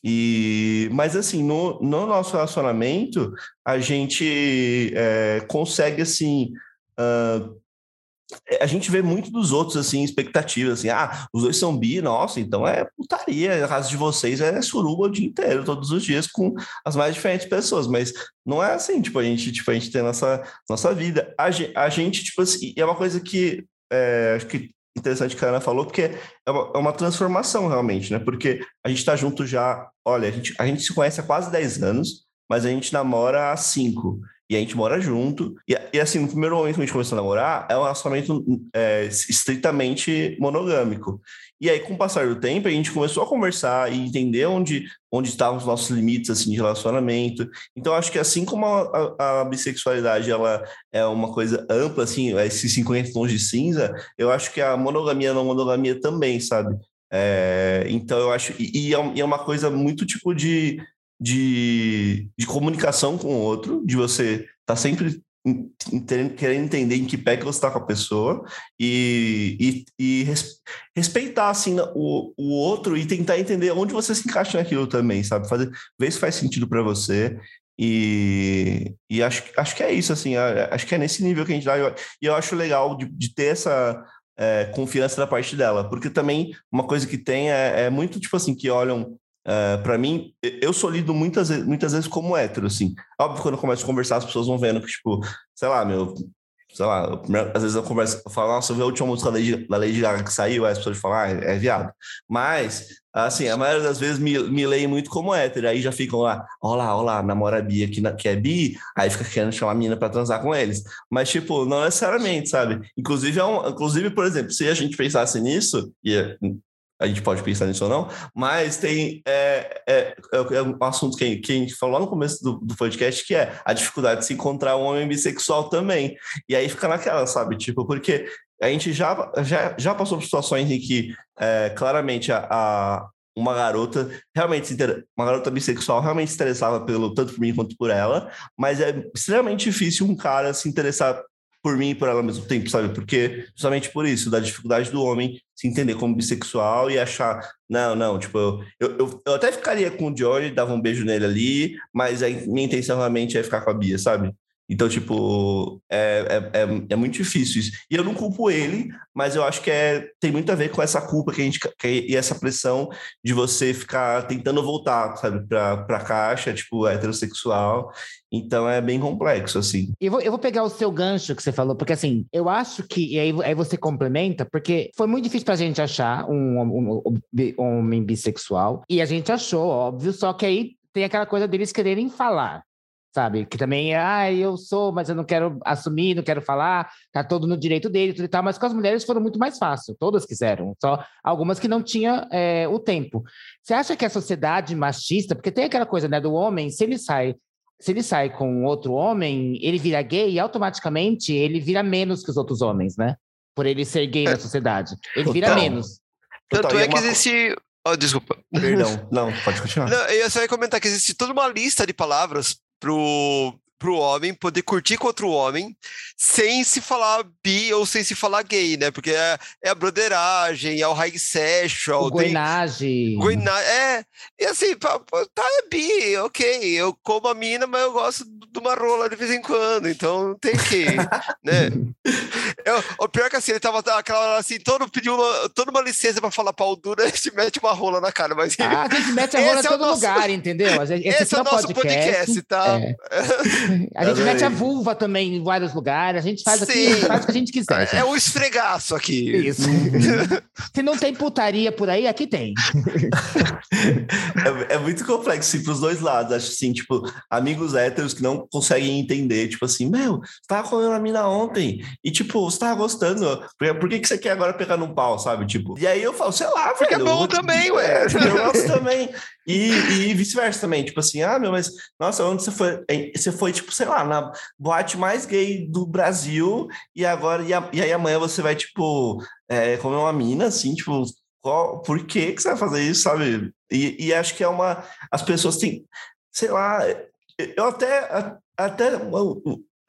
E, 0.04 0.90
mas 0.92 1.16
assim, 1.16 1.44
no, 1.44 1.82
no 1.82 2.06
nosso 2.06 2.34
relacionamento, 2.34 3.34
a 3.66 3.80
gente 3.80 4.92
é, 4.96 5.42
consegue 5.48 6.02
assim. 6.02 6.54
Uh, 7.00 7.62
a 8.60 8.66
gente 8.66 8.90
vê 8.90 9.02
muito 9.02 9.30
dos 9.30 9.52
outros, 9.52 9.78
assim, 9.78 10.04
expectativas, 10.04 10.80
assim, 10.80 10.90
ah, 10.90 11.28
os 11.32 11.44
dois 11.44 11.56
são 11.56 11.78
bi, 11.78 12.02
nossa, 12.02 12.40
então 12.40 12.68
é 12.68 12.88
putaria, 12.98 13.64
a 13.64 13.68
casa 13.68 13.90
de 13.90 13.98
vocês 13.98 14.42
é 14.42 14.60
suruba 14.62 15.04
o 15.04 15.10
dia 15.10 15.28
inteiro, 15.28 15.64
todos 15.64 15.92
os 15.92 16.04
dias, 16.04 16.26
com 16.26 16.56
as 16.84 16.96
mais 16.96 17.14
diferentes 17.14 17.48
pessoas, 17.48 17.86
mas 17.86 18.12
não 18.44 18.64
é 18.64 18.74
assim, 18.74 19.02
tipo, 19.02 19.20
a 19.20 19.24
gente, 19.24 19.52
tipo, 19.52 19.70
a 19.70 19.74
gente 19.76 19.92
tem 19.92 20.02
nossa, 20.02 20.44
nossa 20.68 20.94
vida. 20.96 21.34
A, 21.38 21.46
a 21.76 21.90
gente, 21.90 22.24
tipo 22.24 22.42
assim, 22.42 22.74
é 22.76 22.84
uma 22.84 22.96
coisa 22.96 23.20
que 23.20 23.66
é, 23.92 24.34
acho 24.36 24.48
que 24.48 24.72
interessante 24.98 25.36
que 25.36 25.44
a 25.44 25.50
Ana 25.50 25.62
falou, 25.62 25.86
porque 25.86 26.12
é 26.46 26.52
uma, 26.52 26.72
é 26.76 26.78
uma 26.78 26.94
transformação 26.94 27.68
realmente, 27.68 28.12
né? 28.12 28.20
Porque 28.20 28.66
a 28.84 28.90
gente 28.90 29.00
está 29.00 29.16
junto 29.16 29.46
já, 29.46 29.90
olha, 30.06 30.28
a 30.28 30.32
gente, 30.32 30.54
a 30.60 30.66
gente 30.66 30.82
se 30.82 30.94
conhece 30.94 31.20
há 31.20 31.24
quase 31.24 31.52
10 31.52 31.84
anos, 31.84 32.26
mas 32.50 32.66
a 32.66 32.70
gente 32.70 32.94
namora 32.94 33.52
há 33.52 33.58
5. 33.58 34.20
E 34.50 34.56
a 34.56 34.60
gente 34.60 34.78
mora 34.78 35.00
junto. 35.00 35.56
E, 35.68 35.76
e, 35.94 36.00
assim, 36.00 36.20
no 36.20 36.28
primeiro 36.28 36.56
momento 36.56 36.76
que 36.76 36.82
a 36.82 36.86
gente 36.86 36.94
começou 36.94 37.18
a 37.18 37.22
namorar, 37.22 37.66
é 37.70 37.76
um 37.76 37.82
relacionamento 37.82 38.44
é, 38.76 39.06
estritamente 39.06 40.38
monogâmico. 40.40 41.20
E 41.64 41.70
aí, 41.70 41.80
com 41.80 41.94
o 41.94 41.98
passar 41.98 42.28
do 42.28 42.36
tempo, 42.42 42.68
a 42.68 42.72
gente 42.72 42.92
começou 42.92 43.24
a 43.24 43.26
conversar 43.26 43.90
e 43.90 43.98
entender 43.98 44.46
onde, 44.46 44.86
onde 45.10 45.30
estavam 45.30 45.58
os 45.58 45.66
nossos 45.66 45.90
limites 45.92 46.30
assim, 46.30 46.50
de 46.52 46.58
relacionamento. 46.58 47.50
Então, 47.74 47.94
acho 47.94 48.12
que 48.12 48.20
assim 48.20 48.44
como 48.44 48.66
a, 48.66 49.16
a, 49.18 49.42
a 49.42 49.46
bissexualidade 49.46 50.30
ela 50.30 50.62
é 50.92 51.06
uma 51.06 51.32
coisa 51.32 51.66
ampla, 51.70 52.04
assim, 52.04 52.38
é 52.38 52.46
esses 52.46 52.74
50 52.74 53.14
tons 53.14 53.32
de 53.32 53.40
cinza, 53.40 53.96
eu 54.18 54.30
acho 54.30 54.52
que 54.52 54.60
a 54.60 54.76
monogamia 54.76 55.34
não 55.34 55.46
monogamia 55.46 55.98
também, 56.02 56.38
sabe? 56.42 56.76
É, 57.10 57.86
então, 57.88 58.20
eu 58.20 58.34
acho. 58.34 58.52
E, 58.60 58.90
e, 58.90 58.94
é, 58.94 59.14
e 59.16 59.22
é 59.22 59.24
uma 59.24 59.40
coisa 59.40 59.72
muito 59.72 60.06
tipo 60.06 60.36
de, 60.36 60.84
de, 61.18 62.28
de 62.38 62.46
comunicação 62.46 63.18
com 63.18 63.36
o 63.36 63.40
outro, 63.40 63.82
de 63.86 63.96
você 63.96 64.34
estar 64.34 64.50
tá 64.66 64.76
sempre 64.76 65.22
querendo 66.38 66.64
entender 66.64 66.96
em 66.96 67.06
que 67.06 67.18
pé 67.18 67.36
que 67.36 67.44
você 67.44 67.58
está 67.58 67.70
com 67.70 67.80
a 67.80 67.86
pessoa 67.86 68.46
e, 68.80 69.86
e, 70.00 70.22
e 70.22 70.24
res, 70.24 70.62
respeitar 70.96 71.50
assim 71.50 71.76
o, 71.94 72.34
o 72.38 72.54
outro 72.54 72.96
e 72.96 73.06
tentar 73.06 73.38
entender 73.38 73.72
onde 73.72 73.94
você 73.94 74.16
se 74.16 74.28
encaixa 74.28 74.58
naquilo 74.58 74.88
também, 74.88 75.24
sabe? 75.24 75.50
Fazer, 75.50 75.70
ver 76.00 76.12
se 76.12 76.20
faz 76.20 76.36
sentido 76.36 76.68
para 76.68 76.82
você. 76.82 77.38
E, 77.78 78.96
e 79.10 79.22
acho, 79.22 79.44
acho 79.58 79.76
que 79.76 79.84
é 79.84 79.92
isso, 79.92 80.14
assim, 80.14 80.36
acho 80.36 80.86
que 80.86 80.96
é 80.96 80.98
nesse 80.98 81.24
nível 81.24 81.46
que 81.46 81.52
a 81.52 81.56
gente 81.56 81.66
dá. 81.66 81.78
E 81.78 81.82
eu, 81.82 81.96
eu 82.22 82.36
acho 82.36 82.56
legal 82.56 82.96
de, 82.96 83.06
de 83.06 83.34
ter 83.34 83.48
essa 83.48 84.02
é, 84.38 84.66
confiança 84.66 85.18
da 85.18 85.28
parte 85.28 85.56
dela, 85.56 85.90
porque 85.90 86.10
também 86.10 86.52
uma 86.72 86.86
coisa 86.86 87.08
que 87.08 87.18
tem 87.18 87.52
é, 87.52 87.86
é 87.86 87.90
muito 87.90 88.20
tipo 88.20 88.36
assim, 88.36 88.56
que 88.56 88.70
olham 88.70 89.18
Uh, 89.46 89.76
eh, 89.76 89.78
para 89.78 89.98
mim, 89.98 90.34
eu 90.42 90.72
sou 90.72 90.90
lido 90.90 91.14
muitas, 91.14 91.50
muitas 91.66 91.92
vezes 91.92 92.08
como 92.08 92.36
hétero, 92.36 92.68
assim. 92.68 92.96
Óbvio, 93.20 93.42
quando 93.42 93.56
eu 93.56 93.62
começo 93.62 93.84
a 93.84 93.86
conversar, 93.86 94.18
as 94.18 94.26
pessoas 94.26 94.48
vão 94.48 94.58
vendo 94.58 94.82
que, 94.82 94.88
tipo, 94.88 95.20
sei 95.54 95.68
lá, 95.68 95.84
meu, 95.84 96.14
sei 96.74 96.86
lá, 96.86 97.22
às 97.54 97.62
vezes 97.62 97.76
eu 97.76 97.84
converso, 97.84 98.22
eu 98.26 98.32
falo, 98.32 98.54
nossa, 98.54 98.72
eu 98.72 98.76
vi 98.76 98.82
a 98.82 98.86
última 98.86 99.08
música 99.08 99.32
da 99.32 99.78
Lady, 99.78 100.02
Gaga 100.02 100.24
que 100.24 100.34
saiu, 100.34 100.66
aí 100.66 100.72
as 100.72 100.80
pessoas 100.80 100.98
falam, 100.98 101.18
ah, 101.18 101.30
é, 101.30 101.56
é 101.56 101.58
viado. 101.58 101.92
Mas, 102.28 102.88
assim, 103.14 103.48
a 103.48 103.56
maioria 103.56 103.84
das 103.84 104.00
vezes 104.00 104.18
me, 104.18 104.38
me 104.50 104.66
leem 104.66 104.88
muito 104.88 105.10
como 105.10 105.34
hétero, 105.36 105.68
aí 105.68 105.82
já 105.82 105.92
ficam 105.92 106.20
lá, 106.20 106.44
ó 106.62 106.76
lá, 106.76 106.96
ó 106.98 107.02
lá, 107.04 107.22
namora 107.22 107.60
a 107.60 107.62
Bia 107.62 107.88
que, 107.88 108.02
que 108.14 108.28
é 108.28 108.36
bi, 108.36 108.76
aí 108.98 109.10
fica 109.10 109.24
querendo 109.24 109.54
chamar 109.54 109.74
a 109.74 109.76
menina 109.76 109.96
pra 109.96 110.10
transar 110.10 110.42
com 110.42 110.54
eles. 110.54 110.84
Mas, 111.10 111.30
tipo, 111.30 111.64
não 111.66 111.84
necessariamente, 111.84 112.50
sabe? 112.50 112.82
Inclusive, 112.98 113.40
é 113.40 113.46
um, 113.46 113.70
inclusive, 113.70 114.10
por 114.10 114.26
exemplo, 114.26 114.52
se 114.52 114.68
a 114.68 114.74
gente 114.74 114.98
pensasse 114.98 115.40
nisso, 115.40 115.94
e 116.04 116.38
a 117.00 117.08
gente 117.08 117.22
pode 117.22 117.44
pensar 117.44 117.66
nisso 117.66 117.84
ou 117.84 117.90
não, 117.90 118.10
mas 118.34 118.78
tem 118.78 119.22
é, 119.28 119.82
é, 119.88 120.16
é, 120.32 120.62
um 120.62 120.78
assunto 120.82 121.18
que, 121.18 121.38
que 121.38 121.52
a 121.52 121.56
gente 121.56 121.76
falou 121.76 121.96
lá 121.96 122.00
no 122.00 122.08
começo 122.08 122.44
do, 122.44 122.60
do, 122.60 122.76
podcast, 122.76 123.26
que 123.26 123.36
é 123.36 123.60
a 123.66 123.74
dificuldade 123.74 124.22
de 124.22 124.28
se 124.28 124.34
encontrar 124.34 124.78
um 124.78 124.84
homem 124.84 125.08
bissexual 125.08 125.70
também. 125.70 126.16
E 126.48 126.56
aí 126.56 126.70
fica 126.70 126.88
naquela, 126.88 127.26
sabe? 127.28 127.58
Tipo, 127.58 127.86
porque 127.86 128.26
a 128.62 128.68
gente 128.68 128.94
já, 128.94 129.32
já, 129.44 129.76
já 129.78 129.94
passou 129.94 130.18
por 130.18 130.24
situações 130.24 130.72
em 130.72 130.80
que 130.80 131.14
é, 131.40 131.72
claramente 131.76 132.32
a, 132.32 132.48
a, 132.50 133.10
uma 133.36 133.54
garota 133.54 134.10
realmente 134.34 134.76
uma 135.18 135.26
garota 135.26 135.52
bissexual 135.52 136.02
realmente 136.02 136.30
se 136.30 136.36
interessava 136.36 136.86
pelo 136.86 137.14
tanto 137.14 137.34
por 137.34 137.40
mim 137.42 137.54
quanto 137.54 137.76
por 137.76 137.90
ela, 137.90 138.32
mas 138.58 138.80
é 138.80 139.04
extremamente 139.14 139.66
difícil 139.70 140.06
um 140.06 140.16
cara 140.16 140.54
se 140.54 140.70
interessar 140.70 141.22
por 141.64 141.78
mim 141.78 141.92
e 141.92 141.96
por 141.96 142.10
ela 142.10 142.20
ao 142.20 142.26
mesmo 142.26 142.46
tempo, 142.46 142.70
sabe? 142.70 142.94
Porque 142.94 143.48
justamente 143.56 143.90
por 143.90 144.06
isso, 144.06 144.30
da 144.30 144.40
dificuldade 144.40 144.92
do 144.92 145.02
homem 145.02 145.40
se 145.64 145.68
entender 145.70 145.96
como 145.96 146.14
bissexual 146.14 146.92
e 146.92 147.00
achar, 147.00 147.50
não, 147.70 147.96
não, 147.96 148.20
tipo, 148.20 148.38
eu, 148.38 148.66
eu, 148.82 149.22
eu 149.26 149.34
até 149.34 149.50
ficaria 149.50 149.90
com 149.90 150.08
o 150.08 150.14
Johnny, 150.14 150.52
dava 150.52 150.74
um 150.74 150.82
beijo 150.82 151.06
nele 151.06 151.24
ali, 151.24 151.76
mas 151.94 152.22
a 152.22 152.28
minha 152.28 152.66
intenção 152.66 152.98
realmente 152.98 153.38
é 153.38 153.44
ficar 153.44 153.62
com 153.62 153.70
a 153.70 153.74
Bia, 153.74 153.98
sabe? 153.98 154.34
Então, 154.70 154.88
tipo, 154.88 155.82
é, 155.90 156.50
é, 156.54 156.60
é, 156.60 156.86
é, 156.90 156.96
muito 156.96 157.14
difícil 157.14 157.60
isso. 157.62 157.72
E 157.92 157.96
eu 157.96 158.04
não 158.04 158.14
culpo 158.14 158.50
ele, 158.50 158.90
mas 159.14 159.36
eu 159.36 159.44
acho 159.44 159.62
que 159.62 159.70
é, 159.70 160.10
tem 160.20 160.32
muito 160.32 160.52
a 160.52 160.56
ver 160.56 160.72
com 160.72 160.82
essa 160.82 161.02
culpa 161.02 161.34
que 161.34 161.42
a 161.42 161.44
gente 161.44 161.60
que, 161.60 162.06
e 162.08 162.16
essa 162.16 162.36
pressão 162.36 162.90
de 163.24 163.34
você 163.34 163.74
ficar 163.74 164.24
tentando 164.24 164.64
voltar, 164.64 165.18
sabe, 165.18 165.46
pra, 165.48 165.78
pra 165.78 166.00
caixa, 166.00 166.54
tipo, 166.54 166.88
heterossexual. 166.88 167.92
Então 168.32 168.68
é 168.68 168.82
bem 168.82 169.00
complexo, 169.00 169.60
assim. 169.60 169.92
Eu 170.00 170.12
vou, 170.12 170.22
eu 170.22 170.32
vou 170.32 170.40
pegar 170.40 170.64
o 170.64 170.70
seu 170.70 170.92
gancho 170.92 171.36
que 171.36 171.44
você 171.44 171.52
falou, 171.52 171.76
porque 171.76 171.94
assim, 171.94 172.26
eu 172.32 172.48
acho 172.50 172.84
que. 172.84 173.14
E 173.14 173.20
aí, 173.20 173.34
aí 173.44 173.54
você 173.54 173.78
complementa, 173.78 174.46
porque 174.46 174.92
foi 174.96 175.08
muito 175.08 175.26
difícil 175.26 175.46
pra 175.46 175.56
gente 175.56 175.82
achar 175.82 176.26
um, 176.30 176.60
um, 176.60 177.04
um, 177.06 177.20
um 177.60 177.80
homem 177.80 178.04
bissexual. 178.04 178.84
E 178.90 179.02
a 179.02 179.06
gente 179.06 179.32
achou, 179.32 179.68
óbvio, 179.68 180.14
só 180.14 180.34
que 180.34 180.46
aí 180.46 180.72
tem 180.94 181.04
aquela 181.04 181.26
coisa 181.26 181.48
deles 181.48 181.72
quererem 181.72 182.10
falar 182.10 182.64
sabe? 183.14 183.46
Que 183.46 183.58
também 183.58 183.94
é, 183.94 184.00
ah, 184.00 184.32
eu 184.32 184.58
sou, 184.58 184.92
mas 184.92 185.08
eu 185.08 185.16
não 185.16 185.24
quero 185.24 185.60
assumir, 185.64 186.16
não 186.16 186.24
quero 186.24 186.42
falar, 186.42 186.90
tá 187.12 187.24
todo 187.24 187.46
no 187.46 187.56
direito 187.56 187.90
dele, 187.90 188.14
tudo 188.14 188.26
e 188.26 188.28
tal. 188.28 188.42
Mas 188.42 188.58
com 188.58 188.66
as 188.66 188.74
mulheres 188.74 189.04
foram 189.04 189.22
muito 189.22 189.38
mais 189.38 189.58
fácil, 189.58 189.96
todas 190.00 190.26
quiseram, 190.26 190.76
só 190.82 191.04
algumas 191.24 191.60
que 191.60 191.68
não 191.68 191.84
tinham 191.84 192.28
é, 192.32 192.68
o 192.68 192.80
tempo. 192.80 193.24
Você 193.62 193.74
acha 193.74 193.96
que 193.96 194.04
a 194.04 194.10
sociedade 194.10 194.76
machista, 194.76 195.36
porque 195.36 195.52
tem 195.52 195.66
aquela 195.66 195.86
coisa, 195.86 196.08
né, 196.08 196.20
do 196.20 196.34
homem, 196.34 196.70
se 196.70 196.84
ele 196.84 196.98
sai 196.98 197.36
se 197.80 197.92
ele 197.92 198.02
sai 198.02 198.30
com 198.30 198.64
outro 198.64 198.94
homem, 198.94 199.60
ele 199.62 199.78
vira 199.78 200.02
gay 200.02 200.32
e 200.32 200.40
automaticamente 200.40 201.34
ele 201.34 201.60
vira 201.60 201.84
menos 201.84 202.24
que 202.24 202.32
os 202.32 202.38
outros 202.38 202.62
homens, 202.62 202.96
né? 202.96 203.18
Por 203.54 203.66
ele 203.66 203.84
ser 203.84 204.08
gay 204.08 204.26
é. 204.26 204.30
na 204.30 204.40
sociedade. 204.40 204.96
Ele 205.14 205.30
vira 205.34 205.48
Total. 205.48 205.62
menos. 205.62 206.00
Tanto 206.50 206.62
Total. 206.70 206.80
é 206.80 206.88
que 206.88 206.98
existe 206.98 207.56
Oh, 207.86 207.98
desculpa. 207.98 208.38
Perdão. 208.50 209.08
Não, 209.12 209.34
pode 209.44 209.62
continuar. 209.62 209.90
Não, 209.90 209.98
eu 210.06 210.30
só 210.30 210.42
ia 210.42 210.48
comentar 210.48 210.80
que 210.80 210.88
existe 210.88 211.14
toda 211.14 211.34
uma 211.34 211.48
lista 211.50 211.86
de 211.86 211.94
palavras 211.94 212.56
pro, 212.84 213.63
pro 213.84 213.98
homem 213.98 214.34
poder 214.34 214.62
curtir 214.62 214.96
com 214.96 215.08
outro 215.08 215.28
homem 215.28 215.76
sem 216.16 216.64
se 216.64 216.80
falar 216.80 217.22
bi 217.44 217.74
ou 217.74 217.86
sem 217.86 218.02
se 218.02 218.16
falar 218.16 218.42
gay, 218.44 218.78
né? 218.78 218.92
Porque 218.92 219.12
é, 219.12 219.38
é 219.62 219.70
a 219.72 219.76
broderagem, 219.76 220.80
é 220.80 220.88
o 220.88 220.94
high 220.94 221.18
sexual. 221.18 222.10
Goinagem. 223.18 223.20
É, 223.60 224.06
e 224.40 224.46
assim, 224.46 224.74
tá, 224.76 225.02
é 225.38 225.68
bi, 225.70 226.16
ok. 226.20 226.80
Eu 226.80 226.98
como 227.04 227.28
a 227.28 227.34
mina, 227.34 227.68
mas 227.68 227.82
eu 227.82 227.92
gosto 227.92 228.24
de 228.26 228.60
uma 228.60 228.74
rola 228.74 229.10
de 229.10 229.18
vez 229.18 229.32
em 229.32 229.42
quando, 229.42 229.90
então 229.90 230.38
tem 230.40 230.56
que, 230.56 230.86
né? 231.44 231.70
Eu, 232.64 232.82
o 233.00 233.10
pior 233.10 233.26
é 233.26 233.30
que 233.32 233.36
assim, 233.36 233.52
ele 233.52 233.60
tava 233.60 233.80
aquela 233.80 234.20
hora 234.20 234.40
assim, 234.40 234.60
todo 234.60 234.88
pediu 234.88 235.16
uma, 235.16 235.50
toda 235.50 235.72
uma 235.72 235.82
licença 235.82 236.22
pra 236.22 236.32
falar 236.32 236.54
pau 236.54 236.74
duro, 236.78 237.02
a 237.04 237.08
gente 237.08 237.36
mete 237.36 237.60
uma 237.60 237.74
rola 237.74 238.00
na 238.00 238.14
cara, 238.14 238.34
mas... 238.34 238.56
Ah, 238.60 238.84
a 238.84 238.96
gente 238.96 239.12
mete 239.12 239.36
a 239.36 239.42
rola 239.44 239.56
em 239.56 239.60
é 239.60 239.64
todo 239.64 239.82
nosso, 239.82 239.96
lugar, 239.96 240.30
entendeu? 240.30 240.82
Esse, 240.84 241.08
esse 241.08 241.36
é 241.36 241.42
o 241.42 241.44
nosso 241.44 241.68
podcast, 241.68 241.74
podcast 241.74 242.42
tá? 242.44 242.80
É. 242.80 243.73
A 243.96 244.06
gente 244.06 244.12
Adorei. 244.12 244.24
mete 244.26 244.44
a 244.44 244.50
vulva 244.50 244.96
também 244.96 245.36
em 245.36 245.44
vários 245.44 245.74
lugares, 245.74 246.24
a 246.24 246.28
gente 246.28 246.44
faz 246.44 246.62
aqui, 246.62 246.96
faz 247.08 247.24
o 247.24 247.26
que 247.26 247.32
a 247.32 247.34
gente 247.36 247.52
quiser. 247.52 247.90
É 247.94 248.04
o 248.04 248.16
esfregaço 248.16 248.96
aqui. 248.96 249.30
Isso. 249.48 249.64
Se 250.76 250.82
não 250.84 250.98
tem 250.98 251.14
putaria 251.14 251.72
por 251.72 251.90
aí, 251.90 252.08
aqui 252.08 252.28
tem. 252.28 252.54
É, 254.70 254.76
é 254.76 254.78
muito 254.78 255.06
complexo, 255.06 255.56
assim, 255.56 255.64
pros 255.64 255.80
dois 255.80 256.00
lados. 256.00 256.34
Acho 256.34 256.52
assim, 256.52 256.72
tipo, 256.74 257.02
amigos 257.30 257.74
héteros 257.74 258.14
que 258.14 258.24
não 258.24 258.48
conseguem 258.52 259.00
entender, 259.00 259.48
tipo 259.48 259.66
assim, 259.66 259.90
meu, 259.90 260.18
você 260.20 260.48
tava 260.48 260.68
comendo 260.68 260.92
a 260.92 261.00
mina 261.00 261.28
ontem 261.28 261.84
e, 262.04 262.12
tipo, 262.12 262.50
você 262.50 262.60
tava 262.60 262.76
gostando. 262.76 263.44
Por, 263.58 263.76
por 263.80 263.90
que, 263.90 264.00
que 264.00 264.08
você 264.08 264.18
quer 264.18 264.32
agora 264.32 264.54
pegar 264.54 264.78
num 264.78 264.94
pau, 264.94 265.18
sabe? 265.20 265.46
Tipo, 265.46 265.78
e 265.80 265.88
aí 265.88 266.02
eu 266.02 266.14
falo, 266.14 266.32
sei 266.32 266.48
lá, 266.48 266.70
Porque 266.74 266.94
é 266.94 266.98
velho, 266.98 267.10
bom 267.10 267.24
eu- 267.24 267.28
também, 267.28 267.72
ué. 267.72 268.06
Eu 268.06 268.38
gosto 268.38 268.68
também. 268.68 269.10
E, 269.48 269.70
e 269.70 270.14
vice-versa 270.14 270.62
também. 270.62 270.84
Tipo 270.86 271.00
assim, 271.00 271.22
ah, 271.22 271.38
meu, 271.40 271.52
mas 271.52 271.72
nossa, 272.00 272.24
onde 272.26 272.44
você 272.44 272.52
foi? 272.52 272.84
Você 273.16 273.32
foi, 273.32 273.52
tipo, 273.52 273.72
sei 273.72 273.86
lá, 273.88 274.04
na 274.04 274.32
boate 274.58 274.98
mais 274.98 275.26
gay 275.26 275.68
do 275.68 275.86
Brasil, 275.86 276.68
e 276.96 277.06
agora, 277.06 277.44
e, 277.44 277.54
a- 277.54 277.70
e 277.74 277.82
aí 277.82 277.92
amanhã 277.92 278.20
você 278.20 278.42
vai, 278.42 278.56
tipo, 278.56 279.22
é, 279.50 279.78
comer 279.78 279.98
uma 279.98 280.14
mina, 280.14 280.46
assim, 280.48 280.74
tipo, 280.76 281.04
qual, 281.42 281.82
por 281.82 282.06
que, 282.06 282.32
que 282.34 282.42
você 282.42 282.50
vai 282.50 282.58
fazer 282.58 282.84
isso, 282.84 283.02
sabe? 283.04 283.52
E, 283.72 284.08
e 284.08 284.14
acho 284.14 284.36
que 284.36 284.44
é 284.44 284.48
uma. 284.48 284.84
As 285.12 285.22
pessoas 285.22 285.58
têm, 285.58 285.86
sei 286.32 286.50
lá, 286.50 286.80
eu 287.38 287.66
até, 287.66 288.38
até 288.58 288.92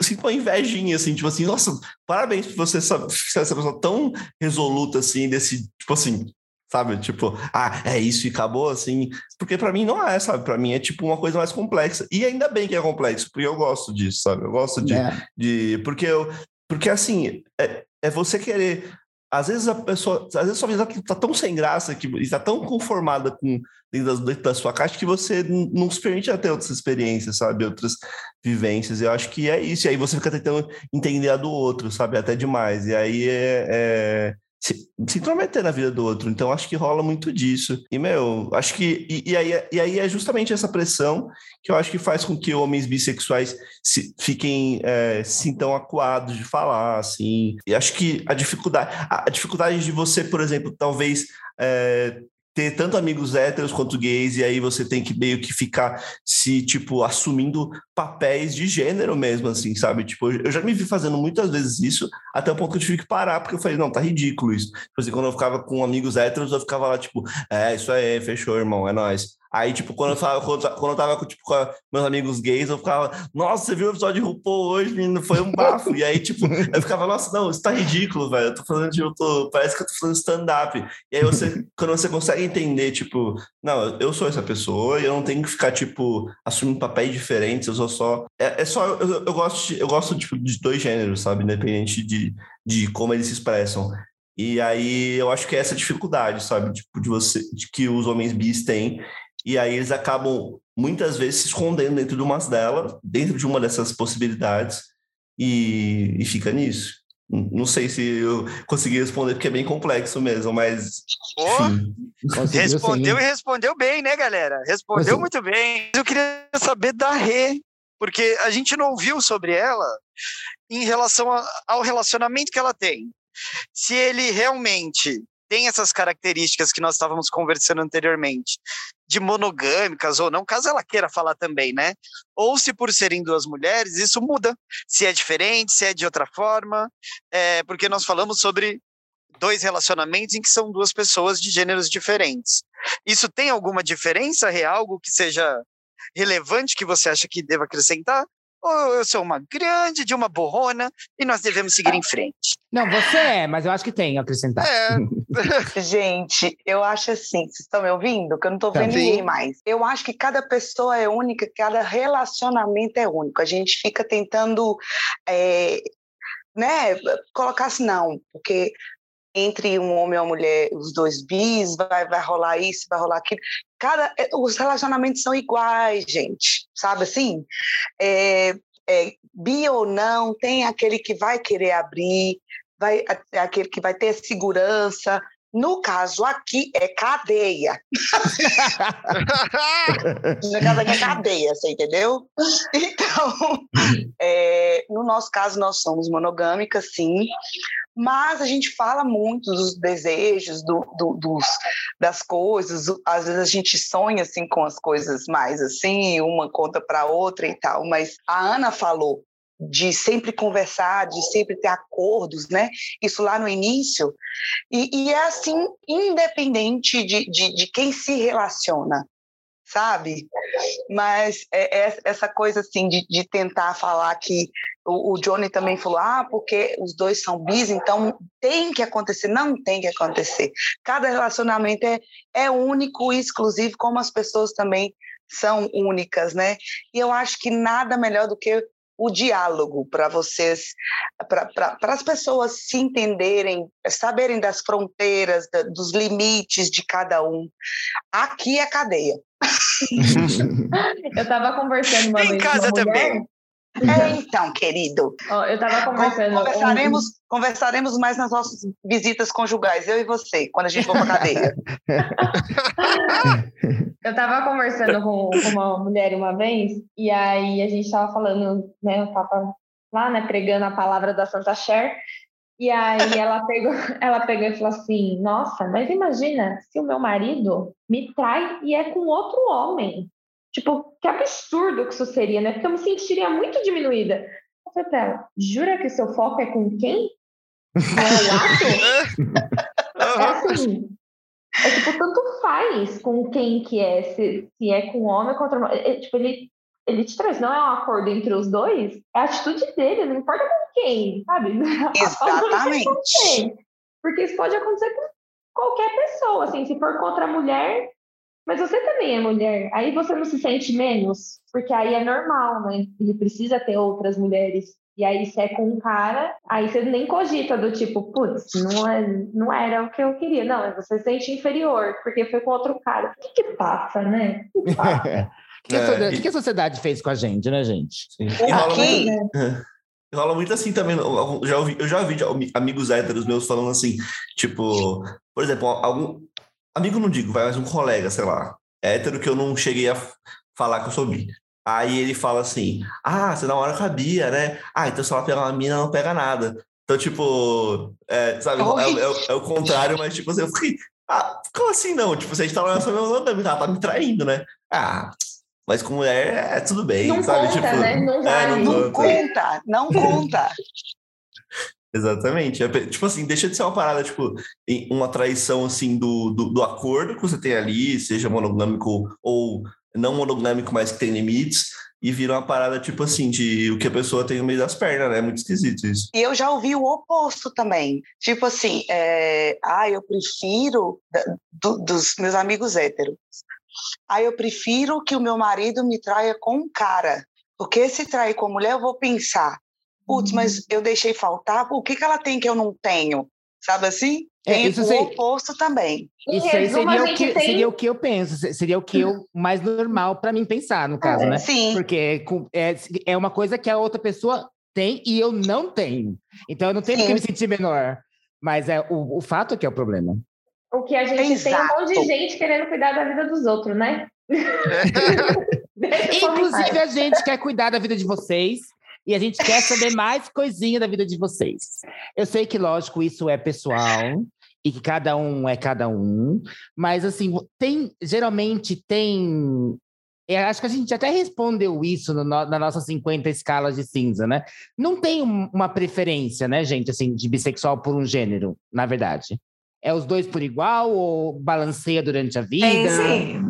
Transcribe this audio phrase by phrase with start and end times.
[0.02, 2.94] sinto uma invejinha, assim, tipo assim, nossa, parabéns por você ser
[3.40, 6.26] essa pessoa tão resoluta, assim, desse, tipo assim,
[6.74, 6.96] sabe?
[6.96, 9.08] Tipo, ah, é isso e acabou, assim.
[9.38, 10.44] Porque pra mim não é, sabe?
[10.44, 12.04] Pra mim é tipo uma coisa mais complexa.
[12.10, 14.44] E ainda bem que é complexo, porque eu gosto disso, sabe?
[14.44, 14.92] Eu gosto de.
[14.92, 15.22] É.
[15.36, 16.28] de porque eu.
[16.68, 18.92] Porque assim, é, é você querer.
[19.32, 20.26] Às vezes a pessoa.
[20.26, 23.60] Às vezes a sua vida tá tão sem graça que e tá tão conformada com
[23.92, 27.36] dentro da, dentro da sua caixa que você não se permite a ter outras experiências,
[27.36, 27.64] sabe?
[27.64, 27.92] Outras
[28.44, 29.00] vivências.
[29.00, 29.86] Eu acho que é isso.
[29.86, 32.18] E aí você fica tentando entender a do outro, sabe?
[32.18, 32.86] Até demais.
[32.88, 34.34] E aí é- é
[34.64, 36.30] se, se intrometer na vida do outro.
[36.30, 37.84] Então, acho que rola muito disso.
[37.90, 39.06] E, meu, acho que.
[39.10, 41.28] E, e aí, e aí é justamente essa pressão
[41.62, 46.44] que eu acho que faz com que homens bissexuais se, fiquem, é, sintam acuados de
[46.44, 47.56] falar, assim.
[47.66, 48.90] E acho que a dificuldade.
[49.10, 51.26] A, a dificuldade de você, por exemplo, talvez.
[51.60, 52.22] é,
[52.54, 56.62] ter tanto amigos héteros quanto gays, e aí você tem que meio que ficar se,
[56.62, 60.04] tipo, assumindo papéis de gênero mesmo, assim, sabe?
[60.04, 62.98] Tipo, eu já me vi fazendo muitas vezes isso, até o ponto que eu tive
[62.98, 64.70] que parar, porque eu falei, não, tá ridículo isso.
[64.70, 68.20] Tipo assim, quando eu ficava com amigos héteros, eu ficava lá, tipo, é, isso aí,
[68.20, 69.36] fechou, irmão, é nóis.
[69.54, 71.54] Aí, tipo, quando eu, tava, quando, quando eu tava com, tipo, com
[71.92, 75.22] meus amigos gays, eu ficava, nossa, você viu o episódio de RuPaul hoje, menino?
[75.22, 75.94] Foi um bafo.
[75.94, 76.44] E aí, tipo,
[76.74, 78.46] eu ficava, nossa, não, isso tá ridículo, velho.
[78.46, 80.84] Eu tô fazendo, tipo, eu tô- parece que eu tô fazendo stand-up.
[81.12, 85.12] E aí, você, quando você consegue entender, tipo, não, eu sou essa pessoa e eu
[85.14, 88.26] não tenho que ficar, tipo, assumindo papéis diferentes, eu sou só.
[88.36, 91.44] É, é só, eu, eu gosto, de, eu gosto tipo, de dois gêneros, sabe?
[91.44, 92.34] Independente de,
[92.66, 93.92] de como eles se expressam.
[94.36, 96.72] E aí eu acho que é essa dificuldade, sabe?
[96.72, 99.00] Tipo, de você, de que os homens bis têm.
[99.44, 103.60] E aí eles acabam muitas vezes se escondendo dentro de umas delas, dentro de uma
[103.60, 104.82] dessas possibilidades,
[105.38, 107.02] e, e fica nisso.
[107.28, 111.02] Não sei se eu consegui responder, porque é bem complexo mesmo, mas.
[112.34, 113.22] Conseguiu, Respondeu sim.
[113.22, 114.62] e respondeu bem, né, galera?
[114.66, 115.20] Respondeu Conseguiu.
[115.20, 115.90] muito bem.
[115.94, 117.60] Eu queria saber da Rê,
[117.98, 119.86] porque a gente não ouviu sobre ela
[120.70, 123.10] em relação a- ao relacionamento que ela tem.
[123.72, 128.58] Se ele realmente tem essas características que nós estávamos conversando anteriormente,
[129.06, 131.94] de monogâmicas ou não, caso ela queira falar também, né?
[132.34, 134.56] Ou se por serem duas mulheres, isso muda.
[134.88, 136.90] Se é diferente, se é de outra forma,
[137.30, 138.80] é, porque nós falamos sobre
[139.38, 142.62] dois relacionamentos em que são duas pessoas de gêneros diferentes.
[143.04, 145.62] Isso tem alguma diferença real, algo que seja
[146.16, 148.24] relevante que você acha que deva acrescentar?
[148.64, 152.56] Ou eu sou uma grande de uma borrona e nós devemos seguir em frente?
[152.72, 154.66] Não, você é, mas eu acho que tem a acrescentar.
[154.66, 154.96] é,
[155.82, 158.38] Gente, eu acho assim, vocês estão me ouvindo?
[158.38, 159.60] Que eu não estou vendo ninguém mais.
[159.66, 163.42] Eu acho que cada pessoa é única, cada relacionamento é único.
[163.42, 164.78] A gente fica tentando,
[165.28, 165.82] é,
[166.56, 166.96] né,
[167.34, 168.72] colocar assim, não, porque
[169.34, 173.18] entre um homem e uma mulher, os dois bis, vai, vai rolar isso, vai rolar
[173.18, 173.40] aquilo.
[173.78, 177.44] Cada, é, os relacionamentos são iguais, gente, sabe assim?
[178.00, 178.54] É,
[178.88, 182.38] é, bi ou não, tem aquele que vai querer abrir,
[182.78, 185.20] vai, é aquele que vai ter segurança.
[185.54, 187.80] No caso aqui é cadeia.
[190.42, 192.28] No caso aqui é cadeia, você entendeu?
[192.74, 193.60] Então,
[194.20, 197.26] é, no nosso caso, nós somos monogâmicas, sim,
[197.94, 201.44] mas a gente fala muito dos desejos, do, do- dos,
[202.00, 202.86] das coisas.
[203.06, 207.46] Às vezes a gente sonha assim com as coisas mais assim, uma conta para outra
[207.46, 207.86] e tal.
[207.86, 209.22] Mas a Ana falou
[209.58, 212.70] de sempre conversar, de sempre ter acordos, né?
[213.00, 214.14] Isso lá no início.
[214.70, 215.56] E, e é assim,
[215.88, 219.06] independente de, de, de quem se relaciona,
[219.64, 220.26] sabe?
[220.90, 224.50] Mas é, é essa coisa assim de, de tentar falar que
[224.84, 229.28] o, o Johnny também falou, ah, porque os dois são bis, então tem que acontecer.
[229.28, 230.52] Não tem que acontecer.
[230.82, 232.00] Cada relacionamento é,
[232.34, 234.94] é único e exclusivo, como as pessoas também
[235.28, 236.56] são únicas, né?
[236.92, 238.62] E eu acho que nada melhor do que
[238.96, 240.66] o diálogo para vocês,
[241.28, 247.48] para as pessoas se entenderem, saberem das fronteiras, da- dos limites de cada um.
[248.12, 249.16] Aqui é cadeia.
[251.16, 253.28] Eu tava conversando uma Em vez casa com uma mulher, também.
[253.82, 255.16] É, então, querido.
[255.28, 256.36] Ó, eu tava conversando.
[256.36, 261.06] Conversaremos, conversaremos mais nas nossas visitas conjugais, eu e você, quando a gente for pra
[261.06, 261.52] cadeia.
[264.04, 268.70] Eu tava conversando com, com uma mulher uma vez, e aí a gente tava falando,
[268.82, 269.00] né?
[269.00, 269.54] Eu tava
[269.90, 271.96] lá, né, pregando a palavra da Santa Cher.
[272.60, 273.72] E aí ela pegou,
[274.02, 278.74] ela pegou e falou assim: Nossa, mas imagina se o meu marido me trai e
[278.74, 280.10] é com outro homem.
[280.52, 282.52] Tipo, que absurdo que isso seria, né?
[282.52, 284.16] Porque eu me sentiria muito diminuída.
[284.66, 287.08] Eu falei pra ela: Jura que seu foco é com quem?
[287.74, 287.80] É
[288.22, 289.64] o ato?
[289.98, 290.88] É assim.
[291.62, 295.58] É tipo, tanto faz com quem que é, se, se é com homem ou contra
[295.58, 295.86] mulher.
[295.86, 296.50] É, tipo, ele,
[296.86, 300.16] ele te traz, não é um acordo entre os dois, é a atitude dele, não
[300.16, 301.52] importa com quem, sabe?
[301.96, 302.84] Exatamente.
[302.84, 303.56] Com quem.
[304.02, 305.02] Porque isso pode acontecer com
[305.54, 307.90] qualquer pessoa, assim, se for contra a mulher,
[308.46, 312.62] mas você também é mulher, aí você não se sente menos, porque aí é normal,
[312.62, 312.84] né?
[313.00, 314.76] Ele precisa ter outras mulheres.
[314.96, 318.88] E aí, se é com um cara, aí você nem cogita do tipo, putz, não,
[318.88, 320.44] é, não era o que eu queria.
[320.44, 323.12] Não, você se sente inferior, porque foi com outro cara.
[323.16, 324.46] O que, que passa, né?
[324.54, 325.30] O que passa?
[325.66, 328.06] Que, a É, e- que a sociedade fez com a gente, né, gente?
[328.20, 329.30] E rola Aqui, muito,
[330.14, 330.94] rola muito assim também.
[330.94, 333.96] Eu já ouvi, eu já ouvi amigos héteros meus falando assim,
[334.36, 335.02] tipo,
[335.34, 336.20] por exemplo, algum.
[336.76, 339.96] Amigo não digo, vai, mas um colega, sei lá, hétero que eu não cheguei a
[340.54, 341.28] falar que eu sou bi.
[341.66, 344.60] Aí ele fala assim: Ah, você na hora cabia, né?
[344.74, 346.64] Ah, então se ela pegar uma mina, não pega nada.
[346.84, 348.64] Então, tipo, é, sabe, é,
[349.00, 350.76] é o- é o contrário, mas tipo assim, eu fiquei.
[351.08, 352.14] Ah, como assim não?
[352.16, 354.44] Tipo, se a gente tá lá nessa mesma ela tá me traindo, né?
[354.70, 355.10] Ah,
[355.66, 357.46] mas com mulher é tudo bem, Não sabe?
[357.48, 357.96] conta, tipo, né?
[358.00, 358.64] Não é, vale.
[358.64, 360.50] não conta, não conta.
[361.94, 362.62] Exatamente.
[362.62, 364.34] É, tipo assim, deixa de ser uma parada, tipo,
[364.90, 369.62] uma traição, assim, do, do, do acordo que você tem ali, seja monogâmico ou
[369.94, 371.70] não monogâmico, mas que tem limites,
[372.02, 374.74] e vira uma parada, tipo assim, de o que a pessoa tem no meio das
[374.74, 375.18] pernas, né?
[375.18, 376.10] É muito esquisito isso.
[376.14, 378.02] E eu já ouvi o oposto também.
[378.20, 381.00] Tipo assim, é, ah, eu prefiro
[381.50, 383.16] do- dos meus amigos héteros.
[384.06, 387.24] Ah, eu prefiro que o meu marido me traia com um cara.
[387.56, 389.58] Porque se trair com mulher, eu vou pensar,
[390.06, 393.28] putz, mas eu deixei faltar, o que, que ela tem que eu não tenho?
[393.64, 394.26] Sabe assim?
[394.46, 396.10] É, Tem isso o seria- oposto também.
[396.28, 398.82] Isso aí resumo, seria o, que, tem- seria o que eu penso, se- seria o
[398.82, 401.38] que eu mais normal para mim pensar, no caso, né?
[401.38, 401.72] Sim.
[401.72, 402.74] Porque com- é,
[403.06, 406.18] é uma coisa que a outra pessoa tem e eu não tenho.
[406.48, 407.98] Então eu não tenho por que me sentir menor.
[408.42, 410.14] Mas é o, o fato é que é o problema.
[410.72, 412.06] O que a gente tem um monte de Exato.
[412.06, 414.08] gente querendo cuidar da vida dos outros, né?
[416.22, 418.60] Inclusive, a gente quer cuidar da vida de vocês
[419.06, 421.80] e a gente quer saber mais coisinha da vida de vocês.
[422.16, 424.24] Eu sei que, lógico, isso é pessoal
[424.64, 426.42] e que cada um é cada um,
[426.76, 429.76] mas assim, tem geralmente tem.
[430.26, 434.26] Eu acho que a gente até respondeu isso no na nossa 50 escalas de cinza,
[434.26, 434.42] né?
[434.78, 439.38] Não tem um- uma preferência, né, gente, assim, de bissexual por um gênero, na verdade.
[439.82, 442.66] É os dois por igual ou balanceia durante a vida?
[442.66, 443.42] Tem sim.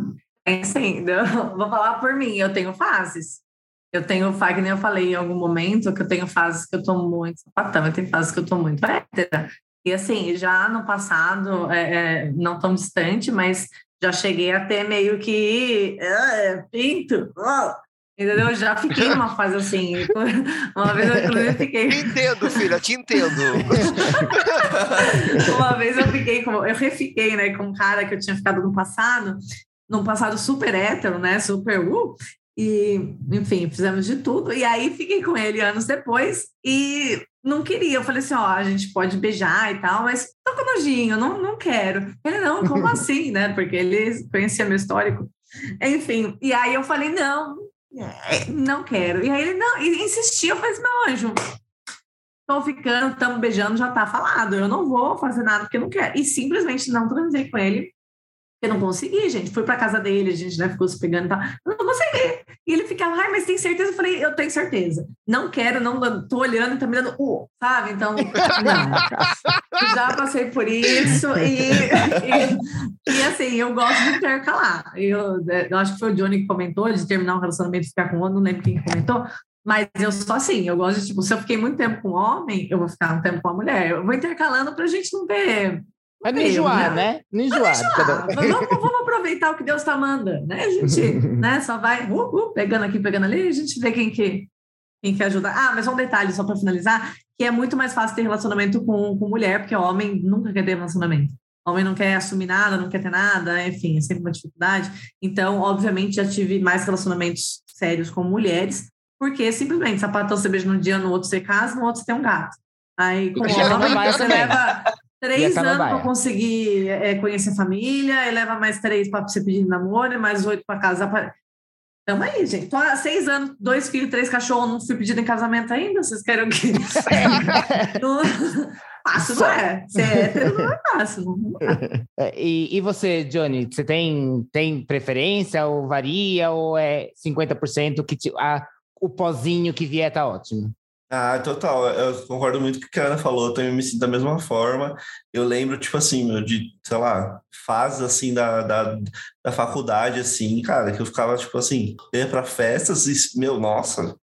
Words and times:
Tem 0.45 0.65
sim. 0.65 1.05
Eu 1.09 1.57
Vou 1.57 1.71
falar 1.71 2.01
por 2.01 2.13
mim, 2.17 2.35
eu 2.39 2.53
tenho 2.53 2.75
fases. 2.75 3.44
Eu 3.95 4.03
tenho 4.03 4.37
nem 4.61 4.71
eu 4.71 4.77
falei 4.77 5.13
em 5.13 5.15
algum 5.15 5.37
momento, 5.37 5.95
que 5.95 6.03
eu 6.03 6.09
tenho 6.09 6.27
fases 6.27 6.67
que 6.67 6.75
eu 6.75 6.83
tô 6.83 7.09
muito 7.09 7.39
sapatão, 7.39 7.87
eu 7.87 7.93
tenho 7.93 8.09
fases 8.09 8.33
que 8.33 8.41
eu 8.41 8.45
tô 8.45 8.57
muito 8.57 8.85
hétera. 8.85 9.49
E 9.87 9.93
assim, 9.93 10.35
já 10.35 10.69
no 10.69 10.85
passado, 10.85 11.71
é, 11.71 12.25
é, 12.25 12.33
não 12.33 12.59
tão 12.59 12.75
distante, 12.75 13.31
mas 13.31 13.69
já 14.03 14.11
cheguei 14.11 14.51
a 14.51 14.65
ter 14.65 14.83
meio 14.89 15.21
que 15.21 15.97
ah, 16.03 16.65
pinto, 16.73 17.33
ah, 17.39 17.79
entendeu? 18.19 18.53
Já 18.57 18.75
fiquei 18.75 19.11
numa 19.11 19.37
fase 19.37 19.55
assim. 19.55 19.95
Uma 20.75 20.93
vez 20.93 21.11
eu 21.11 21.25
inclusive 21.25 21.53
fiquei. 21.53 21.89
Te 21.89 21.99
entendo, 21.99 22.51
filha, 22.51 22.81
te 22.81 22.95
entendo. 22.95 23.31
Uma 25.57 25.75
vez 25.75 25.97
eu 25.97 26.09
fiquei 26.09 26.43
com, 26.43 26.67
eu 26.67 26.75
refiquei, 26.75 27.37
né, 27.37 27.57
com 27.57 27.67
um 27.67 27.73
cara 27.73 28.05
que 28.05 28.17
eu 28.17 28.19
tinha 28.19 28.35
ficado 28.35 28.61
no 28.61 28.73
passado, 28.73 29.39
num 29.89 30.03
passado 30.03 30.37
super 30.37 30.75
hétero, 30.75 31.21
né, 31.21 31.39
super 31.39 31.79
uh, 31.79 32.17
e, 32.57 33.17
enfim, 33.33 33.69
fizemos 33.69 34.07
de 34.07 34.17
tudo, 34.17 34.53
e 34.53 34.65
aí 34.65 34.91
fiquei 34.97 35.23
com 35.23 35.37
ele 35.37 35.61
anos 35.61 35.87
depois, 35.87 36.47
e 36.65 37.21
não 37.43 37.63
queria, 37.63 37.97
eu 37.97 38.05
falei 38.05 38.21
assim, 38.21 38.35
ó, 38.35 38.47
a 38.47 38.63
gente 38.63 38.93
pode 38.93 39.17
beijar 39.17 39.75
e 39.75 39.81
tal, 39.81 40.05
mas 40.05 40.29
tô 40.45 40.55
com 40.55 40.65
nojinho, 40.65 41.17
não, 41.17 41.41
não 41.43 41.59
quero. 41.59 42.15
Ele, 42.25 42.39
não, 42.39 42.65
como 42.65 42.87
assim, 42.89 43.31
né, 43.31 43.53
porque 43.53 43.77
ele 43.77 44.27
conhecia 44.31 44.65
meu 44.65 44.77
histórico. 44.77 45.29
Enfim, 45.81 46.39
e 46.41 46.53
aí 46.53 46.75
eu 46.75 46.83
falei, 46.83 47.11
não, 47.11 47.57
é, 47.97 48.51
não 48.51 48.83
quero. 48.83 49.25
E 49.25 49.31
aí 49.31 49.43
ele, 49.43 49.55
não, 49.59 49.79
e 49.83 50.03
insistia, 50.03 50.53
eu 50.53 50.57
falei 50.57 50.73
assim, 50.73 50.83
meu 50.83 51.13
anjo, 51.13 51.35
tô 52.47 52.63
ficando, 52.63 53.13
estamos 53.13 53.39
beijando, 53.39 53.77
já 53.77 53.91
tá 53.91 54.07
falado. 54.07 54.55
Eu 54.55 54.69
não 54.69 54.89
vou 54.89 55.17
fazer 55.19 55.43
nada 55.43 55.65
porque 55.65 55.77
eu 55.77 55.83
não 55.83 55.89
quero. 55.89 56.19
E 56.19 56.25
simplesmente 56.25 56.91
não 56.91 57.09
transei 57.09 57.51
com 57.51 57.59
ele. 57.59 57.94
Eu 58.65 58.71
não 58.71 58.81
consegui, 58.81 59.29
gente. 59.29 59.51
Fui 59.51 59.63
pra 59.63 59.77
casa 59.77 60.01
dele, 60.01 60.31
a 60.31 60.37
gente 60.37 60.59
né, 60.59 60.71
ficou 60.71 60.89
se 60.89 60.99
pegando 60.99 61.27
e 61.27 61.29
tal. 61.29 61.39
Eu 61.39 61.77
não 61.77 61.87
consegui. 61.87 62.45
E 62.67 62.73
ele 62.73 62.85
ficava, 62.85 63.15
ai, 63.15 63.31
mas 63.31 63.45
tem 63.45 63.59
certeza? 63.59 63.91
Eu 63.91 63.95
falei, 63.95 64.25
eu 64.25 64.35
tenho 64.35 64.51
certeza. 64.51 65.07
Não 65.27 65.51
quero, 65.51 65.81
não 65.81 66.27
tô 66.27 66.39
olhando 66.39 66.79
tá 66.79 66.87
me 66.87 66.97
dando, 66.97 67.15
uh, 67.19 67.47
sabe? 67.63 67.93
Então, 67.93 68.15
não. 68.15 69.95
Já 69.95 70.17
passei 70.17 70.51
por 70.51 70.67
isso 70.67 71.29
e, 71.37 71.73
e, 71.73 73.13
e, 73.13 73.23
assim, 73.25 73.57
eu 73.57 73.75
gosto 73.75 74.03
de 74.03 74.17
intercalar. 74.17 74.93
Eu, 74.97 75.45
eu 75.71 75.77
acho 75.77 75.93
que 75.93 75.99
foi 75.99 76.13
o 76.13 76.15
Johnny 76.15 76.41
que 76.41 76.47
comentou 76.47 76.91
de 76.91 77.07
terminar 77.07 77.37
um 77.37 77.41
relacionamento 77.41 77.85
e 77.85 77.89
ficar 77.89 78.09
com 78.09 78.19
outro, 78.19 78.37
não 78.37 78.43
lembro 78.43 78.63
quem 78.63 78.83
comentou. 78.83 79.27
Mas 79.63 79.89
eu 79.99 80.11
sou 80.11 80.37
assim, 80.37 80.67
eu 80.69 80.77
gosto 80.77 81.01
de, 81.01 81.07
tipo, 81.09 81.23
se 81.23 81.33
eu 81.33 81.39
fiquei 81.39 81.57
muito 81.57 81.77
tempo 81.77 82.01
com 82.03 82.11
um 82.11 82.15
homem, 82.15 82.69
eu 82.71 82.79
vou 82.79 82.89
ficar 82.89 83.15
um 83.15 83.23
tempo 83.23 83.43
com 83.43 83.49
uma 83.49 83.57
mulher. 83.57 83.91
Eu 83.91 84.05
vou 84.05 84.15
intercalando 84.15 84.75
pra 84.75 84.87
gente 84.87 85.13
não 85.13 85.27
ter. 85.27 85.83
Mas 86.25 86.35
não 86.35 86.41
enjoar, 86.41 86.95
né? 86.95 87.21
Não 87.31 87.45
enjoar. 87.45 87.75
Vamos, 88.35 88.69
vamos 88.71 89.01
aproveitar 89.03 89.51
o 89.51 89.57
que 89.57 89.63
Deus 89.63 89.83
está 89.83 89.95
mandando, 89.95 90.47
né? 90.47 90.65
A 90.65 90.71
gente 90.71 91.13
né, 91.37 91.61
só 91.61 91.77
vai 91.77 92.11
uh, 92.11 92.19
uh, 92.19 92.55
pegando 92.55 92.87
aqui, 92.87 92.99
pegando 92.99 93.25
ali, 93.25 93.47
a 93.47 93.53
gente 93.53 93.79
vê 93.79 93.93
quem 93.93 94.11
que, 94.11 94.49
quem 95.03 95.15
que 95.15 95.23
ajuda. 95.23 95.51
Ah, 95.51 95.73
mas 95.75 95.87
um 95.87 95.95
detalhe, 95.95 96.33
só 96.33 96.43
para 96.43 96.57
finalizar, 96.57 97.15
que 97.39 97.45
é 97.45 97.51
muito 97.51 97.77
mais 97.77 97.93
fácil 97.93 98.17
ter 98.17 98.23
relacionamento 98.23 98.83
com, 98.83 99.19
com 99.19 99.29
mulher, 99.29 99.61
porque 99.61 99.77
o 99.77 99.83
homem 99.83 100.19
nunca 100.23 100.51
quer 100.51 100.65
ter 100.65 100.77
relacionamento. 100.77 101.35
O 101.67 101.71
homem 101.71 101.85
não 101.85 101.95
quer 101.95 102.15
assumir 102.15 102.47
nada, 102.47 102.79
não 102.79 102.89
quer 102.89 103.03
ter 103.03 103.11
nada, 103.11 103.67
enfim, 103.67 103.99
é 103.99 104.01
sempre 104.01 104.23
uma 104.23 104.33
dificuldade. 104.33 104.91
Então, 105.21 105.61
obviamente, 105.61 106.17
já 106.17 106.27
tive 106.27 106.59
mais 106.59 106.87
relacionamentos 106.87 107.63
sérios 107.67 108.11
com 108.11 108.25
mulheres, 108.25 108.89
porque 109.21 109.53
simplesmente 109.53 110.01
sapatão 110.01 110.39
você 110.39 110.49
beija 110.49 110.67
num 110.67 110.79
dia, 110.79 110.97
no 110.97 111.11
outro 111.11 111.29
você 111.29 111.41
casa, 111.41 111.75
no 111.75 111.85
outro 111.85 112.01
você 112.01 112.07
tem 112.07 112.15
um 112.15 112.23
gato. 112.23 112.57
Aí 112.99 113.33
com 113.35 113.41
não 113.41 113.75
homem 113.75 114.13
você 114.13 114.27
leva 114.27 114.85
três 115.25 115.55
não 115.55 115.65
anos 115.65 115.77
para 115.77 116.01
conseguir 116.01 116.89
é, 116.89 117.15
conhecer 117.17 117.51
a 117.51 117.55
família, 117.55 118.21
aí 118.21 118.35
leva 118.35 118.59
mais 118.59 118.81
três 118.81 119.11
para 119.11 119.23
você 119.23 119.43
pedir 119.43 119.67
namoro, 119.67 120.13
e 120.13 120.19
mais 120.19 120.47
oito 120.47 120.63
para 120.67 120.79
casar. 120.79 121.11
Pra... 121.11 121.35
Tamo 122.07 122.23
aí, 122.23 122.45
gente. 122.47 122.67
Tô 122.69 122.77
há 122.77 122.97
seis 122.97 123.27
anos, 123.29 123.57
dois 123.59 123.89
filhos, 123.89 124.11
três 124.11 124.29
cachorros, 124.29 124.69
não 124.69 124.81
fui 124.81 124.97
pedido 124.97 125.21
em 125.21 125.25
casamento 125.25 125.73
ainda. 125.73 126.03
Vocês 126.03 126.23
querem 126.23 126.45
o 126.45 126.51
quê? 126.51 126.73
não... 128.01 128.23
Fácil 129.07 129.35
não 129.37 129.47
é. 129.47 129.85
Ser 129.87 130.01
hétero 130.01 130.55
não 130.57 130.73
é 130.73 130.81
fácil. 130.93 131.25
Não 131.25 131.53
É, 132.19 132.33
E, 132.41 132.75
e 132.75 132.81
você, 132.81 133.23
Johnny, 133.25 133.69
você 133.71 133.85
tem, 133.85 134.47
tem 134.51 134.83
preferência 134.85 135.67
ou 135.67 135.87
varia 135.87 136.51
ou 136.51 136.79
é 136.79 137.11
50% 137.25 138.05
que 138.05 138.17
te- 138.17 138.33
a, 138.39 138.67
o 138.99 139.11
pozinho 139.11 139.75
que 139.75 139.85
vier 139.85 140.11
tá 140.11 140.27
ótimo? 140.27 140.73
Ah, 141.17 141.39
total. 141.39 141.87
Eu 141.91 142.27
concordo 142.27 142.61
muito 142.61 142.81
com 142.81 142.87
o 142.87 142.91
que 142.91 142.99
a 142.99 143.07
Ana 143.07 143.19
falou. 143.19 143.49
Eu 143.49 143.55
também 143.55 143.73
me 143.73 143.83
sinto 143.83 144.01
da 144.01 144.09
mesma 144.09 144.39
forma. 144.41 144.97
Eu 145.33 145.45
lembro, 145.45 145.79
tipo 145.79 145.97
assim, 145.97 146.25
meu, 146.25 146.45
de, 146.45 146.73
sei 146.85 146.97
lá, 146.97 147.41
fases 147.65 148.03
assim 148.03 148.35
da, 148.35 148.63
da, 148.63 148.99
da 149.45 149.53
faculdade, 149.53 150.19
assim, 150.19 150.61
cara, 150.63 150.93
que 150.93 151.01
eu 151.01 151.07
ficava, 151.07 151.37
tipo 151.37 151.57
assim, 151.57 151.95
eu 152.13 152.21
ia 152.21 152.29
pra 152.29 152.43
festas 152.43 153.07
e, 153.07 153.39
meu, 153.39 153.61
nossa, 153.61 154.17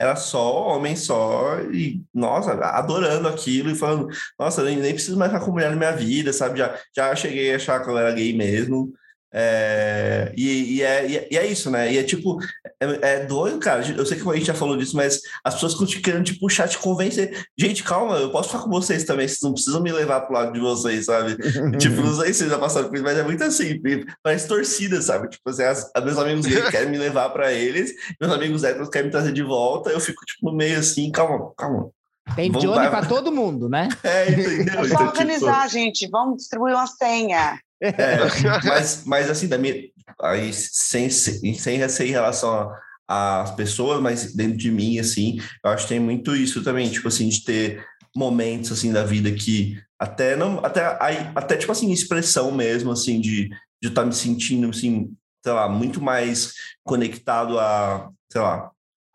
era 0.00 0.16
só 0.16 0.68
homem 0.68 0.96
só 0.96 1.60
e, 1.72 2.04
nossa, 2.14 2.52
adorando 2.52 3.28
aquilo 3.28 3.70
e 3.70 3.74
falando, 3.74 4.08
nossa, 4.38 4.62
nem, 4.64 4.76
nem 4.76 4.92
preciso 4.94 5.16
mais 5.18 5.32
ficar 5.32 5.44
com 5.44 5.52
mulher 5.52 5.70
na 5.70 5.76
minha 5.76 5.92
vida, 5.92 6.32
sabe? 6.32 6.58
Já, 6.58 6.78
já 6.94 7.16
cheguei 7.16 7.52
a 7.52 7.56
achar 7.56 7.82
que 7.82 7.90
eu 7.90 7.96
era 7.98 8.12
gay 8.12 8.34
mesmo. 8.36 8.92
É, 9.38 10.32
e, 10.34 10.76
e, 10.76 10.82
é, 10.82 11.06
e 11.06 11.16
é- 11.18 11.28
e 11.30 11.36
é 11.36 11.46
isso, 11.46 11.70
né? 11.70 11.92
E 11.92 11.98
é 11.98 12.02
tipo, 12.02 12.38
é, 12.80 13.12
é 13.16 13.26
doido, 13.26 13.58
cara. 13.58 13.84
Eu 13.86 14.06
sei 14.06 14.18
que 14.18 14.26
a 14.26 14.32
gente 14.34 14.46
já 14.46 14.54
falou 14.54 14.78
disso, 14.78 14.96
mas 14.96 15.20
as 15.44 15.52
pessoas 15.54 15.74
querendo 15.96 16.24
te 16.24 16.38
puxar, 16.38 16.66
te 16.66 16.78
convencer. 16.78 17.46
Gente, 17.58 17.84
calma, 17.84 18.16
eu 18.16 18.30
posso 18.30 18.48
ficar 18.48 18.62
com 18.62 18.70
vocês 18.70 19.04
também, 19.04 19.28
vocês 19.28 19.42
não 19.42 19.52
precisam 19.52 19.82
me 19.82 19.92
levar 19.92 20.22
pro 20.22 20.34
lado 20.34 20.52
de 20.54 20.60
vocês, 20.60 21.04
sabe? 21.04 21.36
tipo, 21.78 22.00
não 22.00 22.14
sei 22.16 22.32
se 22.32 22.38
vocês 22.38 22.50
já 22.50 22.58
passaram 22.58 22.88
por 22.88 22.94
isso, 22.94 23.04
mas 23.04 23.18
é 23.18 23.22
muito 23.22 23.44
assim, 23.44 23.78
parece 24.22 24.48
torcida, 24.48 25.02
sabe? 25.02 25.28
Tipo 25.28 25.50
assim, 25.50 25.64
as, 25.64 25.90
as- 25.94 26.04
meus 26.04 26.16
amigos 26.18 26.46
gays 26.46 26.70
querem 26.70 26.88
me 26.90 26.96
levar 26.96 27.28
pra 27.28 27.52
eles, 27.52 27.92
meus 28.18 28.32
amigos 28.32 28.64
héteros 28.64 28.88
querem 28.88 29.06
me 29.08 29.12
trazer 29.12 29.32
de 29.32 29.42
volta, 29.42 29.90
eu 29.90 30.00
fico, 30.00 30.24
tipo, 30.24 30.50
meio 30.50 30.78
assim, 30.78 31.10
calma, 31.10 31.52
calma. 31.58 31.90
Tem 32.34 32.50
Vamos 32.50 32.64
Johnny 32.68 32.88
para 32.88 33.06
todo 33.06 33.30
mundo, 33.30 33.68
né? 33.68 33.88
É, 34.02 34.30
entendeu? 34.30 34.74
É 34.74 34.76
só 34.78 34.84
Então, 34.84 34.86
tipo, 34.86 35.04
organizar, 35.04 35.68
gente. 35.68 36.08
Vamos 36.08 36.38
distribuir 36.38 36.74
uma 36.74 36.86
senha. 36.86 37.60
É, 37.80 38.18
mas, 38.64 39.04
mas 39.04 39.30
assim, 39.30 39.48
da 39.48 39.58
minha, 39.58 39.74
aí, 40.22 40.52
sem, 40.52 41.10
sem, 41.10 41.54
ser 41.54 42.06
em 42.06 42.10
relação 42.10 42.70
às 43.06 43.54
pessoas, 43.54 44.00
mas 44.00 44.34
dentro 44.34 44.56
de 44.56 44.70
mim, 44.70 44.98
assim, 44.98 45.38
eu 45.64 45.70
acho 45.70 45.84
que 45.84 45.90
tem 45.90 46.00
muito 46.00 46.34
isso 46.34 46.62
também, 46.64 46.90
tipo 46.90 47.08
assim, 47.08 47.28
de 47.28 47.44
ter 47.44 47.84
momentos, 48.14 48.72
assim, 48.72 48.92
da 48.92 49.04
vida 49.04 49.30
que 49.30 49.78
até 49.98 50.36
não, 50.36 50.64
até, 50.64 50.96
aí, 51.00 51.30
até 51.34 51.56
tipo 51.56 51.72
assim, 51.72 51.92
expressão 51.92 52.50
mesmo, 52.50 52.90
assim, 52.92 53.20
de 53.20 53.50
de 53.82 53.88
estar 53.88 54.04
me 54.04 54.12
sentindo, 54.12 54.68
assim, 54.70 55.12
sei 55.42 55.52
lá, 55.52 55.68
muito 55.68 56.00
mais 56.00 56.52
conectado 56.84 57.58
a, 57.58 58.10
sei 58.30 58.40
lá, 58.40 58.70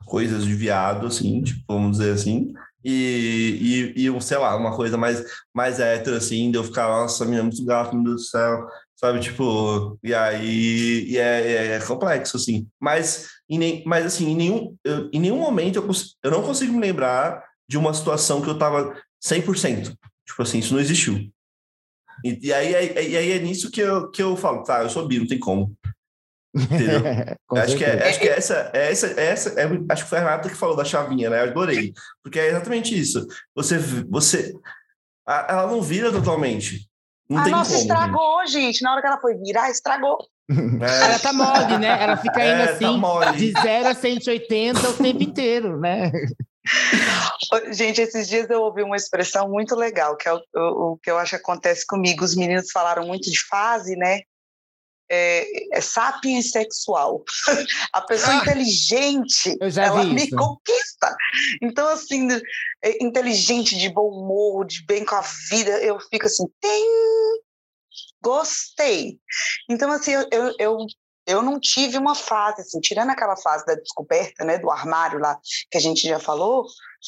coisas 0.06 0.46
de 0.46 0.54
viado, 0.54 1.08
assim, 1.08 1.42
tipo, 1.42 1.62
vamos 1.68 1.98
dizer 1.98 2.14
assim, 2.14 2.54
e, 2.84 3.94
e, 3.96 4.08
e, 4.08 4.22
sei 4.22 4.38
lá, 4.38 4.56
uma 4.56 4.76
coisa 4.76 4.98
mais, 4.98 5.24
mais 5.54 5.80
hétero, 5.80 6.16
assim, 6.16 6.52
de 6.52 6.58
eu 6.58 6.64
ficar, 6.64 6.88
nossa, 6.88 7.26
menina, 7.26 7.44
muito 7.44 7.64
gato, 7.66 7.96
meu 7.96 8.04
Deus 8.04 8.22
do 8.22 8.28
céu, 8.28 8.68
sabe, 8.96 9.20
tipo, 9.20 9.98
e 10.04 10.14
aí, 10.14 11.06
e 11.10 11.18
é, 11.18 11.52
é, 11.52 11.68
é 11.74 11.80
complexo, 11.80 12.38
assim, 12.38 12.68
mas, 12.80 13.30
em 13.50 13.84
mas 13.86 14.06
assim, 14.06 14.30
em 14.30 14.36
nenhum, 14.36 14.76
eu, 14.84 15.10
em 15.12 15.20
nenhum 15.20 15.38
momento 15.38 15.78
eu, 15.78 15.90
eu 16.24 16.32
não 16.32 16.44
consigo 16.44 16.74
me 16.74 16.80
lembrar 16.80 17.44
de 17.68 17.78
uma 17.78 17.94
situação 17.94 18.42
que 18.42 18.50
eu 18.50 18.58
tava 18.58 18.96
100%, 19.24 19.96
tipo 20.26 20.42
assim, 20.42 20.60
isso 20.60 20.74
não 20.74 20.82
existiu. 20.82 21.32
E, 22.24 22.48
e 22.48 22.54
aí, 22.54 22.74
é, 22.74 23.10
e 23.10 23.18
aí 23.18 23.32
é 23.32 23.40
nisso 23.40 23.72
que 23.72 23.82
eu, 23.82 24.12
que 24.12 24.22
eu 24.22 24.36
falo, 24.36 24.64
tá, 24.64 24.84
eu 24.84 24.90
sou 24.90 25.08
bi, 25.08 25.18
não 25.20 25.28
tem 25.28 25.40
como. 25.40 25.76
Entendeu? 26.54 27.02
Acho, 27.56 27.78
que 27.78 27.84
é, 27.86 28.08
acho 28.10 28.20
que 28.20 28.28
essa, 28.30 28.72
é 28.74 28.92
essa, 28.92 29.08
é 29.20 29.26
essa 29.28 29.50
é, 29.60 29.66
acho 29.90 30.04
que 30.04 30.10
foi 30.10 30.18
a 30.18 30.22
Renata 30.22 30.50
que 30.50 30.56
falou 30.56 30.76
da 30.76 30.84
chavinha, 30.86 31.30
né? 31.30 31.40
Eu 31.40 31.50
adorei. 31.50 31.94
Porque 32.24 32.40
é 32.40 32.50
exatamente 32.50 32.98
isso. 32.98 33.26
Você, 33.56 33.78
você, 34.10 34.54
a- 35.28 35.48
ela 35.50 35.68
não 35.68 35.82
vira 35.82 36.12
totalmente. 36.12 36.90
Não 37.30 37.40
a 37.40 37.44
tem 37.44 37.52
nossa 37.54 37.72
como. 37.72 37.82
estragou, 37.82 38.46
gente. 38.48 38.82
Na 38.84 38.92
hora 38.92 39.02
que 39.02 39.08
ela 39.08 39.20
foi 39.22 39.36
virar, 39.36 39.70
estragou. 39.70 40.18
gente. 40.50 40.84
Ela 40.84 41.14
É, 41.16 41.20
tá 41.20 41.32
mole, 41.34 41.78
né? 41.78 42.04
Ela 42.04 42.18
fica 42.18 42.40
indo 42.46 42.62
É, 42.62 42.68
tá 42.68 42.74
assim, 42.74 42.98
mole. 42.98 43.38
de 43.38 43.52
0 43.62 43.88
a 43.90 43.94
180 43.96 44.90
o 44.90 44.94
tempo 44.94 45.24
inteiro, 45.24 45.80
né? 45.80 46.12
Gente, 47.74 48.02
esses 48.02 48.28
dias 48.28 48.50
eu 48.50 48.62
ouvi 48.62 48.84
uma 48.84 48.96
expressão 48.96 49.50
muito 49.50 49.76
legal, 49.76 50.16
que 50.16 50.28
é 50.28 50.34
o, 50.34 50.38
o- 50.56 50.92
o 50.94 50.98
que 50.98 51.10
eu 51.10 51.18
acho 51.18 51.32
que 51.32 51.36
acontece 51.42 51.86
comigo. 51.86 52.24
Os 52.24 52.36
meninos 52.36 52.72
falaram 52.72 53.06
muito 53.08 53.30
de 53.32 53.40
fase, 53.48 53.96
né? 53.96 54.22
É, 55.14 55.78
é 55.78 55.82
sapiens 55.82 56.52
sexual. 56.52 57.24
A 57.92 58.02
pessoa 58.02 58.32
Ah. 58.34 58.38
inteligente, 58.38 59.58
ela 59.78 60.06
me 60.06 60.24
isso. 60.24 60.36
conquista. 60.36 61.16
Então, 61.62 61.88
assim, 61.90 62.30
é, 62.82 63.04
inteligente, 63.04 63.78
de 63.78 63.90
bom 63.90 64.08
humor, 64.08 64.66
de 64.66 64.86
bem 64.86 65.04
com 65.04 65.16
a 65.16 65.24
vida, 65.50 65.72
eu 65.84 66.00
fico 66.00 66.28
assim, 66.28 66.46
tem, 66.62 66.88
gostei. 68.24 69.20
Então, 69.70 69.92
assim, 69.92 70.12
eu, 70.12 70.28
eu, 70.32 70.56
eu, 70.58 70.78
eu 71.28 71.42
não 71.42 71.60
tive 71.60 71.98
uma 71.98 72.16
fase, 72.16 72.62
assim, 72.62 72.80
tirando 72.80 73.10
aquela 73.10 73.36
fase 73.36 73.66
da 73.66 73.76
descoberta, 73.76 74.46
né, 74.46 74.58
do 74.60 74.72
armário 74.72 75.20
lá, 75.20 75.38
que 75.70 75.78
a 75.78 75.82
gente 75.82 76.08
já 76.08 76.20
falou, 76.20 76.66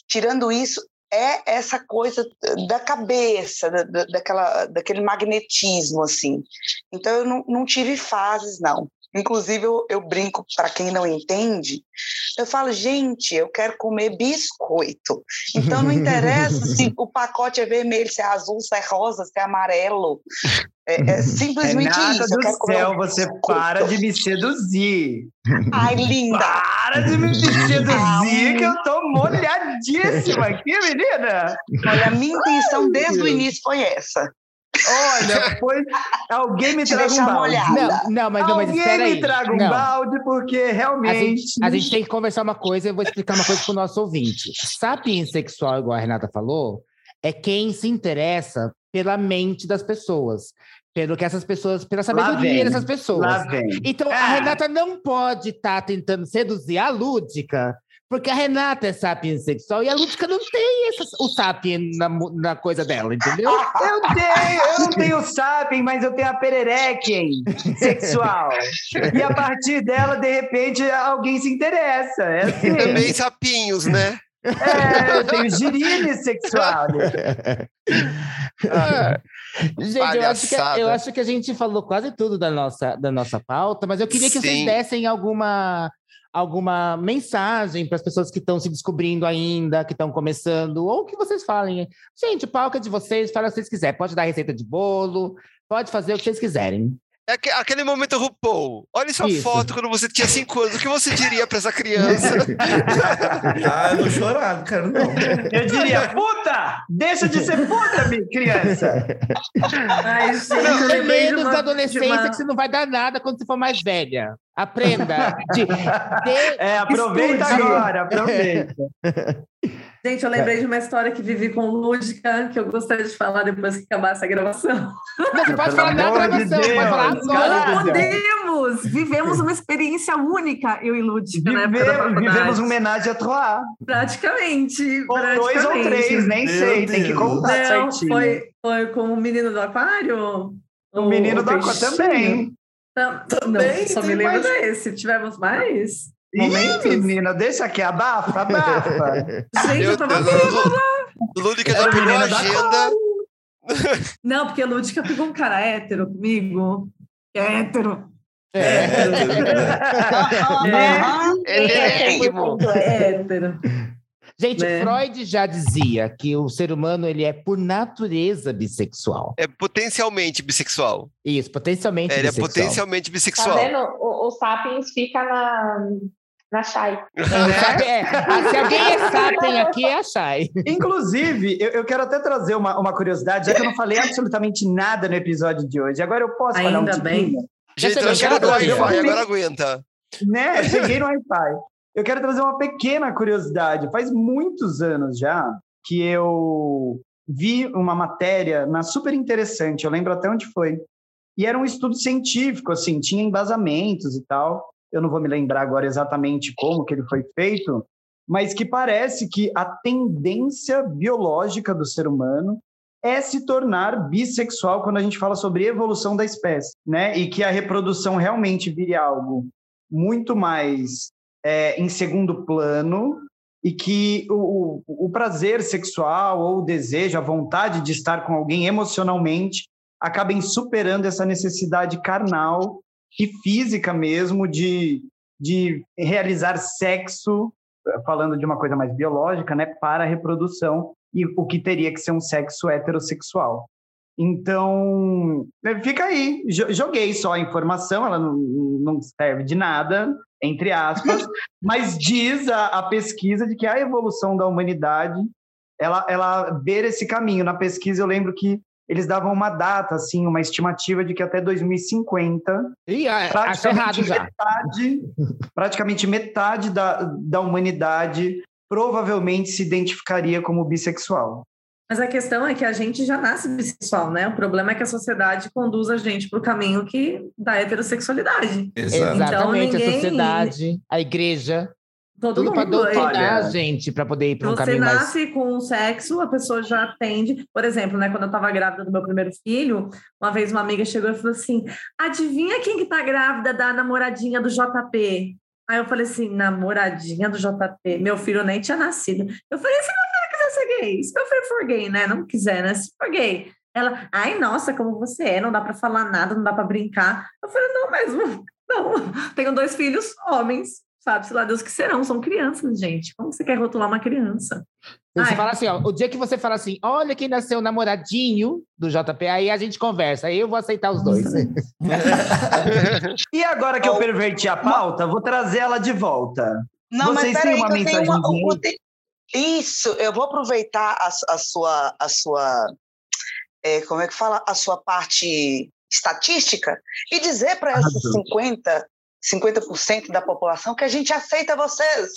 tirando 0.08 0.52
isso, 0.52 0.82
é 1.14 1.44
essa 1.46 1.80
coisa 1.80 2.28
da 2.68 2.80
cabeça, 2.80 3.70
da, 3.70 3.84
da- 3.84 4.06
daquela, 4.06 4.66
daquele 4.66 5.02
magnetismo, 5.02 6.02
assim. 6.04 6.44
Então, 6.92 7.12
eu 7.20 7.26
não, 7.26 7.44
não 7.48 7.66
tive 7.66 7.96
fases, 7.98 8.60
não. 8.60 8.90
Inclusive, 9.16 9.66
eu, 9.66 9.86
eu 9.90 10.02
brinco, 10.02 10.46
para 10.56 10.70
quem 10.70 10.92
não 10.92 11.06
entende, 11.06 11.84
eu 12.38 12.46
falo, 12.46 12.72
gente, 12.72 13.36
eu 13.36 13.48
quero 13.48 13.78
comer 13.78 14.18
biscoito. 14.18 15.24
Então, 15.56 15.84
não 15.84 15.92
interessa 15.92 16.66
se 16.66 16.92
o 16.98 17.08
pacote 17.08 17.62
é 17.62 17.66
vermelho, 17.66 18.12
se 18.12 18.22
é 18.22 18.26
azul, 18.26 18.60
se 18.60 18.76
é 18.76 18.82
rosa, 18.82 19.24
se 19.26 19.40
é 19.40 19.44
amarelo. 19.44 20.22
É, 20.88 21.12
é 21.12 21.22
simplesmente 21.24 21.96
Renata 21.96 22.24
isso. 22.24 22.34
Eu 22.34 22.40
quero 22.40 22.58
do 22.58 22.66
céu, 22.66 22.92
um 22.92 22.98
você 22.98 23.28
para 23.46 23.88
de 23.88 23.98
me 24.00 24.14
seduzir. 24.14 25.28
Ai, 25.72 25.96
linda! 25.96 26.40
Para 26.40 27.02
de 27.02 27.18
me 27.18 27.34
seduzir, 27.36 28.58
que 28.58 28.64
eu 28.64 28.84
tô 28.84 29.02
molhadíssima 29.10 30.48
aqui, 30.48 30.72
menina. 30.80 31.56
Olha, 31.88 32.08
a 32.08 32.12
minha 32.12 32.36
intenção 32.36 32.90
desde 32.90 33.22
o 33.22 33.28
início 33.28 33.62
foi 33.64 33.82
essa. 33.82 34.34
Olha, 34.90 35.60
alguém 36.30 36.76
me 36.76 36.84
traga 36.86 37.14
um 37.14 37.26
balde. 37.26 37.56
Não, 37.56 37.74
não, 38.10 38.30
mas, 38.30 38.48
não, 38.48 38.56
mas 38.56 38.70
alguém 38.70 38.78
espera 38.78 39.04
aí. 39.04 39.14
me 39.16 39.22
traga 39.22 39.54
um 39.54 39.58
Não. 39.58 39.70
balde, 39.70 40.24
porque 40.24 40.58
A 40.58 40.72
realmente... 40.74 41.20
gente, 41.38 41.64
a 41.64 41.70
gente 41.70 41.90
tem 41.92 42.04
que 42.04 42.10
conversar 42.10 42.42
uma 42.44 42.56
coisa, 42.56 42.90
eu 42.90 42.94
vou 42.96 43.04
explicar 43.04 43.36
uma 43.36 43.46
coisa 43.46 43.62
para 43.64 43.72
o 43.72 43.76
nosso 43.76 44.00
ouvinte. 44.02 44.52
Sapiens 44.56 45.32
sexual, 45.32 45.80
igual 45.80 45.98
a 45.98 46.00
Renata 46.02 46.30
falou, 46.34 46.84
é 47.22 47.32
quem 47.32 47.72
se 47.74 47.88
interessa 47.88 48.72
pela 48.92 49.18
mente 49.18 49.66
das 49.68 49.82
pessoas, 49.82 50.54
pelo 50.94 51.18
que 51.18 51.26
essas 51.26 51.44
pessoas, 51.44 51.84
pela 51.86 52.04
sabedoria 52.04 52.40
vem. 52.54 52.64
dessas 52.66 52.84
pessoas. 52.86 53.26
Então, 53.84 54.12
a 54.12 54.16
Ah. 54.16 54.28
Renata 54.36 54.68
não 54.68 55.02
pode 55.02 55.50
estar 55.50 55.82
tentando 55.82 56.26
seduzir 56.28 56.78
a 56.78 56.90
Lúdica, 56.90 57.76
porque 58.14 58.30
a 58.30 58.36
Renata 58.36 58.86
é 58.86 58.94
sapiens 58.94 59.44
sexual 59.44 59.82
e 59.82 59.90
a 59.90 59.96
Lúdica 59.96 60.28
não 60.28 60.38
tem 60.38 60.90
essa- 60.90 61.18
o 61.20 61.28
sapien 61.30 61.90
na, 61.98 62.08
na 62.36 62.56
coisa 62.56 62.86
dela, 62.86 63.12
entendeu? 63.16 63.50
Eu 63.50 64.02
tenho, 64.14 64.62
eu 64.62 64.80
não 64.82 64.90
tenho 64.92 65.18
o 65.18 65.24
sapien, 65.24 65.82
mas 65.82 66.04
eu 66.04 66.14
tenho 66.14 66.28
a 66.30 66.36
pererequem 66.36 67.44
sexual. 67.76 68.52
E 69.16 69.20
a 69.24 69.34
partir 69.34 69.82
dela, 69.84 70.18
de 70.18 70.32
repente, 70.32 70.84
alguém 70.92 71.40
se 71.40 71.52
interessa. 71.52 72.22
É 72.22 72.44
assim. 72.44 72.76
Também 72.76 73.12
sapinhos, 73.14 73.86
né? 73.86 74.20
É, 74.46 75.18
eu 75.18 75.24
tenho 75.26 75.50
girine 75.50 76.14
sexual. 76.14 76.88
Ah, 78.70 79.20
Gente, 79.80 80.18
eu 80.18 80.24
acho, 80.30 80.48
que, 80.48 80.56
eu 80.56 80.90
acho 80.90 81.12
que 81.14 81.20
a 81.20 81.24
gente 81.24 81.54
falou 81.54 81.84
quase 81.84 82.12
tudo 82.16 82.38
da 82.40 82.50
nossa, 82.50 82.96
da 82.96 83.12
nossa 83.12 83.40
pauta, 83.40 83.86
mas 83.86 84.00
eu 84.00 84.08
queria 84.08 84.30
que 84.30 84.40
vocês 84.40 84.60
Sim. 84.60 84.66
dessem 84.66 85.06
alguma, 85.06 85.92
alguma 86.34 86.98
mensagem 86.98 87.86
para 87.88 87.96
as 87.98 88.02
pessoas 88.02 88.32
que 88.32 88.40
estão 88.40 88.60
se 88.60 88.68
descobrindo 88.70 89.26
ainda, 89.26 89.86
que 89.86 89.94
estão 89.94 90.12
começando, 90.12 90.78
ou 90.86 91.06
que 91.06 91.16
vocês 91.16 91.44
falem. 91.46 91.88
Gente, 92.20 92.46
o 92.46 92.48
palco 92.48 92.78
é 92.78 92.80
de 92.80 92.90
vocês, 92.90 93.32
fala 93.32 93.48
o 93.48 93.50
que 93.52 93.56
vocês 93.56 93.70
quiserem. 93.70 93.98
Pode 93.98 94.16
dar 94.16 94.24
receita 94.24 94.54
de 94.54 94.66
bolo, 94.66 95.36
pode 95.70 95.92
fazer 95.92 96.14
o 96.14 96.18
que 96.18 96.24
vocês 96.24 96.40
quiserem. 96.40 96.98
É 97.26 97.34
aque- 97.36 97.52
aquele 97.52 97.86
momento 97.86 98.18
RuPaul. 98.18 98.86
Olha 98.94 99.14
sua 99.14 99.30
Isso. 99.30 99.44
foto 99.44 99.74
quando 99.74 99.88
você 99.88 100.10
tinha 100.10 100.28
cinco 100.28 100.60
anos. 100.60 100.76
O 100.76 100.80
que 100.80 100.90
você 100.90 101.12
diria 101.16 101.48
pra 101.48 101.58
essa 101.58 101.72
criança? 101.72 102.28
Ah, 103.72 103.92
eu 103.94 103.98
vou 104.00 104.10
chorar, 104.10 104.58
não 104.58 104.64
quero 104.66 104.92
não. 104.92 105.02
Eu 105.52 105.66
diria, 105.68 106.10
puta! 106.10 106.84
Deixa 106.90 107.30
de 107.30 107.40
ser 107.46 107.66
puta, 107.66 108.08
minha 108.10 108.28
criança! 108.28 109.06
Ai, 110.04 110.34
gente, 110.34 111.32
Não, 111.32 111.42
uma- 111.44 111.52
da 111.52 111.60
adolescência 111.60 112.06
uma- 112.14 112.30
que 112.30 112.36
você 112.36 112.44
não 112.44 112.56
vai 112.56 112.68
dar 112.68 112.86
nada 112.88 113.20
quando 113.22 113.38
você 113.38 113.46
for 113.46 113.58
mais 113.58 113.82
velha. 113.82 114.36
Aprenda. 114.56 115.36
De, 115.54 115.66
de, 115.66 115.72
É, 116.60 116.78
aproveita 116.78 117.44
Estude. 117.44 117.62
agora, 117.62 118.02
aproveita. 118.04 118.76
Gente, 120.06 120.22
eu 120.26 120.30
lembrei 120.30 120.60
de 120.60 120.66
uma 120.66 120.78
história 120.78 121.12
que 121.12 121.22
vivi 121.22 121.48
com 121.50 121.66
Lúdica, 121.68 122.50
que 122.52 122.60
eu 122.60 122.66
gostaria 122.66 123.06
de 123.06 123.16
falar 123.16 123.44
depois 123.44 123.78
que 123.78 123.86
acabasse 123.90 124.26
a 124.26 124.28
gravação. 124.28 124.92
Não, 125.18 125.46
você 125.46 125.54
pode 125.56 125.76
falar 125.76 125.96
da 125.96 126.08
amor 126.08 126.22
de 126.24 126.28
gravação, 126.28 126.60
pode 126.60 126.74
falar 126.90 127.12
Deus, 127.14 127.30
agora. 127.30 127.66
Não 127.68 127.84
podemos! 127.84 128.84
Vivemos 128.86 129.40
uma 129.40 129.52
experiência 129.54 130.18
única, 130.18 130.80
eu 130.84 130.94
e 130.96 131.02
Lúdica, 131.02 131.50
na 131.50 131.66
da 131.66 131.68
Vivemos, 131.68 132.20
vivemos 132.22 132.60
um 132.60 132.66
homenagem 132.66 133.12
a 133.14 133.16
Troá. 133.16 133.62
Praticamente. 133.86 135.06
Ou 135.10 135.18
dois 135.36 135.66
ou 135.66 135.72
três, 135.84 136.28
nem 136.28 136.46
Meu 136.46 136.60
sei, 136.60 136.86
tem 136.86 137.02
que 137.04 137.08
Deus. 137.14 137.20
contar 137.20 137.58
Não, 137.58 137.90
certinho. 137.92 138.12
foi, 138.14 138.44
foi 138.62 138.86
com 138.88 139.04
o 139.14 139.16
menino 139.18 139.52
do 139.52 139.62
aquário? 139.62 140.54
O 140.94 141.06
menino 141.08 141.42
da 141.42 141.54
Aqua 141.54 141.64
peixinho? 141.74 141.92
também. 141.98 142.54
Tam- 142.96 143.26
Também, 143.28 143.82
Não, 143.82 143.88
só 143.88 144.02
me 144.04 144.16
lembro 144.16 144.34
mais. 144.44 144.62
desse. 144.62 144.94
Tivemos 144.94 145.38
mais? 145.38 146.12
Ih, 146.34 146.42
Momentos? 146.42 146.86
menina, 146.86 147.34
deixa 147.34 147.66
aqui, 147.66 147.82
abafa, 147.82 148.42
abafa. 148.42 149.48
Gente, 149.68 149.84
eu 149.84 149.98
tava 149.98 150.20
Lu- 150.20 150.30
Lúdica 151.38 151.72
já 151.72 151.88
o 151.88 151.92
pegou 151.92 152.10
a 152.14 152.20
agenda. 152.24 152.92
Não, 154.24 154.48
porque 154.48 154.62
a 154.62 154.66
Lúdica 154.66 155.02
pegou 155.04 155.28
um 155.28 155.34
cara 155.34 155.60
hétero 155.62 156.08
comigo. 156.08 156.90
É 157.36 157.60
hétero. 157.60 158.10
É. 158.56 158.86
Aham. 160.74 161.34
Ele 161.48 161.72
é 161.72 162.26
emo. 162.26 162.58
100% 162.58 162.76
É 162.76 163.10
hétero. 163.10 163.60
Gente, 164.44 164.62
Né? 164.62 164.82
Freud 164.82 165.24
já 165.26 165.46
dizia 165.46 166.10
que 166.10 166.36
o 166.36 166.50
ser 166.50 166.72
humano 166.74 167.08
ele 167.08 167.24
é 167.24 167.32
por 167.32 167.58
natureza 167.58 168.52
bissexual. 168.52 169.34
É 169.38 169.48
potencialmente 169.48 170.44
bissexual. 170.44 171.10
Isso, 171.24 171.50
potencialmente 171.50 172.14
Ele 172.14 172.28
é 172.28 172.32
bissexual. 172.32 172.48
potencialmente 172.50 173.10
Tá 173.10 173.14
bissexual. 173.14 173.56
vendo? 173.58 173.78
O, 174.02 174.28
o 174.28 174.32
Sapiens 174.32 174.92
fica 174.92 175.24
na, 175.24 175.88
na 176.52 176.62
Shai. 176.64 177.02
É, 177.16 177.22
é, 177.86 178.02
ah, 178.02 178.50
se 178.50 178.58
alguém 178.58 178.80
é 178.82 179.12
sapien 179.12 179.62
aqui, 179.62 179.86
é 179.86 179.96
a 180.00 180.04
Chay. 180.04 180.50
Inclusive, 180.68 181.58
eu, 181.62 181.70
eu 181.70 181.86
quero 181.86 182.04
até 182.04 182.20
trazer 182.20 182.56
uma, 182.56 182.78
uma 182.78 182.94
curiosidade, 182.94 183.46
já 183.48 183.54
que 183.54 183.62
eu 183.62 183.66
não 183.66 183.76
falei 183.76 183.98
absolutamente 183.98 184.68
nada 184.68 185.08
no 185.08 185.16
episódio 185.16 185.66
de 185.68 185.80
hoje. 185.82 186.02
Agora 186.04 186.22
eu 186.26 186.30
posso 186.36 186.58
falar 186.58 186.80
um 186.80 186.80
Ainda 186.80 186.98
bem. 186.98 187.36
Gente, 187.78 187.98
eu 187.98 188.18
cara. 188.20 188.36
agora 188.36 189.22
aguenta. 189.22 189.86
Né? 190.22 190.64
Cheguei 190.66 191.00
no 191.00 191.06
Wi-Fi. 191.06 191.73
Eu 191.96 192.04
quero 192.04 192.22
trazer 192.22 192.42
uma 192.42 192.58
pequena 192.58 193.14
curiosidade. 193.14 193.92
Faz 193.92 194.12
muitos 194.12 194.82
anos 194.82 195.18
já 195.18 195.48
que 195.86 196.02
eu 196.02 197.00
vi 197.28 197.68
uma 197.68 197.94
matéria 197.94 198.66
na 198.66 198.84
super 198.84 199.14
interessante. 199.14 199.86
Eu 199.86 199.92
lembro 199.92 200.12
até 200.12 200.30
onde 200.30 200.46
foi. 200.48 200.80
E 201.38 201.46
era 201.46 201.58
um 201.58 201.66
estudo 201.66 201.96
científico, 201.96 202.72
assim, 202.72 203.00
tinha 203.00 203.24
embasamentos 203.24 204.16
e 204.16 204.24
tal. 204.26 204.70
Eu 204.92 205.02
não 205.02 205.10
vou 205.10 205.20
me 205.20 205.28
lembrar 205.28 205.62
agora 205.62 205.86
exatamente 205.86 206.54
como 206.56 206.86
que 206.86 206.94
ele 206.94 207.04
foi 207.04 207.24
feito, 207.36 207.86
mas 208.28 208.54
que 208.54 208.66
parece 208.66 209.28
que 209.28 209.52
a 209.56 209.66
tendência 209.66 210.84
biológica 210.84 211.74
do 211.74 211.86
ser 211.86 212.08
humano 212.08 212.60
é 213.04 213.20
se 213.20 213.46
tornar 213.46 214.10
bissexual 214.10 214.82
quando 214.82 214.98
a 214.98 215.02
gente 215.02 215.18
fala 215.18 215.36
sobre 215.36 215.66
evolução 215.66 216.16
da 216.16 216.24
espécie, 216.24 216.74
né? 216.86 217.18
E 217.18 217.30
que 217.30 217.44
a 217.44 217.52
reprodução 217.52 218.16
realmente 218.16 218.70
vire 218.70 218.96
algo 218.96 219.48
muito 219.92 220.36
mais 220.36 221.12
é, 221.44 221.80
em 221.80 221.90
segundo 221.90 222.46
plano 222.46 223.20
e 223.64 223.72
que 223.72 224.28
o, 224.30 224.82
o, 224.88 225.10
prazer 225.10 225.62
sexual 225.62 226.40
ou 226.40 226.58
o 226.58 226.66
desejo, 226.66 227.18
a 227.18 227.22
vontade 227.22 227.82
de 227.82 227.94
estar 227.94 228.26
com 228.26 228.34
alguém 228.34 228.68
emocionalmente 228.68 229.70
acabem 230.00 230.42
superando 230.42 231.06
essa 231.06 231.26
necessidade 231.26 232.02
carnal 232.02 232.82
e 233.18 233.28
física 233.42 233.94
mesmo 233.94 234.48
de, 234.48 235.02
de 235.40 235.86
realizar 235.98 236.58
sexo, 236.58 237.54
falando 238.06 238.38
de 238.38 238.46
uma 238.46 238.58
coisa 238.58 238.76
mais 238.76 238.94
biológica, 238.94 239.56
né, 239.56 239.66
para 239.66 240.04
a 240.04 240.08
reprodução 240.08 240.94
e 241.14 241.26
o 241.38 241.46
que 241.46 241.60
teria 241.60 241.94
que 241.94 242.00
ser 242.00 242.12
um 242.12 242.20
sexo 242.20 242.70
heterossexual. 242.70 243.70
Então, 244.18 245.46
fica 245.84 246.06
aí. 246.06 246.44
Jo- 246.48 246.72
Joguei 246.72 247.14
só 247.14 247.34
a 247.34 247.40
informação, 247.40 248.06
ela 248.06 248.20
não, 248.20 248.36
não 248.36 249.00
serve 249.02 249.44
de 249.44 249.56
nada, 249.56 250.16
entre 250.42 250.72
aspas, 250.72 251.26
mas 251.62 251.98
diz 251.98 252.48
a, 252.48 252.68
a 252.68 252.84
pesquisa 252.84 253.48
de 253.48 253.56
que 253.56 253.66
a 253.66 253.80
evolução 253.80 254.36
da 254.38 254.46
humanidade, 254.46 255.20
ela, 255.80 256.06
ela 256.08 256.52
ver 256.64 256.86
esse 256.86 257.08
caminho. 257.08 257.44
Na 257.44 257.54
pesquisa, 257.56 258.04
eu 258.04 258.08
lembro 258.08 258.34
que 258.34 258.60
eles 258.88 259.08
davam 259.08 259.32
uma 259.32 259.50
data, 259.50 259.96
assim, 259.96 260.28
uma 260.28 260.42
estimativa 260.42 261.04
de 261.06 261.14
que 261.14 261.24
até 261.24 261.40
2050 261.42 262.74
Ih, 262.88 263.08
ah, 263.08 263.30
acho 263.50 263.68
errado 263.68 263.96
praticamente 263.96 264.10
metade, 264.10 265.02
praticamente 265.56 266.08
metade 266.08 266.70
da, 266.70 267.04
da 267.20 267.40
humanidade 267.40 268.42
provavelmente 268.70 269.50
se 269.52 269.64
identificaria 269.64 270.42
como 270.42 270.66
bissexual. 270.66 271.44
Mas 271.90 272.00
a 272.00 272.08
questão 272.08 272.48
é 272.48 272.56
que 272.56 272.66
a 272.66 272.72
gente 272.72 273.06
já 273.06 273.18
nasce 273.18 273.48
bissexual, 273.50 274.10
né? 274.10 274.28
O 274.28 274.36
problema 274.36 274.72
é 274.72 274.76
que 274.76 274.84
a 274.84 274.86
sociedade 274.88 275.50
conduz 275.54 275.90
a 275.90 275.98
gente 275.98 276.30
para 276.30 276.40
o 276.40 276.42
caminho 276.42 276.86
que 276.86 277.22
da 277.38 277.56
heterossexualidade. 277.56 278.72
Exato. 278.76 279.16
Exatamente, 279.16 279.74
ninguém- 279.74 279.90
a 279.90 279.94
sociedade, 279.94 280.82
a 280.90 281.00
igreja, 281.00 281.70
Todo 282.20 282.36
tudo 282.36 282.54
para 282.54 282.64
mundo. 282.66 282.78
doutrinar 282.78 283.36
a 283.38 283.50
gente 283.50 283.92
para 283.92 284.06
poder 284.06 284.32
ir 284.32 284.36
para 284.38 284.48
um 284.48 284.52
Você 284.52 284.58
caminho 284.66 284.80
mais. 284.80 284.94
nasce 284.96 285.28
com 285.28 285.58
o 285.58 285.60
sexo, 285.62 286.22
a 286.22 286.28
pessoa 286.28 286.64
já 286.64 286.96
tende. 286.98 287.46
Por 287.54 287.66
exemplo, 287.66 287.98
né, 287.98 288.10
quando 288.10 288.24
eu 288.24 288.28
estava 288.28 288.50
grávida 288.50 288.86
do 288.86 288.92
meu 288.92 289.04
primeiro 289.04 289.32
filho, 289.44 289.90
uma 290.22 290.32
vez 290.32 290.52
uma 290.52 290.62
amiga 290.62 290.86
chegou 290.86 291.10
e 291.12 291.16
falou 291.16 291.32
assim: 291.32 291.66
adivinha 292.00 292.62
quem 292.62 292.78
que 292.78 292.86
tá 292.86 293.02
grávida 293.02 293.54
da 293.54 293.74
namoradinha 293.74 294.40
do 294.40 294.48
JP? 294.50 295.36
Aí 295.70 295.78
eu 295.78 295.86
falei 295.86 296.06
assim: 296.06 296.30
namoradinha 296.34 297.30
do 297.30 297.38
JP? 297.38 297.98
Meu 298.00 298.18
filho 298.18 298.44
nem 298.44 298.62
tinha 298.62 298.78
nascido. 298.78 299.26
Eu 299.52 299.58
falei: 299.60 299.76
se 299.82 299.88
meu 299.88 299.96
filho 299.96 300.13
quiser 300.13 300.13
ser 300.54 300.82
gay, 300.82 301.04
se 301.04 301.14
meu 301.14 301.26
filho 301.26 301.46
for 301.48 301.66
gay, 301.66 301.90
né? 301.90 302.08
Não 302.08 302.26
quiser, 302.26 302.64
né? 302.64 302.74
Se 302.74 302.92
for 302.98 303.10
gay. 303.10 303.52
Ela, 303.76 304.08
ai, 304.12 304.38
nossa, 304.40 304.74
como 304.74 305.00
você 305.00 305.24
é, 305.24 305.42
não 305.42 305.52
dá 305.52 305.60
para 305.60 305.74
falar 305.74 306.10
nada, 306.12 306.36
não 306.36 306.44
dá 306.44 306.54
para 306.54 306.64
brincar. 306.64 307.28
Eu 307.44 307.50
falei: 307.50 307.68
não, 307.70 307.92
mesmo, 307.92 308.46
não. 308.70 308.94
Tenho 309.36 309.54
dois 309.54 309.76
filhos 309.76 310.14
homens, 310.30 310.82
sabe-se 311.00 311.34
lá 311.34 311.44
Deus 311.44 311.62
que 311.64 311.72
serão, 311.72 312.04
são 312.04 312.22
crianças, 312.22 312.80
gente. 312.80 313.16
Como 313.16 313.32
você 313.34 313.44
quer 313.44 313.58
rotular 313.58 313.88
uma 313.88 314.00
criança? 314.00 314.64
Você 315.16 315.30
Ai. 315.30 315.36
fala 315.36 315.52
assim, 315.52 315.68
ó, 315.68 315.78
o 315.80 315.92
dia 315.92 316.10
que 316.10 316.18
você 316.18 316.40
fala 316.40 316.56
assim, 316.56 316.80
olha 316.84 317.14
quem 317.16 317.28
nasceu 317.28 317.62
namoradinho 317.62 318.64
do 318.76 318.90
JP, 318.90 319.28
aí 319.28 319.50
a 319.52 319.58
gente 319.58 319.78
conversa, 319.78 320.26
aí 320.28 320.40
eu 320.40 320.48
vou 320.48 320.58
aceitar 320.58 320.90
os 320.92 321.04
dois. 321.04 321.24
E 323.34 323.44
agora 323.44 323.80
que 323.80 323.88
eu 323.88 323.96
perverti 323.98 324.48
a 324.48 324.58
pauta, 324.58 325.06
vou 325.08 325.22
trazer 325.22 325.60
ela 325.60 325.78
de 325.78 325.92
volta. 325.92 326.64
Não, 326.92 327.08
Vocês 327.14 327.34
mas 327.34 327.42
têm 327.42 327.42
peraí, 327.42 327.60
uma 327.60 327.68
que 327.70 327.82
eu 327.82 327.86
tenho 327.86 328.04
uma. 328.04 328.54
eu 328.54 328.60
tenho- 328.60 328.78
Isso, 329.34 329.90
eu 329.94 330.14
vou 330.14 330.24
aproveitar 330.24 330.96
a, 331.00 331.34
a 331.34 331.38
sua. 331.38 331.96
A 332.00 332.10
sua 332.10 332.68
é, 333.64 333.82
como 333.82 334.02
é 334.02 334.08
que 334.08 334.14
fala? 334.14 334.44
A 334.48 334.54
sua 334.54 334.78
parte 334.78 335.70
estatística 335.92 336.80
e 337.12 337.20
dizer 337.20 337.56
para 337.58 337.80
esses 337.80 338.04
50%, 338.32 338.84
50% 339.24 340.12
da 340.12 340.22
população 340.22 340.76
que 340.76 340.84
a 340.84 340.88
gente 340.88 341.14
aceita 341.14 341.56
vocês. 341.56 342.10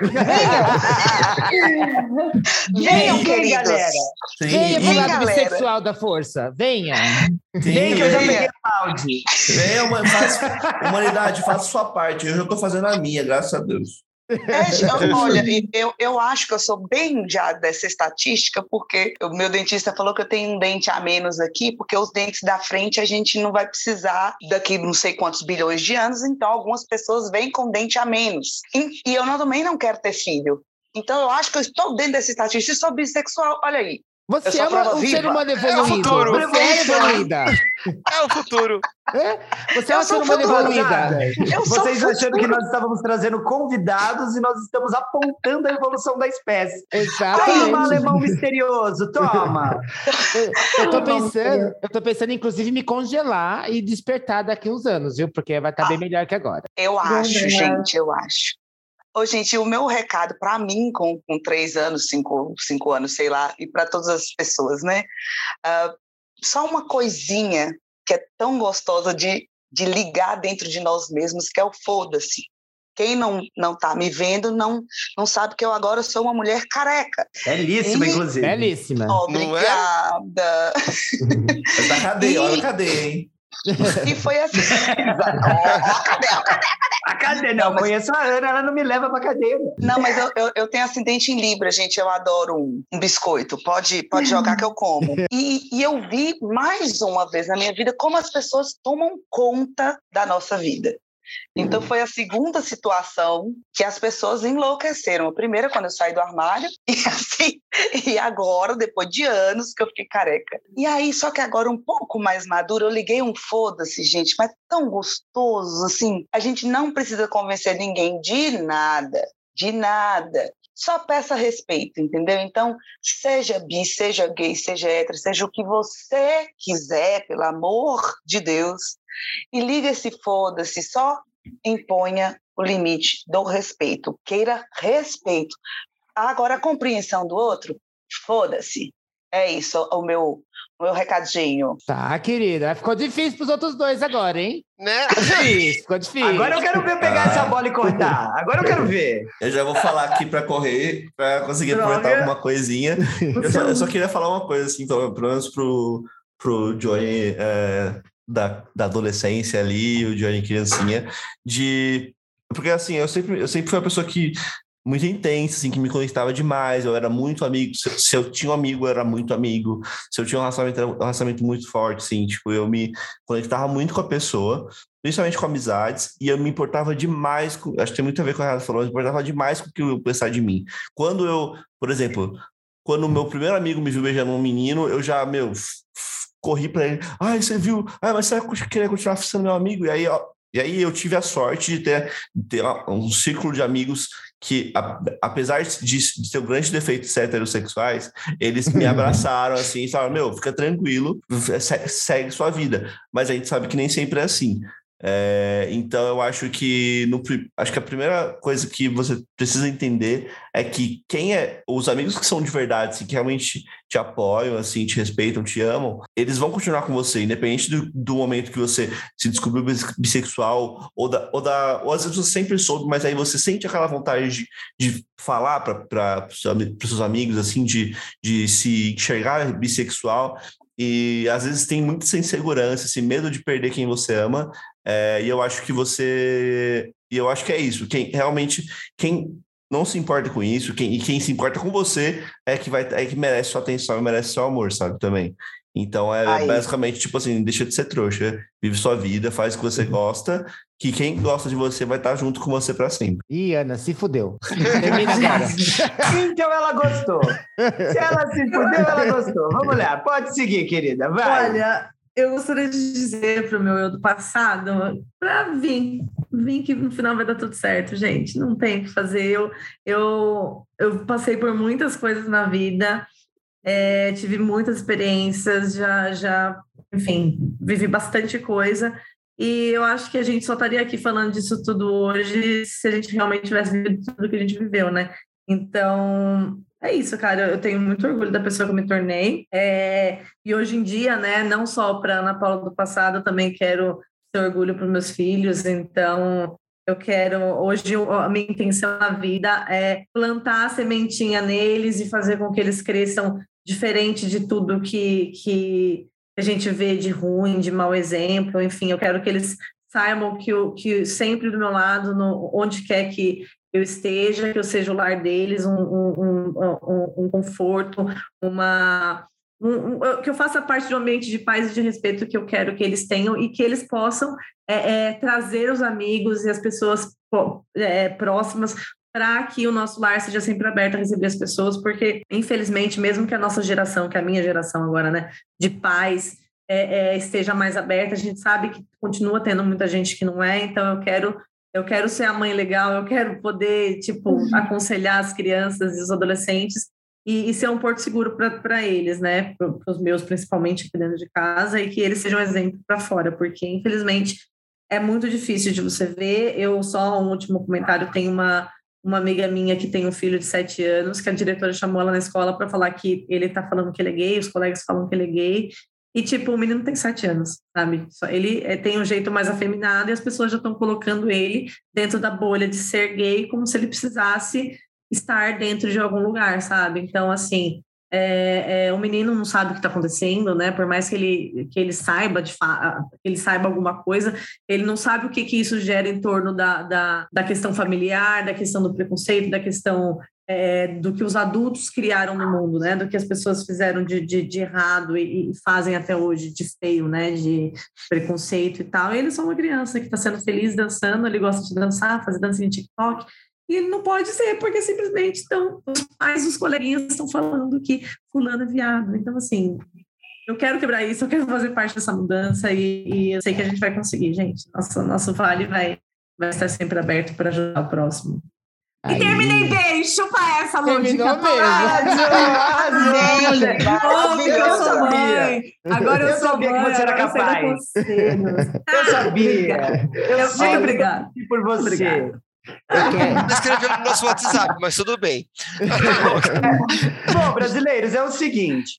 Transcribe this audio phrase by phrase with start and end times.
[2.72, 2.74] Venham!
[2.74, 3.68] Venham, Vem, queridos!
[3.68, 3.90] galera.
[4.40, 5.26] Venha Sim, pro lado galera.
[5.26, 6.94] bissexual da força, venha.
[7.54, 8.32] Vem que eu já Venha.
[8.32, 9.22] peguei balde.
[9.48, 9.84] Venha,
[10.88, 12.26] humanidade, faça sua parte.
[12.26, 14.04] Eu já tô fazendo a minha, graças a Deus.
[14.32, 14.40] É,
[15.10, 19.48] eu- olha, eu, eu acho que eu sou bem já dessa estatística, porque o meu
[19.48, 23.00] dentista falou que eu tenho um dente a menos aqui, porque os dentes da frente
[23.00, 27.30] a gente não vai precisar daqui não sei quantos bilhões de anos, então algumas pessoas
[27.30, 28.60] vêm com dente a menos.
[28.74, 30.62] E, e eu não- também não quero ter filho.
[30.94, 33.60] Então eu acho que eu estou dentro dessa estatística e sou bissexual.
[33.64, 34.02] Olha aí.
[34.40, 35.16] Você é uma, um viva.
[35.16, 36.08] ser humano É o evoluído.
[36.08, 36.32] futuro.
[36.32, 37.44] Você é evoluída.
[38.12, 38.80] É o futuro.
[39.74, 41.18] Você é Eu um ser humano futuro, evoluída.
[41.66, 46.84] Vocês achando que nós estávamos trazendo convidados e nós estamos apontando a evolução da espécie.
[46.88, 47.74] Toma, Exatamente.
[47.74, 49.80] alemão misterioso, toma!
[50.78, 55.16] Eu tô pensando, eu tô pensando, inclusive, em me congelar e despertar daqui uns anos,
[55.16, 55.28] viu?
[55.30, 56.62] Porque vai estar bem melhor que agora.
[56.76, 58.54] Eu acho, gente, eu acho.
[59.14, 63.28] Ô, gente, o meu recado para mim, com, com três anos, cinco, cinco anos, sei
[63.28, 65.04] lá, e para todas as pessoas, né?
[65.64, 65.94] Ah,
[66.42, 67.70] só uma coisinha
[68.06, 72.42] que é tão gostosa de, de ligar dentro de nós mesmos, que é o foda-se.
[72.94, 74.82] Quem não não está me vendo não
[75.16, 77.26] não sabe que eu agora sou uma mulher careca.
[77.44, 78.46] Belíssima, E- inclusive.
[78.46, 79.06] Belíssima.
[79.10, 80.72] Obrigada.
[81.78, 83.30] Mas tá cadeia, E- olha a cadeia, hein?
[84.06, 84.58] E foi assim.
[84.60, 86.26] Ó, cadê?
[87.04, 89.58] A cadeia, não, Não, mas- conheço a Ana, ela não me leva pra cadeia.
[89.78, 91.98] Não, mas eu, eu, eu tenho ascendente em Libra, gente.
[91.98, 93.58] Eu adoro um, um biscoito.
[93.64, 95.16] Pode, pode jogar que eu como.
[95.32, 99.98] E, e eu vi mais uma vez na minha vida como as pessoas tomam conta
[100.12, 100.96] da nossa vida.
[101.56, 105.28] Então foi a segunda situação que as pessoas enlouqueceram.
[105.28, 107.60] A primeira quando eu saí do armário e assim,
[108.06, 110.60] e agora depois de anos que eu fiquei careca.
[110.76, 114.50] E aí só que agora um pouco mais madura, eu liguei um foda-se, gente, mas
[114.68, 116.26] tão gostoso assim.
[116.32, 119.22] A gente não precisa convencer ninguém de nada,
[119.54, 120.52] de nada.
[120.74, 122.38] Só peça respeito, entendeu?
[122.40, 128.40] Então, seja bi, seja gay, seja hétero, seja o que você quiser, pelo amor de
[128.40, 128.96] Deus,
[129.52, 131.18] e liga esse foda-se, só
[131.64, 134.18] imponha o limite do respeito.
[134.24, 135.56] Queira respeito.
[136.14, 137.76] Agora, a compreensão do outro,
[138.26, 138.92] foda-se.
[139.34, 140.42] É isso, o meu,
[140.78, 141.74] o meu recadinho.
[141.86, 142.74] Tá, querida.
[142.74, 144.62] Ficou difícil pros outros dois agora, hein?
[144.78, 145.08] Né?
[145.08, 146.28] Ficou difícil, ficou difícil.
[146.28, 147.30] Agora eu quero ver pegar Ah.
[147.30, 148.30] essa bola e cortar.
[148.36, 149.26] Agora eu quero ver.
[149.40, 151.94] Eu já vou falar aqui para correr, para conseguir Droga.
[151.94, 152.98] aproveitar alguma coisinha.
[153.22, 156.04] Eu só, eu só queria falar uma coisa, assim, pelo pelo menos pro,
[156.36, 161.08] pro Johnny é, da, da adolescência ali, o Johnny criancinha,
[161.44, 162.14] de.
[162.48, 164.32] Porque assim, eu sempre, eu sempre fui uma pessoa que
[164.84, 166.84] muito intensa, assim, que me conectava demais.
[166.84, 167.74] Eu era muito amigo.
[167.74, 169.80] Se, se eu tinha um amigo, eu era muito amigo.
[170.10, 172.26] Se eu tinha um relacionamento, um relacionamento muito forte, assim.
[172.26, 172.92] Tipo, eu me
[173.24, 174.68] conectava muito com a pessoa,
[175.00, 177.56] principalmente com amizades, e eu me importava demais.
[177.56, 179.60] Com, acho que tem muito a ver com o que falou, eu me importava demais
[179.60, 180.64] com o que eu pensar de mim.
[180.94, 182.36] Quando eu, por exemplo,
[182.84, 185.52] quando o meu primeiro amigo me viu beijando um menino, eu já, meu,
[186.42, 187.00] corri pra ele.
[187.18, 187.86] Ai, você viu?
[188.02, 189.86] Ah, mas você vai querer continuar sendo meu amigo?
[189.86, 190.20] E aí, ó,
[190.52, 192.12] e aí eu tive a sorte de ter,
[192.50, 194.08] ter um círculo de amigos
[194.38, 199.54] que, a- apesar de, de ter um grande defeito de ser heterossexuais, eles me abraçaram
[199.54, 201.18] assim e falaram: Meu, fica tranquilo,
[201.60, 202.92] se- segue sua vida.
[203.10, 204.60] Mas a gente sabe que nem sempre é assim.
[205.04, 207.20] É, então eu acho que no,
[207.56, 212.16] acho que a primeira coisa que você precisa entender é que quem é os amigos
[212.16, 216.38] que são de verdade, assim, que realmente te apoiam, assim, te respeitam, te amam, eles
[216.38, 221.08] vão continuar com você, independente do, do momento que você se descobriu bis- bissexual ou
[221.08, 224.30] da, ou da ou às vezes você sempre soube, mas aí você sente aquela vontade
[224.30, 224.46] de,
[224.78, 226.40] de falar para os
[226.88, 230.38] seus amigos, assim, de, de se enxergar bissexual.
[230.78, 234.50] E às vezes tem muita insegurança, esse medo de perder quem você ama,
[234.84, 236.92] é, e eu acho que você.
[237.10, 237.86] E eu acho que é isso.
[237.86, 238.64] Quem realmente.
[238.96, 239.38] Quem
[239.70, 242.86] não se importa com isso, quem, e quem se importa com você é que vai
[242.92, 244.98] é que merece sua atenção e merece seu amor, sabe?
[244.98, 245.34] Também.
[245.74, 246.46] Então é Aí.
[246.46, 250.44] basicamente tipo assim, deixa de ser trouxa, vive sua vida, faz o que você gosta,
[250.78, 253.20] que quem gosta de você vai estar junto com você para sempre.
[253.30, 254.36] Ih, Ana, se fudeu.
[256.30, 257.22] Então ela gostou.
[257.24, 259.48] Se ela se fudeu, ela gostou.
[259.50, 261.08] Vamos lá, pode seguir, querida.
[261.08, 261.50] Vai.
[261.50, 266.74] Olha, eu gostaria de dizer para o meu eu do passado para vir, vir que
[266.74, 268.38] no final vai dar tudo certo, gente.
[268.38, 269.24] Não tem o que fazer.
[269.24, 269.50] Eu,
[269.84, 273.06] eu, eu passei por muitas coisas na vida,
[273.64, 276.60] é, tive muitas experiências, já, já,
[276.92, 278.98] enfim, vivi bastante coisa.
[279.38, 282.90] E eu acho que a gente só estaria aqui falando disso tudo hoje se a
[282.90, 285.14] gente realmente tivesse vivido tudo que a gente viveu, né?
[285.48, 287.48] Então, é isso, cara.
[287.48, 289.46] Eu tenho muito orgulho da pessoa que eu me tornei.
[289.52, 293.52] É, e hoje em dia, né, não só para Ana Paula do passado, eu também
[293.52, 294.00] quero
[294.32, 295.64] ter orgulho para meus filhos.
[295.64, 297.38] Então, eu quero.
[297.40, 302.60] Hoje, a minha intenção na vida é plantar a sementinha neles e fazer com que
[302.60, 308.60] eles cresçam diferente de tudo que, que a gente vê de ruim, de mau exemplo.
[308.60, 309.56] Enfim, eu quero que eles
[309.88, 314.64] saibam que, que sempre do meu lado, no, onde quer que eu esteja, que eu
[314.64, 318.04] seja o lar deles, um, um, um, um- conforto,
[318.42, 319.26] uma
[319.60, 322.36] um- um- que eu faça parte de um ambiente de paz e de respeito que
[322.36, 324.36] eu quero que eles tenham e que eles possam
[324.68, 328.74] é, é, trazer os amigos e as pessoas po- é, próximas
[329.14, 333.26] para que o nosso lar seja sempre aberto a receber as pessoas, porque infelizmente, mesmo
[333.26, 335.30] que a nossa geração, que é a minha geração agora, né,
[335.60, 336.38] de pais
[336.68, 340.42] é, é, esteja mais aberta, a gente sabe que continua tendo muita gente que não
[340.42, 341.36] é, então eu quero
[341.74, 346.10] eu quero ser a mãe legal, eu quero poder, tipo, aconselhar as crianças e os
[346.10, 346.90] adolescentes
[347.26, 349.54] e, e ser um porto seguro para eles, né?
[349.54, 352.98] Para os meus, principalmente aqui dentro de casa, e que eles sejam um exemplo para
[352.98, 354.38] fora, porque, infelizmente,
[354.90, 356.58] é muito difícil de você ver.
[356.58, 358.68] Eu, só um último comentário, tem uma,
[359.02, 362.12] uma amiga minha que tem um filho de sete anos, que a diretora chamou ela
[362.12, 365.08] na escola para falar que ele está falando que ele é gay, os colegas falam
[365.08, 365.68] que ele é gay,
[366.14, 368.06] E, tipo, o menino tem sete anos, sabe?
[368.28, 372.18] Ele é, tem um jeito mais afeminado e as pessoas já estão colocando ele dentro
[372.18, 374.78] da bolha de ser gay como se ele precisasse
[375.10, 377.00] estar dentro de algum lugar, sabe?
[377.00, 380.70] Então, assim, é, é, o menino não sabe o que está acontecendo, né?
[380.70, 382.54] Por mais que ele, que ele saiba de
[383.24, 384.34] ele saiba alguma coisa,
[384.68, 388.44] ele não sabe o que, que isso gera em torno da, da, da questão familiar,
[388.44, 390.18] da questão do preconceito, da questão
[390.52, 392.94] é, do que os adultos criaram no mundo, né?
[392.94, 396.64] Do que as pessoas fizeram de, de, de errado e, e, fazem até hoje de
[396.78, 397.32] feio, né?
[397.32, 397.72] De
[398.08, 399.14] preconceito e tal.
[399.14, 402.38] E é só uma criança que está sendo feliz dançando, ele gosta de dançar, fazer
[402.38, 403.26] dança em TikTok.
[403.68, 408.64] E não pode ser, porque simplesmente estão, os pais, os coleguinhas estão falando que fulano
[408.64, 409.16] é viado.
[409.16, 409.78] Então, assim,
[410.46, 413.62] eu quero quebrar isso, eu quero fazer parte dessa mudança e, e eu sei que
[413.62, 414.68] a gente vai conseguir, gente.
[414.74, 415.98] Nosso, nosso vale vai,
[416.38, 418.42] vai estar sempre aberto para ajudar o próximo.
[419.04, 419.16] Aí.
[419.16, 421.02] E terminei bem, chupa essa, Lúdica.
[421.02, 421.52] Terminou mesmo.
[423.88, 425.62] Arrasou, eu sou mãe.
[425.90, 427.80] Agora eu, Eu sou sabia que mãe, você era eu capaz.
[427.96, 430.08] Eu sabia.
[430.14, 431.30] Eu Muito sempre obrigada.
[431.48, 431.80] por você.
[431.80, 432.42] Obrigada.
[432.88, 435.48] Não escreveu no nosso WhatsApp, mas tudo bem.
[437.32, 438.98] Bom, brasileiros, é o seguinte.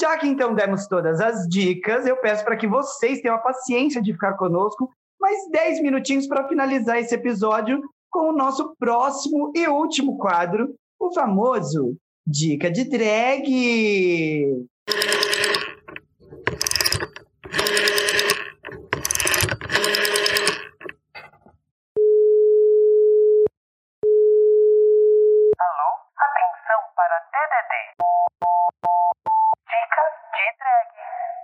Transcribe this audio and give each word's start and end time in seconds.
Já 0.00 0.16
que 0.16 0.28
então 0.28 0.54
demos 0.54 0.86
todas 0.86 1.20
as 1.20 1.48
dicas, 1.48 2.06
eu 2.06 2.16
peço 2.18 2.44
para 2.44 2.56
que 2.56 2.68
vocês 2.68 3.20
tenham 3.20 3.34
a 3.34 3.40
paciência 3.40 4.00
de 4.00 4.12
ficar 4.12 4.34
conosco 4.34 4.88
mais 5.20 5.50
10 5.50 5.82
minutinhos 5.82 6.28
para 6.28 6.46
finalizar 6.46 6.98
esse 6.98 7.14
episódio 7.14 7.82
com 8.10 8.30
o 8.30 8.36
nosso 8.36 8.74
próximo 8.76 9.52
e 9.54 9.68
último 9.68 10.18
quadro, 10.18 10.74
o 10.98 11.12
famoso 11.12 11.96
Dica 12.26 12.70
de 12.70 12.84
Drag. 12.84 13.46
Atenção 26.20 26.80
para 26.94 27.16
DDD. 27.32 27.72
Dicas 29.66 30.14
de 30.32 30.44
drag. 30.58 30.92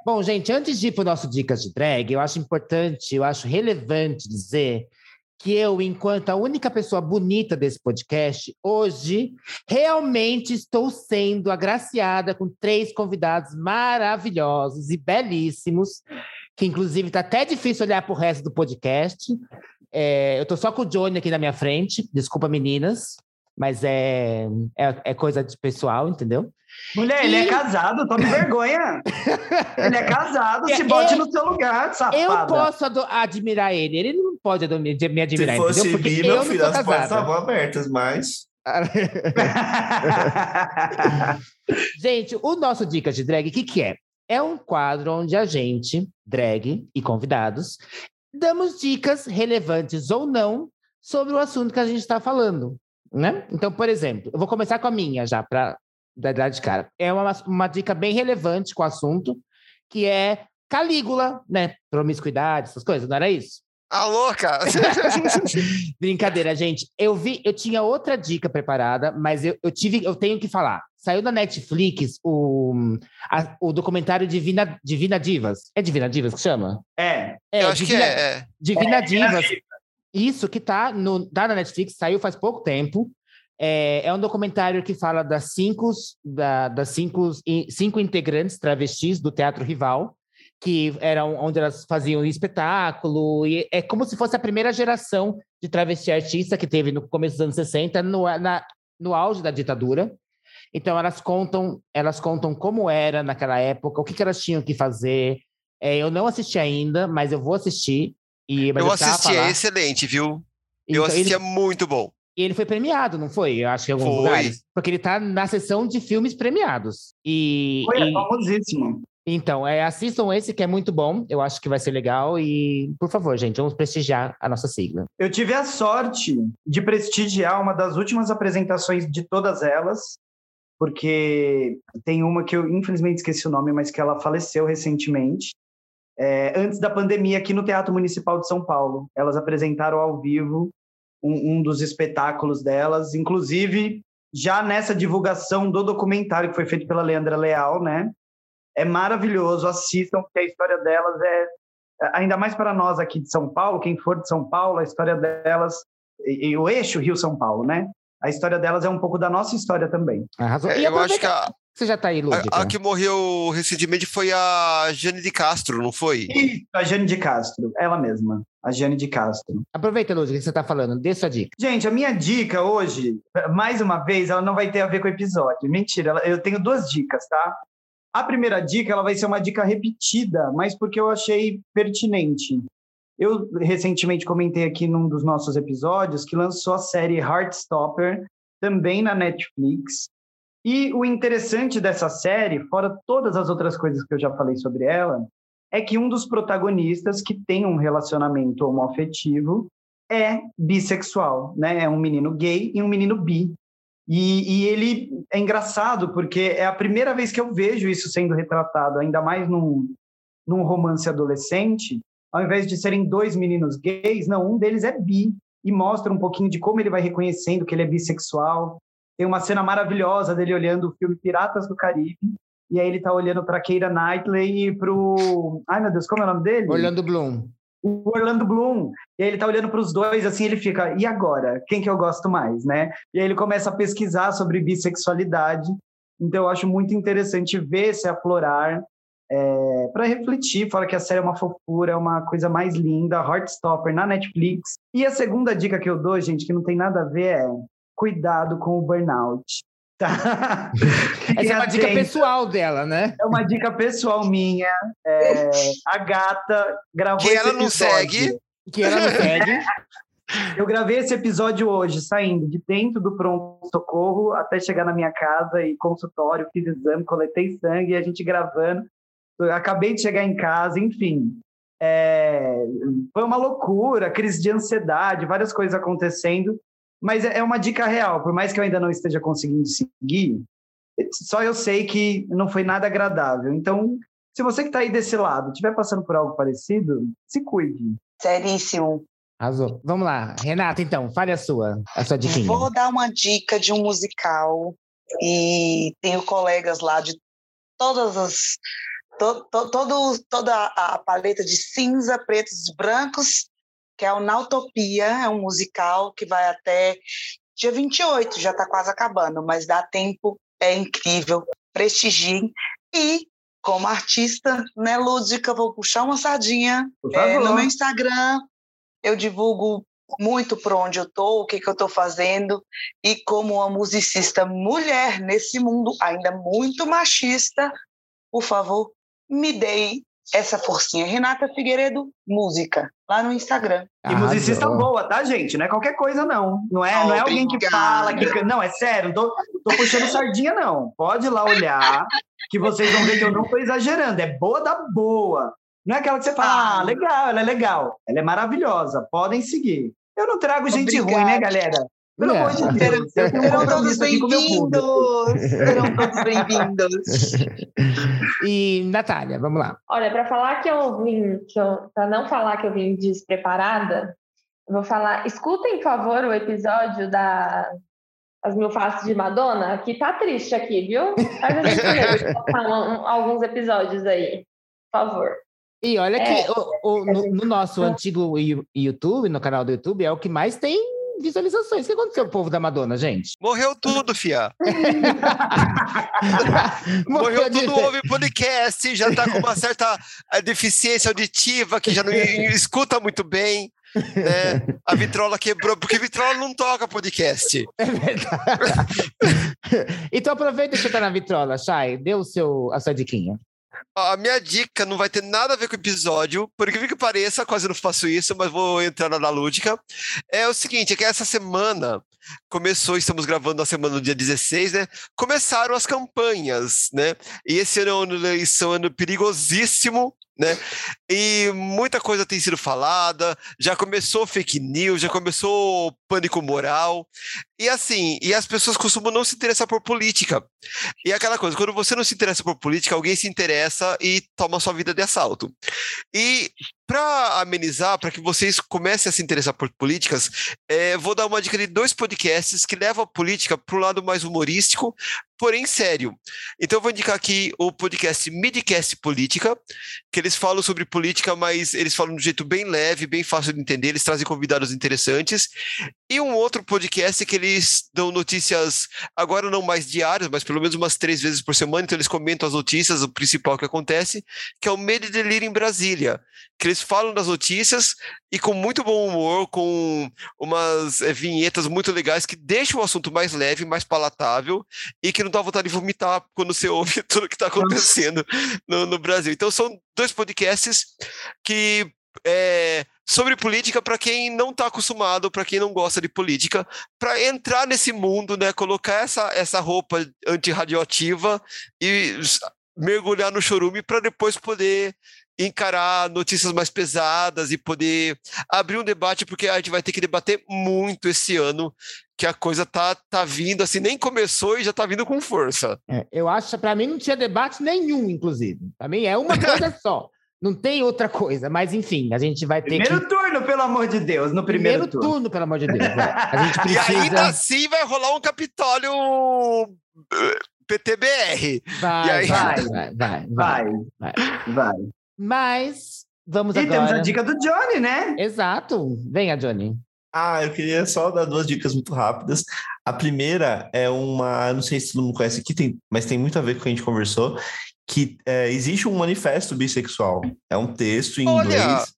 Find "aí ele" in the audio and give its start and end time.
222.79-223.01, 229.23-229.39, 233.21-233.35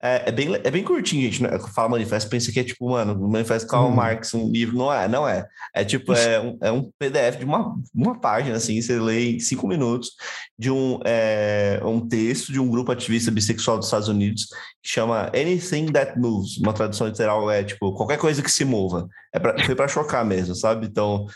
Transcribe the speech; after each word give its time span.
É, 0.00 0.28
é 0.28 0.32
bem, 0.32 0.54
é 0.54 0.70
bem 0.70 0.84
curtinho, 0.84 1.22
gente. 1.22 1.42
Né? 1.42 1.58
Fala 1.74 1.88
manifesto, 1.88 2.30
pensa 2.30 2.52
que 2.52 2.60
é 2.60 2.64
tipo, 2.64 2.88
mano, 2.88 3.14
o 3.14 3.28
manifesto 3.28 3.68
Karl 3.68 3.88
Hum. 3.88 3.94
Marx, 3.94 4.32
um 4.32 4.50
livro. 4.50 4.76
Não 4.76 4.92
é, 4.92 5.08
não 5.08 5.28
é. 5.28 5.44
É 5.74 5.84
tipo, 5.84 6.12
é 6.12 6.40
um, 6.40 6.58
é 6.62 6.70
um 6.70 6.90
PDF 6.98 7.38
de 7.38 7.44
uma, 7.44 7.74
uma 7.94 8.18
página, 8.18 8.56
assim, 8.56 8.80
você 8.80 8.98
lê 8.98 9.32
em 9.32 9.40
cinco 9.40 9.66
minutos, 9.66 10.12
de 10.56 10.70
um, 10.70 11.00
é, 11.04 11.80
um 11.84 12.00
texto 12.06 12.52
de 12.52 12.60
um 12.60 12.68
grupo 12.70 12.92
ativista 12.92 13.30
bissexual 13.30 13.76
dos 13.76 13.86
Estados 13.86 14.08
Unidos 14.08 14.46
que 14.82 14.88
chama 14.88 15.30
Anything 15.34 15.86
That 15.92 16.18
Moves. 16.18 16.58
Uma 16.58 16.72
tradução 16.72 17.08
literal 17.08 17.50
é 17.50 17.64
tipo, 17.64 17.92
qualquer 17.94 18.18
coisa 18.18 18.40
que 18.40 18.50
se 18.50 18.64
mova. 18.64 19.08
É 19.34 19.38
pra, 19.38 19.58
foi 19.64 19.74
para 19.74 19.88
chocar 19.88 20.24
mesmo, 20.24 20.54
sabe? 20.54 20.86
Então, 20.86 21.26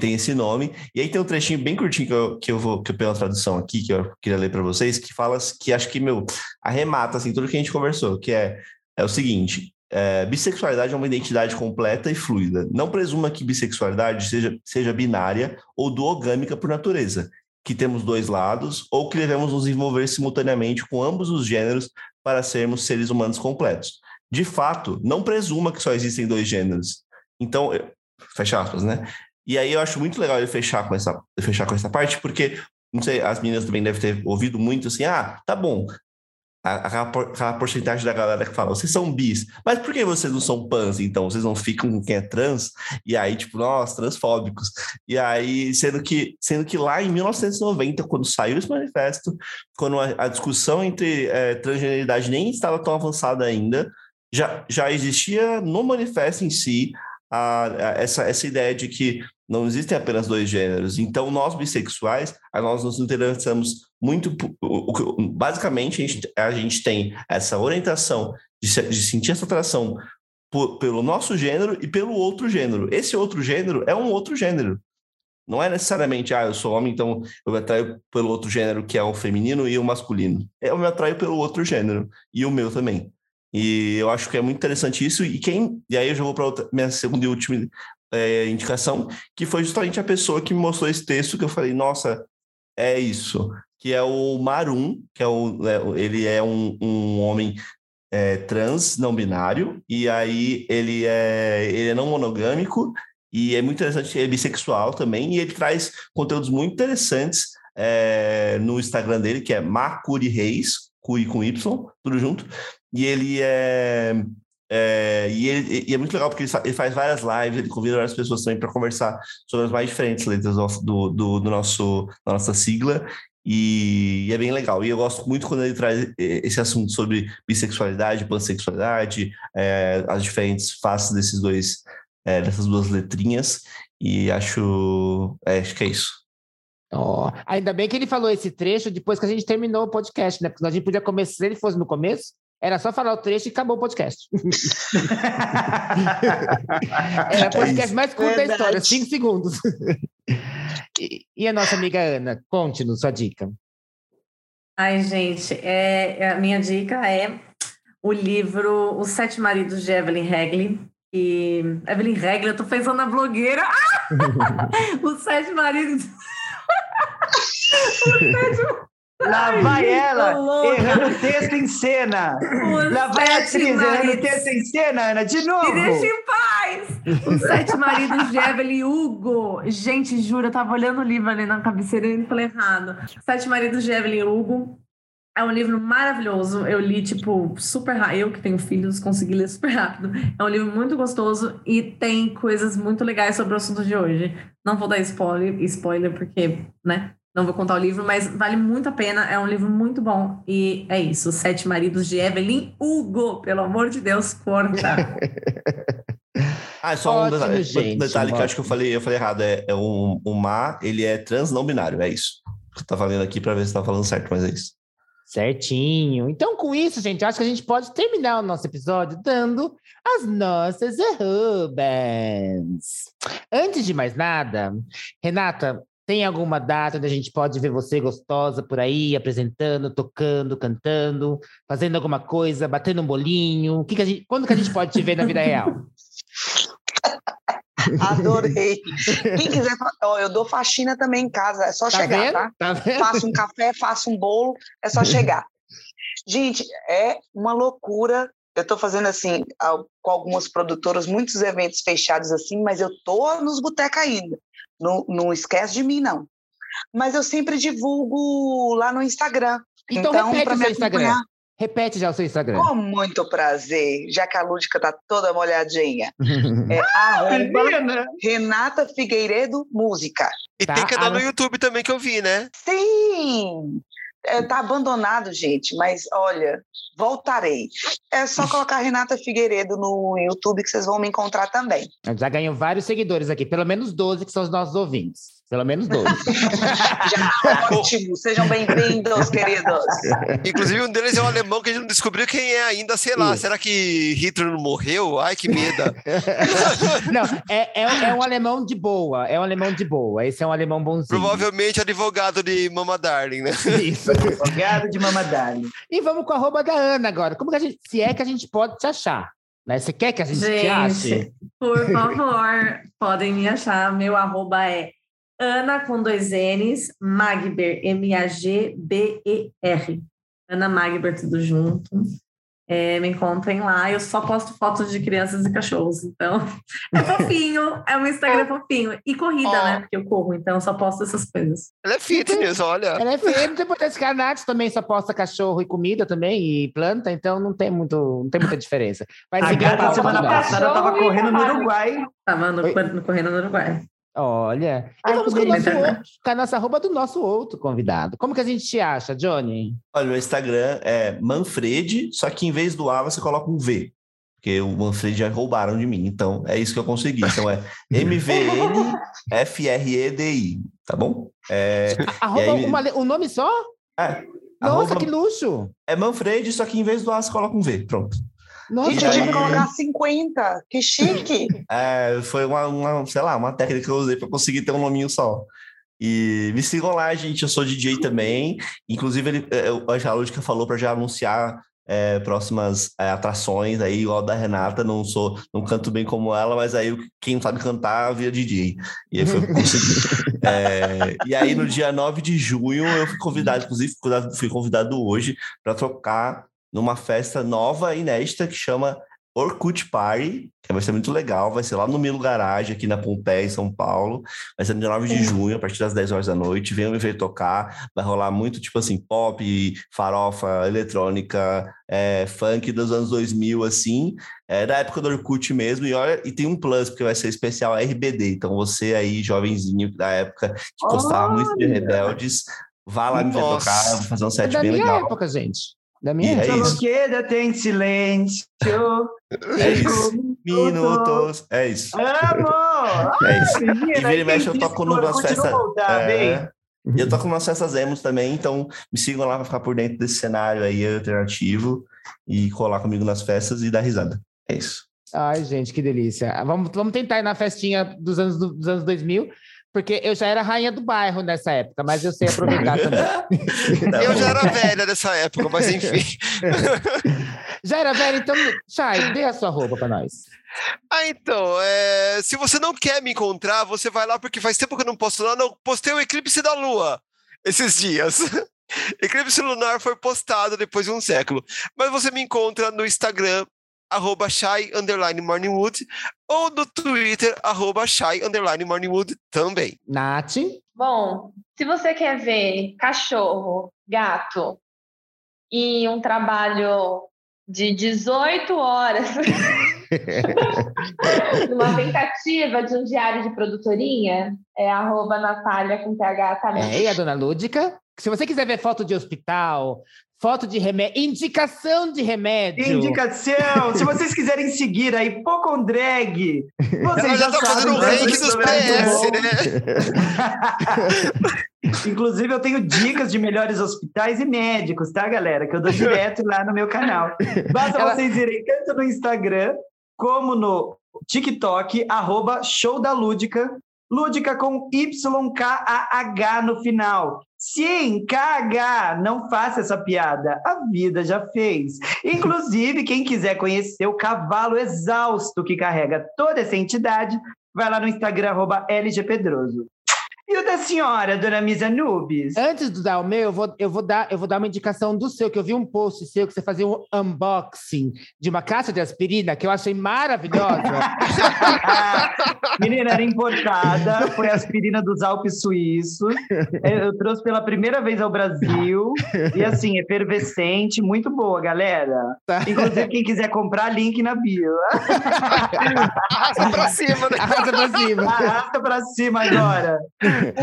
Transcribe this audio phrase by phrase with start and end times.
[0.00, 0.72] tem esse nome.
[0.94, 3.10] E aí tem um trechinho bem curtinho que eu, que eu vou, que eu pego
[3.10, 6.24] a tradução aqui, que eu queria ler para vocês, que fala, que acho que, meu,
[6.62, 8.58] arremata, assim, tudo que a gente conversou, que é,
[8.96, 12.68] é o seguinte, é, bissexualidade é uma identidade completa e fluida.
[12.70, 17.30] Não presuma que bissexualidade seja, seja binária ou duogâmica por natureza,
[17.64, 21.90] que temos dois lados, ou que devemos nos envolver simultaneamente com ambos os gêneros
[22.22, 24.00] para sermos seres humanos completos.
[24.30, 27.02] De fato, não presuma que só existem dois gêneros.
[27.40, 27.70] Então,
[28.36, 29.06] fecha aspas, né?
[29.48, 32.60] E aí eu acho muito legal ele fechar com essa, fechar com essa parte, porque,
[32.92, 35.86] não sei, as meninas também devem ter ouvido muito assim, ah, tá bom,
[36.62, 40.32] aquela, por- aquela porcentagem da galera que fala, vocês são bis, mas por que vocês
[40.32, 41.30] não são pans, então?
[41.30, 42.72] Vocês não ficam com quem é trans?
[43.06, 44.70] E aí, tipo, nós, transfóbicos.
[45.06, 49.34] E aí, sendo que, sendo que lá em 1990, quando saiu esse manifesto,
[49.76, 53.90] quando a, a discussão entre eh, transgeneridade nem estava tão avançada ainda,
[54.32, 56.90] já, já existia no manifesto em si
[57.30, 57.70] a, a-
[58.02, 60.98] essa, essa ideia de que não existem apenas dois gêneros.
[60.98, 64.36] Então, nós bissexuais, nós nos interessamos muito.
[65.32, 69.96] basicamente, a gente, a gente tem essa orientação de, de sentir essa atração
[70.50, 72.88] por- pelo nosso gênero e pelo outro gênero.
[72.92, 74.78] Esse outro gênero é um outro gênero.
[75.46, 78.98] Não é necessariamente, ah, eu sou homem, então eu me atraio pelo outro gênero, que
[78.98, 80.46] é o feminino e o masculino.
[80.60, 83.10] Eu me atraio pelo outro gênero, e o meu também.
[83.50, 85.24] E eu acho que é muito interessante isso.
[85.24, 85.82] E quem.
[85.88, 87.66] E aí eu já vou para minha segunda e última
[88.12, 91.72] é, indicação, que foi justamente a pessoa que me mostrou esse texto que eu falei,
[91.72, 92.24] nossa,
[92.76, 93.50] é isso.
[93.78, 97.54] Que é o Marum, que é o, é, ele é um, um homem
[98.10, 102.92] é, trans, não binário, e aí ele é, ele é não monogâmico,
[103.32, 108.80] e é muito interessante, é bissexual também, e ele traz conteúdos muito interessantes é, no
[108.80, 112.46] Instagram dele, que é Macuri Reis, Curi com Y, tudo junto,
[112.92, 114.24] e ele é
[114.70, 117.96] é, e, ele, e é muito legal porque ele, ele faz várias lives, ele convida
[117.96, 122.32] várias pessoas também para conversar sobre as mais diferentes letras do, do, do, nosso, da
[122.34, 123.06] nossa sigla.
[123.44, 124.84] E, e é bem legal.
[124.84, 130.72] E eu gosto muito quando ele traz esse assunto sobre bissexualidade, pansexualidade, eh, as diferentes
[130.72, 131.82] faces desses dois,
[132.26, 133.62] eh, dessas duas letrinhas.
[133.98, 136.12] E acho, é, acho que é isso.
[136.92, 140.42] Ó, ainda bem que ele falou esse trecho depois que a gente terminou o podcast,
[140.42, 140.50] né?
[140.50, 143.48] Porque a gente podia começar, se ele fosse no começo, era só falar o trecho
[143.48, 144.28] e acabou o podcast.
[147.30, 148.52] Era o podcast mais curto da Verdade.
[148.52, 149.60] história, cinco segundos.
[150.98, 153.48] E, e a nossa amiga Ana, conte-nos sua dica.
[154.76, 157.38] Ai, gente, é, a minha dica é
[158.02, 160.80] o livro Os Sete Maridos de Evelyn Regli.
[161.12, 163.62] E Evelyn Regli, eu tô pensando na blogueira.
[163.62, 164.08] Ah!
[165.02, 166.08] Os Sete Maridos.
[169.20, 170.32] Lá vai ela,
[170.76, 172.38] errando texto em cena.
[172.40, 174.20] Os Lá vai a atriz errando Maridos.
[174.20, 175.74] texto em cena, Ana, de novo.
[175.74, 177.26] Me deixa em paz!
[177.26, 179.62] Os Sete Maridos de Evelyn Hugo.
[179.66, 182.96] Gente, juro, eu tava olhando o livro ali na cabeceira e falei errado.
[183.24, 184.78] Sete Maridos de Evelyn Hugo.
[185.36, 186.66] É um livro maravilhoso.
[186.66, 188.18] Eu li, tipo, super rápido.
[188.18, 190.12] Eu que tenho filhos, consegui ler super rápido.
[190.38, 194.36] É um livro muito gostoso e tem coisas muito legais sobre o assunto de hoje.
[194.64, 197.14] Não vou dar spoiler, spoiler porque, né?
[197.38, 199.24] Não vou contar o livro, mas vale muito a pena.
[199.30, 200.42] É um livro muito bom.
[200.44, 201.28] E é isso.
[201.28, 203.40] Os Sete Maridos de Evelyn Hugo.
[203.42, 204.98] Pelo amor de Deus, corta.
[206.80, 209.00] Ah, só um Ótimo, detalhe, gente, um detalhe que eu acho que eu falei, eu
[209.00, 209.40] falei errado.
[209.40, 212.34] É, é um, o Mar, ele é trans não binário, é isso.
[212.76, 214.74] Eu tava lendo aqui para ver se tava falando certo, mas é isso.
[215.26, 216.30] Certinho.
[216.30, 219.74] Então, com isso, gente, acho que a gente pode terminar o nosso episódio dando
[220.06, 221.84] as nossas arrobas.
[223.52, 224.72] Antes de mais nada,
[225.22, 230.56] Renata, tem alguma data onde a gente pode ver você gostosa por aí, apresentando, tocando,
[230.56, 233.84] cantando, fazendo alguma coisa, batendo um bolinho?
[233.84, 235.68] Que que gente, quando que a gente pode te ver na vida real?
[238.00, 238.80] Adorei.
[239.36, 239.76] Quem quiser,
[240.20, 242.32] eu dou faxina também em casa, é só Tá chegar, vendo?
[242.32, 242.52] tá?
[242.58, 242.98] Tá vendo?
[242.98, 245.44] Faço um café, faço um bolo, é só chegar.
[246.26, 248.30] Gente, é uma loucura.
[248.56, 249.44] Eu estou fazendo assim,
[250.00, 254.38] com algumas produtoras, muitos eventos fechados assim, mas eu tô nos botecos ainda.
[254.80, 256.26] Não, não esquece de mim, não.
[256.92, 259.60] Mas eu sempre divulgo lá no Instagram.
[259.90, 261.22] Então, Então, repete o seu Instagram.
[261.58, 262.62] Repete já o seu Instagram.
[262.62, 266.12] Com muito prazer, já que a Lúdica tá toda molhadinha.
[266.70, 268.06] É Menina.
[268.22, 270.30] Renata Figueiredo Música.
[270.60, 272.48] E Tá, tem canal no ah, YouTube também que eu vi, né?
[272.54, 273.80] Sim!
[274.28, 276.62] É, tá abandonado, gente, mas olha,
[276.96, 277.68] voltarei.
[278.12, 281.88] É só colocar Renata Figueiredo no YouTube que vocês vão me encontrar também.
[282.06, 285.37] Eu Já ganhou vários seguidores aqui, pelo menos 12 que são os nossos ouvintes.
[285.50, 286.04] Pelo menos 12.
[287.16, 289.82] Já ótimo, sejam bem-vindos, queridos.
[290.44, 293.16] Inclusive, um deles é um alemão que a gente não descobriu quem é ainda, sei
[293.16, 293.34] lá.
[293.34, 293.38] Ih.
[293.38, 295.18] Será que Hitler não morreu?
[295.18, 295.84] Ai, que medo.
[297.10, 299.26] Não, é, é, é um alemão de boa.
[299.26, 300.26] É um alemão de boa.
[300.26, 301.08] Esse é um alemão bonzinho.
[301.08, 303.52] Provavelmente advogado de Mama Darling, né?
[303.82, 304.10] Isso.
[304.12, 305.68] Advogado de mamadalho.
[305.90, 307.34] E vamos com a arroba da Ana agora.
[307.34, 309.30] Como que a gente, se é que a gente pode te achar?
[309.66, 309.78] Né?
[309.78, 311.08] Você quer que a gente, te ache?
[311.08, 313.92] Gente, por favor, podem me achar.
[313.92, 314.92] Meu arroba é
[315.40, 317.80] Ana com dois N's, Magber,
[318.78, 320.02] M-A-G-B-E-R.
[320.50, 321.88] Ana Magber, tudo junto.
[322.70, 323.90] É, me encontrem lá.
[323.90, 326.04] Eu só posto fotos de crianças e cachorros.
[326.04, 326.38] Então,
[326.94, 327.82] é fofinho.
[327.88, 328.98] É um Instagram fofinho.
[329.06, 329.64] E corrida, Ó.
[329.64, 329.80] né?
[329.80, 331.70] Porque eu corro, então eu só posto essas coisas.
[331.82, 332.88] Ela é fitness, olha.
[332.88, 336.68] Ela é tem importância que a Nath também só posta cachorro e comida também, e
[336.72, 339.06] planta, então não tem, muito, não tem muita diferença.
[339.30, 341.40] Vai A gata semana passada tava correndo no.
[341.40, 342.04] Uruguai.
[342.26, 343.82] Tava no- correndo no Uruguai.
[344.16, 344.90] Olha.
[345.04, 348.16] Ai, vamos com, o nosso outro, com a nossa arroba do nosso outro convidado.
[348.18, 349.76] Como que a gente te acha, Johnny?
[349.94, 353.92] Olha, meu Instagram é Manfred, só que em vez do A você coloca um V.
[354.36, 356.06] Porque o Manfred já roubaram de mim.
[356.06, 357.24] Então é isso que eu consegui.
[357.24, 357.62] Então é
[359.30, 360.60] M-V-N-F-R-E-D-I.
[360.86, 361.30] Tá bom?
[361.50, 363.48] É, Arroba aí- uma um nome só?
[363.98, 364.22] é,
[364.60, 365.70] Nossa, arroba- que luxo!
[365.86, 367.84] é Manfred, só que em vez do A você coloca um V.
[367.86, 368.16] Pronto.
[368.70, 370.64] Nossa, eu tive que colocar 50.
[370.68, 371.48] Que chique.
[371.70, 374.80] É, foi uma, uma, sei lá, uma técnica que eu usei para conseguir ter um
[374.80, 375.44] nominho só.
[376.00, 377.42] E me sigam lá, gente.
[377.42, 378.56] Eu sou DJ também.
[378.88, 384.18] Inclusive, ele, é, a Lúdica falou para já anunciar é, próximas é, atrações aí, igual
[384.18, 384.84] a da Renata.
[384.84, 388.76] Não sou, não canto bem como ela, mas aí quem sabe cantar vira DJ.
[389.10, 390.38] E aí foi consegui.
[390.44, 394.48] É, e aí, no dia 9 de junho, eu fui convidado, inclusive, fui convidado- fui
[394.48, 398.96] convidado hoje para tocar numa festa nova, inédita, que chama
[399.38, 402.98] Orkut Party, que vai ser muito legal, vai ser lá no Milo Garage, aqui na
[402.98, 404.22] Pompeia, em São Paulo,
[404.56, 406.90] vai ser no dia 9 de junho, a partir das 10 horas da noite, venham
[406.90, 413.10] me ver tocar, vai rolar muito, tipo assim, pop, farofa, eletrônica, é, funk dos anos
[413.10, 414.16] 2000, assim,
[414.48, 417.28] é da época do Orkut mesmo, e olha, e tem um plus, porque vai ser
[417.28, 422.42] especial RBD, então você aí, jovenzinho da época, que gostava muito de Rebeldes,
[422.84, 425.04] vá lá me ver tocar, vou fazer um é set da bem legal.
[425.04, 425.77] época, gente.
[426.02, 426.78] Da minha E é isso.
[427.28, 428.46] Tem silêncio.
[429.58, 430.36] É isso.
[430.42, 431.44] Minutos.
[431.50, 431.94] É isso.
[431.94, 433.12] Amor!
[433.26, 433.58] É isso.
[433.62, 435.52] E vira e mexe, eu toco numas festas.
[435.78, 436.48] É.
[436.96, 439.98] E eu toco umas festas emos também, então me sigam lá pra ficar por dentro
[439.98, 441.84] desse cenário aí alternativo
[442.26, 444.18] e colar comigo nas festas e dar risada.
[444.48, 444.88] É isso.
[445.14, 446.42] Ai, gente, que delícia.
[446.44, 449.28] Vamos, vamos tentar ir na festinha dos anos, dos anos 2000,
[449.72, 453.00] porque eu já era rainha do bairro nessa época, mas eu sei aproveitar também.
[454.02, 456.18] Eu já era velha nessa época, mas enfim.
[457.62, 458.34] Já era velho, então,
[458.68, 460.12] Chay, dê a sua roupa pra nós.
[460.90, 464.76] Ah, então, é, se você não quer me encontrar, você vai lá, porque faz tempo
[464.76, 465.42] que eu não posto nada.
[465.42, 467.00] Eu postei o eclipse da Lua
[467.44, 468.20] esses dias.
[469.02, 471.44] eclipse lunar foi postado depois de um século.
[471.76, 473.46] Mas você me encontra no Instagram,
[473.90, 475.86] arroba shy, underline morningwood,
[476.28, 479.78] ou no Twitter, arroba shy, underline morningwood também.
[479.86, 480.36] Nath,
[480.74, 484.60] Bom, se você quer ver cachorro, gato
[485.50, 487.02] e um trabalho
[487.48, 489.08] de 18 horas
[491.48, 496.62] numa tentativa de um diário de produtoria, é arroba Natália com TH também.
[496.62, 497.80] é, e a dona Lúdica.
[497.98, 499.82] Se você quiser ver foto de hospital,
[500.20, 502.66] foto de remédio, indicação de remédio.
[502.66, 503.74] Indicação.
[503.74, 506.44] Se vocês quiserem seguir a Hipocondreg,
[506.82, 509.30] vocês Ela já tá fazendo o ranking dos é PS, né?
[511.86, 515.46] Inclusive, eu tenho dicas de melhores hospitais e médicos, tá, galera?
[515.46, 517.16] Que eu dou direto lá no meu canal.
[517.52, 519.54] Basta Ela- vocês irem tanto no Instagram
[519.96, 520.76] como no
[521.06, 523.50] TikTok, arroba show da Lúdica,
[523.90, 527.20] Lúdica com YKAH no final.
[527.38, 530.40] Sim, KH, não faça essa piada.
[530.44, 531.78] A vida já fez.
[532.04, 537.18] Inclusive, quem quiser conhecer o cavalo exausto que carrega toda essa entidade,
[537.54, 539.66] vai lá no Instagram, arroba LGPedroso.
[540.30, 542.36] E o da senhora, dona Misa Nubes?
[542.36, 544.94] Antes de dar o meu, eu vou, eu, vou dar, eu vou dar uma indicação
[544.94, 548.42] do seu, que eu vi um post seu que você fazia um unboxing de uma
[548.42, 550.60] caixa de aspirina que eu achei maravilhosa.
[552.60, 556.14] Menina, era importada, foi a aspirina dos Alpes Suíços.
[556.62, 558.92] Eu trouxe pela primeira vez ao Brasil.
[559.34, 562.16] E assim, efervescente, muito boa, galera.
[562.26, 562.42] Tá.
[562.46, 564.52] Inclusive, quem quiser comprar, link na bio.
[566.10, 567.16] Arrasta pra cima, né?
[567.18, 568.02] Arrasa pra cima.
[568.02, 569.78] Arrasta pra cima agora.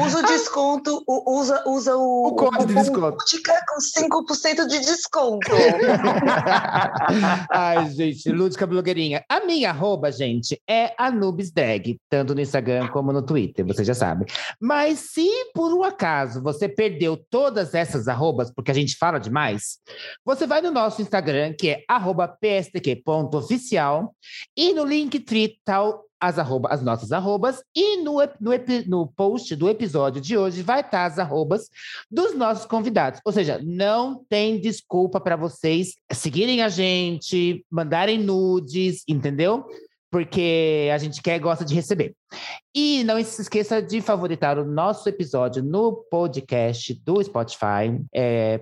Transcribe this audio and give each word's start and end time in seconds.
Usa 0.06 0.20
o 0.20 0.24
desconto, 0.24 1.04
o- 1.08 1.40
usa, 1.40 1.64
usa 1.68 1.96
o, 1.96 2.28
O 2.28 2.36
código 2.36 2.66
de 2.68 2.74
desconto. 2.74 3.18
Lúdica 3.18 3.54
com 3.68 3.80
5% 3.80 4.68
de 4.68 4.80
desconto. 4.80 5.52
Ai, 7.52 7.90
gente, 7.92 8.30
Lúdica 8.32 8.66
Blogueirinha. 8.66 9.24
A 9.30 9.42
minha 9.42 9.70
arroba, 9.70 10.12
gente, 10.12 10.62
é 10.68 10.94
AnubisDrag, 10.98 11.98
tanto 12.10 12.34
no 12.36 12.42
Instagram 12.42 12.88
como 12.88 13.12
no 13.12 13.22
Twitter, 13.22 13.66
você 13.66 13.84
já 13.84 13.94
sabe. 13.94 14.26
Mas 14.60 15.00
se 15.12 15.28
por 15.54 15.74
um 15.74 15.84
acaso 15.84 16.42
você 16.42 16.68
perdeu 16.70 17.18
todas 17.30 17.74
essas 17.74 18.08
arrobas, 18.08 18.52
porque 18.52 18.72
a 18.72 18.76
gente 18.76 18.96
fala 18.98 19.20
demais, 19.20 19.78
você 20.24 20.46
vai 20.48 20.62
no 20.62 20.72
nosso 20.72 21.02
Instagram, 21.02 21.54
que 21.54 21.70
é 21.70 21.84
arroba 21.88 22.28
pstq.oficial, 22.28 24.16
e 24.56 24.74
no 24.74 24.84
Linktree 24.86 25.58
tal 25.64 26.05
as, 26.26 26.40
arroba, 26.40 26.70
as 26.70 26.82
nossas 26.82 27.12
arrobas, 27.12 27.64
e 27.76 27.98
no, 28.04 28.18
no, 28.40 28.52
no 28.88 29.08
post 29.08 29.56
do 29.56 29.70
episódio 29.70 30.22
de 30.22 30.38
hoje 30.38 30.62
vai 30.62 30.82
estar 30.82 31.06
as 31.06 31.20
arrobas 31.20 31.70
dos 32.10 32.36
nossos 32.36 32.66
convidados. 32.66 33.20
Ou 33.24 33.32
seja, 33.32 33.60
não 33.64 34.24
tem 34.30 34.60
desculpa 34.60 35.20
para 35.20 35.36
vocês 35.36 35.96
seguirem 36.12 36.62
a 36.62 36.70
gente, 36.70 37.66
mandarem 37.70 38.20
nudes, 38.20 39.04
entendeu? 39.08 39.66
Porque 40.12 40.90
a 40.94 40.98
gente 40.98 41.22
quer 41.22 41.36
e 41.36 41.40
gosta 41.40 41.66
de 41.66 41.76
receber. 41.76 42.14
E 42.74 43.04
não 43.04 43.22
se 43.24 43.42
esqueça 43.42 43.82
de 43.82 44.00
favoritar 44.02 44.58
o 44.58 44.64
nosso 44.64 45.10
episódio 45.10 45.62
no 45.64 45.94
podcast 46.10 46.94
do 47.04 47.22
Spotify, 47.24 48.00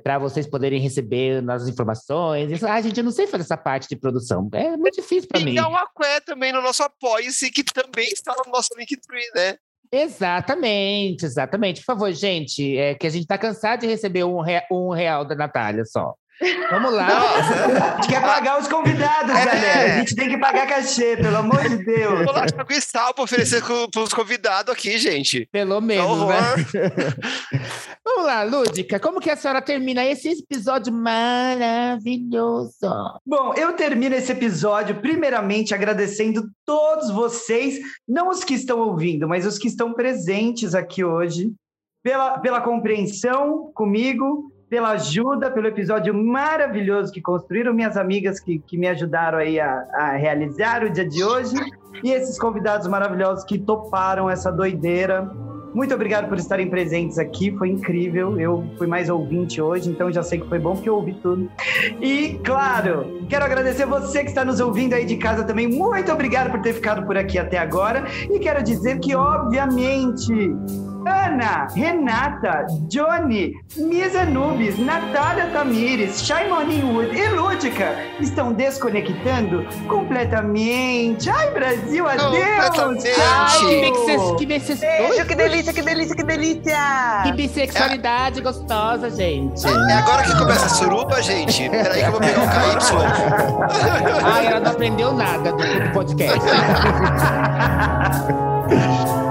para 0.03 0.17
vocês 0.17 0.47
poderem 0.47 0.79
receber 0.79 1.47
as 1.49 1.67
informações. 1.67 2.63
Ah, 2.63 2.81
gente, 2.81 2.97
eu 2.97 3.03
não 3.03 3.11
sei 3.11 3.27
fazer 3.27 3.43
essa 3.43 3.57
parte 3.57 3.87
de 3.87 3.95
produção. 3.95 4.49
É 4.53 4.75
muito 4.77 4.95
difícil 4.95 5.27
para 5.27 5.41
mim. 5.41 5.51
E 5.51 5.55
dá 5.55 5.67
um 5.67 5.75
aqué 5.75 6.19
também 6.21 6.51
no 6.51 6.61
nosso 6.61 6.81
Apoia-se, 6.83 7.51
que 7.51 7.63
também 7.63 8.07
está 8.07 8.33
no 8.45 8.51
nosso 8.51 8.69
Linktree, 8.77 9.31
né? 9.35 9.55
Exatamente, 9.91 11.23
exatamente. 11.25 11.81
Por 11.81 11.85
favor, 11.85 12.11
gente, 12.11 12.77
é 12.77 12.95
que 12.95 13.05
a 13.05 13.09
gente 13.09 13.27
tá 13.27 13.37
cansado 13.37 13.81
de 13.81 13.87
receber 13.87 14.23
um, 14.23 14.41
rea- 14.41 14.65
um 14.71 14.89
real 14.89 15.23
da 15.23 15.35
Natália 15.35 15.85
só. 15.85 16.15
Vamos 16.71 16.91
lá. 16.93 17.07
A 17.07 17.95
gente 18.01 18.07
quer 18.09 18.21
pagar 18.21 18.59
os 18.59 18.67
convidados, 18.67 19.31
É. 19.35 19.45
galera. 19.45 19.93
A 19.93 19.99
gente 19.99 20.15
tem 20.15 20.29
que 20.29 20.37
pagar 20.37 20.67
cachê, 20.67 21.15
pelo 21.15 21.37
amor 21.37 21.61
de 21.69 21.77
Deus. 21.83 22.25
Vou 22.25 22.33
lá 22.33 22.45
com 22.51 22.81
sal 22.81 23.13
pra 23.13 23.23
oferecer 23.23 23.61
para 23.63 24.01
os 24.01 24.13
convidados 24.13 24.73
aqui, 24.73 24.97
gente. 24.97 25.47
Pelo 25.51 25.79
menos, 25.79 26.27
né? 26.27 26.35
Vamos 28.03 28.25
lá, 28.25 28.43
Lúdica. 28.43 28.99
Como 28.99 29.19
que 29.21 29.29
a 29.29 29.35
senhora 29.37 29.61
termina 29.61 30.03
esse 30.05 30.29
episódio 30.29 30.91
maravilhoso? 30.93 32.71
Bom, 33.25 33.53
eu 33.55 33.73
termino 33.73 34.15
esse 34.15 34.31
episódio 34.31 34.99
primeiramente 35.01 35.73
agradecendo 35.73 36.49
todos 36.65 37.09
vocês, 37.11 37.79
não 38.07 38.29
os 38.29 38.43
que 38.43 38.53
estão 38.55 38.79
ouvindo, 38.79 39.27
mas 39.27 39.45
os 39.45 39.57
que 39.57 39.67
estão 39.67 39.93
presentes 39.93 40.75
aqui 40.75 41.03
hoje, 41.03 41.51
pela, 42.03 42.39
pela 42.39 42.59
compreensão 42.61 43.71
comigo, 43.73 44.51
pela 44.73 44.89
ajuda, 44.89 45.51
pelo 45.51 45.67
episódio 45.67 46.15
maravilhoso 46.15 47.13
que 47.13 47.21
construíram, 47.21 47.71
minhas 47.71 47.95
amigas 47.95 48.39
que, 48.39 48.57
que 48.57 48.75
me 48.75 48.87
ajudaram 48.87 49.37
aí 49.37 49.59
a, 49.59 49.85
a 49.93 50.11
realizar 50.13 50.83
o 50.83 50.89
dia 50.89 51.07
de 51.07 51.23
hoje, 51.23 51.53
e 52.03 52.09
esses 52.09 52.39
convidados 52.39 52.87
maravilhosos 52.87 53.43
que 53.43 53.59
toparam 53.59 54.27
essa 54.27 54.51
doideira. 54.51 55.31
Muito 55.75 55.93
obrigado 55.93 56.27
por 56.27 56.39
estarem 56.39 56.71
presentes 56.71 57.19
aqui, 57.19 57.55
foi 57.55 57.69
incrível. 57.69 58.39
Eu 58.39 58.63
fui 58.75 58.87
mais 58.87 59.11
ouvinte 59.11 59.61
hoje, 59.61 59.91
então 59.91 60.11
já 60.11 60.23
sei 60.23 60.39
que 60.39 60.49
foi 60.49 60.57
bom 60.57 60.73
porque 60.73 60.89
eu 60.89 60.95
ouvi 60.95 61.13
tudo. 61.21 61.47
E, 62.01 62.39
claro, 62.43 63.21
quero 63.29 63.45
agradecer 63.45 63.85
você 63.85 64.23
que 64.23 64.29
está 64.29 64.43
nos 64.43 64.59
ouvindo 64.59 64.93
aí 64.93 65.05
de 65.05 65.17
casa 65.17 65.43
também. 65.43 65.67
Muito 65.67 66.11
obrigado 66.11 66.49
por 66.49 66.61
ter 66.61 66.73
ficado 66.73 67.05
por 67.05 67.15
aqui 67.15 67.37
até 67.37 67.59
agora. 67.59 68.05
E 68.27 68.39
quero 68.39 68.63
dizer 68.63 68.99
que, 68.99 69.15
obviamente, 69.15 70.51
Ana, 71.07 71.67
Renata, 71.75 72.65
Johnny, 72.89 73.53
Misa 73.77 74.25
Nubes, 74.25 74.77
Natália 74.77 75.47
Tamires, 75.47 76.21
Shaimoni 76.25 76.83
Wood 76.83 77.15
e 77.17 77.27
Lúdica 77.29 77.95
estão 78.19 78.51
desconectando 78.53 79.65
completamente. 79.87 81.29
Ai, 81.29 81.51
Brasil, 81.51 82.07
adeus! 82.07 83.03
Ai, 83.19 83.59
que, 83.59 83.81
bixe- 83.81 84.35
que, 84.37 84.45
bixe- 84.45 84.75
Beijo, 84.75 85.25
que 85.25 85.35
delícia, 85.35 85.73
que 85.73 85.81
delícia, 85.81 86.15
que 86.15 86.23
delícia! 86.23 86.77
que 87.23 87.31
bissexualidade 87.33 88.41
gostosa, 88.41 89.09
gente. 89.09 89.65
É 89.65 89.93
agora 89.93 90.23
que 90.23 90.37
começa 90.37 90.65
a 90.65 90.69
suruba, 90.69 91.21
gente. 91.21 91.69
Peraí 91.69 92.01
que 92.01 92.07
eu 92.07 92.11
vou 92.11 92.19
pegar 92.19 92.43
o 92.43 92.47
KY. 92.47 92.53
Ai, 94.23 94.47
ela 94.47 94.59
não 94.59 94.71
aprendeu 94.71 95.13
nada 95.13 95.51
do, 95.51 95.57
do 95.57 95.91
podcast. 95.93 96.39